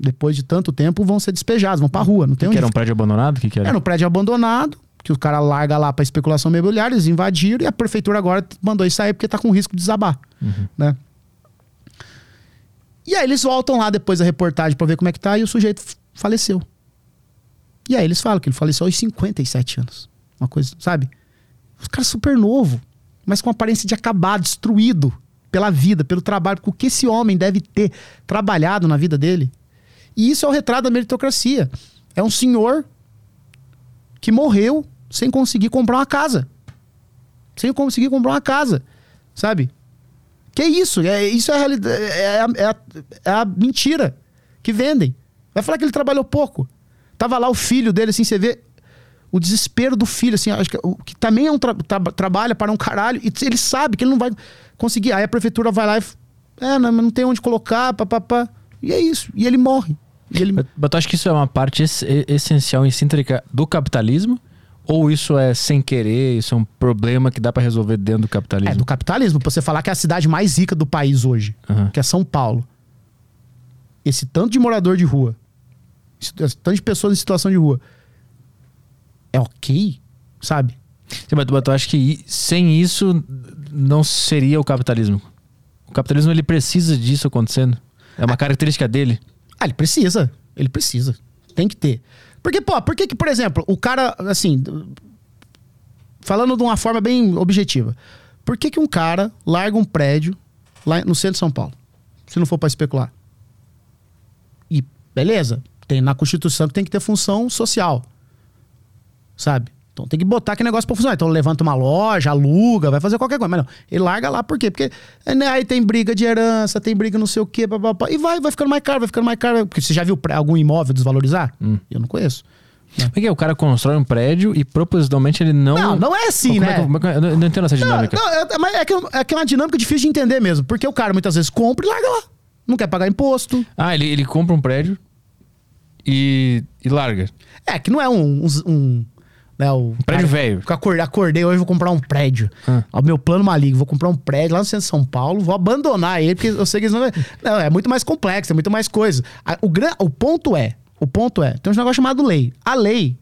[0.00, 2.24] depois de tanto tempo, vão ser despejados, vão pra rua.
[2.24, 3.40] Não tem Que onde era um prédio abandonado?
[3.40, 3.68] Que, que era?
[3.70, 7.66] era um prédio abandonado, que o cara larga lá pra especulação imobiliária, eles invadiram e
[7.66, 10.16] a prefeitura agora mandou isso sair porque tá com risco de desabar,
[10.76, 10.96] né?
[13.06, 15.42] E aí eles voltam lá depois da reportagem pra ver como é que tá e
[15.42, 15.82] o sujeito
[16.14, 16.62] faleceu.
[17.88, 20.08] E aí eles falam que ele faleceu aos 57 anos.
[20.38, 21.08] Uma coisa, sabe?
[21.80, 22.80] Os caras super novo,
[23.24, 25.12] mas com aparência de acabado, destruído
[25.50, 27.90] pela vida, pelo trabalho, com o que esse homem deve ter
[28.26, 29.50] trabalhado na vida dele.
[30.16, 31.70] E isso é o retrato da meritocracia.
[32.14, 32.84] É um senhor
[34.20, 36.48] que morreu sem conseguir comprar uma casa.
[37.56, 38.82] Sem conseguir comprar uma casa.
[39.34, 39.70] Sabe?
[40.52, 41.00] Que isso?
[41.02, 42.76] É, isso é realidade, é, a- é a-
[43.24, 44.16] é a mentira
[44.62, 45.14] que vendem.
[45.54, 46.68] Vai falar que ele trabalhou pouco.
[47.18, 48.60] Tava lá o filho dele, assim, você vê
[49.30, 52.72] o desespero do filho, assim, acho que, que também é um tra- tra- trabalha para
[52.72, 54.30] um caralho, e ele sabe que ele não vai
[54.78, 55.12] conseguir.
[55.12, 56.02] Aí a prefeitura vai lá e.
[56.60, 58.48] É, não, não tem onde colocar, papapá.
[58.82, 59.30] E é isso.
[59.34, 59.96] E ele morre.
[60.30, 63.66] E ele, Mas, tu acha que isso é uma parte ess- e- essencial, intrínseca do
[63.66, 64.38] capitalismo?
[64.86, 68.28] Ou isso é sem querer, isso é um problema que dá pra resolver dentro do
[68.28, 68.72] capitalismo?
[68.72, 69.38] É, do capitalismo.
[69.38, 71.90] Pra você falar que é a cidade mais rica do país hoje, Aham.
[71.92, 72.66] que é São Paulo.
[74.04, 75.36] Esse tanto de morador de rua,
[76.18, 77.80] de pessoas em situação de rua,
[79.32, 80.00] é ok,
[80.40, 80.76] sabe?
[81.08, 83.24] Sim, mas, tu- mas tu acha que sem isso
[83.72, 85.20] não seria o capitalismo?
[85.86, 87.78] O capitalismo ele precisa disso acontecendo?
[88.16, 89.18] É uma característica dele?
[89.58, 90.30] Ah, ele precisa.
[90.56, 91.16] Ele precisa.
[91.54, 92.02] Tem que ter.
[92.42, 94.62] Porque, pô, por que que, por exemplo, o cara, assim,
[96.20, 97.96] falando de uma forma bem objetiva,
[98.44, 100.36] por que que um cara larga um prédio
[100.84, 101.72] lá no centro de São Paulo?
[102.26, 103.12] Se não for pra especular.
[104.70, 104.84] E,
[105.14, 108.04] beleza, tem na Constituição que tem que ter função social.
[109.36, 109.70] Sabe?
[109.92, 111.14] Então tem que botar aquele negócio pra funcionar.
[111.14, 113.48] Então levanta uma loja, aluga, vai fazer qualquer coisa.
[113.48, 114.70] Mas não, ele larga lá por quê?
[114.70, 114.90] Porque
[115.26, 118.16] é, né, aí tem briga de herança, tem briga não sei o quê, papapá, e
[118.18, 119.66] vai, vai ficando mais caro, vai ficando mais caro.
[119.66, 121.52] Porque você já viu algum imóvel desvalorizar?
[121.90, 122.44] Eu não conheço.
[123.12, 125.74] Que o cara constrói um prédio e propositalmente ele não.
[125.74, 126.74] Não, não é assim, Como né?
[126.74, 128.16] que- como é que- eu não- não entendo essa Não, dinâmica.
[128.16, 130.64] não, é, mas é que, é que é uma dinâmica difícil de entender mesmo.
[130.64, 132.22] Porque o cara muitas vezes compra e larga lá.
[132.66, 133.64] Não quer pagar imposto.
[133.76, 134.96] Ah, ele, ele compra um prédio
[136.06, 137.28] e, e larga.
[137.66, 138.44] É, que não é um.
[138.44, 139.04] um, um,
[139.58, 140.62] né, o prédio velho.
[140.68, 142.48] Acordei, acordei hoje, vou comprar um prédio.
[142.66, 142.84] Ah.
[142.92, 145.54] Ó, meu plano maligno, vou comprar um prédio lá no centro de São Paulo, vou
[145.54, 147.02] abandonar ele, porque eu sei que eles não.
[147.42, 149.22] Não, é muito mais complexo, é muito mais coisa.
[149.60, 152.52] O, gran, o ponto é: o ponto é, tem um negócio chamado lei.
[152.64, 153.16] A lei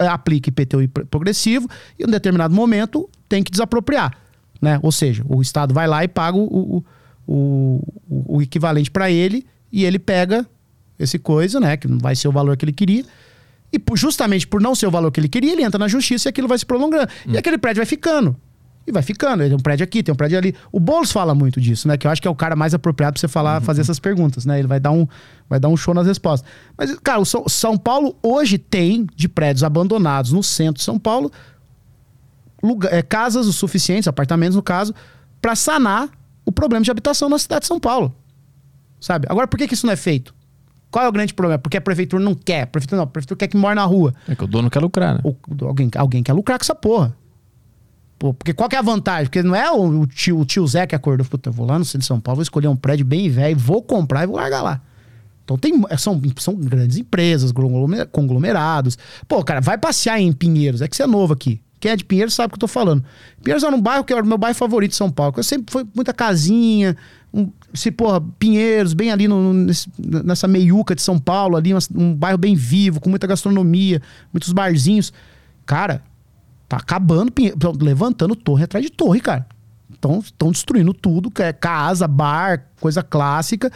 [0.00, 1.68] é, aplica IPTU pro- progressivo
[1.98, 4.16] e em um determinado momento tem que desapropriar.
[4.60, 4.78] Né?
[4.80, 6.84] Ou seja, o Estado vai lá e paga o, o,
[7.26, 10.46] o, o- o equivalente para ele e ele pega
[11.02, 11.76] esse coisa, né?
[11.76, 13.04] Que não vai ser o valor que ele queria.
[13.72, 16.28] E por- justamente por não ser o valor que ele queria, ele entra na justiça
[16.28, 17.08] e aquilo vai se prolongando.
[17.26, 18.36] E aquele prédio vai ficando.
[18.86, 19.44] E vai ficando.
[19.44, 20.54] Tem um prédio aqui, tem um prédio ali.
[20.72, 21.96] O Boulos fala muito disso, né?
[21.96, 24.44] Que eu acho que é o cara mais apropriado pra você falar, fazer essas perguntas,
[24.44, 24.58] né?
[24.58, 25.06] Ele vai dar um,
[25.48, 26.50] vai dar um show nas respostas.
[26.76, 30.98] Mas, cara, o São, São Paulo hoje tem de prédios abandonados no centro de São
[30.98, 31.30] Paulo
[32.62, 34.94] lugar- é, casas o suficientes, apartamentos no caso,
[35.40, 36.08] para sanar
[36.44, 38.14] o problema de habitação na cidade de São Paulo.
[39.00, 39.26] Sabe?
[39.28, 40.34] Agora, por que, que isso não é feito?
[40.92, 41.58] Qual é o grande problema?
[41.58, 42.62] Porque a prefeitura não quer.
[42.62, 44.14] A prefeitura não, a prefeitura quer que more na rua.
[44.28, 45.20] É que o dono quer lucrar, né?
[45.24, 45.34] O-
[45.66, 47.16] alguém, alguém quer lucrar com essa porra.
[48.18, 49.24] Pô, porque qual que é a vantagem?
[49.24, 51.26] Porque não é o, o tio, o tio Zé que acordou.
[51.26, 53.58] Puta, eu vou lá no centro de São Paulo, vou escolher um prédio bem velho,
[53.58, 54.80] vou comprar e vou largar lá.
[55.44, 58.96] Então tem, são, são grandes empresas, conglome- conglomerados.
[59.26, 60.82] Pô, cara, vai passear em Pinheiros.
[60.82, 61.60] É que você é novo aqui.
[61.82, 63.04] Quem é de Pinheiros sabe o que eu tô falando.
[63.42, 65.34] Pinheiros era um bairro que era o meu bairro favorito de São Paulo.
[65.36, 66.96] Eu sempre foi muita casinha.
[67.34, 71.80] Um, se, porra, Pinheiros, bem ali no- nesse- nessa meiuca de São Paulo, ali, uma-
[71.96, 74.00] um bairro bem vivo, com muita gastronomia,
[74.32, 75.12] muitos barzinhos.
[75.66, 76.04] Cara,
[76.68, 79.44] tá acabando, Pinhe- levantando torre atrás de torre, cara.
[79.90, 83.72] Estão destruindo tudo, que é casa, bar, coisa clássica.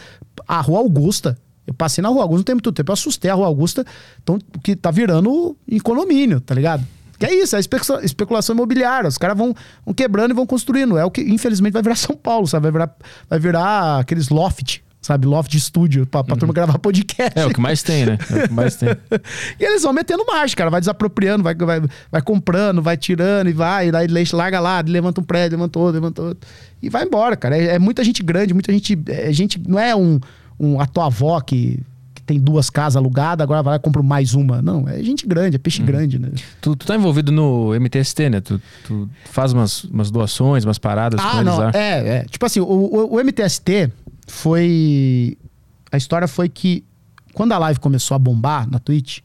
[0.47, 1.37] A Rua Augusta.
[1.65, 3.85] Eu passei na Rua Augusta não tem muito tempo, eu assustei a Rua Augusta,
[4.23, 6.85] então, que tá virando em condomínio, tá ligado?
[7.19, 9.07] Que é isso, é especula- especulação imobiliária.
[9.07, 9.53] Os caras vão,
[9.85, 10.97] vão quebrando e vão construindo.
[10.97, 12.63] É o que, infelizmente, vai virar São Paulo, sabe?
[12.63, 12.95] Vai virar,
[13.29, 15.25] vai virar aqueles loft, sabe?
[15.25, 17.37] Loft de estúdio, pra, pra turma gravar podcast.
[17.39, 18.17] É o que mais tem, né?
[18.29, 18.89] É o que mais tem.
[19.59, 20.69] E eles vão metendo marcha, cara.
[20.69, 21.81] Vai desapropriando, vai, vai,
[22.11, 23.87] vai comprando, vai tirando e vai.
[23.87, 26.47] E daí larga lá, levanta um prédio, levanta outro, levanta outro.
[26.81, 27.57] E vai embora, cara.
[27.57, 28.97] É, é muita gente grande, muita gente.
[29.07, 30.19] É gente não é um,
[30.59, 31.79] um a tua avó que
[32.27, 34.61] tem duas casas alugadas, agora vai lá e compra mais uma.
[34.61, 36.29] Não, é gente grande, é peixe grande, né?
[36.59, 38.41] Tu, tu tá envolvido no MTST, né?
[38.41, 41.69] Tu, tu faz umas, umas doações, umas paradas Ah, não.
[41.69, 42.25] É, é.
[42.25, 43.91] Tipo assim, o, o, o MTST
[44.27, 45.37] foi.
[45.89, 46.83] A história foi que
[47.33, 49.19] quando a live começou a bombar na Twitch,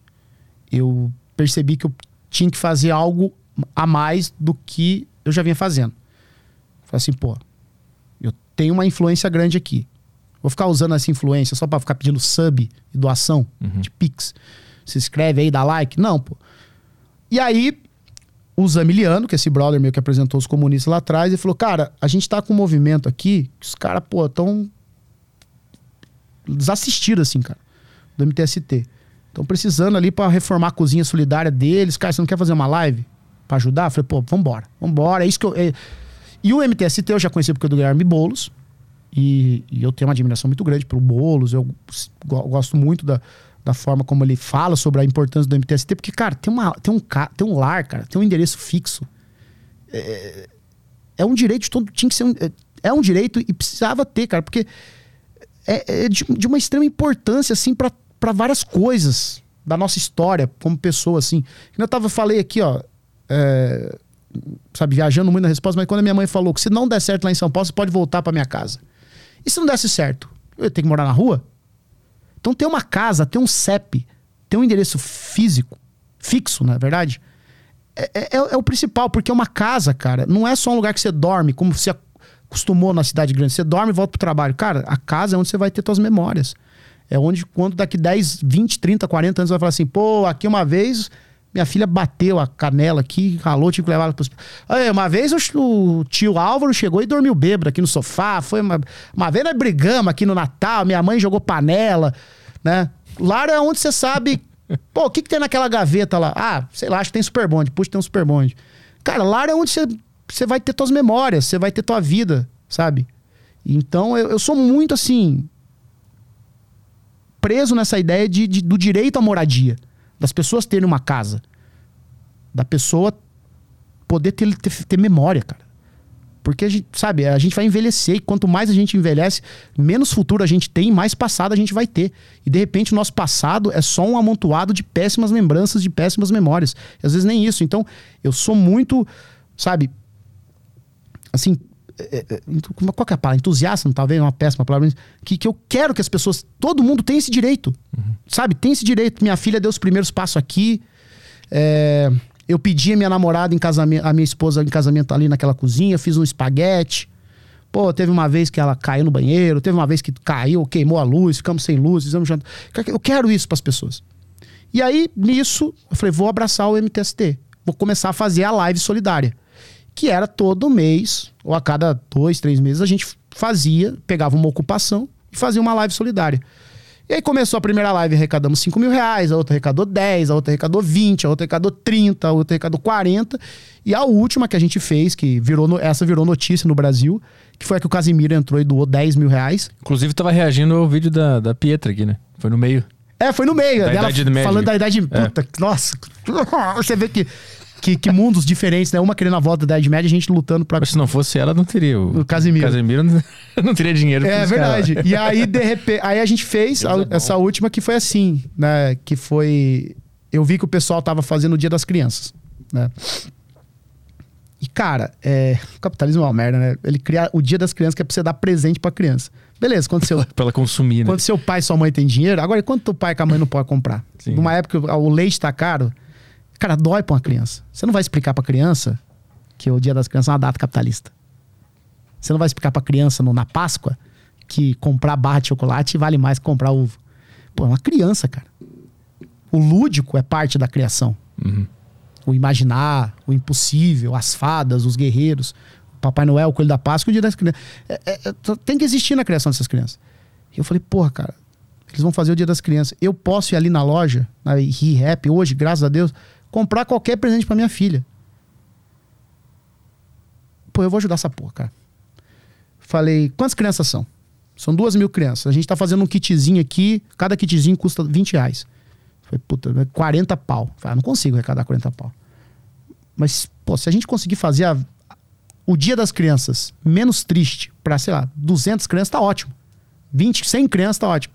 [0.70, 1.92] eu percebi que eu
[2.30, 3.32] tinha que fazer algo
[3.74, 5.92] a mais do que eu já vinha fazendo.
[6.84, 7.36] Falei assim, pô,
[8.20, 9.88] eu tenho uma influência grande aqui.
[10.42, 13.46] Vou ficar usando essa influência só pra ficar pedindo sub e doação
[13.80, 14.34] de Pix.
[14.84, 16.00] Se inscreve aí, dá like.
[16.00, 16.36] Não, pô.
[17.30, 17.80] E aí,
[18.56, 21.54] o Zamiliano, que é esse brother meu que apresentou os comunistas lá atrás, ele falou:
[21.54, 24.68] Cara, a gente tá com um movimento aqui que os caras, pô, tão
[26.46, 27.58] desassistidos, assim, cara,
[28.16, 28.84] do MTST.
[29.28, 31.96] Estão precisando ali pra reformar a cozinha solidária deles.
[31.96, 33.06] Cara, você não quer fazer uma live
[33.48, 33.86] pra ajudar?
[33.86, 35.24] Eu falei, pô, vambora, vambora.
[35.24, 35.54] É isso que eu.
[35.56, 35.72] é-
[36.44, 38.50] E o MTST eu já conheci porque é do Guilherme Boulos.
[39.14, 41.52] E, e eu tenho uma admiração muito grande pelo Boulos.
[41.52, 41.64] Eu
[42.26, 43.20] go- gosto muito da,
[43.64, 46.94] da forma como ele fala sobre a importância do MTST, porque, cara, tem, uma, tem,
[46.94, 49.06] um, tem um lar, cara, tem um endereço fixo.
[49.92, 50.48] É,
[51.18, 51.90] é um direito todo.
[51.92, 52.50] Tinha que ser um, é,
[52.82, 54.66] é um direito e precisava ter, cara, porque
[55.66, 60.76] é, é de, de uma extrema importância, assim, pra várias coisas da nossa história como
[60.78, 61.44] pessoa, assim.
[61.76, 62.80] Eu tava, falei aqui, ó.
[63.28, 63.94] é,
[64.72, 67.00] sabe, viajando muito na resposta, mas quando a minha mãe falou que se não der
[67.00, 68.80] certo lá em São Paulo, você pode voltar pra minha casa.
[69.44, 70.28] E se não desse certo?
[70.56, 71.42] Eu ia ter que morar na rua?
[72.40, 74.06] Então ter uma casa, ter um CEP,
[74.48, 75.78] ter um endereço físico,
[76.18, 77.20] fixo, na verdade,
[77.94, 81.00] é, é- é o principal, porque uma casa, cara, não é só um lugar que
[81.00, 81.90] você dorme, como você
[82.48, 83.52] acostumou na cidade grande.
[83.52, 84.54] Você dorme e volta pro trabalho.
[84.54, 86.54] Cara, a casa é onde você vai ter suas memórias.
[87.08, 90.46] É onde, quando daqui 10, 20, 30, 40 anos, você vai falar assim, pô, aqui
[90.46, 91.10] uma vez
[91.54, 94.44] minha filha bateu a canela aqui, ralou, tive que levar ela hospital.
[94.68, 98.40] Aí, Uma vez o, tio Álvaro chegou e dormiu bêbado aqui no sofá.
[98.40, 98.80] Foi uma,
[99.14, 102.14] uma vez nós brigamos aqui no Natal, minha mãe jogou panela,
[102.64, 102.90] né?
[103.20, 104.40] Lar é onde você sabe.
[104.94, 106.32] Pô, o que, que tem naquela gaveta lá?
[106.34, 107.70] Ah, sei lá, acho que tem super bonde.
[107.70, 108.56] Puxa, tem um super bonde.
[109.04, 109.86] Cara, lar é onde você,
[110.26, 113.06] você vai ter suas memórias, você vai ter tua vida, sabe?
[113.66, 115.46] Então eu, eu sou muito assim.
[117.40, 119.76] preso nessa ideia de, de- do direito à moradia.
[120.22, 121.42] Das pessoas terem uma casa.
[122.54, 123.12] Da pessoa
[124.06, 125.60] poder ter, ter, ter memória, cara.
[126.44, 129.42] Porque, a gente, sabe, a gente vai envelhecer e quanto mais a gente envelhece,
[129.76, 132.12] menos futuro a gente tem mais passado a gente vai ter.
[132.46, 136.30] E de repente o nosso passado é só um amontoado de péssimas lembranças, de péssimas
[136.30, 136.76] memórias.
[137.02, 137.64] E às vezes nem isso.
[137.64, 137.84] Então,
[138.22, 139.04] eu sou muito,
[139.56, 139.90] sabe,
[141.32, 141.56] assim,
[141.98, 142.40] é, é,
[142.94, 143.38] qual que é a palavra?
[143.38, 146.82] Entusiasta, talvez é uma péssima palavra, mas que, que eu quero que as pessoas, todo
[146.82, 147.74] mundo tenha esse direito,
[148.26, 148.54] sabe?
[148.54, 149.22] Tem esse direito.
[149.22, 150.82] Minha filha deu os primeiros passos aqui,
[151.50, 152.10] é,
[152.48, 155.98] eu pedi a minha namorada em casamento, a minha esposa em casamento ali naquela cozinha,
[155.98, 157.08] fiz um espaguete.
[157.70, 160.98] Pô, teve uma vez que ela caiu no banheiro, teve uma vez que caiu, queimou
[160.98, 162.46] a luz, ficamos sem luz, fizemos jantar.
[162.86, 164.02] Eu quero isso para as pessoas.
[164.74, 167.38] E aí, nisso, eu falei, vou abraçar o MTST.
[167.64, 169.34] Vou começar a fazer a live solidária.
[169.94, 174.48] Que era todo mês, ou a cada dois, três meses, a gente fazia, pegava uma
[174.48, 176.40] ocupação e fazia uma live solidária.
[177.08, 180.34] E aí começou a primeira live, arrecadamos 5 mil reais, a outra arrecadou 10, a
[180.34, 183.38] outra arrecadou 20, a outra arrecadou 30, a outra arrecadou 40.
[183.84, 187.20] E a última que a gente fez, que virou no- essa virou notícia no Brasil,
[187.58, 189.68] que foi a que o Casimiro entrou e doou 10 mil reais.
[189.82, 192.16] Inclusive, tava reagindo ao vídeo da, da Pietra aqui, né?
[192.38, 192.82] Foi no meio.
[193.18, 193.80] É, foi no meio.
[193.80, 194.06] Da dela.
[194.44, 194.98] Falando da idade.
[195.10, 195.24] É.
[195.24, 195.94] Puta, nossa.
[196.76, 197.26] Você vê que,
[197.82, 199.00] que, que mundos diferentes, né?
[199.00, 200.78] Uma querendo a volta da Idade Média, a gente lutando pra.
[200.80, 201.98] Mas se não fosse ela, não teria.
[202.00, 202.64] O, O Casimiro.
[202.64, 203.22] Casimiro não,
[203.62, 204.96] não teria dinheiro pra É verdade.
[205.04, 208.96] E aí, de repente, aí a gente fez a- essa última que foi assim, né?
[209.04, 209.94] Que foi.
[210.30, 212.32] Eu vi que o pessoal tava fazendo o Dia das Crianças,
[212.72, 212.90] né?
[214.60, 216.76] E, cara, é, o capitalismo é uma merda, né?
[216.84, 219.28] Ele cria o Dia das Crianças que é pra você dar presente pra criança.
[219.60, 221.04] Beleza, quando seu, Pra ela consumir, né?
[221.06, 223.38] quando seu pai e sua mãe têm dinheiro, agora quando teu pai e a mãe
[223.38, 224.04] não podem comprar?
[224.18, 224.34] Sim.
[224.36, 225.92] Numa época que o leite tá caro,
[226.62, 227.62] cara, dói pra uma criança.
[227.72, 228.98] Você não vai explicar pra criança
[229.58, 231.10] que o Dia das Crianças é uma data capitalista.
[232.20, 233.98] Você não vai explicar pra criança no- na Páscoa
[234.48, 236.96] que comprar barra de chocolate vale mais que comprar uva.
[237.54, 238.46] Pô, é uma criança, cara.
[239.50, 241.16] O lúdico é parte da criação.
[242.24, 245.50] O imaginar, o impossível, as fadas, os guerreiros,
[245.94, 247.60] o Papai Noel, o Coelho da Páscoa, o Dia das Crianças.
[247.88, 248.34] É- é- é-
[248.64, 249.98] tem que existir na criação dessas crianças.
[250.54, 251.34] E eu falei, porra, cara,
[251.88, 252.96] eles vão fazer o Dia das Crianças.
[253.00, 256.14] Eu posso ir ali na loja, na ReHap, hoje, graças a Deus,
[256.52, 258.04] comprar qualquer presente pra minha filha.
[260.72, 261.72] Pô, eu vou ajudar essa porra, cara.
[262.78, 264.06] Falei, quantas crianças são?
[264.56, 265.46] São duas mil crianças.
[265.48, 268.66] A gente tá fazendo um kitzinho aqui, cada kitzinho custa 20 reais.
[269.22, 270.70] Falei, puta, é 40 pau.
[270.76, 272.12] Falei, ah, não consigo arrecadar 40 pau.
[273.16, 274.76] Mas, pô, se a gente conseguir fazer a-
[275.66, 279.52] o Dia das Crianças menos triste pra, sei lá, 200 crianças, tá ótimo.
[280.12, 281.34] 20, 100 crianças, tá ótimo.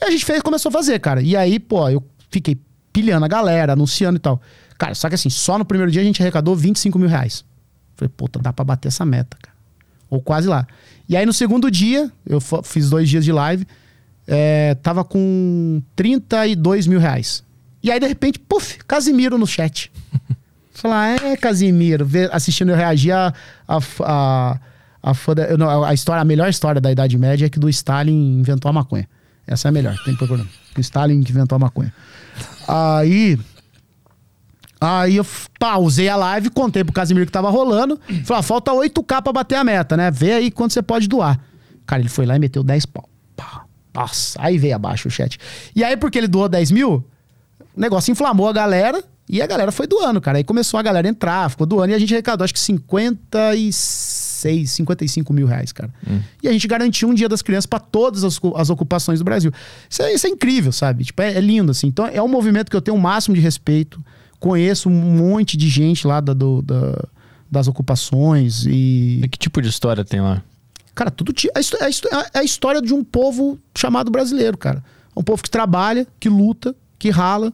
[0.00, 1.20] E a gente fez, começou a fazer, cara.
[1.22, 2.58] E aí, pô, eu fiquei
[2.92, 4.40] pilhando a galera, anunciando e tal.
[4.78, 7.44] Cara, só que assim, só no primeiro dia a gente arrecadou 25 mil reais.
[7.96, 9.56] Falei, puta, dá pra bater essa meta, cara.
[10.10, 10.66] Ou quase lá.
[11.08, 13.66] E aí no segundo dia, eu fiz dois dias de live,
[14.26, 17.44] é, tava com 32 mil reais.
[17.82, 19.90] E aí, de repente, puf, Casimiro no chat.
[20.72, 23.32] Falar, é, Casimiro, assistindo eu reagir a,
[23.66, 24.58] a, a,
[25.02, 25.14] A,
[25.58, 28.72] não, a história, a melhor história da Idade Média é que do Stalin inventou a
[28.72, 29.08] maconha.
[29.46, 30.46] Essa é a melhor, tem que procurar.
[30.76, 31.92] O Stalin que inventou a maconha.
[32.66, 33.38] Aí.
[34.80, 35.26] Aí eu
[35.58, 38.00] pausei a live, contei pro Casimiro que tava rolando.
[38.24, 40.10] Falei, ah, falta 8k pra bater a meta, né?
[40.10, 41.38] Vê aí quanto você pode doar.
[41.86, 43.08] Cara, ele foi lá e meteu 10 pau.
[43.94, 45.38] Nossa, aí veio abaixo o chat.
[45.76, 47.04] E aí, porque ele doou 10 mil,
[47.76, 50.38] o negócio inflamou a galera e a galera foi doando, cara.
[50.38, 54.31] Aí começou a galera entrar, ficou doando e a gente arrecadou acho que 56,
[54.66, 55.92] 55 mil reais, cara.
[56.42, 59.52] E a gente garantiu um dia das crianças para todas as, as ocupações do Brasil.
[59.88, 61.04] Isso é, isso é incrível, sabe?
[61.04, 61.86] Tipo, é, é lindo, assim.
[61.86, 64.02] Então é um movimento que eu tenho o máximo de respeito.
[64.40, 67.04] Conheço um monte de gente lá da, do- da-
[67.50, 69.20] das ocupações e.
[69.22, 70.42] E que tipo de história tem lá?
[70.94, 74.56] Cara, tudo é a histó- a histó- é a história de um povo chamado brasileiro,
[74.58, 74.82] cara.
[75.14, 77.52] É um povo que trabalha, que luta, que rala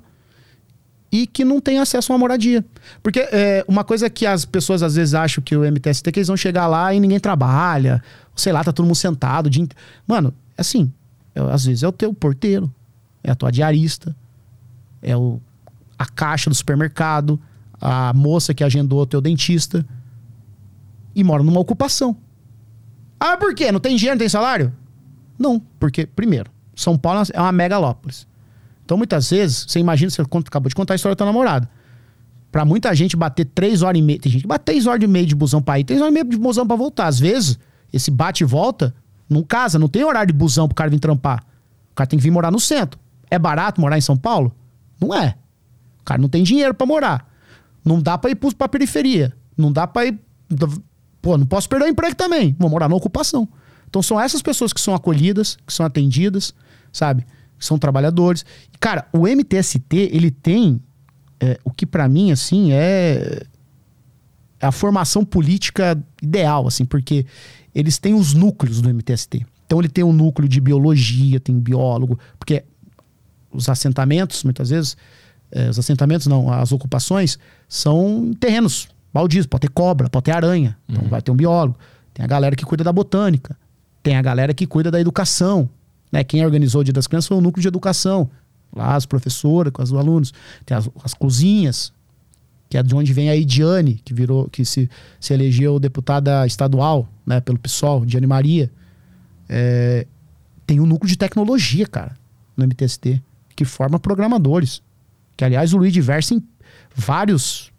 [1.10, 2.64] e que não tem acesso a uma moradia.
[3.02, 6.28] Porque é, uma coisa que as pessoas às vezes acham que o MTST que eles
[6.28, 8.02] vão chegar lá e ninguém trabalha,
[8.36, 9.48] sei lá, tá todo mundo sentado.
[9.48, 9.74] inte-
[10.06, 10.92] Mano, assim,
[11.34, 12.72] é- às vezes é o teu porteiro,
[13.24, 14.14] é a tua diarista,
[15.02, 15.40] é o,
[15.98, 17.40] a caixa do supermercado,
[17.80, 19.86] a moça que agendou o teu dentista
[21.14, 22.16] e mora numa ocupação.
[23.18, 23.72] Ah, por quê?
[23.72, 24.72] Não tem dinheiro, não tem salário?
[25.38, 28.26] Não, porque, primeiro, São Paulo é uma megalópolis.
[28.88, 31.68] Então, muitas vezes, você imagina, você acabou de contar a história do teu namorado.
[32.50, 34.18] Pra muita gente bater três horas e meia.
[34.18, 36.14] Tem gente que bate três horas e meia de busão pra ir, três horas e
[36.14, 37.06] meia de busão pra voltar.
[37.06, 37.58] Às vezes,
[37.92, 38.94] esse bate e volta
[39.28, 41.44] não casa, não tem horário de busão pro cara vir trampar.
[41.92, 42.98] O cara tem que vir morar no centro.
[43.30, 44.56] É barato morar em São Paulo?
[44.98, 45.36] Não é.
[46.00, 47.30] O cara não tem dinheiro pra morar.
[47.84, 49.36] Não dá pra ir pra periferia.
[49.54, 50.18] Não dá pra ir.
[51.20, 52.56] Pô, não posso perder o emprego também.
[52.58, 53.46] Vou morar na ocupação.
[53.86, 56.54] Então são essas pessoas que são acolhidas, que são atendidas,
[56.90, 57.26] sabe?
[57.58, 58.44] São trabalhadores.
[58.78, 60.80] Cara, o MTST, ele tem
[61.40, 63.42] é, o que pra mim, assim, é
[64.60, 67.24] é a formação política ideal, assim, porque
[67.74, 69.46] eles têm os núcleos do MTST.
[69.64, 72.64] Então ele tem um núcleo de biologia, tem biólogo, porque
[73.52, 74.96] os assentamentos, muitas vezes,
[75.52, 77.38] eh, os assentamentos não, as ocupações
[77.68, 81.78] são terrenos baldios, pode ter cobra, pode ter aranha, então vai ter um biólogo.
[82.12, 83.56] Tem a galera que cuida da botânica,
[84.02, 85.68] tem a galera que cuida da educação,
[86.10, 86.24] né?
[86.24, 88.30] Quem organizou o Dia das Crianças foi o núcleo de educação,
[88.74, 90.32] lá as professoras com os alunos,
[90.64, 91.92] tem as, as cozinhas,
[92.68, 97.08] que é de onde vem a Idiane, que virou, que se, se elegeu deputada estadual,
[97.24, 98.70] né, pelo PSOL, Diane Maria.
[99.48, 100.06] É,
[100.66, 102.14] tem um núcleo de tecnologia, cara,
[102.56, 103.22] no MTST,
[103.56, 104.82] que forma programadores.
[105.34, 106.42] Que, aliás, o Luiz Diversem,
[106.94, 107.72] vários,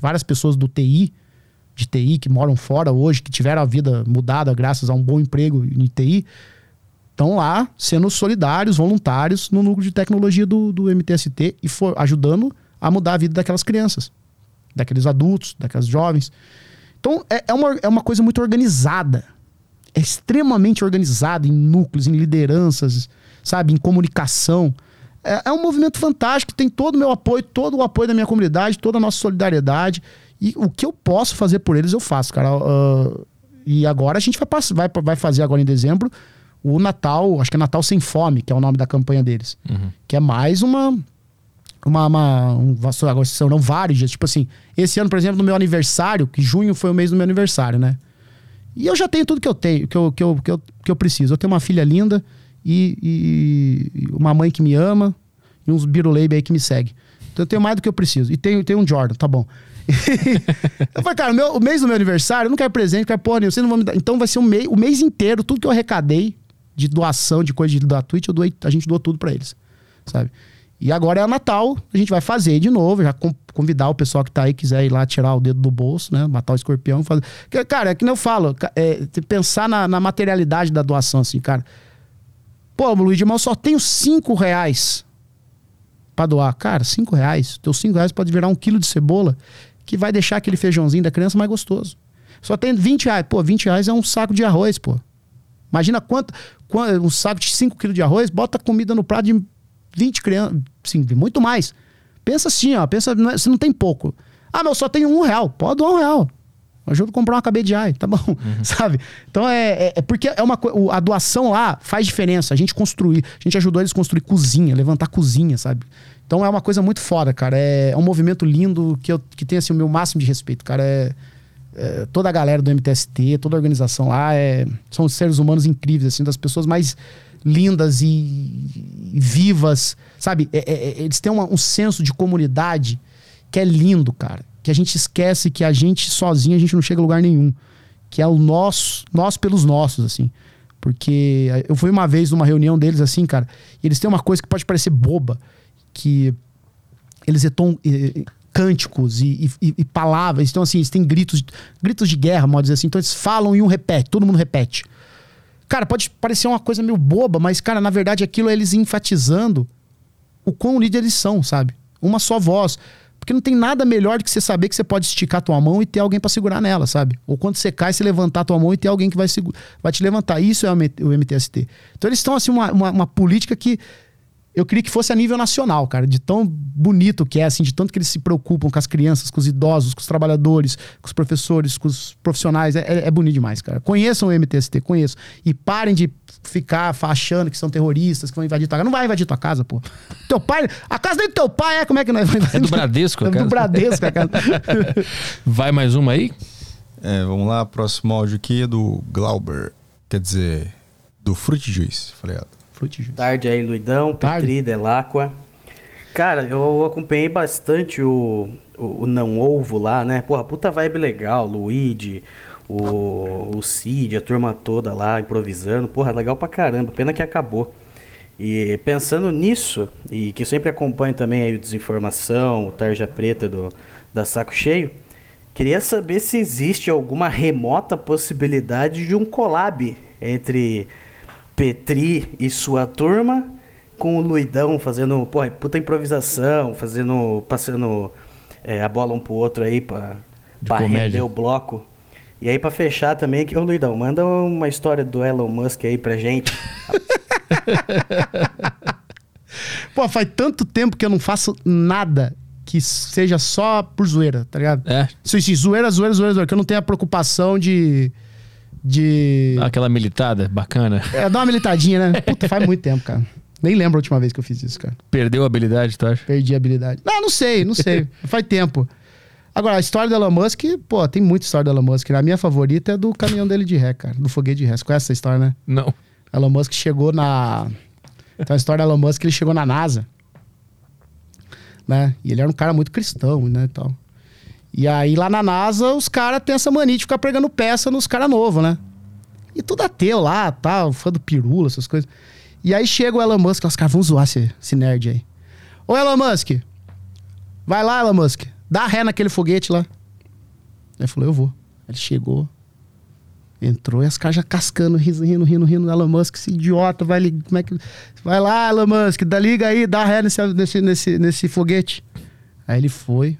[0.00, 1.12] várias pessoas do TI,
[1.74, 5.18] de TI, que moram fora hoje, que tiveram a vida mudada graças a um bom
[5.18, 6.24] emprego em TI,
[7.16, 12.54] estão lá sendo solidários, voluntários no núcleo de tecnologia do, do MTST e for, ajudando
[12.78, 14.12] a mudar a vida daquelas crianças,
[14.74, 16.30] daqueles adultos, daquelas jovens.
[17.00, 19.24] Então é, é, uma, é uma coisa muito organizada.
[19.94, 23.08] É extremamente organizada em núcleos, em lideranças,
[23.42, 24.74] sabe, em comunicação.
[25.24, 28.26] É, é um movimento fantástico, tem todo o meu apoio, todo o apoio da minha
[28.26, 30.02] comunidade, toda a nossa solidariedade.
[30.38, 32.50] E o que eu posso fazer por eles, eu faço, cara.
[32.50, 33.20] Ah,
[33.64, 36.10] e agora a gente vai, vai, vai fazer agora em dezembro
[36.74, 39.56] o Natal, acho que é Natal Sem Fome, que é o nome da campanha deles.
[40.08, 40.98] Que é mais uma.
[41.84, 42.76] Uma, uma um,
[43.08, 44.10] agora serão vários dias.
[44.10, 47.16] Tipo assim, esse ano, por exemplo, no meu aniversário, que junho foi o mês do
[47.16, 47.96] meu aniversário, né?
[48.74, 50.90] E eu já tenho tudo que eu tenho, que eu, que eu, que eu, que
[50.90, 51.32] eu preciso.
[51.34, 52.24] Eu tenho uma filha linda
[52.64, 52.98] e,
[53.94, 55.14] e- uma mãe que me ama
[55.66, 56.92] e uns biruleibe aí que me segue.
[57.32, 58.32] Então eu tenho mais do que eu preciso.
[58.32, 59.46] E tenho, tenho um Jordan, tá bom.
[60.94, 63.06] eu falei, cara, o, meu- o mês do meu aniversário, eu não quero presente, não
[63.06, 63.94] quero porra nenhuma, vocês não vão me dar.
[63.96, 66.34] Então vai ser um mês, o mês inteiro, tudo que eu arrecadei
[66.76, 69.56] de doação, de coisa da Twitch, eu doei, a gente doou tudo pra eles,
[70.04, 70.30] sabe?
[70.78, 73.14] E agora é Natal, a gente vai fazer de novo, já
[73.54, 76.26] convidar o pessoal que tá aí, quiser ir lá tirar o dedo do bolso, né?
[76.26, 77.02] Matar o escorpião.
[77.02, 77.22] Fazer...
[77.66, 81.64] Cara, é que nem eu falo, é, pensar na, na materialidade da doação, assim, cara.
[82.76, 85.02] Pô, Luiz, mas eu só tenho cinco reais
[86.14, 86.52] pra doar.
[86.54, 87.56] Cara, cinco reais.
[87.56, 89.34] Teus cinco reais pode virar um quilo de cebola
[89.86, 91.96] que vai deixar aquele feijãozinho da criança mais gostoso.
[92.42, 93.24] Só tem 20 reais.
[93.26, 95.00] Pô, 20 reais é um saco de arroz, pô.
[95.72, 96.34] Imagina quanto
[97.02, 99.40] um saco de 5 quilos de arroz, bota comida no prato de
[99.96, 100.58] 20 crianças.
[100.84, 101.74] Sim, muito mais.
[102.24, 102.86] Pensa assim, ó.
[102.86, 104.14] Pensa, não é- você não tem pouco.
[104.52, 105.48] Ah, mas eu só tenho um real.
[105.50, 106.30] Pode doar um real.
[106.86, 108.18] Ajuda a comprar uma cabeça tá bom,
[108.62, 109.00] sabe?
[109.28, 110.56] Então é, é, é porque é uma
[110.92, 112.54] a doação lá faz diferença.
[112.54, 115.84] A gente construir, a gente ajudou eles a construir cozinha, levantar cozinha, sabe?
[116.26, 117.58] Então é uma coisa muito foda, cara.
[117.58, 120.64] É, é um movimento lindo que eu que tem assim o meu máximo de respeito,
[120.64, 120.82] cara.
[120.82, 121.12] É,
[121.76, 126.14] é, toda a galera do MTST, toda a organização lá é, são seres humanos incríveis,
[126.14, 126.96] assim, das pessoas mais
[127.44, 128.06] lindas e,
[129.12, 130.48] e vivas, sabe?
[130.52, 132.98] É- é- é- eles têm uma- um senso de comunidade
[133.50, 134.44] que é lindo, cara.
[134.62, 137.52] Que a gente esquece que a gente sozinho a gente não chega a lugar nenhum.
[138.08, 140.30] que é o nós, nós pelos nossos, assim.
[140.80, 143.46] Porque eu fui uma vez numa reunião deles, assim, cara,
[143.82, 145.38] e eles têm uma coisa que pode parecer boba,
[145.92, 146.32] que
[147.26, 148.24] eles etam eh,
[148.56, 151.44] cânticos e, e- e palavras, então assim, eles têm gritos,
[151.82, 154.84] gritos de guerra, modo dizer assim, então eles falam e um repete, todo mundo repete.
[155.68, 159.66] Cara, pode parecer uma coisa meio boba, mas, cara, na verdade aquilo é eles enfatizando
[160.44, 161.74] o quão unidos eles são, sabe?
[162.00, 162.78] Uma só voz.
[163.18, 165.82] Porque não tem nada melhor do que você saber que você pode esticar tua mão
[165.82, 167.18] e ter alguém pra segurar nela, sabe?
[167.26, 169.26] Ou quando você cai, você levantar tua mão e ter alguém que vai,
[169.82, 170.38] vai te levantar.
[170.40, 171.66] Isso é o MTST.
[171.96, 173.78] Então eles estão, assim, uma, uma, uma política que
[174.56, 177.74] eu queria que fosse a nível nacional, cara, de tão bonito que é, assim, de
[177.74, 181.06] tanto que eles se preocupam com as crianças, com os idosos, com os trabalhadores, com
[181.06, 182.74] os professores, com os profissionais.
[182.74, 183.80] É, é- é bonito demais, cara.
[183.80, 185.16] Conheçam o MTST, conheçam.
[185.44, 186.10] E parem de
[186.42, 188.84] ficar achando que são terroristas, que vão invadir tua casa.
[188.84, 189.80] Não vai invadir tua casa, pô.
[190.28, 192.68] Teu pai, a casa do teu pai é, como é que nós vamos É do
[192.68, 193.48] Bradesco, a É do casa.
[193.50, 194.30] Bradesco, a casa.
[195.44, 196.30] Vai mais uma aí?
[197.02, 199.72] É, vamos lá, próximo áudio aqui é do Glauber.
[200.08, 200.72] Quer dizer,
[201.20, 202.12] do Fruit Juice.
[202.18, 202.48] Falei errado.
[202.76, 203.10] Fruit.
[203.12, 204.46] Tarde aí, Luidão, Tarde.
[204.46, 205.32] Petri, Delacqua.
[206.12, 210.20] Cara, eu acompanhei bastante o, o, o Não Ovo lá, né?
[210.20, 212.22] Porra, puta vibe legal, Luigi,
[212.68, 215.88] o, o Cid, a turma toda lá improvisando.
[215.88, 217.74] Porra, legal pra caramba, pena que acabou.
[218.38, 223.48] E pensando nisso, e que eu sempre acompanho também aí o Desinformação, o Tarja Preta
[223.48, 223.70] do,
[224.12, 224.90] da Saco Cheio,
[225.54, 230.86] queria saber se existe alguma remota possibilidade de um collab entre
[231.56, 233.50] Petri e sua turma
[233.98, 238.12] com o Luidão fazendo, porra, puta improvisação, fazendo, passando
[238.62, 240.16] é, a bola um pro outro aí pra,
[240.64, 241.04] pra comédia.
[241.04, 241.84] render o bloco.
[242.40, 245.96] E aí pra fechar também, que o Luidão, manda uma história do Elon Musk aí
[245.96, 246.52] pra gente.
[249.94, 252.36] Pô, faz tanto tempo que eu não faço nada
[252.66, 254.82] que seja só por zoeira, tá ligado?
[254.90, 255.08] É.
[255.24, 256.46] Isso, isso, zoeira, zoeira, zoeira, zoeira.
[256.46, 258.12] Que eu não tenho a preocupação de.
[258.84, 259.56] De.
[259.58, 261.02] Dá aquela militada bacana.
[261.12, 262.20] É, dar uma militadinha, né?
[262.20, 263.26] Puta, faz muito tempo, cara.
[263.62, 264.96] Nem lembro a última vez que eu fiz isso, cara.
[265.10, 266.24] Perdeu a habilidade, tu acha?
[266.24, 267.00] Perdi a habilidade.
[267.04, 268.06] Não, não sei, não sei.
[268.24, 268.88] faz tempo.
[269.54, 272.10] Agora, a história do Elon Musk, pô, tem muita história do Elon Musk.
[272.10, 272.18] né?
[272.18, 274.14] A minha favorita é do caminhão dele de ré, cara.
[274.14, 274.76] Do foguete de ré.
[274.76, 275.56] Você conhece essa história, né?
[275.66, 275.92] Não.
[276.32, 277.66] Elon Musk chegou na.
[278.38, 280.06] Então a história do Elon Musk, ele chegou na NASA.
[281.88, 282.14] Né?
[282.22, 283.64] E ele era um cara muito cristão, né?
[283.64, 283.94] E, tal.
[284.76, 288.06] E aí lá na NASA, os caras têm essa mania de ficar pregando peça nos
[288.06, 288.76] caras novos, né?
[289.54, 292.06] E tudo ateu lá, tal, fã do pirula, essas coisas.
[292.62, 295.24] E aí chega o Elon Musk, os caras vão zoar esse, esse nerd aí.
[295.86, 296.50] Ô Elon Musk,
[297.66, 299.86] vai lá, Elon Musk, dá ré naquele foguete lá.
[300.98, 301.52] Ele falou, eu vou.
[301.88, 302.48] Ele chegou,
[303.60, 305.90] Entrou e as caras já cascando, rindo, rindo, rindo, rindo.
[305.90, 307.30] Elon Musk, esse idiota, vai.
[307.30, 307.76] Como é que.
[308.22, 312.04] Vai lá, Elon Musk, dá, liga aí, dá ré nesse, nesse, nesse, nesse foguete.
[312.68, 313.38] Aí ele foi,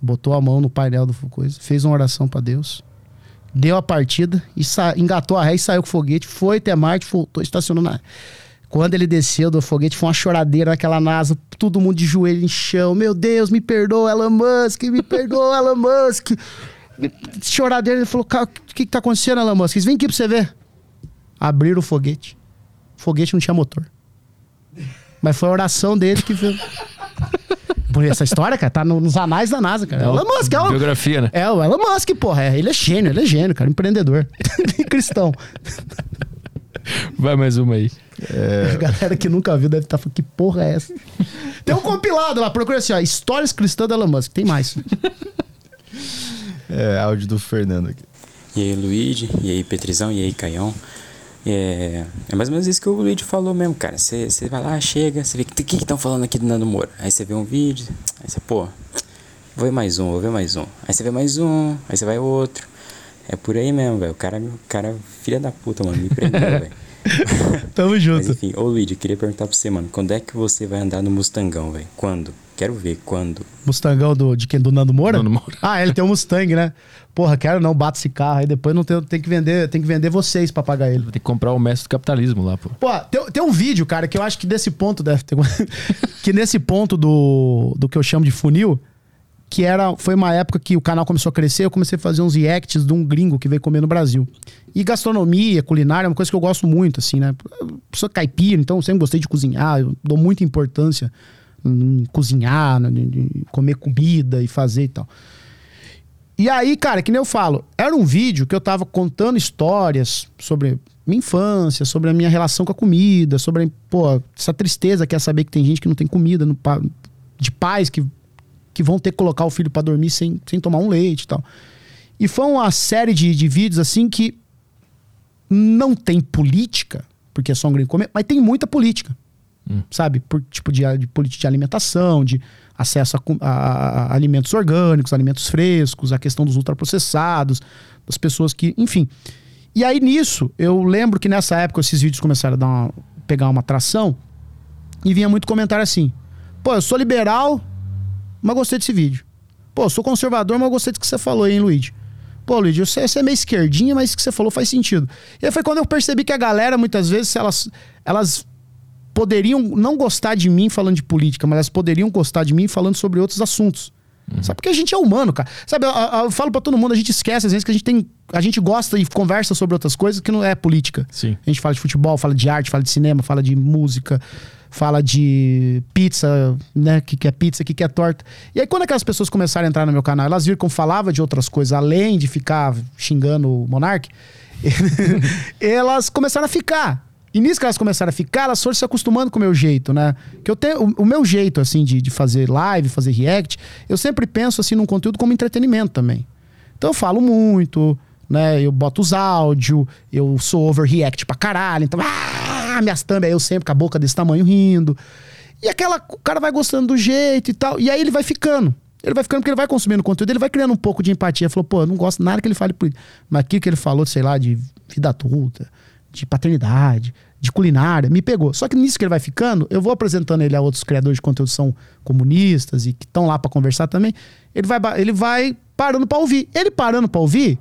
[0.00, 2.82] botou a mão no painel do coisa, fez uma oração pra Deus,
[3.54, 4.62] deu a partida, e
[4.96, 8.00] engatou a ré e saiu com o foguete, foi até Marte, voltou, estacionou na.
[8.68, 12.48] Quando ele desceu do foguete, foi uma choradeira naquela NASA, todo mundo de joelho em
[12.48, 12.94] chão.
[12.94, 16.30] Meu Deus, me perdoa, Elon Musk, me perdoa, Elon Musk.
[17.42, 19.76] Choradeira, ele falou: "Cara, o que, que tá acontecendo, Elon Musk?
[19.78, 20.54] Vem aqui pra você ver.
[21.38, 22.38] Abriram o foguete.
[22.96, 23.84] O foguete não tinha motor.
[25.20, 26.60] Mas foi a oração dele que fez.
[27.92, 30.04] Por essa história, cara, tá no- nos anais da NASA, cara.
[30.04, 31.30] Elon Musk é o, Biografia, né?
[31.32, 32.44] é o Elon Musk, porra.
[32.44, 33.68] É, ele é gênio, ele é gênio, cara.
[33.70, 34.26] Empreendedor.
[34.88, 35.32] Cristão.
[37.18, 37.90] Vai mais uma aí.
[38.72, 40.92] A galera que nunca viu deve estar falando, que porra é essa?
[41.64, 42.98] Tem um compilado lá, procura assim, ó.
[42.98, 44.32] Histórias cristãs do Elon Musk.
[44.32, 44.76] Tem mais.
[46.68, 48.02] É, áudio do Fernando aqui.
[48.56, 50.74] E aí, Luigi, e aí, Petrizão, e aí, Caião.
[51.46, 53.96] É, é mais ou menos isso que o Luigi falou mesmo, cara.
[53.96, 56.90] Você vai lá, chega, você vê o que que estão falando aqui do Nando Moura.
[56.98, 57.86] Aí você vê um vídeo,
[58.22, 58.68] aí você, pô,
[59.56, 60.66] vou ver mais um, vou ver mais um.
[60.86, 62.68] Aí você vê mais um, aí você vai outro.
[63.28, 64.12] É por aí mesmo, velho.
[64.12, 66.70] O cara, o cara, filha da puta, mano, me prendeu, velho.
[67.74, 68.30] Tamo Mas junto.
[68.32, 71.10] enfim, ô Luigi, queria perguntar pra você, mano, quando é que você vai andar no
[71.10, 71.86] Mustangão, velho?
[71.96, 72.34] Quando?
[72.60, 73.40] Quero ver, quando?
[73.64, 74.60] Mustangão do, de quem?
[74.60, 75.16] Do Nando Moura?
[75.16, 75.56] Nando Moura.
[75.62, 76.74] Ah, ele tem um Mustang, né?
[77.14, 78.40] Porra, quero não, bate esse carro.
[78.40, 81.04] Aí depois não tem, tem que vender, tem que vender vocês pra pagar ele.
[81.04, 82.68] Vou ter que comprar o mestre do capitalismo lá, pô.
[82.78, 85.38] Pô, tem, tem um vídeo, cara, que eu acho que desse ponto deve ter.
[86.22, 88.78] que nesse ponto do, do que eu chamo de funil,
[89.48, 89.96] que era.
[89.96, 92.84] Foi uma época que o canal começou a crescer, eu comecei a fazer uns reacts
[92.84, 94.28] de um gringo que veio comer no Brasil.
[94.74, 97.34] E gastronomia, culinária, é uma coisa que eu gosto muito, assim, né?
[97.58, 101.10] Eu sou caipira, então eu sempre gostei de cozinhar, eu dou muita importância
[101.64, 105.08] em cozinhar, né, de comer comida e fazer e tal.
[106.38, 110.26] E aí, cara, que nem eu falo, era um vídeo que eu tava contando histórias
[110.38, 115.14] sobre minha infância, sobre a minha relação com a comida, sobre, pô, essa tristeza que
[115.14, 116.56] é saber que tem gente que não tem comida, no
[117.38, 118.04] de pais que,
[118.72, 121.26] que vão ter que colocar o filho pra dormir sem, sem tomar um leite e
[121.26, 121.44] tal.
[122.18, 124.38] E foi uma série de, de vídeos assim que
[125.48, 129.16] não tem política, porque é só um grande comer, mas tem muita política.
[129.90, 130.20] Sabe?
[130.20, 132.40] Por tipo de, de política de alimentação, de
[132.76, 137.60] acesso a, a- a alimentos orgânicos, alimentos frescos, a questão dos ultraprocessados,
[138.06, 138.74] das pessoas que.
[138.76, 139.08] Enfim.
[139.74, 142.90] E aí nisso, eu lembro que nessa época esses vídeos começaram a dar uma-
[143.26, 144.16] pegar uma atração
[145.04, 146.12] e vinha muito comentário assim:
[146.62, 147.60] pô, eu sou liberal,
[148.42, 149.24] mas gostei desse vídeo.
[149.74, 151.94] Pô, eu sou conservador, mas gostei do que você falou aí, hein, Luigi?
[152.44, 155.08] Pô, Luigi, você, você é meio esquerdinha, mas o que você falou faz sentido.
[155.40, 157.68] E aí foi quando eu percebi que a galera, muitas vezes, elas,
[158.04, 158.44] elas
[159.20, 162.94] poderiam não gostar de mim falando de política, mas elas poderiam gostar de mim falando
[162.96, 163.92] sobre outros assuntos.
[164.40, 164.54] Sabe?
[164.56, 165.46] Porque a gente é humano, cara.
[165.66, 167.84] Sabe, eu, eu- falo pra todo mundo, a gente esquece às vezes que a gente
[167.84, 168.06] tem.
[168.32, 171.06] A gente gosta e conversa sobre outras coisas que não é política.
[171.10, 171.36] Sim.
[171.46, 174.18] A gente fala de futebol, fala de arte, fala de cinema, fala de música,
[174.70, 176.98] fala de pizza, né?
[176.98, 178.24] O que, que é pizza, o que, que é torta.
[178.54, 180.70] E aí, quando aquelas pessoas começaram a entrar no meu canal, elas viram que eu
[180.70, 184.08] falava de outras coisas, além de ficar xingando o Monark,
[185.60, 187.09] elas começaram a ficar.
[187.32, 189.92] E nisso que elas começaram a ficar, elas foram se acostumando com o meu jeito,
[189.92, 190.16] né?
[190.42, 190.82] Que eu tenho.
[190.82, 193.56] O, o meu jeito, assim, de, de fazer live, fazer react,
[193.88, 196.26] eu sempre penso, assim, num conteúdo como entretenimento também.
[196.76, 197.96] Então eu falo muito,
[198.28, 198.60] né?
[198.60, 201.84] Eu boto os áudios, eu sou overreact pra caralho.
[201.84, 204.96] Então, ah, minhas thumb, aí eu sempre com a boca desse tamanho rindo.
[205.62, 205.96] E aquela.
[206.08, 207.78] O cara vai gostando do jeito e tal.
[207.78, 208.74] E aí ele vai ficando.
[209.02, 211.48] Ele vai ficando porque ele vai consumindo conteúdo, ele vai criando um pouco de empatia.
[211.48, 213.02] Falou, pô, eu não gosto nada que ele fale política.
[213.28, 215.70] Mas aquilo que ele falou, sei lá, de vida adulta,
[216.12, 218.52] de paternidade, de culinária, me pegou.
[218.52, 221.22] Só que nisso que ele vai ficando, eu vou apresentando ele a outros criadores de
[221.22, 221.74] conteúdo que são
[222.04, 224.12] comunistas e que estão lá pra conversar também.
[224.54, 226.48] Ele vai, ele vai parando pra ouvir.
[226.54, 227.58] Ele parando pra ouvir,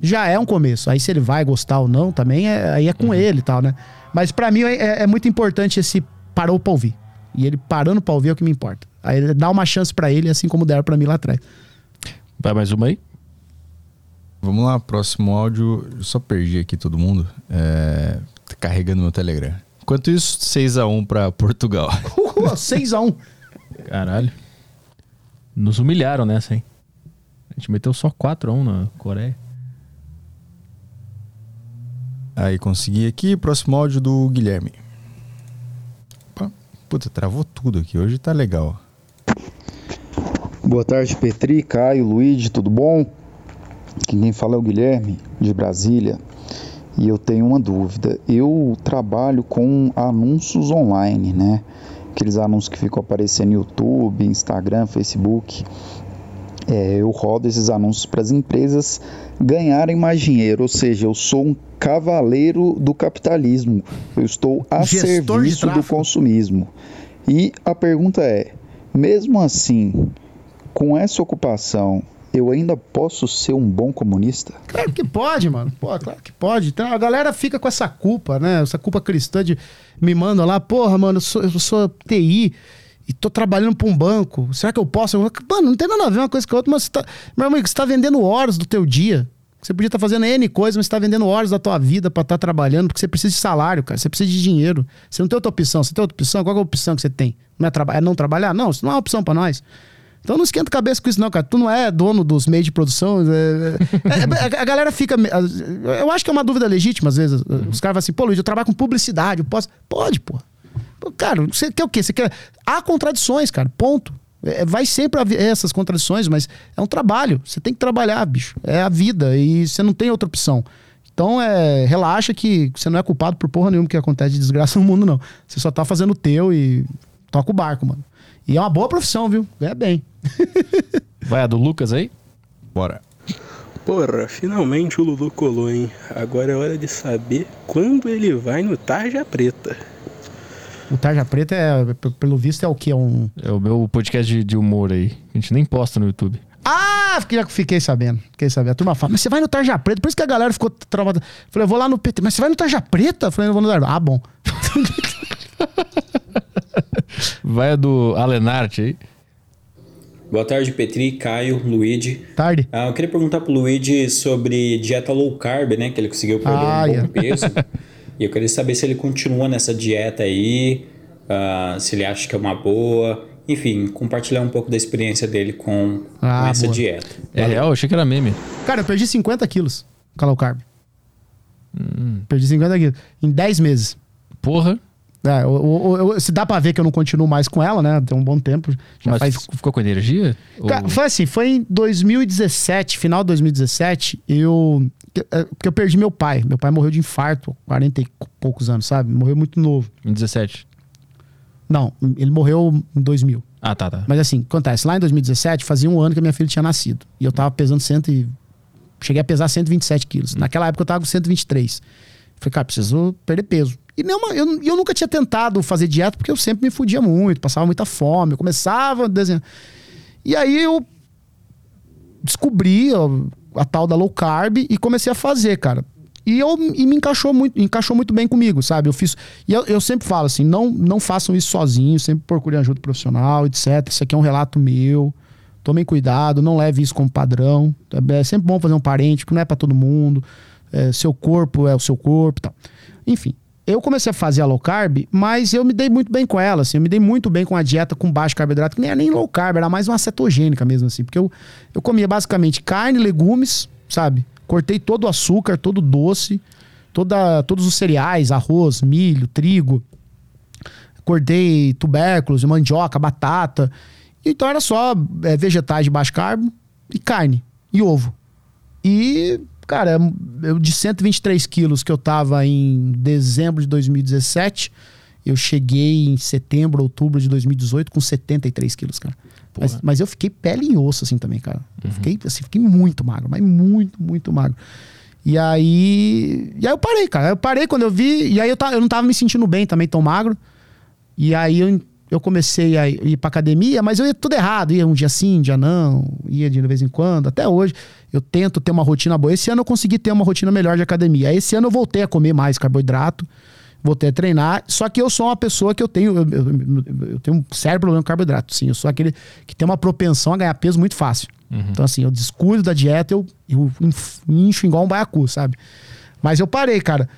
[0.00, 0.90] já é um começo.
[0.90, 3.60] Aí se ele vai gostar ou não, também é, aí é com ele e tal,
[3.60, 3.74] né?
[4.12, 6.02] Mas pra mim é, é muito importante esse
[6.34, 6.96] parou pra ouvir.
[7.34, 8.88] E ele parando pra ouvir é o que me importa.
[9.02, 11.38] Aí dá uma chance pra ele, assim como deram pra mim lá atrás.
[12.38, 12.98] Vai mais uma aí?
[14.42, 15.86] Vamos lá, próximo áudio.
[15.96, 17.28] Eu só perdi aqui todo mundo.
[17.48, 19.54] É, tá carregando meu Telegram.
[19.82, 21.90] Enquanto isso, 6x1 pra Portugal.
[22.16, 23.14] Uhul, 6x1.
[23.84, 24.32] Caralho.
[25.54, 26.64] Nos humilharam nessa, hein?
[27.50, 29.36] A gente meteu só 4x1 na Coreia.
[32.34, 33.36] Aí consegui aqui.
[33.36, 34.72] Próximo áudio do Guilherme.
[36.34, 36.50] Opa,
[36.88, 37.98] Puta, travou tudo aqui.
[37.98, 38.80] Hoje tá legal.
[40.64, 43.04] Boa tarde, Petri, Caio, Luigi, tudo bom?
[44.06, 46.18] Quem fala é o Guilherme, de Brasília.
[46.98, 48.18] E eu tenho uma dúvida.
[48.28, 51.62] Eu trabalho com anúncios online, né?
[52.10, 55.64] Aqueles anúncios que ficam aparecendo no YouTube, Instagram, Facebook.
[56.68, 59.00] É, eu rodo esses anúncios para as empresas
[59.40, 63.82] ganharem mais dinheiro, ou seja, eu sou um cavaleiro do capitalismo.
[64.16, 66.68] Eu estou a Gestor serviço do consumismo.
[67.26, 68.52] E a pergunta é:
[68.94, 70.10] mesmo assim,
[70.74, 72.02] com essa ocupação,
[72.32, 74.52] eu ainda posso ser um bom comunista?
[74.66, 75.72] Claro que pode, mano.
[75.80, 76.68] Pô, claro que pode.
[76.68, 78.62] Então, a galera fica com essa culpa, né?
[78.62, 79.58] Essa culpa cristã de
[80.00, 82.52] me manda lá, porra, mano, eu sou, eu sou TI
[83.08, 84.48] e tô trabalhando pra um banco.
[84.54, 85.18] Será que eu posso?
[85.18, 87.04] Mano, não tem nada a ver uma coisa com a outra, mas você tá.
[87.36, 89.28] Meu amigo, você tá vendendo horas do teu dia.
[89.60, 92.22] Você podia estar fazendo N coisas, mas você tá vendendo horas da tua vida pra
[92.22, 93.98] estar trabalhando, porque você precisa de salário, cara.
[93.98, 94.86] Você precisa de dinheiro.
[95.10, 95.84] Você não tem outra opção.
[95.84, 96.42] Você tem outra opção?
[96.42, 97.36] Qual é a opção que você tem?
[97.58, 98.54] Não é, traba- é não trabalhar?
[98.54, 99.62] Não, isso não é uma opção pra nós.
[100.22, 101.44] Então não esquenta a cabeça com isso, não, cara.
[101.44, 103.22] Tu não é dono dos meios de produção.
[103.22, 105.16] é- é- é- a galera fica.
[105.98, 107.40] Eu acho que é uma dúvida legítima, às vezes.
[107.40, 109.68] Os caras falam assim, pô, Luiz, eu trabalho com publicidade, eu posso.
[109.88, 110.38] Pode, pô.
[111.16, 112.02] Cara, você quer o quê?
[112.02, 112.30] Você quer.
[112.66, 113.70] Há contradições, cara.
[113.76, 114.12] Ponto.
[114.42, 117.40] É, vai sempre haver essas contradições, mas é um trabalho.
[117.44, 118.56] Você tem que trabalhar, bicho.
[118.62, 120.64] É a vida e você não tem outra opção.
[121.12, 124.78] Então, é, relaxa que você não é culpado por porra nenhuma que acontece de desgraça
[124.78, 125.20] no mundo, não.
[125.46, 126.84] Você só tá fazendo o teu e
[127.30, 128.02] toca o barco, mano.
[128.50, 129.46] E é uma boa profissão, viu?
[129.60, 130.02] É bem.
[131.24, 132.10] Vai a do Lucas aí?
[132.74, 133.00] Bora.
[133.86, 135.88] Porra, finalmente o Lulu colou, hein?
[136.16, 139.76] Agora é hora de saber quando ele vai no Tarja Preta.
[140.90, 142.90] O Tarja Preta, é, pelo visto, é o que?
[142.90, 143.30] É um.
[143.40, 145.16] É o meu podcast de, de humor aí.
[145.32, 146.40] A gente nem posta no YouTube.
[146.64, 148.18] Ah, fiquei, já fiquei sabendo.
[148.32, 148.72] Fiquei sabendo.
[148.72, 150.00] A turma fala, mas você vai no Tarja Preta?
[150.00, 151.22] Por isso que a galera ficou travada.
[151.50, 152.20] Falei, eu vou lá no PT.
[152.20, 153.30] Mas você vai no Tarja Preta?
[153.30, 153.86] Falei, eu vou no Tarja.
[153.86, 154.20] Ah, bom.
[157.42, 158.96] Vai a do Alenarte aí.
[160.30, 162.24] Boa tarde, Petri, Caio, Luigi.
[162.36, 162.68] Tarde.
[162.70, 165.90] Ah, eu queria perguntar pro Luigi sobre dieta low carb, né?
[165.90, 167.08] Que ele conseguiu perder Ah, um bom yeah.
[167.08, 167.46] peso.
[168.18, 170.86] e eu queria saber se ele continua nessa dieta aí,
[171.28, 173.26] ah, se ele acha que é uma boa.
[173.48, 176.74] Enfim, compartilhar um pouco da experiência dele com, Ah, com essa boa.
[176.74, 177.08] dieta.
[177.34, 177.66] É real?
[177.66, 178.32] Eu achei que era meme.
[178.64, 179.84] Cara, eu perdi 50 quilos
[180.16, 180.60] com a low carb.
[182.28, 182.94] Perdi 50 quilos.
[183.20, 183.96] Em 10 meses.
[184.40, 184.78] Porra.
[185.22, 187.82] É, o- o- o- se dá pra ver que eu não continuo mais com ela,
[187.82, 188.00] né?
[188.00, 188.72] Tem um bom tempo.
[188.98, 190.34] Já Mas faz ficou com energia?
[190.58, 194.90] Ou- Foi assim, foi em 2017, final de 2017, eu.
[195.12, 196.42] que- é, Porque eu perdi meu pai.
[196.46, 198.06] Meu pai morreu de infarto, 40 e
[198.40, 199.12] poucos anos, sabe?
[199.12, 199.90] Morreu muito novo.
[200.04, 200.66] Em 17.
[201.68, 203.42] Não, ele morreu em 2000.
[203.62, 204.04] Ah, tá, tá.
[204.08, 207.04] Mas assim, acontece, lá em 2017 fazia um ano que a minha filha tinha nascido.
[207.20, 208.26] E eu tava pesando cento e...
[209.02, 210.34] Cheguei a pesar 127 quilos.
[210.34, 211.80] Naquela época eu tava com 123.
[212.38, 213.78] Falei, cara, preciso perder peso.
[214.00, 217.38] E nenhuma, eu, eu nunca tinha tentado fazer dieta porque eu sempre me fudia muito,
[217.38, 218.32] passava muita fome.
[218.32, 219.42] Eu começava a desenhar.
[220.24, 220.82] E aí eu
[222.22, 223.10] descobri ó,
[223.54, 225.84] a tal da low carb e comecei a fazer, cara.
[226.24, 228.88] E, eu, e me encaixou muito, encaixou muito bem comigo, sabe?
[228.88, 229.14] Eu fiz.
[229.46, 233.46] E eu, eu sempre falo assim: não, não façam isso sozinhos, sempre procurem ajuda profissional,
[233.46, 233.86] etc.
[233.86, 235.12] Isso aqui é um relato meu.
[235.62, 237.74] Tomem cuidado, não leve isso como padrão.
[238.16, 240.24] É sempre bom fazer um parente, que não é pra todo mundo.
[240.72, 242.54] É, seu corpo é o seu corpo tal.
[243.06, 243.34] Enfim,
[243.72, 246.62] eu comecei a fazer a low carb, mas eu me dei muito bem com ela,
[246.62, 248.96] assim, eu me dei muito bem com a dieta com baixo carboidrato, que nem era
[248.96, 251.30] nem low carb, era mais uma cetogênica mesmo, assim, porque eu,
[251.74, 254.24] eu comia basicamente carne, legumes, sabe?
[254.46, 256.40] Cortei todo o açúcar, todo o doce,
[256.92, 259.82] toda, todos os cereais, arroz, milho, trigo,
[261.04, 263.70] cortei tubérculos, mandioca, batata.
[264.24, 266.52] Então era só é, vegetais de baixo carbo
[266.92, 267.42] e carne
[267.72, 268.14] e ovo.
[268.84, 269.40] E,
[269.70, 269.98] cara,
[270.42, 274.72] eu de 123 quilos que eu tava em dezembro de 2017,
[275.24, 279.16] eu cheguei em setembro, outubro de 2018 com 73 quilos, cara.
[279.58, 281.60] Mas, mas eu fiquei pele e osso, assim, também, cara.
[281.84, 284.56] Eu fiquei, assim, fiquei muito magro, mas muito, muito magro.
[285.24, 286.52] E aí.
[286.58, 287.28] E aí eu parei, cara.
[287.30, 288.32] Eu parei quando eu vi.
[288.32, 290.36] E aí eu, ta- eu não tava me sentindo bem também, tão magro.
[291.16, 294.72] E aí eu, eu comecei a ir pra academia, mas eu ia tudo errado.
[294.72, 296.04] Ia um dia sim, um dia não.
[296.28, 297.28] Ia de vez em quando.
[297.28, 297.72] Até hoje
[298.12, 299.32] eu tento ter uma rotina boa.
[299.32, 301.32] Esse ano eu consegui ter uma rotina melhor de academia.
[301.32, 303.24] Esse ano eu voltei a comer mais carboidrato.
[303.82, 304.62] Voltei a treinar.
[304.66, 306.16] Só que eu sou uma pessoa que eu tenho.
[306.16, 308.54] Eu, eu- eu tenho um sério problema com carboidrato.
[308.54, 309.14] Sim, eu sou aquele
[309.46, 311.28] que tem uma propensão a ganhar peso muito fácil.
[311.70, 313.70] Então, assim, eu descuido da dieta, eu, eu
[314.28, 315.56] incho igual um baiacu, sabe?
[316.22, 317.08] Mas eu parei, cara.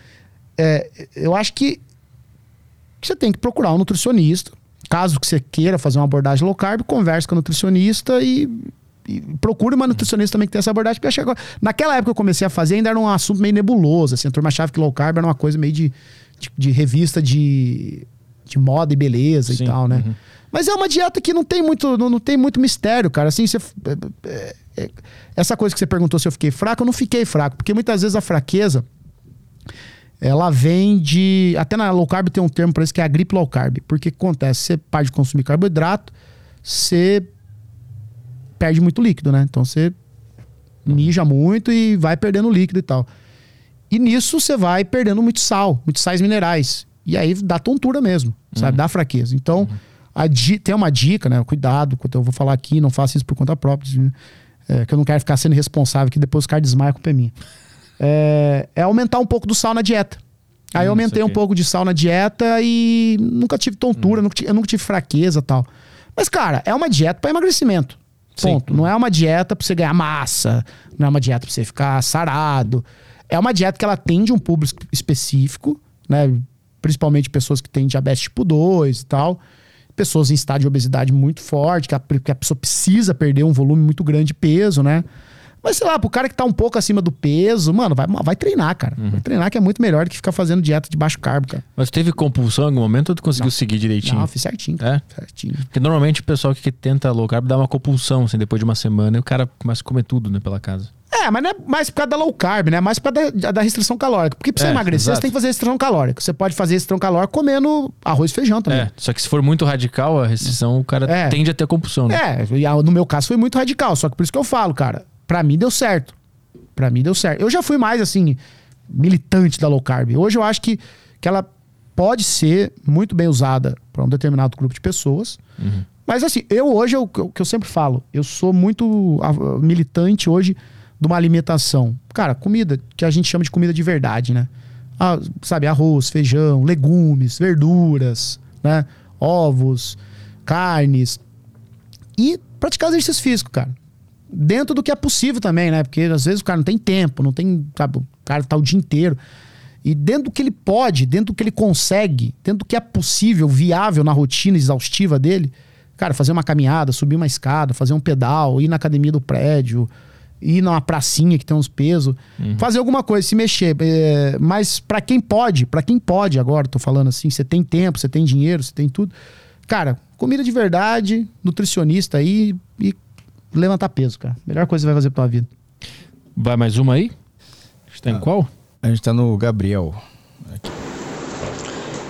[0.57, 1.81] É, eu acho que
[3.03, 4.53] você tem que procurar um nutricionista.
[4.89, 8.49] Caso que você queira fazer uma abordagem low carb, converse com a nutricionista e,
[9.09, 11.01] e procure uma nutricionista também que tenha essa abordagem.
[11.01, 11.21] Porque
[11.61, 14.15] naquela época que eu comecei a fazer, ainda era um assunto meio nebuloso.
[14.15, 15.93] Assim, a turma achava que low carb era uma coisa meio de,
[16.39, 18.07] de, de revista de,
[18.45, 20.03] de moda e beleza Sim, e tal, né?
[20.05, 20.15] uhum.
[20.51, 23.29] Mas é uma dieta que não tem muito, não, não tem muito mistério, cara.
[23.31, 24.91] Assim, você, é- é- é-
[25.35, 28.03] essa coisa que você perguntou se eu fiquei fraco, eu não fiquei fraco, porque muitas
[28.03, 28.85] vezes a fraqueza
[30.25, 31.55] ela vem de.
[31.59, 33.79] Até na low carb tem um termo para isso que é a gripe low carb.
[33.89, 34.61] Porque o que acontece?
[34.61, 36.13] Você para de consumir carboidrato,
[36.63, 37.27] você
[38.59, 39.43] perde muito líquido, né?
[39.43, 39.93] Então você
[40.87, 43.07] mija muito e vai perdendo líquido e tal.
[43.91, 46.87] E nisso você vai perdendo muito sal, muitos sais minerais.
[47.05, 48.77] E aí dá tontura mesmo, sabe?
[48.77, 49.35] Dá fraqueza.
[49.35, 49.69] Então,
[50.15, 51.43] a di- tem uma dica, né?
[51.45, 54.01] Cuidado, quando eu vou falar aqui, não faça isso por conta própria.
[54.01, 54.13] né?
[54.69, 57.11] É, que eu não quero ficar sendo responsável, que depois os caras desmaiam, a culpa
[57.11, 57.33] é minha.
[58.05, 60.19] É, é aumentar um pouco do sal na dieta.
[60.75, 64.35] Aí eu Hum, aumentei um pouco de sal na dieta e nunca tive tontura, nunca
[64.35, 65.65] tive- eu nunca tive fraqueza e tal.
[66.17, 67.99] Mas, cara, é uma dieta para emagrecimento.
[68.35, 68.55] Sim.
[68.55, 68.75] Ponto.
[68.75, 70.65] Não é uma dieta pra você ganhar massa,
[70.99, 72.85] não é uma dieta pra você ficar sarado.
[73.29, 76.33] É uma dieta que ela atende um público específico, né?
[76.81, 79.39] Principalmente pessoas que têm diabetes tipo 2 e tal.
[79.95, 83.53] Pessoas em estado de obesidade muito forte, que a, que a pessoa precisa perder um
[83.53, 85.05] volume muito grande de peso, né?
[85.63, 88.35] Mas sei lá, pro cara que tá um pouco acima do peso, mano, vai, vai
[88.37, 88.97] treinar, cara.
[88.99, 91.65] Vai treinar que é muito melhor do que ficar fazendo dieta de baixo carbo, cara.
[91.77, 94.19] Mas teve compulsão em algum momento ou tu conseguiu seguir direitinho?
[94.19, 94.97] Não, fiz certinho, cara.
[95.11, 95.15] É?
[95.15, 95.55] Certinho.
[95.55, 98.75] Porque normalmente o pessoal que tenta low carb dá uma compulsão, assim, depois de uma
[98.75, 100.89] semana, e o cara começa a comer tudo, né, pela casa.
[101.15, 102.79] É, mas não é mais por causa da low carb, né?
[102.79, 104.35] É mais por causa da, da restrição calórica.
[104.37, 105.17] Porque pra você É, emagrecer, exato.
[105.17, 106.21] você tem que fazer restrição calórica.
[106.23, 108.81] Você pode fazer restrição calórica comendo arroz e feijão também.
[108.81, 111.29] É, só que se for muito radical a restrição, o cara É.
[111.29, 112.17] tende a ter compulsão, né?
[112.51, 113.95] É, e no meu caso foi muito radical.
[113.95, 116.15] Só que por isso que eu falo, cara, pra mim deu certo.
[116.75, 117.41] Pra mim deu certo.
[117.41, 118.37] Eu já fui mais, assim,
[118.87, 120.15] militante da low carb.
[120.15, 120.79] Hoje eu acho que,
[121.23, 121.51] que ela
[121.97, 125.39] pode ser muito bem usada pra um determinado grupo de pessoas.
[126.07, 129.19] Mas assim, eu hoje, o que eu, sempre falo, eu sou muito
[129.63, 130.55] militante hoje
[131.01, 131.99] de uma alimentação.
[132.13, 134.47] Cara, comida, que a gente chama de comida de verdade, né?
[135.01, 138.85] Ah, sabe, arroz, feijão, legumes, verduras, né?
[139.19, 139.97] Ovos,
[140.45, 141.19] carnes.
[142.19, 143.71] E praticar exercício físico, cara.
[144.33, 145.83] Dentro do que é possível também, né?
[145.83, 147.67] Porque às vezes o cara não tem tempo, não tem.
[147.77, 149.17] Sabe, o cara tá o dia inteiro.
[149.85, 152.81] E dentro do que ele pode, dentro do que ele consegue, dentro do que é
[152.81, 155.53] possível, viável na rotina exaustiva dele,
[155.97, 159.91] cara, fazer uma caminhada, subir uma escada, fazer um pedal, ir na academia do prédio,
[160.41, 162.15] ir numa pracinha que tem uns pesos,
[162.59, 163.77] fazer alguma coisa, se mexer.
[163.81, 167.99] É, mas pra quem pode, pra quem pode agora, tô falando assim, você tem tempo,
[167.99, 169.13] você tem dinheiro, você tem tudo.
[169.67, 172.95] Cara, comida de verdade, nutricionista aí e
[173.55, 174.37] levantar peso, cara.
[174.47, 175.47] Melhor coisa que você vai fazer pra tua vida.
[176.37, 177.11] Vai mais uma aí?
[177.93, 178.49] Está em qual?
[178.83, 179.95] A gente tá no Gabriel.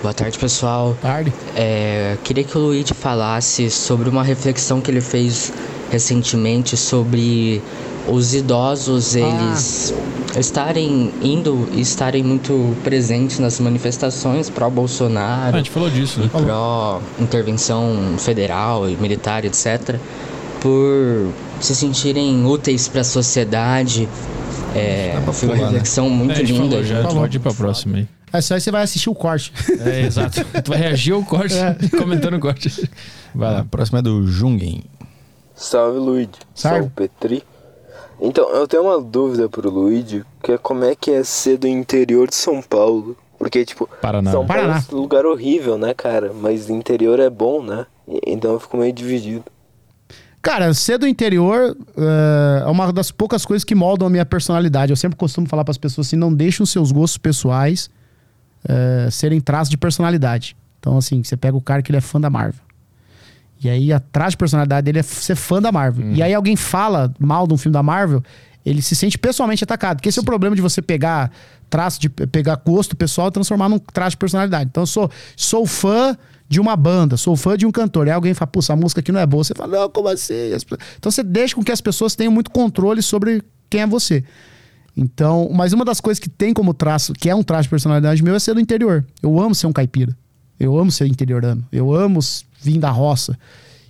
[0.01, 0.97] Boa tarde, pessoal.
[1.01, 1.31] Tarde.
[1.55, 5.53] É, queria que o Luigi falasse sobre uma reflexão que ele fez
[5.91, 7.61] recentemente sobre
[8.07, 9.93] os idosos, eles
[10.37, 15.55] estarem indo e estarem muito presentes nas manifestações pró-Bolsonaro.
[15.55, 16.29] Ah, a gente falou disso, né?
[16.29, 19.97] Pró-intervenção federal e militar, etc.
[20.63, 21.27] Por
[21.59, 24.07] se sentirem úteis para a sociedade.
[24.73, 25.63] É, foi uma né?
[25.65, 26.69] reflexão muito É, linda.
[26.69, 28.07] falou já, pode ir pra próxima aí.
[28.31, 29.53] É só aí você vai assistir o corte.
[29.85, 30.43] É, exato.
[30.63, 31.53] tu vai reagir ao corte,
[31.95, 32.89] comentando o corte.
[33.35, 33.59] Vai lá.
[33.59, 34.83] A próxima é do Jungen.
[35.53, 36.29] Salve, Luigi.
[36.55, 36.77] Salve.
[36.79, 37.43] Salve, Petri.
[38.19, 41.67] Então, eu tenho uma dúvida pro Luigi, que é como é que é ser do
[41.67, 43.15] interior de São Paulo.
[43.37, 44.31] Porque, tipo, Paraná.
[44.31, 44.83] São Paulo Paraná.
[44.89, 46.31] é um lugar horrível, né, cara?
[46.33, 47.85] Mas o interior é bom, né?
[48.25, 49.43] Então eu fico meio dividido.
[50.43, 54.91] Cara, ser do interior é, é uma das poucas coisas que moldam a minha personalidade.
[54.91, 57.89] Eu sempre costumo falar para as pessoas assim: não deixem os seus gostos pessoais
[58.67, 60.57] é, serem traços de personalidade.
[60.79, 62.61] Então, assim, você pega o cara que ele é fã da Marvel.
[63.63, 66.11] E aí, atrás de personalidade dele é ser fã da Marvel.
[66.11, 68.21] E aí, alguém fala mal de um filme da Marvel,
[68.65, 69.97] ele se sente pessoalmente atacado.
[69.97, 71.31] Porque esse é o problema de você pegar
[71.69, 74.65] traço de pegar gosto pessoal e transformar num traço de personalidade.
[74.69, 78.07] Então, eu sou, sou fã de uma banda, sou fã de um cantor.
[78.07, 79.43] Aí alguém fala, pô, essa música aqui não é boa.
[79.43, 80.33] Você fala, não, como assim?
[80.97, 84.23] Então você deixa com que as pessoas tenham muito controle sobre quem é você.
[84.95, 88.23] Então, mas uma das coisas que tem como traço, que é um traço de personalidade
[88.23, 89.03] meu, é ser do interior.
[89.21, 90.15] Eu amo ser um caipira.
[90.59, 91.65] Eu amo ser interiorano.
[91.71, 92.19] Eu amo
[92.61, 93.37] vir da roça.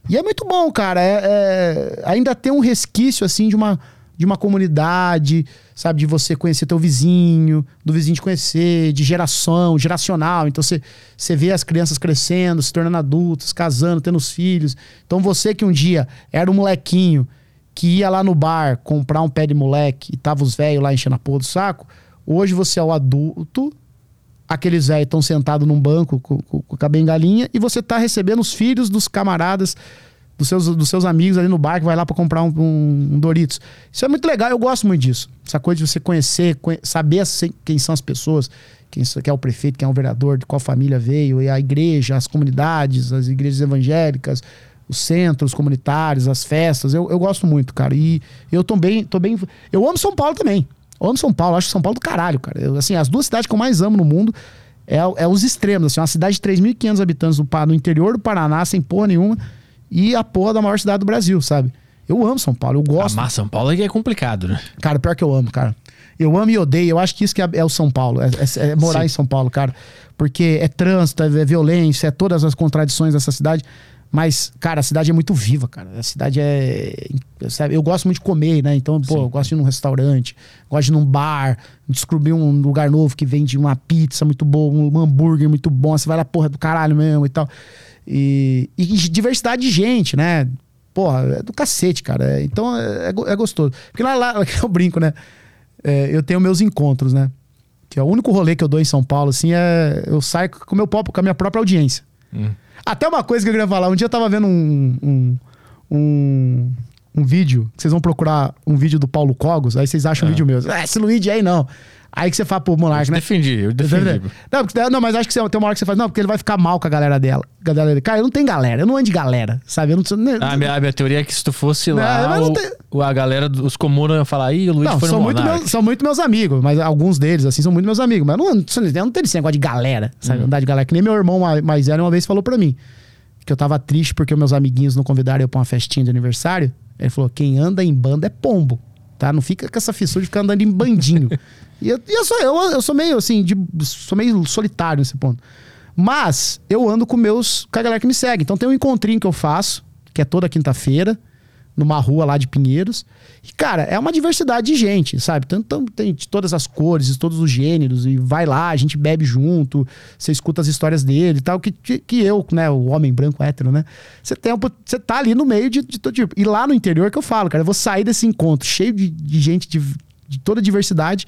[0.10, 1.02] E é muito bom, cara.
[1.02, 3.80] É, é- ainda tem um resquício, assim, de uma,
[4.16, 6.02] de uma comunidade, sabe?
[6.02, 10.48] De você conhecer teu vizinho, do vizinho te conhecer, de geração, geracional.
[10.48, 10.82] Então você,
[11.18, 14.78] você vê as crianças crescendo, se tornando adultos, casando, tendo os filhos.
[15.06, 17.28] Então você que um dia era um molequinho
[17.74, 20.94] que ia lá no bar comprar um pé de moleque e tava os velhos lá
[20.94, 21.88] enchendo a porra do saco,
[22.26, 23.74] hoje você é o adulto,
[24.48, 28.40] aqueles velhos estão sentados num banco com, com, com a bengalinha e você tá recebendo
[28.40, 29.76] os filhos dos camaradas,
[30.38, 33.20] dos seus, dos seus amigos ali no bar que vai lá para comprar um, um,
[33.20, 33.62] Doritos.
[33.92, 35.30] Isso é muito legal, eu gosto muito disso.
[35.46, 37.24] Essa coisa de você conhecer, conhe- saber
[37.64, 38.50] quem são as pessoas,
[38.90, 41.60] quem, quem é o prefeito, quem é o vereador, de qual família veio, e a
[41.60, 44.42] igreja, as comunidades, as igrejas evangélicas,
[44.88, 46.94] os centros comunitários, as festas.
[46.94, 47.96] Eu, eu gosto muito, cara.
[47.96, 48.22] E
[48.52, 49.38] eu tô bem, tô bem.
[49.72, 50.68] Eu amo São Paulo também.
[51.00, 52.60] Eu amo São Paulo, acho São Paulo do caralho, cara.
[52.60, 54.34] Eu, assim, as duas cidades que eu mais amo no mundo
[54.86, 55.94] é, é os extremos.
[55.94, 59.38] Assim, uma cidade de 3.500 habitantes no, no interior do Paraná, sem porra nenhuma,
[59.94, 61.72] e a porra da maior cidade do Brasil, sabe?
[62.10, 63.18] Eu amo São Paulo, eu gosto.
[63.18, 64.60] Amar São Paulo é que é complicado, né?
[64.82, 65.76] Cara, pior que eu amo, cara.
[66.18, 66.90] Eu amo e odeio.
[66.92, 68.20] Eu acho que isso que é, é o São Paulo.
[68.22, 69.06] É, é- é morar Sim.
[69.06, 69.74] em São Paulo, cara.
[70.18, 73.64] Porque é trânsito, é violência, é todas as contradições dessa cidade.
[74.12, 75.90] Mas, cara, a cidade é muito viva, cara.
[75.98, 76.94] A cidade é.
[77.50, 78.76] sabe, Eu gosto muito de comer, né?
[78.76, 80.36] Então, pô, eu gosto de ir num restaurante,
[80.70, 81.58] gosto de ir num bar,
[81.90, 85.98] descobrir um lugar novo que vende uma pizza muito boa, um hambúrguer muito bom.
[85.98, 87.50] Você vai lá, porra, do caralho mesmo e tal.
[88.08, 90.48] E, e diversidade de gente, né?
[90.94, 92.40] Porra, é do cacete, cara.
[92.40, 93.72] É, Então é, é é gostoso.
[93.92, 95.14] Porque lá, lá eu brinco, né?
[95.84, 97.30] É, eu tenho meus encontros, né?
[97.90, 100.04] Que é o único rolê que eu dou em São Paulo, assim, é.
[100.08, 102.04] Eu saio com, meu, próprio- com a minha própria audiência.
[102.86, 103.88] Até uma coisa que eu queria falar.
[103.90, 104.98] Um dia eu tava vendo um.
[105.02, 105.38] um,
[105.92, 106.72] um,
[107.16, 107.72] um vídeo.
[107.78, 110.60] Vocês vão procurar um vídeo do Paulo Cogos, aí vocês acham um vídeo meu.
[110.72, 111.68] Ah, esse Luigi aí não.
[112.16, 113.18] Aí que você fala, pô, Monark, né?
[113.18, 114.22] Defendi, eu defendi.
[114.52, 116.22] Não, porque- não, mas acho que você- tem uma hora que você fala, não, porque
[116.22, 117.44] ele vai ficar mal com a galera dela.
[117.60, 118.02] Galera dele.
[118.02, 119.94] Cara, eu não tenho galera, eu não ando de galera, sabe?
[119.94, 120.16] Eu não sou.
[120.16, 122.54] né, A minha, a minha teoria é que se tu fosse Não, lá, não o-
[122.54, 122.70] tem-
[123.02, 125.60] a galera, dos comunas ia falar, ih, o Luiz Não, foi no são muito, Monark.
[125.62, 128.28] meus, são muito meus amigos, mas alguns deles, assim, são muito meus amigos.
[128.28, 130.40] Mas eu não, eu não tenho esse negócio de galera, sabe?
[130.40, 130.46] Uhum.
[130.46, 130.86] Andar de galera.
[130.86, 132.76] Que nem meu irmão ma- mais velho uma vez falou pra mim.
[133.44, 136.72] Que eu tava triste porque meus amiguinhos não convidaram eu pra uma festinha de aniversário.
[137.00, 138.80] Ele falou: quem anda em banda é pombo,
[139.18, 139.34] tá?
[139.34, 141.28] Não fica com essa fissura de ficar andando em bandinho.
[141.82, 145.18] e eu, e eu, sou, eu, eu sou meio assim, de, sou meio solitário nesse
[145.18, 145.42] ponto.
[145.96, 147.68] Mas eu ando com meus.
[147.72, 148.44] com a galera que me segue.
[148.44, 151.20] Então tem um encontrinho que eu faço, que é toda quinta-feira,
[151.76, 153.06] numa rua lá de Pinheiros.
[153.44, 155.46] E, cara, é uma diversidade de gente, sabe?
[155.46, 158.98] Tanto, tem de todas as cores, de todos os gêneros, e vai lá, a gente
[158.98, 159.86] bebe junto,
[160.18, 163.72] você escuta as histórias dele e tal, que, que eu, né, o homem branco hétero,
[163.72, 163.84] né?
[164.22, 164.54] Você tem,
[164.86, 166.34] você tá ali no meio de, de todo tipo.
[166.38, 169.10] E lá no interior que eu falo, cara, eu vou sair desse encontro cheio de,
[169.10, 169.80] de gente de,
[170.28, 171.28] de toda diversidade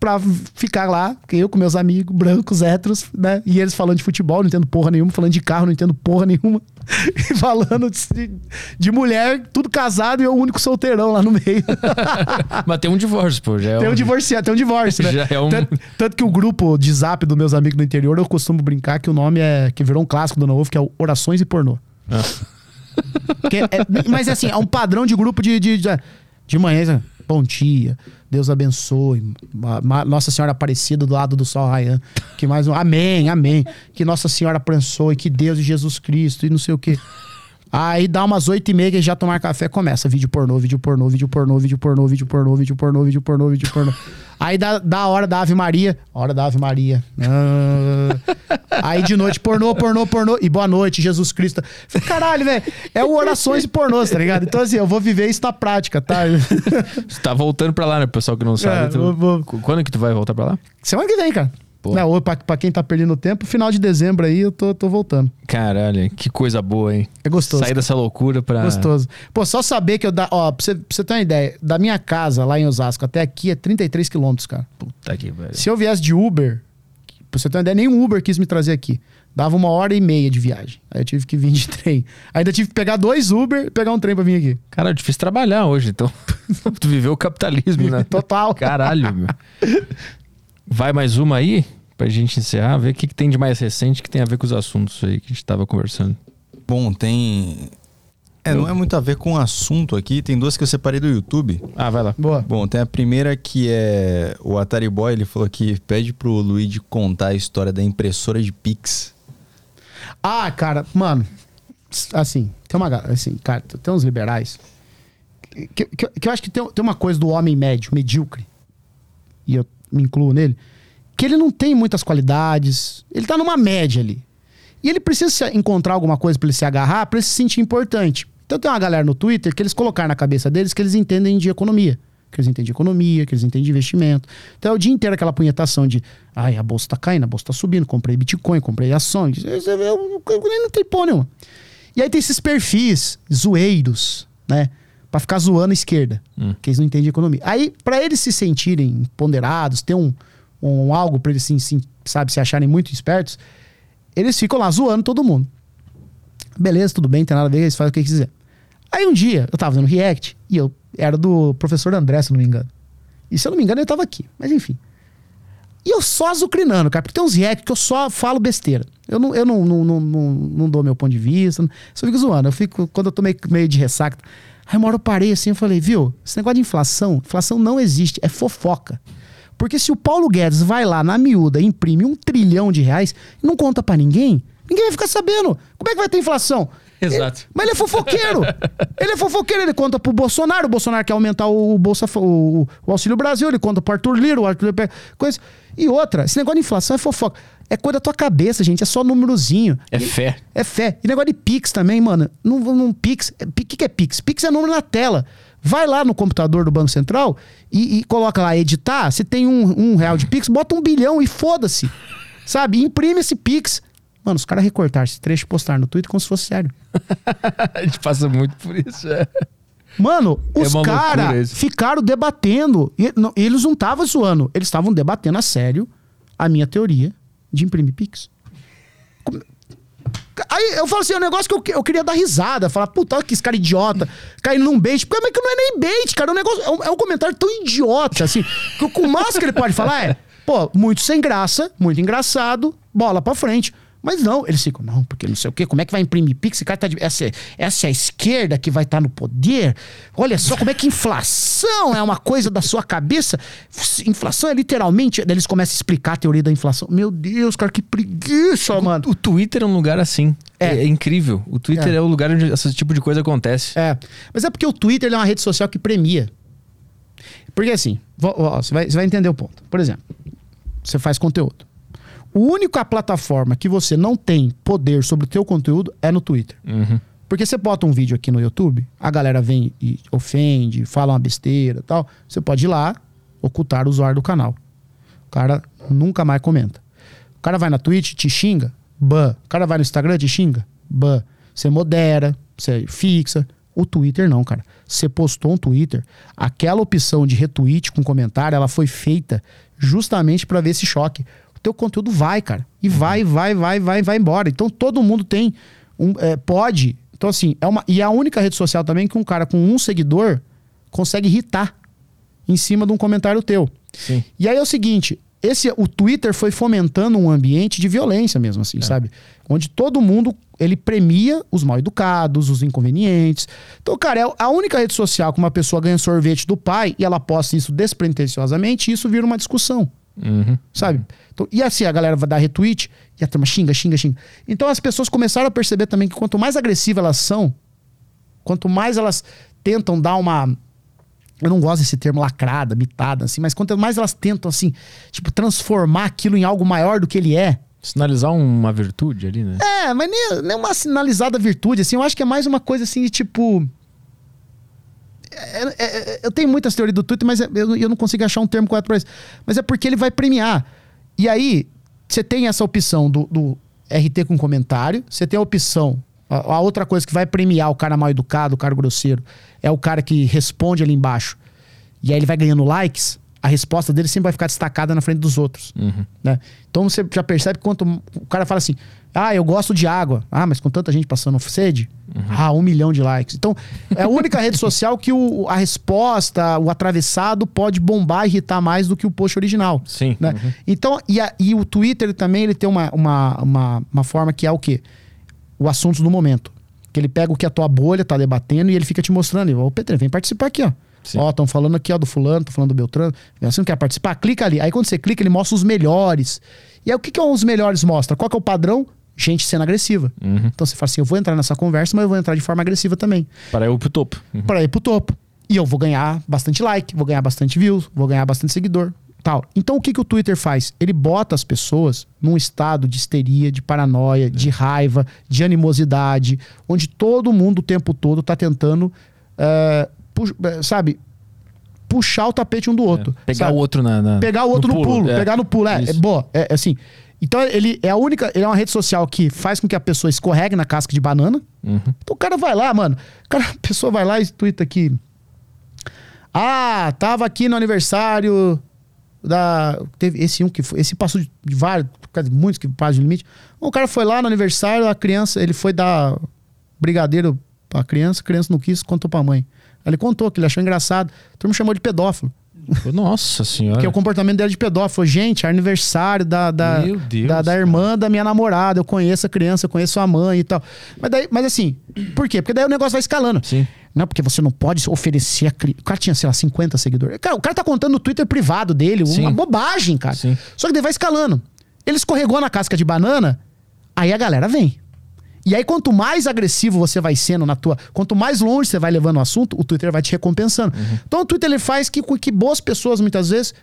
[0.00, 0.18] pra
[0.54, 3.42] ficar lá, eu com meus amigos brancos, héteros, né?
[3.44, 6.24] E eles falando de futebol, não entendo porra nenhuma, falando de carro, não entendo porra
[6.24, 6.62] nenhuma.
[7.38, 8.30] falando de,
[8.78, 11.62] de mulher, tudo casado e eu o único solteirão lá no meio.
[12.66, 13.58] Mas tem um divórcio, pô.
[13.58, 15.12] Já é tem um divorciado, tem um divórcio, né?
[15.12, 18.16] Já é um- tanto, tanto que o grupo de zap dos meus amigos do interior,
[18.16, 19.70] eu costumo brincar que o nome é.
[19.70, 21.78] que virou um clássico do Novo, que é o Orações e Pornô.
[23.50, 25.88] Que é- é- mas assim, é um padrão de grupo de, de, de,
[26.46, 26.82] de manhã.
[26.82, 27.96] assim, Bom dia,
[28.30, 29.34] Deus abençoe.
[30.06, 32.00] Nossa Senhora Aparecida do lado do sol raiando.
[32.38, 32.74] Que mais um.
[32.74, 33.64] Amém, amém.
[33.92, 36.96] Que Nossa Senhora abençoe, que Deus e Jesus Cristo e não sei o quê.
[37.72, 41.08] Aí dá umas oito e meia que já tomar café, começa vídeo pornô, vídeo pornô,
[41.08, 43.92] vídeo pornô, vídeo pornô, vídeo pornô, vídeo pornô, vídeo pornô, vídeo pornô.
[44.40, 47.04] Aí dá, dá a hora da Ave Maria, hora da Ave Maria.
[47.20, 48.16] Ah.
[48.82, 50.38] Aí de noite, pornô, pornô, pornô.
[50.40, 51.62] E boa noite, Jesus Cristo.
[52.06, 52.62] Caralho, velho.
[52.94, 54.44] É o orações e pornôs, tá ligado?
[54.44, 56.22] Então, assim, eu vou viver isso na prática, tá?
[56.26, 58.06] Você tá voltando pra lá, né?
[58.06, 58.86] Pessoal que não sabe.
[58.86, 60.58] É, tu- vou- Quando que tu vai voltar pra lá?
[60.82, 61.52] Semana que vem, cara.
[61.84, 64.88] Não, ou pra, pra quem tá perdendo tempo, final de dezembro aí eu tô, tô
[64.88, 65.30] voltando.
[65.46, 67.08] Caralho, que coisa boa, hein?
[67.24, 67.64] É gostoso.
[67.64, 68.64] Sair dessa loucura pra.
[68.64, 69.08] Gostoso.
[69.32, 70.28] Pô, só saber que eu dá.
[70.30, 73.22] Ó, pra você, pra você ter uma ideia, da minha casa lá em Osasco até
[73.22, 74.66] aqui é 33 quilômetros, cara.
[74.78, 75.56] Puta que velho.
[75.56, 76.62] Se eu viesse de Uber,
[77.30, 79.00] pra você ter uma ideia, nenhum Uber quis me trazer aqui.
[79.34, 80.80] Dava uma hora e meia de viagem.
[80.90, 82.04] Aí eu tive que vir de trem.
[82.34, 84.58] Ainda tive que pegar dois Uber e pegar um trem pra vir aqui.
[84.70, 86.12] Cara, é difícil trabalhar hoje, então.
[86.80, 88.04] tu viveu o capitalismo, né?
[88.04, 88.52] Total.
[88.54, 89.28] Caralho, meu.
[90.70, 91.64] Vai mais uma aí?
[91.96, 94.38] Pra gente encerrar, ver o que, que tem de mais recente que tem a ver
[94.38, 96.16] com os assuntos aí que a gente tava conversando.
[96.66, 97.68] Bom, tem.
[98.42, 100.22] É, não é muito a ver com o assunto aqui.
[100.22, 101.60] Tem duas que eu separei do YouTube.
[101.76, 102.14] Ah, vai lá.
[102.16, 102.40] Boa.
[102.40, 105.12] Bom, tem a primeira que é o Atari Boy.
[105.12, 109.14] Ele falou que pede pro Luigi contar a história da impressora de Pix.
[110.22, 111.26] Ah, cara, mano.
[112.14, 112.88] Assim, tem uma.
[112.96, 114.58] Assim, cara, tem uns liberais.
[115.74, 118.46] Que, que- que eu acho que tem, tem uma coisa do homem médio, medíocre.
[119.46, 120.56] E eu me incluo nele.
[121.16, 123.04] Que ele não tem muitas qualidades.
[123.12, 124.22] Ele tá numa média ali.
[124.82, 128.26] E ele precisa encontrar alguma coisa pra ele se agarrar, pra ele se sentir importante.
[128.46, 131.38] Então tem uma galera no Twitter que eles colocaram na cabeça deles que eles entendem
[131.38, 131.98] de economia.
[132.32, 134.28] Que eles entendem de economia, que eles entendem de investimento.
[134.58, 136.02] Então é o dia inteiro aquela punhetação de
[136.34, 139.44] ai, a bolsa tá caindo, a bolsa tá subindo, comprei Bitcoin, comprei ações.
[139.44, 141.28] Eu, eu, eu, eu não tem porra nenhuma.
[141.94, 144.70] E aí tem esses perfis zoeiros, né?
[145.10, 146.22] Pra ficar zoando a esquerda.
[146.62, 147.40] Que eles não entendem de economia.
[147.44, 150.14] Aí, pra eles se sentirem ponderados, ter um,
[150.62, 153.38] um algo pra eles se, se- sabe, se acharem muito espertos,
[154.14, 155.46] eles ficam lá zoando todo mundo.
[156.58, 158.28] Beleza, tudo bem, tem nada a ver, eles fazem o que quiser.
[158.92, 162.34] Aí um dia, eu tava fazendo react, e eu era do professor André, se eu
[162.34, 162.68] não me engano.
[163.30, 164.24] E se eu não me engano, ele tava aqui.
[164.38, 164.76] Mas enfim.
[165.84, 168.84] E eu só azucrinando, cara, porque tem uns react que eu só falo besteira.
[169.08, 172.18] Eu não, eu não, não, não, não, não dou meu ponto de vista, só fico
[172.18, 172.48] zoando.
[172.48, 174.18] Eu fico, quando eu tô meio, meio de ressaca.
[174.70, 177.80] Aí uma hora eu parei assim e falei, viu, esse negócio de inflação, inflação não
[177.80, 179.00] existe, é fofoca.
[179.58, 183.14] Porque se o Paulo Guedes vai lá na miúda e imprime um trilhão de reais
[183.42, 185.58] e não conta pra ninguém, ninguém vai ficar sabendo.
[185.76, 186.68] Como é que vai ter inflação?
[187.02, 187.40] Exato.
[187.40, 188.40] Ele- mas ele é fofoqueiro.
[189.00, 192.92] ele é fofoqueiro, ele conta pro Bolsonaro, o Bolsonaro quer aumentar o, Bolsa, o, o
[192.92, 195.38] Auxílio Brasil, ele conta pro Arthur Lira, o Arthur Lira pega coisa.
[195.76, 197.38] E outra, esse negócio de inflação é fofoca.
[197.70, 199.78] É coisa da tua cabeça, gente, é só númerozinho.
[199.92, 200.38] É fé.
[200.52, 200.98] É fé.
[201.04, 202.28] E negócio de Pix também, mano.
[202.42, 203.32] Não, não Pix.
[203.40, 204.20] O que, que é Pix?
[204.20, 205.24] Pix é número na tela.
[205.62, 207.36] Vai lá no computador do Banco Central
[207.70, 209.12] e, e coloca lá editar.
[209.12, 211.88] Se tem um, um real de Pix, bota um bilhão e foda-se.
[212.44, 212.78] Sabe?
[212.78, 213.80] E imprime esse Pix.
[214.24, 216.72] Mano, os caras recortaram esse trecho e postaram no Twitter como se fosse sério.
[217.72, 219.28] a gente passa muito por isso, é.
[219.96, 222.92] Mano, É os loucura caras ficaram debatendo.
[222.98, 224.50] E, não, eles não estavam zoando.
[224.52, 225.88] Eles estavam debatendo a sério
[226.36, 227.14] a minha teoria
[227.52, 228.30] de imprimir Pix.
[229.24, 229.40] Como-
[230.48, 232.70] Aí eu falo assim, é um negócio que eu, eu queria dar risada.
[232.70, 234.08] Falar, puta, olha que esse cara idiota,
[234.42, 235.04] caindo num bait.
[235.06, 236.30] Porque mas que não é nem bait, cara.
[236.30, 238.42] É um, negócio, é um, é um comentário tão idiota, assim.
[238.78, 243.20] que o máximo que ele pode falar é, pô, muito sem graça, muito engraçado, bola
[243.20, 243.74] pra frente.
[244.02, 246.34] Mas não, eles ficam, não, porque não sei o quê, como é que vai imprimir
[246.34, 246.58] Pix?
[246.58, 249.76] Esse cara tá de, essa, essa é a esquerda que vai estar no poder?
[250.16, 253.38] Olha só como é que inflação é uma coisa da sua cabeça.
[254.06, 255.24] Inflação é literalmente.
[255.24, 256.88] Daí eles começam a explicar a teoria da inflação.
[256.90, 259.04] Meu Deus, cara, que preguiça, mano.
[259.06, 260.34] O Twitter é um lugar assim.
[260.58, 261.42] É, é incrível.
[261.46, 261.96] O Twitter É.
[261.96, 262.00] é.
[262.00, 263.78] o lugar onde esse tipo de coisa acontece.
[263.78, 263.98] É.
[264.32, 266.28] Mas é porque o Twitter é uma rede social que premia.
[267.54, 269.62] Porque assim, você vai, você vai entender o ponto.
[269.70, 270.02] Por exemplo,
[270.82, 271.69] você faz conteúdo.
[272.32, 276.56] O única plataforma que você não tem poder sobre o teu conteúdo é no Twitter.
[276.64, 277.00] Uhum.
[277.28, 281.18] Porque você bota um vídeo aqui no YouTube, a galera vem e ofende, fala uma
[281.18, 282.06] besteira e tal.
[282.28, 282.94] Você pode ir lá,
[283.40, 284.54] ocultar o usuário do canal.
[285.28, 286.80] O cara nunca mais comenta.
[287.38, 289.36] O cara vai na Twitch, te xinga, ban.
[289.44, 291.22] O cara vai no Instagram, te xinga, ban.
[291.54, 293.46] Você modera, você fixa.
[293.74, 294.64] O Twitter não, cara.
[294.86, 296.04] Você postou um Twitter,
[296.36, 299.42] aquela opção de retweet com comentário, ela foi feita
[299.78, 301.24] justamente para ver esse choque.
[301.62, 302.66] Teu conteúdo vai, cara.
[302.82, 304.48] E vai, vai, vai, vai, vai embora.
[304.48, 305.54] Então todo mundo tem
[305.98, 306.96] Um, é, pode.
[307.14, 307.84] Então, assim, é uma.
[307.86, 310.40] E é a única rede social também que um cara com um seguidor
[310.90, 311.76] consegue irritar
[312.48, 313.68] em cima de um comentário teu.
[313.92, 314.24] Sim.
[314.38, 318.62] E aí é o seguinte, esse o Twitter foi fomentando um ambiente de violência mesmo
[318.62, 319.10] assim, sabe?
[319.48, 323.46] Onde todo mundo ele premia os mal educados, os inconvenientes.
[323.82, 327.04] Então, cara, é a única rede social que uma pessoa ganha sorvete do pai e
[327.04, 329.90] ela posta isso despretensiosamente, isso vira uma discussão.
[330.22, 330.58] Uhum.
[330.72, 331.04] Sabe?
[331.32, 332.90] Então, e assim, a galera vai dar retweet
[333.20, 334.16] e a turma xinga, xinga, xinga.
[334.46, 337.54] Então as pessoas começaram a perceber também que quanto mais agressivas elas são,
[338.44, 339.24] quanto mais elas
[339.62, 340.56] tentam dar uma.
[341.40, 344.74] Eu não gosto desse termo lacrada, mitada, assim, mas quanto mais elas tentam, assim,
[345.10, 347.58] tipo, transformar aquilo em algo maior do que ele é.
[347.82, 349.56] Sinalizar uma virtude ali, né?
[349.58, 352.84] É, mas nem, nem uma sinalizada virtude, assim, eu acho que é mais uma coisa
[352.84, 353.66] assim de tipo.
[355.30, 358.24] É, é, é, eu tenho muitas teorias do Twitter, mas é- eu, eu não consigo
[358.24, 359.06] achar um termo correto pra isso.
[359.46, 360.64] Mas é porque ele vai premiar.
[361.16, 361.66] E aí,
[362.08, 363.58] você tem essa opção do, do
[363.90, 366.02] RT com comentário, você tem a opção.
[366.28, 369.22] A, a outra coisa que vai premiar o cara mal educado, o cara grosseiro,
[369.62, 371.36] é o cara que responde ali embaixo.
[372.02, 375.18] E aí ele vai ganhando likes, a resposta dele sempre vai ficar destacada na frente
[375.18, 375.72] dos outros.
[375.78, 376.04] Uhum.
[376.22, 376.38] né?
[376.70, 377.84] Então você já percebe que quanto
[378.14, 378.74] o cara fala assim:
[379.14, 380.22] ah, eu gosto de água.
[380.30, 381.88] Ah, mas com tanta gente passando sede,
[382.28, 383.34] ah, um milhão de likes.
[383.34, 383.54] Então
[383.96, 388.60] é a única rede social que o, a resposta, o atravessado pode bombar e irritar
[388.60, 389.82] mais do que o post original.
[389.84, 390.16] Sim.
[390.20, 390.34] Né?
[390.66, 394.32] Então, e, a- e o Twitter ele também ele tem uma, uma, uma, uma forma
[394.32, 394.80] que é o quê?
[395.58, 396.52] O assunto do momento.
[396.92, 399.56] Que ele pega o que a tua bolha tá debatendo e ele fica te mostrando.
[399.60, 400.72] Ô, Petri, vem participar aqui, ó.
[401.16, 403.12] Ó, estão falando aqui, ó, do fulano, tô falando do Beltrano.
[403.40, 404.14] Você não quer participar?
[404.16, 404.60] Clica ali.
[404.60, 406.40] Aí quando você clica, ele mostra os melhores.
[406.84, 408.16] E aí o que, que os melhores mostra?
[408.16, 408.86] Qual que é o padrão?
[409.22, 410.10] Gente sendo agressiva.
[410.18, 412.62] Então você fala assim, eu vou entrar nessa conversa, mas eu vou entrar de forma
[412.62, 413.26] agressiva também.
[413.52, 414.18] Para eu pro topo.
[414.32, 414.40] Uhum.
[414.40, 415.14] Pra ir pro topo.
[415.46, 418.94] E eu vou ganhar bastante like, vou ganhar bastante views, vou ganhar bastante seguidor.
[419.22, 419.44] Tal.
[419.54, 420.72] Então o que, que o Twitter faz?
[420.80, 426.88] Ele bota as pessoas num estado de histeria, de paranoia, de raiva, de animosidade, onde
[426.88, 428.90] todo mundo o tempo todo tá tentando,
[429.36, 429.86] é,
[430.44, 430.98] é, sabe,
[431.86, 433.14] puxar o tapete um do outro.
[433.26, 433.52] Pegar sabe?
[433.52, 435.18] o outro na, na- Pegar o outro no pulo, é.
[435.18, 435.68] pegar no pulo.
[435.68, 436.26] É, é boa.
[436.32, 436.74] É, é assim.
[437.22, 438.32] Então ele é a única.
[438.34, 441.00] Ele é uma rede social que faz com que a pessoa escorregue na casca de
[441.00, 441.40] banana.
[441.62, 441.76] Uhum.
[441.76, 442.96] Então o cara vai lá, mano.
[443.28, 444.92] Cara, a pessoa vai lá e twitta aqui.
[446.32, 448.60] Ah, tava aqui no aniversário
[449.22, 449.78] da.
[449.98, 450.80] Teve esse um que foi.
[450.80, 451.88] Esse passou de, de vários,
[452.30, 453.24] muitos que passam de limite.
[453.60, 456.18] O cara foi lá no aniversário, a criança, ele foi dar
[456.80, 459.46] brigadeiro pra criança, a criança não quis, contou pra mãe.
[459.84, 461.12] Aí Ele contou que ele achou engraçado.
[461.34, 462.32] A turma chamou de pedófilo.
[462.92, 463.80] Nossa senhora.
[463.80, 465.04] Que é o comportamento dela de pedófilo.
[465.06, 468.80] Gente, é aniversário da, da, Deus, da, da irmã da minha namorada.
[468.80, 470.62] Eu conheço a criança, eu conheço a mãe e tal.
[471.00, 471.76] Mas, daí, mas assim,
[472.14, 472.40] por quê?
[472.40, 473.40] Porque daí o negócio vai escalando.
[473.44, 473.66] Sim.
[473.94, 475.52] Não, porque você não pode oferecer a.
[475.78, 477.18] O cara tinha, sei lá, 50 seguidores.
[477.20, 479.22] Cara, o cara tá contando no Twitter privado dele, Sim.
[479.22, 480.16] uma bobagem, cara.
[480.56, 481.42] Só que daí vai escalando.
[481.84, 483.40] Ele escorregou na casca de banana,
[483.96, 484.78] aí a galera vem.
[485.46, 487.76] E aí, quanto mais agressivo você vai sendo na tua.
[487.94, 490.74] Quanto mais longe você vai levando o assunto, o Twitter vai te recompensando.
[491.06, 493.54] Então, o Twitter ele faz que, com que boas pessoas, muitas vezes,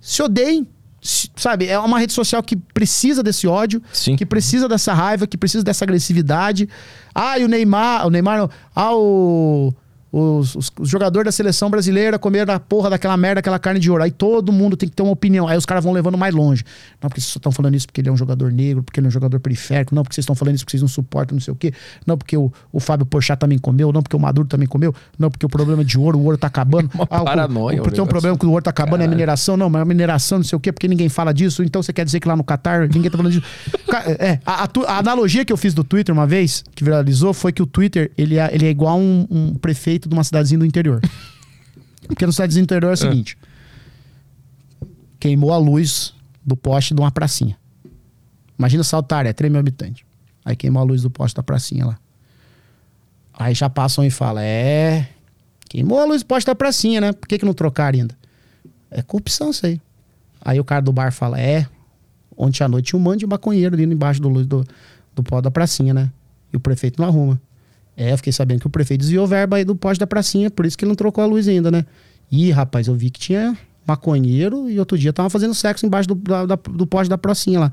[0.00, 0.66] se odeiem.
[1.02, 1.66] se- Sabe?
[1.66, 3.82] É uma rede social que precisa desse ódio,
[4.16, 6.68] que precisa dessa raiva, que precisa dessa agressividade.
[7.14, 8.06] Ah, e o Neymar.
[8.06, 8.50] O Neymar não.
[8.74, 9.74] Ah, o.
[10.16, 13.90] Os, os- os jogadores da seleção brasileira comeram a porra daquela merda, aquela carne de
[13.90, 14.02] ouro.
[14.02, 15.48] Aí todo mundo tem que ter uma opinião.
[15.48, 16.62] Aí os caras vão levando mais longe.
[17.02, 19.06] Não, porque vocês só estão falando isso porque ele é um jogador negro, porque ele
[19.06, 19.94] é um jogador periférico.
[19.94, 21.72] Não, porque vocês estão falando isso porque vocês não suportam não sei o quê.
[22.06, 23.92] Não, porque o, o Fábio Porchat também comeu.
[23.92, 24.94] Não, porque o Maduro também comeu.
[25.18, 26.90] Não, porque o problema é de ouro, o ouro tá acabando.
[27.10, 29.04] Ah, o- paranoia o- o Porque tem um problema que o ouro tá acabando, é
[29.06, 29.56] a mineração.
[29.56, 31.62] Não, mas a mineração não sei o quê, porque ninguém fala disso.
[31.62, 33.44] Então você quer dizer que lá no Catar ninguém tá falando disso.
[34.18, 37.52] É, a, a a analogia que eu fiz do Twitter uma vez, que viralizou, foi
[37.52, 40.66] que o Twitter ele é, ele é igual um, um prefeito de uma cidadezinha do
[40.66, 41.00] interior.
[42.06, 43.38] Porque no cidadezinha do interior é o seguinte:
[45.18, 47.56] queimou a luz do poste de uma pracinha.
[48.58, 50.04] Imagina Saltar, é 3 mil habitantes.
[50.44, 51.98] Aí queimou a luz do poste da pracinha lá.
[53.32, 55.08] Aí já passam e falam: É.
[55.68, 57.12] Queimou a luz do poste da pracinha, né?
[57.12, 58.16] Por que, que não trocaram ainda?
[58.90, 59.80] É corrupção isso aí.
[60.40, 61.66] Aí o cara do bar fala: É.
[62.36, 64.64] Ontem à noite tinha um monte de maconheiro ali embaixo do luz do,
[65.14, 66.12] do poste da pracinha, né?
[66.52, 67.40] E o prefeito não arruma.
[67.96, 70.76] É, fiquei sabendo que o prefeito desviou verba aí do poste da pracinha, por isso
[70.76, 71.84] que ele não trocou a luz ainda, né?
[72.30, 73.56] Ih, rapaz, eu vi que tinha
[73.86, 77.60] maconheiro e outro dia tava fazendo sexo embaixo do, da- da- do poste da pracinha
[77.60, 77.70] lá.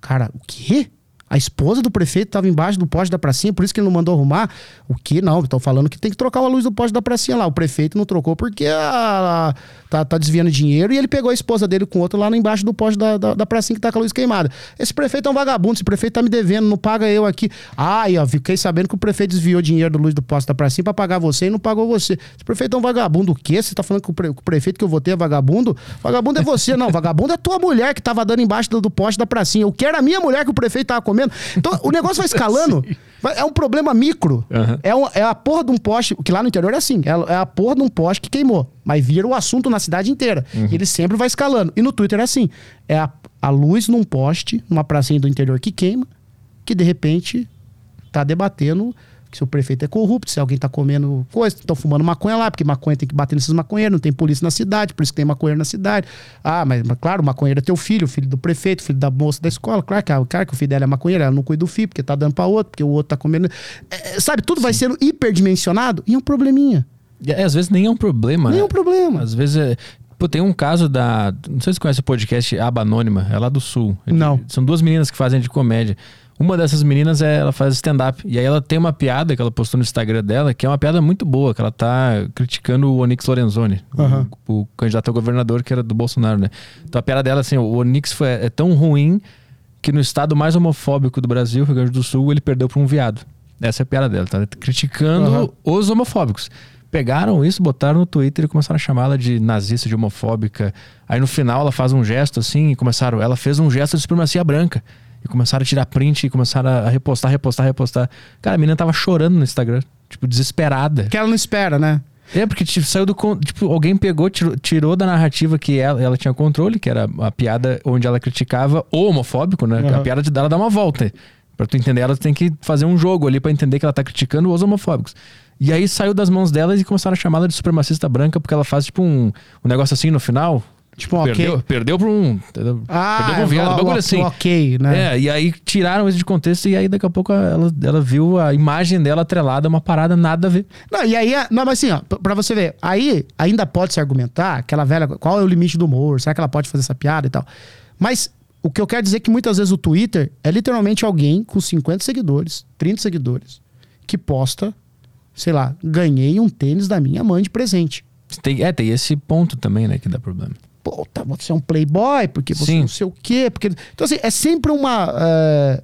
[0.00, 0.88] Cara, o quê?
[1.30, 3.92] A esposa do prefeito tava embaixo do poste da pracinha, por isso que ele não
[3.92, 4.50] mandou arrumar?
[4.88, 5.22] O que?
[5.22, 7.46] Não, estão falando que tem que trocar a luz do poste da pracinha lá.
[7.46, 9.54] O prefeito não trocou porque a-
[9.88, 12.74] tá, tá desviando dinheiro e ele pegou a esposa dele com outro lá embaixo do
[12.74, 14.50] poste da, da, da pracinha que tá com a luz queimada.
[14.78, 17.48] Esse prefeito é um vagabundo, esse prefeito tá me devendo, não paga eu aqui.
[17.76, 20.82] Ai, ó, fiquei sabendo que o prefeito desviou dinheiro do luz do poste da pracinha
[20.82, 22.14] pra pagar você e não pagou você.
[22.14, 23.30] Esse prefeito é um vagabundo.
[23.30, 23.62] O quê?
[23.62, 25.76] Você tá falando que o, pre- que o prefeito que eu votei é vagabundo?
[26.02, 26.90] Vagabundo é você, não.
[26.90, 29.62] Vagabundo é tua mulher que tava dando embaixo do, do poste da pracinha.
[29.62, 31.19] Eu quero a minha mulher que o prefeito tava comendo
[31.56, 32.84] Então, o negócio vai escalando.
[33.36, 34.44] É um problema micro.
[34.82, 37.32] É, um- é a porra de um poste, que lá no interior é assim, é,
[37.32, 38.72] é a porra de um poste que queimou.
[38.84, 40.44] Mas vira o assunto na cidade inteira.
[40.70, 41.72] E ele sempre vai escalando.
[41.76, 42.48] E no Twitter é assim,
[42.88, 43.10] é a,
[43.42, 46.06] a luz num poste, numa pracinha do interior que queima,
[46.64, 47.46] que de repente
[48.10, 48.94] tá debatendo
[49.30, 52.50] que se o prefeito é corrupto, se alguém tá comendo coisa, estão fumando maconha lá,
[52.50, 55.16] porque maconha tem que bater nesses maconheiros, não tem polícia na cidade, por isso que
[55.16, 56.06] tem maconheiro na cidade.
[56.42, 59.40] Ah, mas, mas claro, o maconheiro é teu filho, filho do prefeito, filho da moça
[59.40, 61.66] da escola, claro que, claro que o filho dela é maconheiro, ela não cuida do
[61.66, 63.48] filho, porque tá dando pra outro, porque o outro tá comendo.
[63.90, 66.86] É, é, sabe, tudo vai sendo hiperdimensionado e é um probleminha.
[67.26, 68.50] É, às vezes nem é um problema.
[68.50, 68.62] Nem né?
[68.62, 69.20] é um problema.
[69.20, 69.76] Às vezes é.
[70.18, 71.34] Pô, tem um caso da.
[71.48, 73.96] Não sei se você conhece o podcast Aba Anônima, é lá do Sul.
[74.06, 74.40] Não.
[74.48, 75.96] São duas meninas que fazem de comédia.
[76.42, 78.22] Uma dessas meninas, é, ela faz stand-up.
[78.24, 80.78] E aí ela tem uma piada que ela postou no Instagram dela, que é uma
[80.78, 84.26] piada muito boa, que ela tá criticando o Onyx Lorenzoni, o- Aham.
[84.48, 86.48] o, candidato a governador que era do Bolsonaro, né?
[86.82, 89.20] Então a piada dela, assim, o Onyx foi, é tão ruim
[89.82, 92.86] que no estado mais homofóbico do Brasil, Rio Grande do Sul, ele perdeu pra um
[92.86, 93.20] viado.
[93.60, 95.48] Essa é a piada dela, tá criticando Aham.
[95.62, 96.50] os homofóbicos.
[96.90, 100.72] Pegaram isso, botaram no Twitter e começaram a chamá-la de nazista, de homofóbica.
[101.06, 103.20] Aí no final ela faz um gesto assim e começaram.
[103.20, 104.82] Ela fez um gesto de supremacia branca.
[105.24, 108.10] E começaram a tirar print e começaram a repostar, repostar, repostar.
[108.40, 111.04] Cara, a menina tava chorando no Instagram, tipo, desesperada.
[111.04, 112.00] Que ela não espera, né?
[112.34, 113.14] É, porque tipo, saiu do.
[113.44, 117.30] Tipo, alguém pegou, tirou, tirou da narrativa que ela, ela tinha controle, que era a
[117.30, 119.80] piada onde ela criticava o homofóbico, né?
[119.80, 119.96] Aham.
[119.96, 121.12] A piada dela dá uma volta.
[121.56, 124.02] Pra tu entender, ela tem que fazer um jogo ali pra entender que ela tá
[124.02, 125.14] criticando os homofóbicos.
[125.60, 128.64] E aí saiu das mãos delas e começaram a chamá-la de supremacista branca, porque ela
[128.64, 129.30] faz tipo um,
[129.62, 130.62] um negócio assim no final.
[130.96, 131.34] Tipo, um ok.
[131.34, 132.38] perdeu, perdeu pra um.
[132.88, 134.20] Ah, perdeu pra um viado, o- bagulho o- assim.
[134.20, 135.14] ok, né?
[135.14, 138.38] É, e aí tiraram isso de contexto e aí daqui a pouco ela, ela viu
[138.38, 140.66] a imagem dela atrelada uma parada nada a ver.
[140.92, 144.56] Não, e aí, não, mas assim, ó, pra você ver, aí ainda pode se argumentar
[144.58, 146.20] aquela velha, qual é o limite do humor?
[146.20, 147.46] Será que ela pode fazer essa piada e tal?
[147.98, 148.30] Mas
[148.62, 151.60] o que eu quero dizer é que muitas vezes o Twitter é literalmente alguém com
[151.60, 153.62] 50 seguidores, 30 seguidores,
[154.06, 154.74] que posta,
[155.34, 158.04] sei lá, ganhei um tênis da minha mãe de presente.
[158.42, 160.52] Tem, é, tem esse ponto também, né, que dá problema.
[160.82, 162.80] Pô, tá, você é um playboy, porque você Sim.
[162.80, 163.50] não sei o quê.
[163.50, 163.68] Porque...
[163.68, 165.82] Então, assim, é sempre uma, é,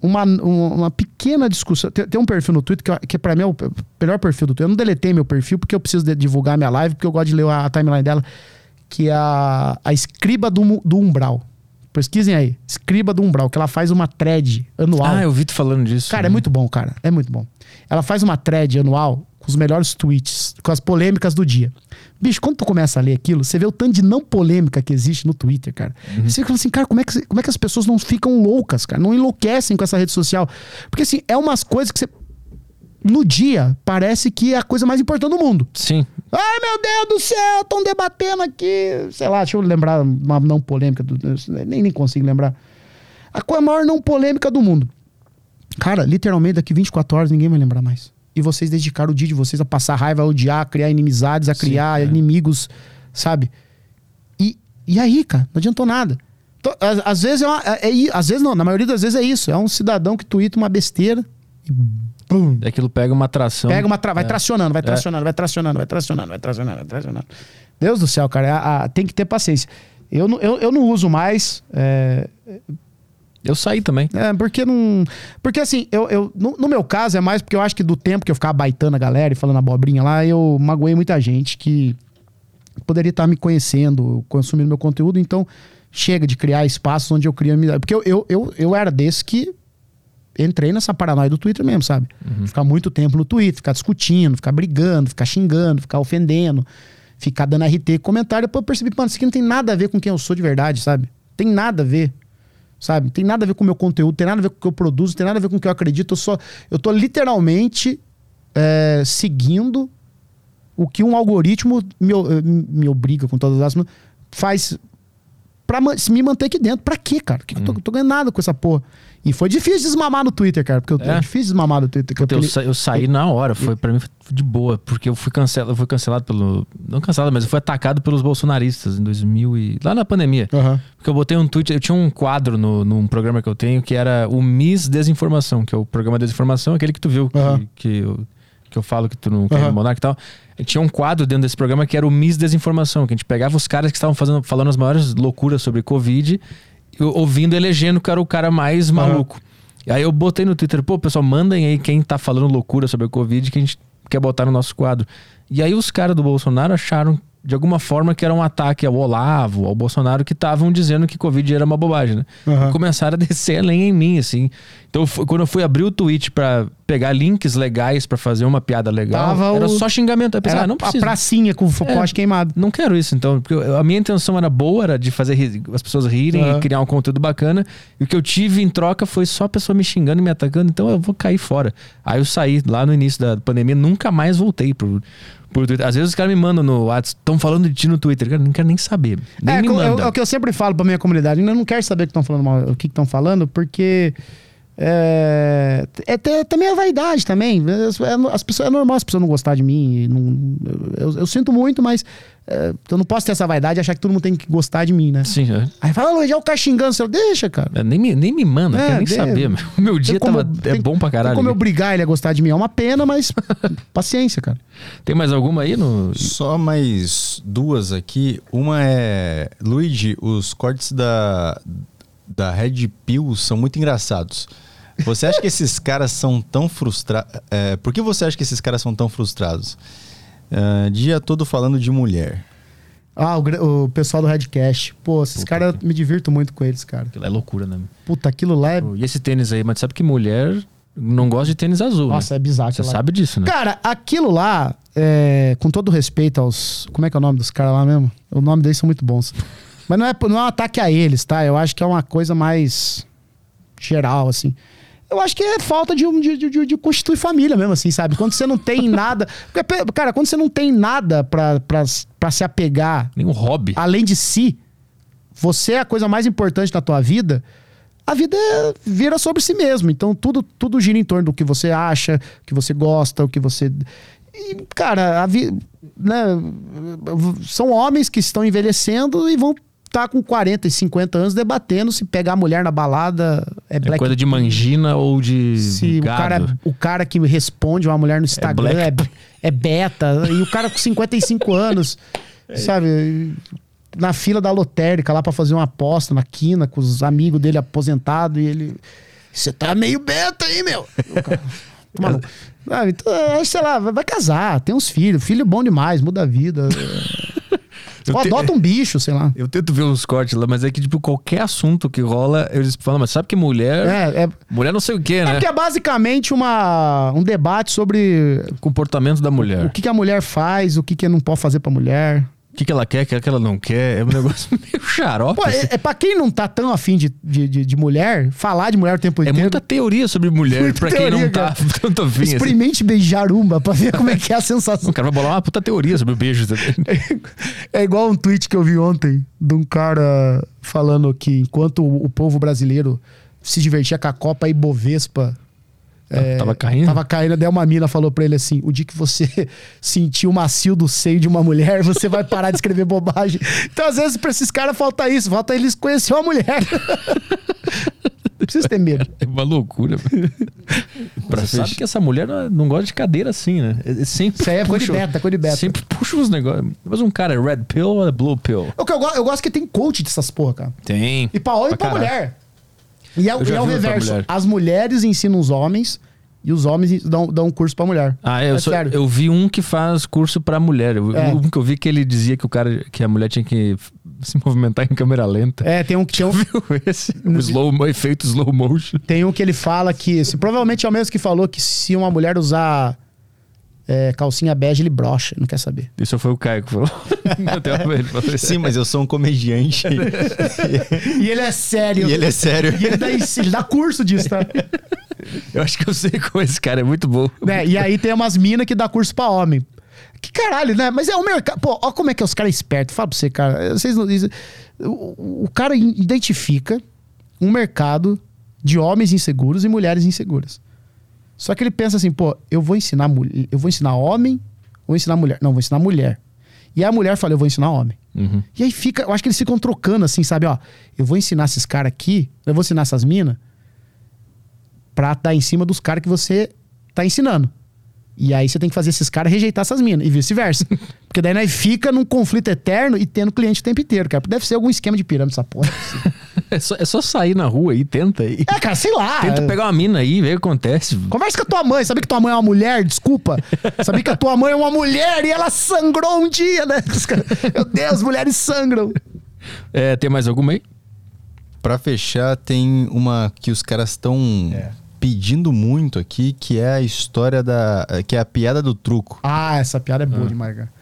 [0.00, 1.90] uma, uma, pequena discussão.
[1.90, 3.56] Tem, tem um perfil no Twitter que, que pra mim é o
[4.00, 4.64] melhor perfil do Twitter.
[4.64, 7.26] Eu não deletei meu perfil porque eu preciso de- divulgar minha live, porque eu gosto
[7.28, 8.24] de ler a, a timeline dela,
[8.88, 11.42] que é a, a escriba do, do Umbral.
[11.92, 12.56] Pesquisem aí.
[12.68, 15.06] Escriba do Umbral, que ela faz uma thread anual.
[15.06, 16.10] Ah, eu vi tu falando disso.
[16.10, 16.94] Cara, é muito bom, cara.
[17.02, 17.46] É muito bom.
[17.88, 21.72] Ela faz uma thread anual com os melhores tweets, com as polêmicas do dia.
[22.20, 24.92] Bicho, quando tu começa a ler aquilo, você vê o tanto de não polêmica que
[24.92, 25.94] existe no Twitter, cara.
[26.24, 28.84] Você fica assim, cara, como é, que, como é que as pessoas não ficam loucas,
[28.84, 29.00] cara?
[29.00, 30.48] Não enlouquecem com essa rede social?
[30.90, 32.08] Porque, assim, é umas coisas que você.
[33.04, 35.68] No dia, parece que é a coisa mais importante do mundo.
[35.74, 36.04] Sim.
[36.32, 39.06] Ai, meu Deus do céu, estão debatendo aqui.
[39.12, 41.04] Sei lá, deixa eu lembrar uma não polêmica.
[41.04, 41.16] Do,
[41.64, 42.52] nem, nem consigo lembrar.
[43.32, 44.88] A qual é a maior não polêmica do mundo?
[45.78, 48.15] Cara, literalmente daqui 24 horas ninguém vai lembrar mais.
[48.36, 51.48] E vocês dedicaram o dia de vocês a passar raiva, a odiar, a criar inimizades,
[51.48, 52.68] a criar inimigos,
[53.12, 53.50] sabe?
[54.38, 56.18] E, e aí, cara, não adiantou nada.
[56.60, 59.18] Então, às, às vezes é, uma- é- é às vezes não, na maioria das vezes
[59.18, 59.50] é isso.
[59.50, 61.24] É um cidadão que tuita uma besteira
[61.66, 61.72] e
[62.28, 63.70] bum, Aquilo pega uma atração.
[63.70, 64.26] Pega uma tra vai É.
[64.26, 64.82] tracionando, vai É.
[64.82, 67.26] tracionando, vai tracionando, vai tracionando, vai tracionando, vai tracionando.
[67.80, 69.68] Deus do céu, cara, é a- a- tem que ter paciência.
[70.12, 71.62] Eu, eu, eu não uso mais.
[73.46, 74.08] Eu saí também.
[74.14, 75.04] é, porque não.
[75.42, 77.96] Porque assim, eu, eu, no, no meu caso é mais porque eu acho que do
[77.96, 81.56] tempo que eu ficava baitando a galera e falando abobrinha lá, eu magoei muita gente
[81.56, 81.96] que
[82.86, 85.46] poderia estar me conhecendo, consumindo meu conteúdo, então
[85.90, 87.80] chega de criar espaços onde eu crio amizade.
[87.80, 89.54] Porque eu, eu, eu, eu era desse que
[90.38, 92.08] entrei nessa paranoia do Twitter mesmo, sabe?
[92.46, 96.66] Ficar muito tempo no Twitter, ficar discutindo, ficar brigando, ficar xingando, ficar ofendendo,
[97.18, 98.46] ficar dando RT comentário.
[98.46, 100.36] Depois eu percebi, mano, isso aqui não tem nada a ver com quem eu sou
[100.36, 101.08] de verdade, sabe?
[101.36, 102.12] Tem nada a ver.
[102.78, 103.10] Sabe?
[103.10, 104.66] Tem nada a ver com o meu conteúdo, tem nada a ver com o que
[104.66, 106.12] eu produzo, tem nada a ver com o que eu acredito.
[106.12, 106.36] Eu só.
[106.70, 107.98] Eu tô literalmente
[108.54, 109.88] é, seguindo
[110.76, 112.12] o que um algoritmo me,
[112.68, 113.74] me obriga, com todas as.
[114.30, 114.78] faz
[115.66, 116.82] pra ma- me manter aqui dentro.
[116.84, 117.42] Pra quê, cara?
[117.46, 118.82] Que que eu tô, tô ganhando nada com essa porra.
[119.26, 120.80] E foi difícil desmamar no Twitter, cara.
[120.80, 121.20] Porque eu, é, É?
[121.20, 122.16] difícil desmamar no Twitter.
[122.16, 125.14] Puta, eu, sa- eu saí na hora, foi para mim foi de boa, porque eu
[125.14, 129.02] fui cancelado, eu fui cancelado pelo, não cancelado, mas eu fui atacado pelos bolsonaristas em
[129.02, 130.48] 2000 e lá na pandemia.
[130.96, 133.82] Porque eu botei um tweet, eu tinha um quadro no, num programa que eu tenho
[133.82, 137.68] que era o Miss Desinformação, que é o programa Desinformação, aquele que tu viu que,
[137.74, 138.20] que, eu,
[138.70, 139.72] que eu falo que tu não quer Aham.
[139.72, 140.16] monarca e tal.
[140.64, 143.56] Tinha um quadro dentro desse programa que era o Miss Desinformação, que a gente pegava
[143.56, 146.40] os caras que estavam fazendo, falando as maiores loucuras sobre Covid,
[146.98, 149.40] eu- ouvindo, elegendo que era o cara mais maluco.
[149.86, 153.06] E aí eu botei no Twitter, pô, pessoal, mandem aí quem tá falando loucura sobre
[153.06, 153.78] o Covid que a gente
[154.10, 155.06] quer botar no nosso quadro.
[155.50, 158.94] E aí os caras do Bolsonaro acharam de alguma forma que era um ataque ao
[158.94, 162.26] Olavo, ao Bolsonaro, que estavam dizendo que Covid era uma bobagem, né?
[162.68, 164.50] E começaram a descer a lenha em mim, assim.
[164.90, 168.90] Então, quando eu fui abrir o tweet pra pegar links legais pra fazer uma piada
[168.90, 170.36] legal, Tava era o- só xingamento.
[170.36, 171.04] Eu pensei, Era ah, não a precisa.
[171.04, 171.94] pracinha com o É.
[171.94, 172.52] poste queimado.
[172.56, 173.40] Não quero isso, então.
[173.40, 175.36] Porque eu- a minha intenção era boa, era de fazer
[175.74, 176.56] as pessoas rirem Aham.
[176.58, 177.66] e criar um conteúdo bacana.
[178.00, 180.30] E o que eu tive em troca foi só a pessoa me xingando e me
[180.30, 181.74] atacando, então eu vou cair fora.
[182.04, 185.02] Aí eu saí lá no início da pandemia, nunca mais voltei pro,
[185.56, 185.86] pro Twitter.
[185.86, 188.28] Às vezes os caras me mandam no WhatsApp, estão falando de ti no Twitter.
[188.28, 189.18] Cara, não quero nem saber.
[189.42, 190.02] Nem é, me é, manda.
[190.02, 191.40] é o que eu sempre falo pra minha comunidade.
[191.40, 194.12] Eu não quero saber o que estão falando mal, o que estão falando, porque
[194.78, 197.64] é, é, até- também é vaidade também.
[197.88, 200.06] As, é, as pessoas, é normal as pessoas não gostar de mim.
[200.08, 200.56] não-
[200.98, 202.04] eu, eu sinto muito, mas
[202.46, 204.84] é, eu não posso ter essa vaidade e achar que todo mundo tem que gostar
[204.84, 205.24] de mim, né?
[205.24, 205.68] Sim, é.
[205.80, 207.70] Aí fala, Luiz, já o cara xingando, você deixa, cara.
[207.74, 209.48] É, Nem me, nem me manda, É, quero nem de- saber.
[209.48, 209.58] meu.
[209.76, 211.36] O meu dia Tem como- tava, é tem- bom pra Tem caralho.
[211.36, 212.50] como eu obrigar ele a gostar de mim.
[212.50, 213.32] É uma pena, mas
[213.92, 214.58] paciência, cara.
[215.04, 216.12] Tem mais alguma aí no.
[216.14, 218.40] Só mais duas aqui.
[218.52, 219.48] Uma é.
[219.60, 221.58] Luigi, os cortes da,
[222.28, 224.46] da Red Pill são muito engraçados.
[225.04, 227.32] Você acha que esses caras são tão frustrados.
[227.82, 229.76] por que você acha que esses caras são tão frustrados?
[230.50, 232.44] Ah, dia todo falando de mulher.
[233.14, 234.94] Ah, o, o pessoal do Redcast.
[235.02, 237.04] Pô, esses caras, eu me divirto muito com eles, cara.
[237.04, 237.78] Aquilo é loucura, né?
[238.04, 238.82] Puta, aquilo lá é.
[238.94, 240.62] E esse tênis aí, mas sabe que mulher
[240.94, 242.36] não gosta de tênis azul, Nossa, né?
[242.36, 242.72] é bizarro.
[242.72, 242.90] Você lá.
[242.90, 243.46] sabe disso, né?
[243.46, 246.86] Cara, aquilo lá, é, com todo respeito aos.
[246.92, 248.10] Como é que é o nome dos caras lá mesmo?
[248.30, 249.32] O nome deles são muito bons.
[249.88, 251.44] Mas não é, não é um ataque a eles, tá?
[251.44, 253.06] Eu acho que é uma coisa mais
[253.80, 254.54] geral, assim.
[255.08, 258.16] Eu acho que é falta de, de, de, de constituir família mesmo, assim, sabe?
[258.16, 259.28] Quando você não tem nada.
[259.94, 263.10] Cara, quando você não tem nada pra se apegar.
[263.14, 263.72] Nenhum hobby.
[263.76, 264.58] Além de si,
[265.32, 267.42] você é a coisa mais importante na tua vida.
[268.06, 269.90] A vida é- vira sobre si mesmo.
[269.90, 273.28] Então tudo, tudo gira em torno do que você acha, o que você gosta, o
[273.28, 273.72] que você.
[274.34, 275.50] E, cara, a vi...
[275.96, 276.24] né,
[277.46, 279.54] são homens que estão envelhecendo e vão
[279.88, 283.80] estar com 40 e 50 anos debatendo se pegar a mulher na balada é É
[283.80, 283.98] black.
[283.98, 286.18] coisa de mangina ou de Se o gado.
[286.22, 289.10] cara, o cara que responde uma mulher no Instagram é, black.
[289.42, 291.96] é beta, e o cara com 55 anos,
[292.56, 293.34] sabe,
[293.96, 297.56] na fila da lotérica lá pra fazer uma aposta na quina com os amigos dele
[297.58, 298.76] aposentados, e ele.
[299.32, 300.86] Você tá meio beta aí, meu.
[301.98, 305.24] O cara, então, é, sei lá, vai vai casar, tem uns filhos.
[305.24, 306.68] Filho é bom demais, muda a vida.
[308.14, 309.32] Ou te- adota um bicho, sei lá.
[309.34, 312.76] Eu tento ver uns cortes lá, mas é que, tipo, qualquer assunto que rola, eles
[312.78, 313.86] falam, mas sabe que mulher.
[313.86, 315.30] É, é, Mulher não sei o quê, é né?
[315.32, 319.66] porque é basicamente uma, um debate sobre Comportamento da mulher.
[319.66, 322.26] o que, que a mulher faz, o que, que não pode fazer pra mulher.
[322.56, 323.98] O que, que ela quer, o que, que ela não quer.
[323.98, 325.36] É um negócio meio xarope.
[325.36, 325.58] Pô, assim.
[325.58, 328.78] é, é pra quem não tá tão afim de, de, de, de mulher, falar de
[328.78, 329.40] mulher o tempo É inteiro.
[329.40, 331.56] muita teoria sobre mulher, Muita pra quem teoria, não tá cara.
[331.82, 332.22] tanto afim.
[332.22, 332.32] Assim.
[332.36, 334.88] Experimente beijar uma pra ver como é que é a sensação.
[334.88, 336.46] O cara vai bolar uma puta teoria sobre o beijo.
[337.72, 342.04] É igual um tweet que eu vi ontem de um cara falando que enquanto o,
[342.06, 342.98] o povo brasileiro
[343.42, 345.36] se divertia com a Copa Ibovespa.
[346.10, 346.86] É, tava caindo?
[346.86, 349.48] Tava caindo, daí uma mina falou pra ele assim: o dia que você
[349.80, 353.40] sentir o macio do seio de uma mulher, você vai parar de escrever bobagem.
[353.64, 356.44] Então, às vezes, pra esses caras falta isso, falta eles conhecer uma mulher.
[358.38, 359.06] Não precisa ter medo.
[359.18, 359.96] É uma loucura.
[359.96, 360.30] velho.
[361.30, 363.78] Você sabe que essa mulher não, não gosta de cadeira assim, né?
[363.84, 365.56] É- é Sempre Isso aí é coisa de puxa- beta, coisa de beta.
[365.56, 366.66] Sempre puxa uns negócios.
[366.84, 368.68] Mas um cara é red pill ou é blue pill?
[368.76, 370.72] O que eu, go- eu gosto que tem coach dessas porra, cara.
[370.84, 371.30] Tem.
[371.32, 372.14] E pra homem e Pra pra caralho.
[372.14, 372.38] mulher.
[373.16, 374.08] E é, e é o pra reverso.
[374.10, 374.24] mulher.
[374.28, 376.00] As mulheres ensinam os homens
[376.44, 378.16] e os homens dão, dão curso pra mulher.
[378.22, 378.92] Ah, eu, É sou- sério.
[378.94, 380.96] eu vi um que faz curso pra mulher.
[380.96, 381.34] Eu- É.
[381.34, 383.76] Um que eu vi que ele dizia que o cara, que a mulher tinha que
[384.20, 385.64] se movimentar em câmera lenta.
[385.68, 387.12] É, tem um que tem um, Viu esse?
[387.24, 388.98] O slow, efeito slow motion.
[389.06, 390.24] tem um que ele fala que.
[390.24, 392.96] Se, provavelmente é o mesmo que falou que se uma mulher usar
[393.88, 395.90] é, calcinha bege, ele brocha, não quer saber.
[396.00, 396.90] Isso foi o Caio que falou.
[397.46, 398.46] Até ele falou isso.
[398.46, 399.86] Sim, mas eu sou um comediante.
[401.20, 402.08] E ele é sério.
[402.08, 402.74] e ele é sério.
[402.80, 404.40] E ele dá, ele dá curso disso, tá?
[405.54, 407.28] Eu acho que eu sei com esse cara, é muito bom.
[407.44, 407.66] Né?
[407.66, 409.64] E aí tem umas minas que dá curso pra homem.
[410.20, 410.90] Que caralho, né?
[410.90, 411.60] Mas é o mercado.
[411.60, 412.94] Pô, ó como é que é os caras espertos.
[412.94, 413.70] Fala pra você, cara.
[413.70, 414.30] Vocês não dizem.
[414.78, 416.80] O, o cara identifica
[417.40, 418.20] um mercado
[418.62, 420.60] de homens inseguros e mulheres inseguras.
[421.36, 424.40] Só que ele pensa assim, pô, eu vou ensinar mulher, eu vou ensinar homem,
[424.86, 425.38] vou ensinar mulher.
[425.42, 426.18] Não, vou ensinar mulher.
[426.74, 427.96] E a mulher fala, eu vou ensinar homem.
[428.14, 428.42] Uhum.
[428.58, 430.46] E aí fica, eu acho que eles ficam trocando assim, sabe?
[430.46, 430.56] Ó,
[430.96, 433.36] eu vou ensinar esses caras aqui, eu vou ensinar essas minas
[434.94, 436.50] pra estar em cima dos caras que você
[436.94, 437.50] tá ensinando.
[438.16, 440.66] E aí você tem que fazer esses caras rejeitar essas minas e vice-versa.
[441.06, 444.22] Porque daí nós fica num conflito eterno e tendo cliente o tempo inteiro, cara.
[444.26, 445.70] Deve ser algum esquema de pirâmide essa porra.
[446.50, 448.44] É só, é só sair na rua aí, tenta aí.
[448.48, 449.22] É, cara, sei lá.
[449.22, 450.94] Tenta pegar uma mina aí, ver o que acontece.
[451.08, 451.84] Conversa com a tua mãe.
[451.84, 452.84] Sabia que tua mãe é uma mulher?
[452.84, 453.38] Desculpa.
[453.82, 456.76] Sabia que a tua mãe é uma mulher e ela sangrou um dia, né?
[457.52, 458.92] Meu Deus, mulheres sangram.
[459.72, 460.62] É, tem mais alguma aí?
[461.62, 464.52] Pra fechar, tem uma que os caras estão
[465.06, 467.86] pedindo muito aqui, que é a história da.
[468.08, 469.20] que é a piada do truco.
[469.22, 470.72] Ah, essa piada é boa demais, cara.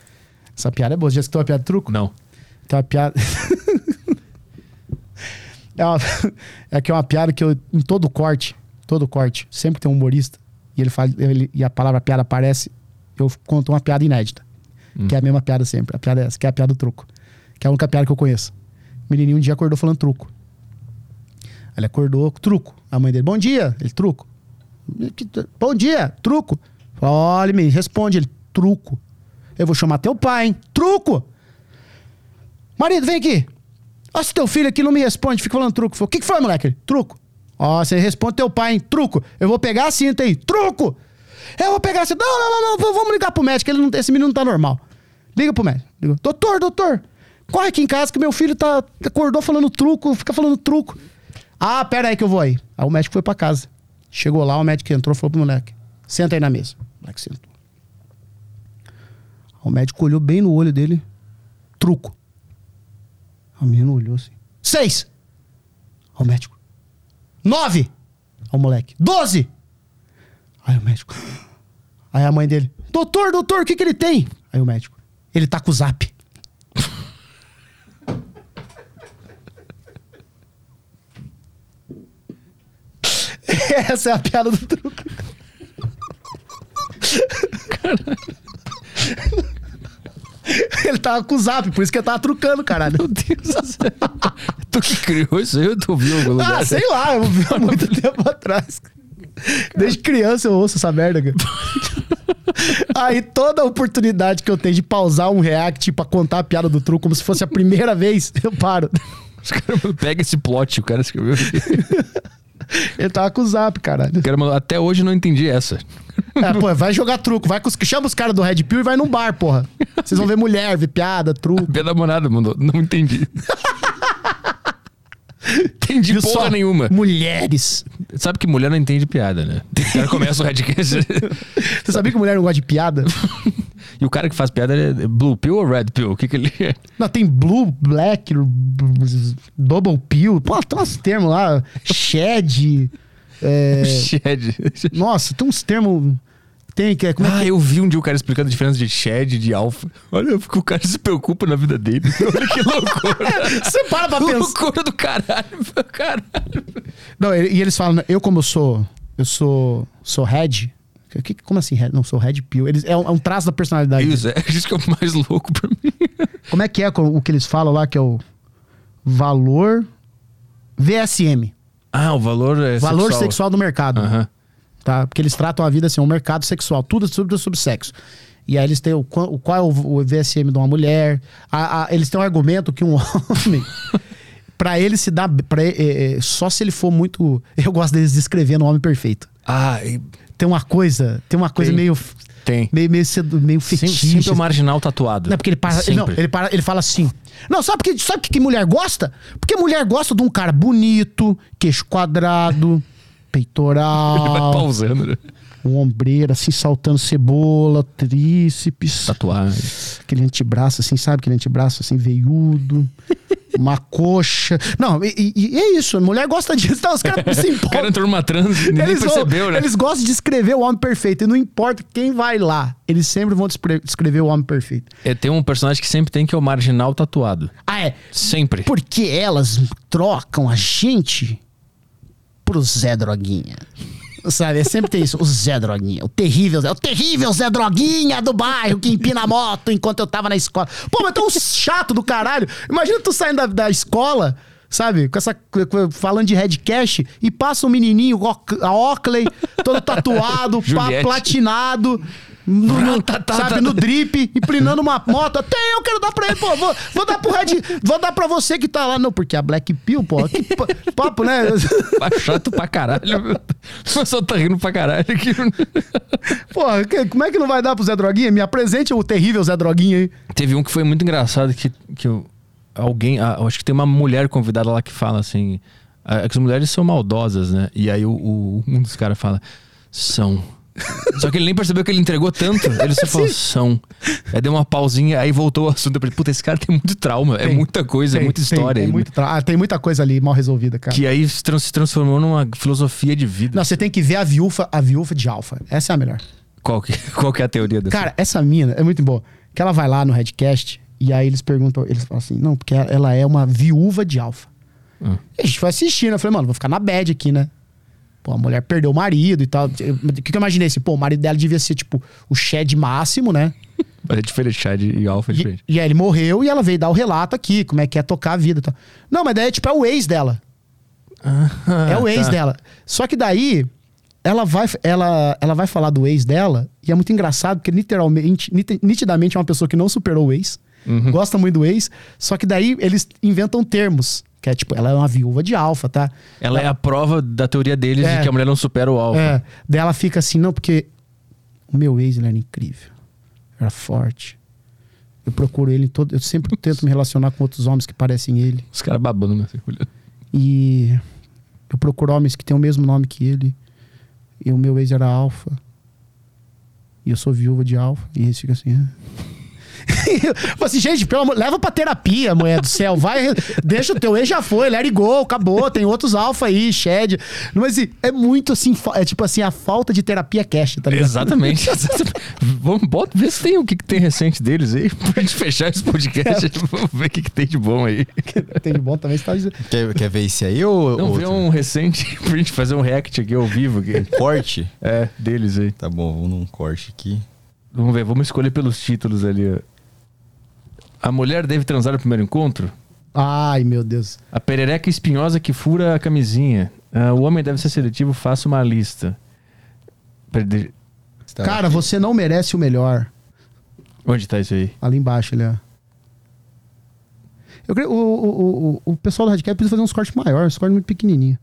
[0.56, 1.10] Essa piada é boa.
[1.10, 1.92] Você já escutou a piada do truco?
[1.92, 2.10] Não.
[2.66, 3.14] Tem uma piada.
[5.76, 5.98] é, uma...
[6.70, 9.94] é que é uma piada que eu, em todo corte, todo corte, sempre tem um
[9.94, 10.38] humorista
[10.74, 12.72] e ele fala ele- e a palavra piada aparece,
[13.18, 14.42] eu conto uma piada inédita.
[15.08, 15.94] Que é a mesma piada sempre.
[15.96, 17.04] A piada é essa, que é a piada do truco.
[17.58, 18.52] Que é a única piada que eu conheço.
[19.10, 20.30] O menininho um dia acordou falando truco.
[21.76, 22.74] Ele acordou, truco.
[22.90, 23.76] A mãe dele, bom dia.
[23.80, 24.26] Ele, truco.
[25.58, 26.58] Bom dia, truco.
[27.00, 28.98] Olha, me responde ele, truco.
[29.58, 30.56] Eu vou chamar teu pai, hein?
[30.72, 31.24] Truco!
[32.78, 33.46] Marido, vem aqui.
[34.12, 35.96] Ó, se teu filho aqui não me responde, fica falando truco.
[36.02, 36.68] O que, que foi, moleque?
[36.68, 37.18] Ele, Truco.
[37.58, 38.80] Ó, você responde teu pai, hein?
[38.80, 39.22] Truco.
[39.38, 40.34] Eu vou pegar a cinta aí.
[40.34, 40.96] Truco!
[41.58, 42.24] Eu vou pegar a cinta.
[42.24, 42.94] Não, não, não, não.
[42.94, 43.70] Vamos ligar pro médico.
[43.70, 44.78] Ele não, esse menino não tá normal.
[45.36, 45.88] Liga pro médico.
[46.00, 46.16] Liga.
[46.22, 47.02] Doutor, doutor.
[47.50, 50.98] Corre aqui em casa que meu filho tá, acordou falando truco, fica falando truco.
[51.58, 52.58] Ah, pera aí que eu vou aí.
[52.76, 53.68] Aí o médico foi pra casa.
[54.10, 55.74] Chegou lá, o médico entrou e falou pro moleque:
[56.06, 56.76] Senta aí na mesa.
[56.80, 57.52] O moleque sentou.
[59.62, 61.02] O médico olhou bem no olho dele.
[61.78, 62.16] Truco.
[63.60, 64.30] O menino olhou assim.
[64.62, 65.10] Seis.
[66.18, 66.58] O médico.
[67.42, 67.90] Nove.
[68.52, 68.94] O moleque.
[69.00, 69.48] Doze.
[70.66, 71.14] Aí o médico.
[72.12, 72.70] Aí a mãe dele.
[72.92, 74.28] Doutor, doutor, o que que ele tem?
[74.52, 74.96] Aí o médico.
[75.34, 76.13] Ele tá com o zap.
[83.90, 85.02] Essa é a piada do truco.
[90.84, 92.96] Ele tava com o zap, por isso que ele tava trucando, caralho.
[92.98, 93.90] Meu Deus do céu.
[94.70, 96.60] Tu que criou isso aí, tu viu algum lugar?
[96.60, 98.80] Ah, sei lá, eu vi há muito tempo atrás.
[99.76, 101.34] Desde criança eu ouço essa merda, cara.
[102.94, 106.80] Aí toda oportunidade que eu tenho de pausar um react pra contar a piada do
[106.80, 108.90] truco como se fosse a primeira vez, eu paro.
[109.42, 111.34] Os caras pega esse plot, o cara escreveu.
[112.98, 114.12] Ele tava com o zap, caralho.
[114.54, 115.78] Até hoje eu não entendi essa.
[116.34, 118.82] É, pô, vai jogar truco, vai com os, chama os caras do Red Pill e
[118.82, 119.66] vai num bar, porra.
[120.04, 121.66] Vocês vão ver mulher, ver piada, truco.
[121.68, 123.28] Minha namorada mandou, não entendi.
[125.64, 126.50] entendi Viu porra só?
[126.50, 126.88] nenhuma.
[126.90, 127.84] Mulheres.
[128.16, 129.60] Sabe que mulher não entende piada, né?
[129.72, 131.00] O cara começa o Redcast.
[131.84, 133.04] Você sabia que mulher não gosta de piada?
[134.00, 136.12] e o cara que faz piada é Blue Pill ou Red Pill?
[136.12, 136.74] O que que ele é?
[136.98, 138.34] Não, tem blue, black,
[139.56, 140.40] double pill.
[140.40, 141.62] Pô, tem uns termos lá.
[141.84, 142.90] Shed.
[143.42, 143.84] É...
[143.86, 144.56] Shed.
[144.92, 146.14] Nossa, tem uns termos.
[146.74, 147.12] Tem que é.
[147.12, 147.48] Como é ah, que...
[147.48, 149.88] eu vi um dia o cara explicando a diferença de Shed e de Alpha.
[150.10, 152.02] Olha, porque o cara se preocupa na vida dele.
[152.20, 153.48] Olha que loucura.
[153.62, 154.38] Você para pra pensar.
[154.38, 156.24] loucura do caralho, meu caralho.
[157.18, 158.86] Não, e e eles falam, né, eu como eu sou.
[159.16, 159.86] Eu sou.
[160.02, 160.72] Sou red.
[161.08, 161.90] Que- que- como assim, red?
[161.92, 162.66] Não, sou red pill.
[162.66, 164.12] Eles, é, um, é um traço da personalidade.
[164.12, 165.92] Isso, é isso que é o mais louco pra mim.
[166.50, 168.18] Como é que é o que eles falam lá, que é o
[169.04, 169.84] valor
[170.76, 171.52] VSM.
[171.92, 174.00] Ah, o valor é valor sexual, do mercado.
[174.00, 174.28] Aham.
[174.84, 175.06] Tá?
[175.06, 177.92] Porque eles tratam a vida assim, um mercado sexual, tudo sobre, sobre sexo.
[178.46, 179.68] E aí eles têm o, qua- o qual é o,
[180.00, 181.20] o VSM de uma mulher.
[181.50, 182.94] A- a- eles têm um argumento que um
[183.46, 183.64] homem.
[184.58, 185.28] pra ele se dar.
[185.48, 187.42] Pra, é, é, só se ele for muito.
[187.56, 189.28] Eu gosto deles descrevendo o homem perfeito.
[189.46, 189.98] Ah, e
[190.36, 191.22] Tem uma coisa.
[191.28, 191.76] Tem uma coisa Tem.
[191.76, 191.98] meio.
[192.44, 192.68] tem.
[192.70, 194.06] Meio, meio, sedu- meio fetiche.
[194.08, 195.30] sempre o marginal tatuado.
[195.30, 197.10] Não, porque ele para, ele, não, ele para, ele fala assim.
[197.48, 199.10] Não, sabe porque sabe que mulher gosta?
[199.40, 202.82] Porque mulher gosta de um cara bonito, queixo quadrado,
[203.38, 205.16] Ele vai peitoral, pausando, né?
[205.64, 209.62] um ombreira assim saltando cebola, tríceps, Tatuagem.
[210.00, 211.16] aquele antebraço assim, sabe?
[211.20, 212.86] Aquele antebraço assim veiudo,
[213.58, 214.58] uma coxa.
[214.78, 216.92] Não, e, e- é isso, a mulher gosta disso, tá?
[216.92, 217.70] Os caras se O importam.
[217.70, 219.56] cara entrou numa transe e ninguém Eles, vão- percebeu, né?
[219.58, 221.24] eles gostam de escrever o homem perfeito.
[221.24, 224.94] E não importa quem vai lá, eles sempre vão descrever o homem perfeito.
[225.02, 227.50] É, tem um personagem que sempre tem que é o marginal tatuado.
[227.66, 227.94] Ah, é?
[228.12, 228.64] Sempre.
[228.64, 231.40] Porque elas trocam a gente
[232.44, 233.56] pro Zé Droguinha.
[234.30, 234.60] Sabe?
[234.60, 235.18] É sempre tem isso.
[235.20, 236.04] O Zé Droguinha.
[236.04, 236.70] O terrível Zé.
[236.70, 240.68] O terrível Zé Droguinha do bairro que empina a moto enquanto eu tava na escola.
[240.90, 242.48] Pô, mas tão chato do caralho.
[242.70, 244.36] Imagina tu saindo da, da escola.
[244.68, 245.08] Sabe?
[245.08, 245.36] Com essa.
[245.90, 248.18] Falando de headcash e passa um menininho,
[248.60, 249.26] a Oakley,
[249.62, 251.02] todo tatuado, Juliette.
[251.04, 252.02] platinado.
[252.46, 255.38] No, no- sabe, no drip, emplinando uma moto.
[255.38, 256.54] Até eu quero dar pra ele, pô.
[256.56, 257.46] Vou, vou dar pro Red.
[257.82, 258.98] Vou dar pra você que tá lá.
[258.98, 260.28] Não, porque a Black Pill, pô.
[260.28, 261.44] Que pa- papo, né?
[261.98, 263.32] Tá chato pra caralho.
[263.32, 265.30] O pessoal tá rindo pra caralho aqui.
[266.52, 268.30] Porra, como é que não vai dar pro Zé Droguinha?
[268.30, 270.10] Me apresente o terrível Zé Droguinha aí.
[270.34, 272.26] Teve um que foi muito engraçado que, que eu-
[272.74, 273.18] alguém.
[273.20, 275.60] ah, eu acho que tem uma mulher convidada lá que fala assim.
[276.04, 277.70] ah, é que as mulheres são maldosas, né?
[277.74, 279.40] E aí o, o- um dos caras fala.
[279.90, 280.42] São.
[281.20, 282.66] Só que ele nem percebeu que ele entregou tanto.
[282.66, 283.80] Ele só falou, são.
[284.32, 285.96] Aí deu uma pausinha, aí voltou o assunto.
[285.96, 287.36] Eu falei, puta, esse cara tem muito trauma.
[287.36, 288.80] é Tem, muita coisa, é Tem, muita tem, história.
[288.80, 288.92] Tem, aí.
[288.92, 290.94] muito tra- ah, tem muita coisa ali mal resolvida, cara.
[290.94, 293.56] Que aí se, trans- se transformou numa filosofia de vida.
[293.56, 295.60] Não, você tem que ver a viúva, a viúva de Alfa.
[295.70, 296.20] Essa é a melhor.
[296.62, 297.96] Qual que, qual que é a teoria dessa?
[297.96, 299.22] Cara, essa mina é muito boa.
[299.54, 302.74] Que ela vai lá no Redcast e aí eles perguntam, eles falam assim, não, porque
[302.74, 304.48] ela é uma viúva de Alfa.
[305.00, 305.16] Hum.
[305.38, 307.48] E a gente foi assistindo, eu falei, mano, vou ficar na bad aqui, né?
[308.24, 309.66] Pô, a mulher perdeu o marido e tal.
[309.66, 310.66] O que, que eu imaginei?
[310.66, 313.52] Assim, pô, o marido dela devia ser, tipo, o Shed máximo, né?
[314.08, 315.64] Mas é diferente, Chad e Alpha é E, diferente.
[315.68, 318.02] e aí ele morreu e ela veio dar o relato aqui, como é que é
[318.02, 318.74] tocar a vida e tal.
[319.10, 320.40] Não, mas daí, tipo, é o ex dela.
[321.90, 322.30] é o ex tá.
[322.30, 322.56] dela.
[322.86, 323.64] Só que daí,
[324.22, 328.52] ela vai, ela, ela vai falar do ex dela, e é muito engraçado, porque literalmente,
[328.54, 331.10] nit- nitidamente é uma pessoa que não superou o ex, Uhum.
[331.12, 334.22] gosta muito do ex, só que daí eles inventam termos.
[334.44, 336.10] Que é tipo, ela é uma viúva de alfa, tá?
[336.38, 338.16] Ela é a prova da teoria deles É.
[338.18, 339.18] de que a mulher não supera o Alpha.
[339.18, 339.42] É.
[339.66, 340.84] Daí ela fica assim, não, porque
[341.66, 342.90] o meu ex ele era incrível.
[343.58, 344.38] Era forte.
[345.24, 346.14] Eu procuro ele em todo.
[346.14, 348.62] Eu sempre tento me relacionar com outros homens que parecem ele.
[348.70, 349.46] Os caras babando, né?
[350.30, 350.90] E
[351.70, 353.54] eu procuro homens que têm o mesmo nome que ele.
[354.44, 355.50] E o meu ex era Alfa.
[357.06, 358.06] E eu sou viúva de Alfa.
[358.14, 358.74] E eles ficam assim.
[358.74, 359.24] "Ah."
[360.24, 362.96] eu falo assim, gente, pelo amor, leva pra terapia, mulher do céu.
[362.96, 365.70] Vai, deixa o teu ex já foi, let it go, acabou.
[365.70, 367.18] Tem outros alfa aí, Shed.
[367.52, 371.06] Mas assim, é muito assim, é tipo assim, a falta de terapia cash, tá ligado?
[371.06, 371.68] Exatamente.
[371.70, 372.12] exatamente.
[372.40, 375.68] Vamos, bota, vê se tem o que, que tem recente deles aí, pra gente fechar
[375.68, 376.50] esse podcast.
[376.70, 378.06] Vamos ver o que, que tem de bom aí.
[378.62, 379.54] Tem de bom também, você tá dizendo.
[379.70, 381.32] Quer, quer ver esse aí ou Não, vê outro?
[381.32, 383.80] um recente pra gente fazer um react aqui ao vivo.
[383.80, 384.04] Aqui.
[384.16, 384.68] Corte?
[384.80, 385.72] É, deles aí.
[385.72, 387.20] Tá bom, vamos num corte aqui.
[387.72, 389.52] Vamos ver, vamos escolher pelos títulos ali.
[389.52, 389.73] ó.
[391.04, 392.72] A mulher deve transar no primeiro encontro?
[393.12, 394.18] Ai, meu Deus.
[394.32, 396.72] A perereca espinhosa que fura a camisinha.
[396.90, 399.14] Ah, o homem deve ser seletivo, faça uma lista.
[400.32, 400.72] Perde-
[401.36, 403.06] Cara, você não merece o melhor.
[404.06, 404.72] Onde tá isso aí?
[404.80, 405.54] Ali embaixo, ele, ó.
[407.68, 410.58] Eu creio, o, o, o, o pessoal do Radicap precisa fazer uns cortes maiores, uns
[410.58, 411.38] cortes muito pequenininhos.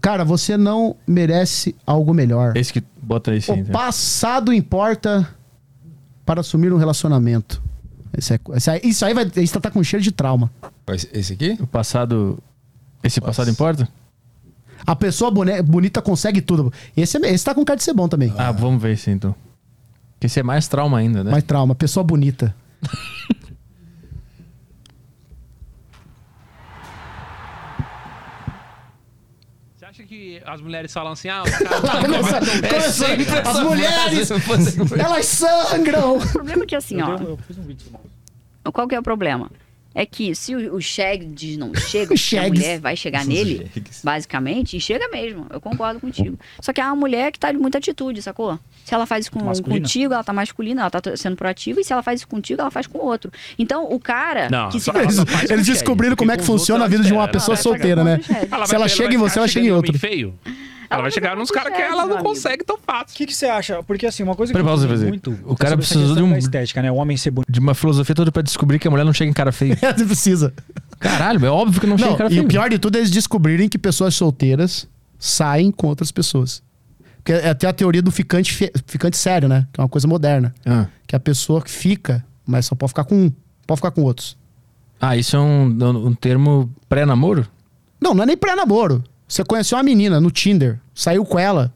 [0.00, 2.56] Cara, você não merece algo melhor.
[2.56, 3.62] Esse que bota aí sim.
[3.62, 3.72] O tá?
[3.72, 5.28] passado importa
[6.24, 7.60] para assumir um relacionamento.
[8.16, 10.50] Esse é- esse aí- isso aí vai isso tá com cheiro de trauma.
[11.12, 11.56] Esse aqui?
[11.60, 12.38] O passado.
[13.02, 13.88] Esse passado importa?
[14.86, 16.72] A pessoa bonita consegue tudo.
[16.96, 18.32] Esse, é- esse tá com cara de ser bom também.
[18.36, 19.34] Ah, vamos ver esse então.
[20.20, 21.30] Que esse é mais trauma ainda, né?
[21.30, 21.74] Mais trauma.
[21.74, 22.54] Pessoa bonita.
[30.40, 34.30] que as mulheres falam assim, ah, o Lá começa- É começou- sempre as mulheres,
[34.98, 36.16] elas sangram.
[36.16, 37.18] O problema é que assim, ó.
[38.72, 39.50] Qual que é o problema?
[39.94, 43.70] É que se o, o Shags não chega, O a mulher vai chegar nele,
[44.02, 45.46] basicamente, e chega mesmo.
[45.50, 46.38] Eu concordo contigo.
[46.60, 48.58] Só que é uma mulher que tá de muita atitude, sacou?
[48.84, 51.92] Se ela faz isso com, contigo, ela tá masculina, ela tá sendo proativa, e se
[51.92, 53.30] ela faz isso contigo, ela faz com o outro.
[53.58, 54.90] Então, o cara Não, que se
[55.48, 58.20] Eles o descobriram como é que os funciona a vida de uma pessoa solteira, né?
[58.66, 59.96] Se ela chega em você, ela chega em outro.
[59.98, 60.34] feio.
[60.94, 63.14] Ela vai chegar nos caras que ela não consegue tão fácil.
[63.14, 63.82] O que, que você acha?
[63.82, 65.08] Porque assim, uma coisa que Peraí, eu fazer.
[65.08, 66.90] muito O é cara precisou questão de um- da estética, né?
[66.90, 67.50] O homem ser bonito.
[67.50, 69.76] De uma filosofia toda pra descobrir que a mulher não chega em cara feio.
[69.96, 70.52] Você precisa.
[70.98, 72.44] Caralho, é óbvio que não, chega em Não, cara e feio.
[72.44, 76.62] o pior de tudo é eles descobrirem que pessoas solteiras saem com outras pessoas.
[77.16, 79.66] Porque é até a teoria do ficante, fe- ficante sério, né?
[79.72, 80.54] Que é uma coisa moderna.
[80.66, 80.86] Ah.
[81.06, 83.32] Que a pessoa que fica, mas só pode ficar com um.
[83.66, 84.36] Pode ficar com outros.
[85.00, 87.46] Ah, isso é um, um termo pré-namoro?
[88.00, 89.02] Não, não é nem pré-namoro.
[89.26, 91.72] Você conheceu uma menina no Tinder, saiu com ela.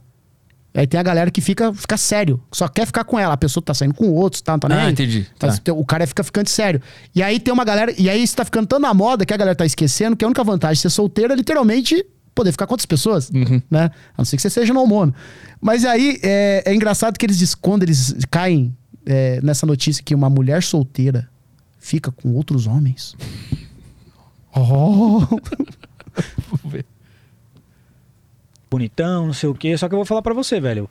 [0.75, 3.33] Aí tem a galera que fica, fica sério, só quer ficar com ela.
[3.35, 4.53] A pessoa tá saindo com outros, tá?
[4.53, 4.93] Não tá nem Ah, aí.
[4.93, 5.27] entendi.
[5.43, 5.73] Mas Tá.
[5.73, 6.81] o cara fica ficando sério.
[7.15, 7.93] E aí tem uma galera.
[7.99, 10.29] E aí isso tá ficando tão na moda que a galera tá esquecendo que a
[10.29, 13.61] única vantagem de ser solteiro é literalmente poder ficar com outras pessoas, Uhum.
[13.69, 13.91] né?
[14.15, 15.13] A não ser que você seja no hormônio.
[15.61, 20.31] Mas aí é, é engraçado que eles quando eles caem é, nessa notícia que uma
[20.31, 21.29] mulher solteira
[21.81, 23.17] fica com outros homens.
[24.55, 25.21] Oh!
[28.71, 29.77] Bonitão, não sei o quê.
[29.77, 30.89] Só que eu vou falar pra você, velho.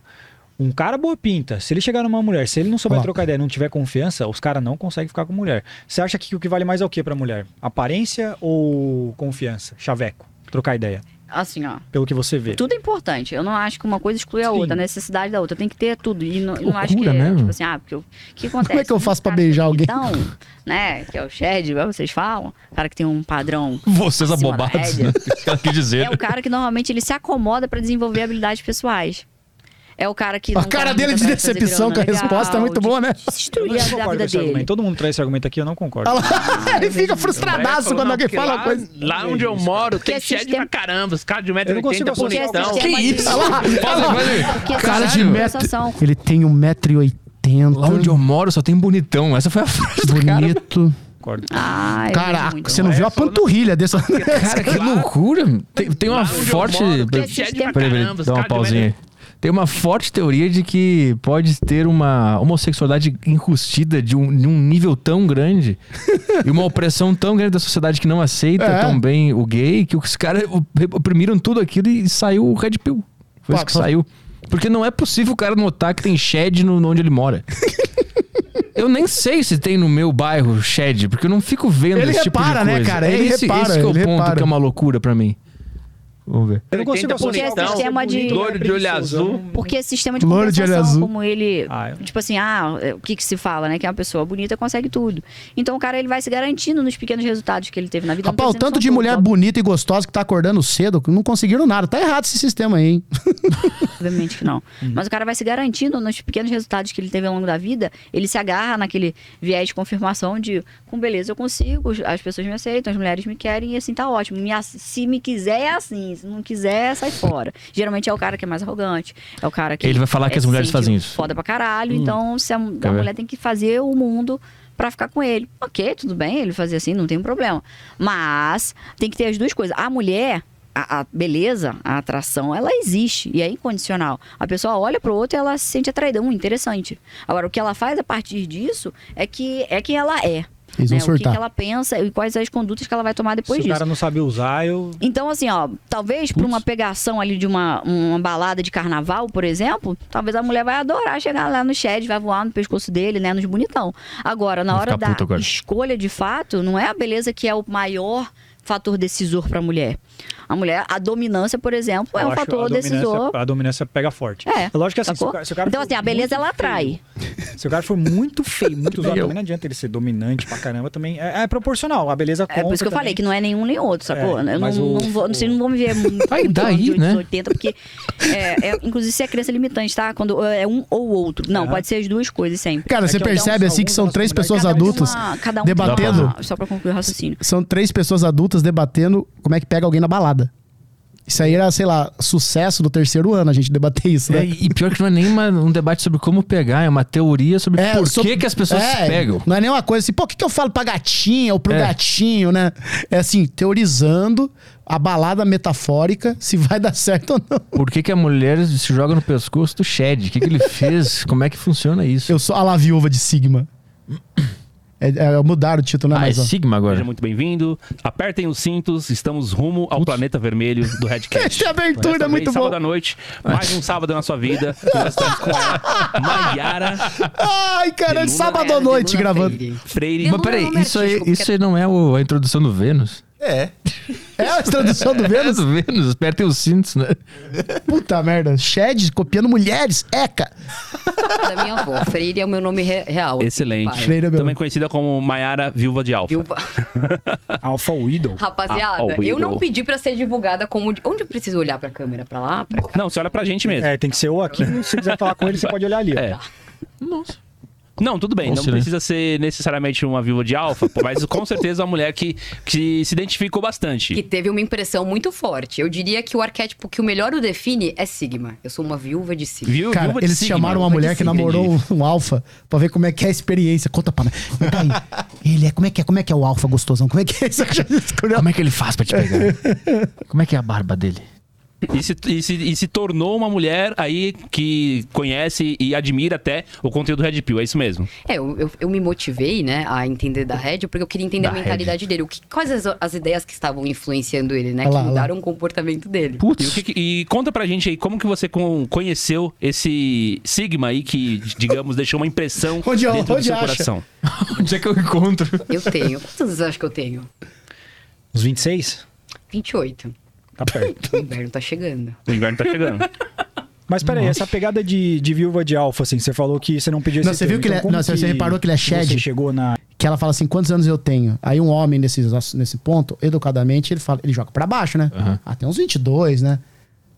[0.59, 3.01] Um cara boa pinta, se ele chegar numa mulher, se ele não souber Ó.
[3.03, 5.63] trocar ideia, não tiver confiança, os caras não conseguem ficar com mulher.
[5.87, 7.45] Você acha que o que vale mais é o que pra mulher?
[7.61, 9.75] Aparência ou confiança?
[9.77, 11.01] Chaveco, trocar ideia.
[11.27, 11.77] Assim, ó.
[11.91, 12.55] Pelo que você vê.
[12.55, 13.35] Tudo é importante.
[13.35, 15.55] Eu não acho que uma coisa exclui a outra, a necessidade da outra.
[15.55, 16.23] Tem que ter tudo.
[16.23, 17.35] E não, não acho que, loucura, né?
[17.35, 18.03] tipo assim, ah, porque o
[18.35, 18.69] que acontece?
[18.69, 19.83] Como é que eu faço pra beijar alguém?
[19.83, 20.11] Então,
[20.65, 23.79] né, que é o Shed, igual vocês falam, cara que tem um padrão.
[23.85, 25.05] Vocês abobados, média.
[25.05, 25.57] né?
[25.61, 26.05] Quis dizer.
[26.05, 29.25] É o cara que normalmente ele se acomoda pra desenvolver habilidades pessoais.
[29.99, 30.51] É o cara que.
[30.55, 33.13] A não cara dele de decepção com a grana resposta é muito boa, né?
[33.25, 34.45] Eu Destruir não a concordo com vida esse dele.
[34.49, 34.65] argumento.
[34.67, 36.11] Todo mundo traz esse argumento aqui, eu não concordo.
[36.77, 38.87] Ele fica frustradaço quando alguém fala uma coisa.
[39.01, 41.15] Lá onde eu moro, tem sistema- pra caramba.
[41.15, 42.73] Os caras de Eu não 1,80m consigo bonitão.
[42.75, 43.27] Que isso?
[43.27, 44.07] Olha lá, olha
[44.45, 44.53] lá.
[44.53, 45.59] Porque Cara de metro.
[45.99, 47.75] Ele tem 1,80m.
[47.75, 49.35] Lá onde eu moro só tem bonitão.
[49.35, 50.01] Essa foi a frase.
[50.05, 50.93] Bonito.
[51.51, 52.71] Ah, Cara, muito.
[52.71, 54.01] você não viu a panturrilha dessa.
[54.01, 55.59] Cara, que loucura.
[55.75, 56.81] Tem, tem uma forte.
[56.81, 57.05] moro,
[57.73, 58.95] Peraí, dá uma pausinha aí.
[59.39, 64.59] Tem uma forte teoria de que pode ter uma homossexualidade enrustida de um, de um
[64.59, 65.77] nível tão grande
[66.43, 68.79] e uma opressão tão grande da sociedade que não aceita É.
[68.81, 70.43] tão bem o gay que os caras
[70.91, 73.03] oprimiram tudo aquilo e saiu o Red Pill.
[73.43, 74.05] Foi Pá, isso que saiu.
[74.49, 77.43] Porque não é possível o cara notar que tem shed no, onde ele mora.
[78.73, 82.11] Eu nem sei se tem no meu bairro shed, porque eu não fico vendo Ele
[82.11, 82.91] esse tipo repara, de né, coisa.
[82.91, 83.07] cara?
[83.07, 84.35] É Ele esse, repara, esse que é o ponto repara.
[84.35, 85.35] que é uma loucura pra mim.
[86.27, 86.61] Vamos ver.
[86.69, 88.27] Eu não consigo Porque é sistema de.
[88.27, 89.41] Loiro de olho azul.
[89.53, 90.99] Porque esse sistema de Louro de olho azul.
[91.01, 91.65] como ele.
[91.69, 93.79] Ah, eu- Tipo assim, ah, é, o que que se fala, né?
[93.79, 95.23] Que uma pessoa bonita consegue tudo.
[95.55, 98.27] Então o cara ele vai se garantindo nos pequenos resultados que ele teve na vida.
[98.29, 101.65] Rapaz, o tanto de mulher bonita e gostosa que tá acordando cedo, que não conseguiram
[101.65, 101.87] nada.
[101.87, 103.03] Tá errado esse sistema aí, hein?
[103.95, 104.61] Obviamente que não.
[104.93, 107.57] Mas o cara vai se garantindo nos pequenos resultados que ele teve ao longo da
[107.57, 107.89] vida.
[108.11, 112.53] Ele se agarra naquele viés de confirmação de, com beleza eu consigo, as pessoas me
[112.53, 114.39] aceitam, as mulheres me querem e assim tá ótimo.
[114.39, 117.53] Me se me quiser é assim, se não quiser, sai fora.
[117.71, 119.87] Geralmente é o cara que é mais arrogante, é o cara que.
[119.87, 121.13] Ele vai falar que é, as se mulheres fazem isso.
[121.15, 121.93] Foda pra caralho.
[121.93, 124.39] Então, se a, a mulher tem que fazer o mundo
[124.75, 125.49] pra ficar com ele.
[125.59, 127.63] Ok, tudo bem, ele fazer assim, não tem problema.
[127.97, 129.75] Mas tem que ter as duas coisas.
[129.77, 130.43] A mulher.
[130.79, 134.21] A, a beleza, a atração, ela existe e é incondicional.
[134.39, 136.21] A pessoa olha pro outro e ela se sente atraída.
[136.21, 136.99] Um, interessante.
[137.27, 140.45] Agora, o que ela faz a partir disso é que é quem ela é.
[140.77, 140.99] Eles né?
[140.99, 143.57] vão O que, que ela pensa e quais as condutas que ela vai tomar depois
[143.57, 143.73] Se o disso.
[143.73, 144.91] cara não sabe usar, eu.
[145.01, 149.43] Então, assim, ó, talvez pra uma pegação ali de uma, uma balada de carnaval, por
[149.43, 153.19] exemplo, talvez a mulher vai adorar chegar lá no shed, vai voar no pescoço dele,
[153.19, 153.93] né, nos bonitão.
[154.23, 155.39] Agora, na Vai hora da agora.
[155.39, 158.29] escolha de fato, não é a beleza que é o maior
[158.63, 159.97] fator decisor pra mulher.
[160.49, 163.35] A mulher, a dominância, por exemplo, é eu um acho fator a decisor.
[163.35, 164.47] A dominância pega forte.
[164.47, 164.69] É.
[164.73, 167.01] Lógico que assim, se o cara, se o cara então, assim, a beleza ela atrai.
[167.17, 170.45] feio- Se o cara for muito feio, muito usado, também não adianta ele ser dominante
[170.45, 171.19] pra caramba também.
[171.19, 172.07] É, é proporcional.
[172.09, 174.37] A beleza É por isso que eu falei que não é nenhum nem outro, sacou?
[174.37, 176.53] É, eu não, mas o- não vou, vocês não vão me ver muito Vai muito
[176.53, 177.15] daí, né?
[177.15, 177.75] 880, porque
[178.31, 180.13] é, é, inclusive se é crença limitante, tá?
[180.13, 181.51] Quando é um ou outro.
[181.51, 182.87] Não, pode ser as duas coisas sempre.
[182.87, 186.35] Cara, É você que percebe assim que são três pessoas um adultas um debatendo.
[186.41, 187.37] só pra concluir o raciocínio.
[187.41, 190.51] São três pessoas adultas debatendo como é que pega alguém na balada.
[191.29, 194.45] Isso aí era, sei lá, sucesso do terceiro ano, a gente debater isso, É, né?
[194.61, 197.59] e pior que não é nem uma- um debate sobre como pegar, é uma teoria
[197.59, 199.41] sobre É, por sobre- que, que as pessoas é, se pegam.
[199.45, 201.73] Não é nenhuma coisa assim, pô, o que, que eu falo pra gatinha ou pro
[201.73, 201.79] É.
[201.79, 202.71] gatinho, né?
[203.11, 204.49] É assim, teorizando
[204.85, 207.59] a balada metafórica, se vai dar certo ou não.
[207.59, 210.29] Por que, que a mulher se joga no pescoço do Shed?
[210.29, 211.25] O que, que ele fez?
[211.25, 212.31] Como é que funciona isso?
[212.31, 213.67] Eu sou a la viúva de Sigma.
[214.99, 216.19] É, é, mudaram o título, né?
[216.19, 216.43] Ah, é Mas, ó.
[216.43, 216.95] Sigma agora.
[216.95, 217.77] Seja muito bem-vindo.
[218.03, 219.09] Apertem os cintos.
[219.11, 221.61] Estamos rumo ao planeta vermelho do Redcast.
[221.63, 222.77] Essa abertura é muito vez, sábado boa.
[222.77, 223.15] à noite.
[223.43, 224.75] Mais um sábado na sua vida.
[224.95, 226.97] Nós estamos com a Maiara
[227.37, 229.55] Ai, cara, Luna sábado à noite gravando.
[229.85, 230.31] Freire.
[230.31, 233.23] Mas peraí, isso aí, isso aí não é o- a introdução do Vênus?
[233.39, 233.69] É.
[234.37, 235.57] É a introdução do É Vênus?
[235.57, 237.07] do Vênus, apertem os cintos, né?
[237.85, 238.57] Puta merda.
[238.57, 240.05] Shed copiando mulheres.
[240.11, 240.51] Eca.
[241.55, 242.03] Da minha avó.
[242.05, 243.41] Freire é o meu nome re- real.
[243.41, 244.01] Excelente.
[244.01, 246.27] Freire é meu Também conhecida como Maiara Viúva de Alfa.
[246.29, 246.55] Viúva.
[247.61, 248.35] Alpha Widow.
[248.35, 250.93] Rapaziada, ó, eu não pedi pra ser divulgada como.
[251.03, 252.25] Onde eu preciso olhar pra câmera?
[252.25, 252.65] Pra lá?
[252.65, 252.89] Pra cá?
[252.95, 253.85] Não, você olha pra gente mesmo.
[253.85, 254.65] É, tem que ser ou aqui.
[254.83, 256.13] Se você quiser falar com ele, você pode olhar ali.
[256.15, 256.19] ó.
[256.19, 256.37] É.
[257.99, 258.49] Não, tudo bem.
[258.49, 258.91] Bom não silêncio.
[258.91, 262.35] precisa ser necessariamente uma viúva de alfa, mas com certeza uma mulher que,
[262.65, 264.13] que se identificou bastante.
[264.13, 265.81] Que teve uma impressão muito forte.
[265.81, 268.57] Eu diria que o arquétipo que o melhor o define é Sigma.
[268.63, 269.73] Eu sou uma viúva de Sigma.
[269.73, 269.91] Viu?
[269.91, 270.55] Cara, Viúva de eles Sigma.
[270.55, 273.27] chamaram uma mulher que Sigma, namorou um, um alfa pra ver como é que é
[273.27, 273.89] a experiência.
[273.89, 275.51] Conta pra aí.
[275.53, 276.03] Ele é, como é que é?
[276.03, 277.07] Como é que é o alfa gostosão?
[277.07, 277.63] Como é que é isso?
[278.35, 279.55] Como é que ele faz pra te pegar?
[280.27, 281.21] Como é que é a barba dele?
[281.93, 286.65] E se, e, se, e se tornou uma mulher aí que conhece e admira até
[286.81, 288.09] o conteúdo Red Pill, é isso mesmo?
[288.27, 291.43] É, eu, eu, eu me motivei, né, a entender da Red, porque eu queria entender
[291.47, 292.23] Da a mentalidade dele.
[292.23, 294.85] O que, quais as, as ideias que estavam influenciando ele, né?
[294.87, 296.33] Olha lá, que mudaram o comportamento dele.
[296.33, 299.53] E, o Putz, que que- e conta pra gente aí, como que você con- conheceu
[299.61, 303.61] esse Sigma aí que, digamos, deixou uma impressão Onde- dentro do onde seu acha?
[303.67, 304.03] coração?
[304.59, 305.47] onde é que eu encontro?
[305.69, 306.19] Eu tenho.
[306.19, 307.21] Quantos anos eu acho que eu tenho?
[308.33, 309.05] Uns 26?
[309.51, 310.11] 28.
[310.57, 311.15] Tá perto.
[311.15, 312.15] O inverno tá chegando.
[312.27, 312.99] O inverno tá chegando.
[313.89, 317.01] Mas peraí, essa pegada de, de viúva de alfa, assim, você falou que você não
[317.01, 318.73] pediu esse Não, você viu termo, que ele é- então não, você reparou que ele
[318.73, 319.07] é shed?
[319.07, 319.77] Você chegou na...
[319.97, 321.39] Que ela fala assim, quantos anos eu tenho?
[321.41, 322.21] Aí um homem nesse,
[322.53, 325.09] nesse ponto, educadamente, ele fala, ele joga pra baixo, né?
[325.45, 326.59] Ah, tem uns 22, né?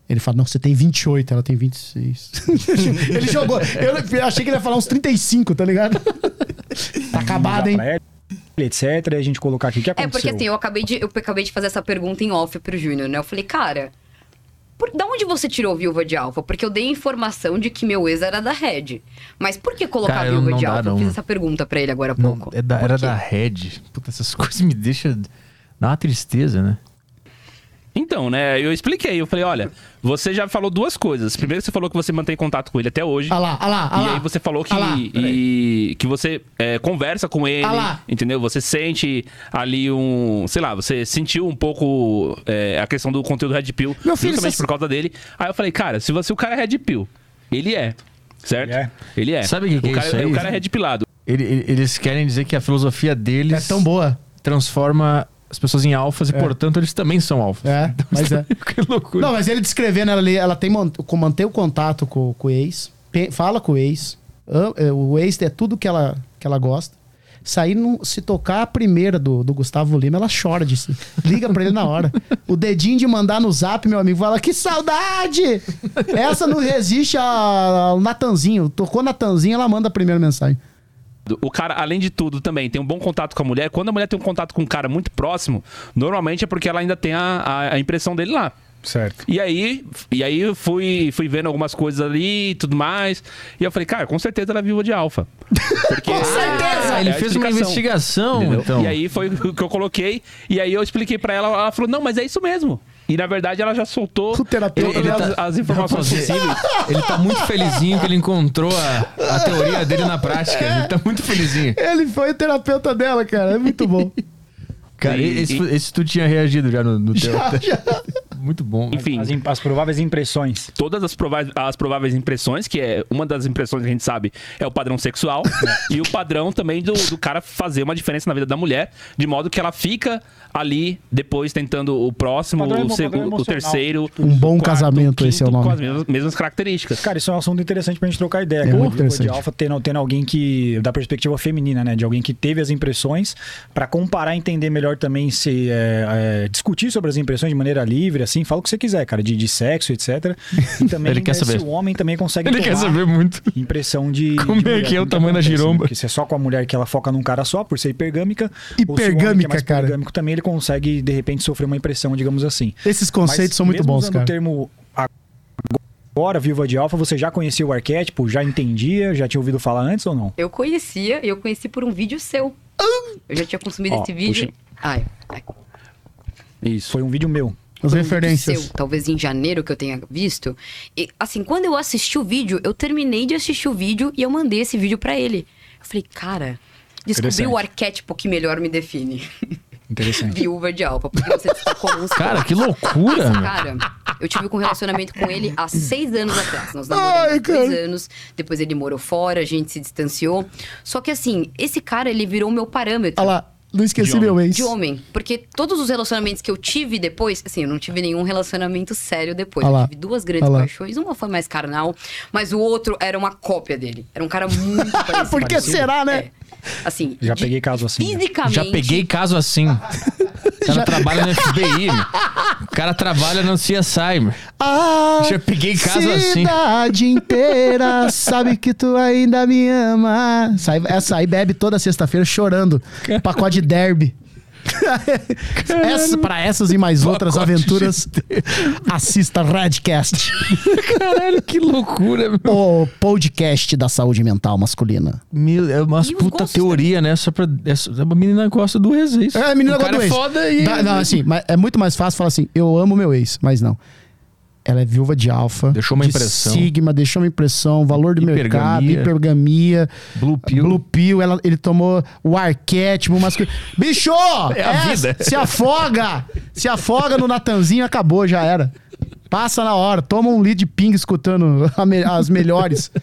[0.08, 2.32] Ele fala, não, você tem 28, ela tem 26.
[3.10, 3.60] ele jogou.
[3.60, 6.00] Eu achei que ele ia falar uns 35, tá ligado?
[7.12, 7.76] tá acabado, hein?
[8.64, 8.82] Etc,
[9.12, 10.10] e a gente colocar aqui, o que É, aconteceu?
[10.12, 13.08] porque assim, eu acabei, de, eu acabei de fazer essa pergunta em off pro Júnior,
[13.08, 13.18] né?
[13.18, 13.90] Eu falei, cara,
[14.78, 16.42] por, da onde você tirou viúva de alfa?
[16.42, 19.02] Porque eu dei a informação de que meu ex era da Red.
[19.38, 20.88] Mas por que colocar Cara, viúva não de dá, alfa?
[20.88, 20.98] Eu não.
[20.98, 22.50] fiz essa pergunta pra ele agora há pouco.
[22.54, 23.80] É da- era da Red.
[23.92, 25.20] Puta, essas coisas me deixam.
[25.78, 26.78] Dá uma tristeza, né?
[28.00, 29.20] Então, né, eu expliquei.
[29.20, 29.70] Eu falei, olha,
[30.02, 31.36] você já falou duas coisas.
[31.36, 33.28] Primeiro, você falou que você mantém contato com ele até hoje.
[33.30, 34.14] Ah lá, ah lá, ah e lá.
[34.14, 38.02] aí você falou que, Ah lá, e- que você é, conversa com ele, Ah lá.
[38.08, 38.40] entendeu?
[38.40, 43.52] Você sente ali um, sei lá, você sentiu um pouco é, a questão do conteúdo
[43.54, 45.12] Red Pill, Meu filho, justamente você- por causa dele.
[45.38, 47.06] Aí eu falei, cara, se você o cara é Red Pill,
[47.52, 47.94] ele é,
[48.38, 48.90] certo?
[49.16, 49.42] Ele é.
[49.42, 50.24] Sabe o que, que o é cara, isso aí?
[50.24, 51.06] O cara é Red Pilado.
[51.26, 54.18] Ele- ele- eles querem dizer que a filosofia deles é tão boa.
[54.42, 57.68] Transforma as pessoas em alfas e, portanto, eles também são alfas.
[57.70, 58.44] É, mas é.
[58.66, 59.26] que loucura.
[59.26, 60.70] Não, mas ele descrevendo ela ali, ela tem
[61.16, 62.90] manter o contato com, com o ex,
[63.32, 64.16] fala com o ex.
[64.76, 66.98] é, O ex é tudo que ela, que ela gosta.
[67.42, 70.94] Sair, num- se tocar a primeira do, do Gustavo Lima, ela chora disso.
[71.24, 72.12] Liga pra ele na hora.
[72.46, 75.62] O dedinho de mandar no zap, meu amigo, fala: Que saudade!
[76.08, 78.68] Essa não resiste a- ao Natanzinho.
[78.68, 80.58] Tocou Natanzinho, ela manda a primeira mensagem.
[81.40, 83.70] O cara, além de tudo, também tem um bom contato com a mulher.
[83.70, 85.62] Quando a mulher tem um contato com um cara muito próximo,
[85.94, 88.52] normalmente é porque ela ainda tem a, a- a impressão dele lá.
[88.82, 89.24] Certo.
[89.28, 93.22] E aí, e aí eu fui, fui vendo algumas coisas ali e tudo mais.
[93.60, 95.26] E eu falei, cara, com certeza ela é viúva de alfa.
[95.88, 96.94] Porque Com certeza!
[96.96, 98.60] é Ele a fez uma investigação, entendeu?
[98.60, 98.82] então.
[98.82, 100.22] E aí foi o que eu coloquei.
[100.48, 102.80] E aí eu expliquei pra ela, ela falou, não, mas é isso mesmo.
[103.08, 106.56] E na verdade ela já soltou todas Ele as, tá- as informações possíveis.
[106.88, 110.64] Ele tá muito felizinho que ele encontrou a, a teoria dele na prática.
[110.64, 111.74] Ele tá muito felizinho.
[111.76, 113.52] Ele foi o terapeuta dela, cara.
[113.52, 114.10] É muito bom.
[114.96, 117.32] Cara, E- esse, e- esse tu tinha reagido já no, no teu.
[117.32, 117.78] Já, já.
[118.40, 118.90] Muito bom.
[118.92, 119.20] Enfim.
[119.20, 120.70] As, as prováveis impressões.
[120.74, 124.32] Todas as prováveis, as prováveis impressões, que é uma das impressões que a gente sabe
[124.58, 125.42] é o padrão sexual,
[125.90, 129.26] e o padrão também do, do cara fazer uma diferença na vida da mulher, de
[129.26, 134.10] modo que ela fica ali depois tentando o próximo, o, emo- segundo, o terceiro.
[134.18, 135.66] Um bom o quarto, casamento, o esse é o quinto, nome.
[135.66, 137.00] Com as mesmas, mesmas características.
[137.00, 138.62] Cara, isso é um assunto interessante pra gente trocar ideia.
[138.62, 138.76] É cara.
[138.76, 139.22] muito interessante.
[139.22, 141.94] De alfa tendo, tendo alguém que, da perspectiva feminina, né?
[141.94, 143.36] De alguém que teve as impressões,
[143.72, 147.84] pra comparar e entender melhor também se é, é, discutir sobre as impressões de maneira
[147.84, 150.36] livre, assim, fala o que você quiser, cara, de, de sexo, etc.
[150.80, 151.60] E também Ele quer se saber.
[151.60, 153.42] o homem também consegue Ele quer saber muito.
[153.56, 154.36] impressão de.
[154.46, 155.56] Como de é que é o tamanho da acontece, né?
[155.58, 155.78] giromba?
[155.80, 157.90] Porque se é só com a mulher que ela foca num cara só, por ser
[157.90, 159.80] hipergâmica, ou se o homem que é Hipergâmica, mais cara.
[159.80, 162.72] poligâmico também ele consegue, de repente, sofrer uma impressão, digamos assim.
[162.86, 164.24] Esses conceitos Mas são muito mesmo bons, usando cara.
[164.24, 164.70] o termo
[166.16, 169.82] agora, viúva de alfa, você já conhecia o arquétipo, já entendia, já tinha ouvido falar
[169.82, 170.32] antes ou não?
[170.36, 172.54] Eu conhecia, e eu conheci por um vídeo seu.
[173.28, 174.46] Eu já tinha consumido Ó, esse vídeo.
[174.48, 174.58] puxa.
[174.82, 175.42] Ai, ai.
[176.62, 176.90] Isso.
[176.90, 177.54] Foi um vídeo meu.
[177.82, 178.60] As referências.
[178.60, 180.56] Seu, talvez em janeiro que eu tenha visto.
[180.96, 184.30] E, assim, quando eu assisti o vídeo, eu terminei de assistir o vídeo e eu
[184.30, 185.46] mandei esse vídeo pra ele.
[185.78, 186.60] Eu falei, cara,
[187.06, 189.22] descobri o arquétipo que melhor me define.
[189.90, 190.34] Interessante.
[190.40, 193.76] Viúva de alfa, porque você destacou Cara, que loucura, Esse cara,
[194.20, 196.74] eu tive um relacionamento com ele há seis anos atrás.
[196.74, 198.10] Nós namoramos há dois anos.
[198.36, 200.46] Depois ele morou fora, a gente se distanciou.
[200.84, 203.22] Só que assim, esse cara, ele virou meu parâmetro.
[203.22, 204.54] Olha lá, não esqueci De meu ex.
[204.56, 205.00] De homem.
[205.12, 209.34] Porque todos os relacionamentos que eu tive depois, assim, eu não tive nenhum relacionamento sério
[209.34, 209.66] depois.
[209.66, 209.70] Ah.
[209.70, 210.96] Eu tive duas grandes Ah paixões.
[210.96, 211.94] Uma foi mais carnal,
[212.32, 214.06] mas o outro era uma cópia dele.
[214.14, 215.30] Era um cara muito parecido.
[215.30, 216.16] Por que será, né?
[216.18, 216.30] É.
[216.84, 218.02] Assim, Já de- peguei caso assim.
[218.12, 218.18] né?
[218.20, 218.54] fisicamente.
[218.54, 219.66] Já peguei caso assim.
[220.62, 221.94] O cara trabalha no FBI, meu.
[222.62, 224.34] O cara trabalha no CSI, meu.
[224.58, 226.40] Ah, Já peguei caso assim.
[226.44, 230.54] cidade inteira sabe que tu ainda me ama.
[230.58, 232.80] Sai, essa aí bebe toda sexta-feira chorando.
[233.22, 234.14] Pacote de derby.
[235.82, 238.08] Essa, para essas e mais outras Pacote aventuras,
[238.90, 240.30] assista Redcast,
[240.98, 242.38] Caralho, que loucura, meu.
[242.46, 245.20] o podcast da saúde mental masculina.
[245.32, 247.14] Meu, é umas os puta teoria, né?
[247.16, 247.46] Só pra.
[247.64, 249.38] Essa, a menina gosta do ex, é isso.
[249.38, 250.14] É, a menina o gosta cara do é ex.
[250.14, 250.64] foda e.
[250.64, 253.60] Dá- não, assim, mas é muito mais fácil falar assim, eu amo meu ex, mas
[253.60, 253.76] não.
[254.64, 255.70] Ela é viúva de alfa.
[255.72, 256.52] Deixou uma de impressão.
[256.52, 259.00] Sigma, deixou uma impressão, valor do mercado, Hipergamia.
[259.00, 259.88] hipergamia.
[260.16, 260.62] Blue Pill.
[260.62, 263.52] Blue Pill, ela, ele tomou o arquétipo masculino.
[263.76, 264.10] Bicho!
[264.54, 265.16] É a vida.
[265.20, 266.24] Se afoga!
[266.52, 268.70] Se afoga no Natanzinho, acabou, já era.
[269.30, 272.90] Passa na hora, toma um de ping escutando me- as melhores.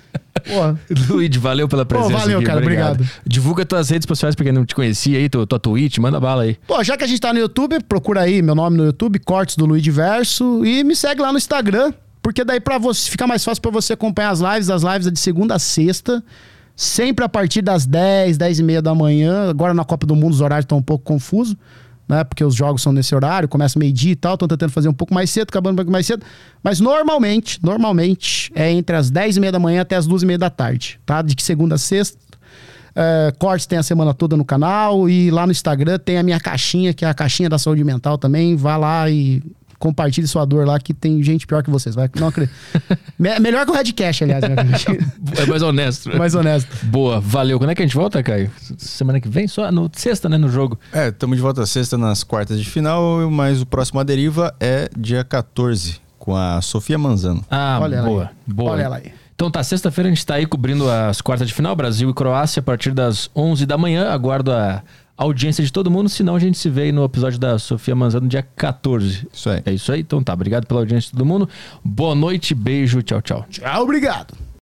[1.10, 2.18] Luigi, valeu pela presença.
[2.18, 3.10] valeu, aqui, cara, obrigado.
[3.26, 6.44] Divulga tuas redes sociais pra quem não te conhecia aí, tua, tua Twitch, manda bala
[6.44, 6.58] aí.
[6.68, 9.56] Pô, já que a gente tá no YouTube, procura aí meu nome no YouTube, Cortes
[9.56, 13.44] do Luiz Verso, e me segue lá no Instagram, porque daí pra você fica mais
[13.44, 14.70] fácil pra você acompanhar as lives.
[14.70, 16.24] As lives é de segunda a sexta,
[16.76, 19.50] sempre a partir das 10, 10 e meia da manhã.
[19.50, 21.56] Agora na Copa do Mundo os horários estão um pouco confusos,
[22.08, 22.24] né?
[22.24, 25.14] Porque os jogos são nesse horário, começa meio-dia e tal, estão tentando fazer um pouco
[25.14, 26.24] mais cedo, acabando um pouco mais cedo.
[26.64, 30.26] Mas normalmente, normalmente é entre as 10 e meia da manhã até as 2 e
[30.26, 31.22] meia da tarde, tá?
[31.22, 32.18] De segunda a sexta.
[32.96, 36.40] É, Cortes tem a semana toda no canal e lá no Instagram tem a minha
[36.40, 38.56] caixinha, que é a caixinha da saúde mental também.
[38.56, 39.44] Vá lá e
[39.80, 41.94] compartilhe sua dor lá, que tem gente pior que vocês.
[41.96, 42.54] Vai, não acredito.
[43.18, 44.42] Me- melhor que o Redcast, aliás.
[44.44, 44.56] né?
[45.38, 46.18] É mais honesto.
[46.18, 46.86] mais honesto.
[46.86, 47.58] Boa, valeu.
[47.60, 48.52] Quando é que a gente volta, Caio?
[48.78, 49.48] Semana que vem?
[49.48, 50.38] Só no sexta, né?
[50.38, 50.80] No jogo.
[50.92, 54.90] É, estamos de volta sexta nas quartas de final, mas o próximo A Deriva é
[54.98, 57.44] dia 14, com a Sofia Manzano.
[57.50, 58.32] Ah, Olha boa.
[58.46, 58.72] Boa.
[58.72, 59.12] Olha ela aí.
[59.36, 62.60] Então tá, sexta-feira a gente tá aí cobrindo as quartas de final, Brasil e Croácia,
[62.60, 64.10] a partir das 11 da manhã.
[64.10, 64.82] Aguardo a
[65.18, 68.28] audiência de todo mundo, senão a gente se vê aí no episódio da Sofia Manzano,
[68.28, 69.28] dia 14.
[69.34, 69.62] Isso aí.
[69.66, 70.34] É isso aí, então tá.
[70.34, 71.50] Obrigado pela audiência de todo mundo.
[71.84, 73.46] Boa noite, beijo, tchau, tchau.
[73.50, 74.47] Tchau, obrigado.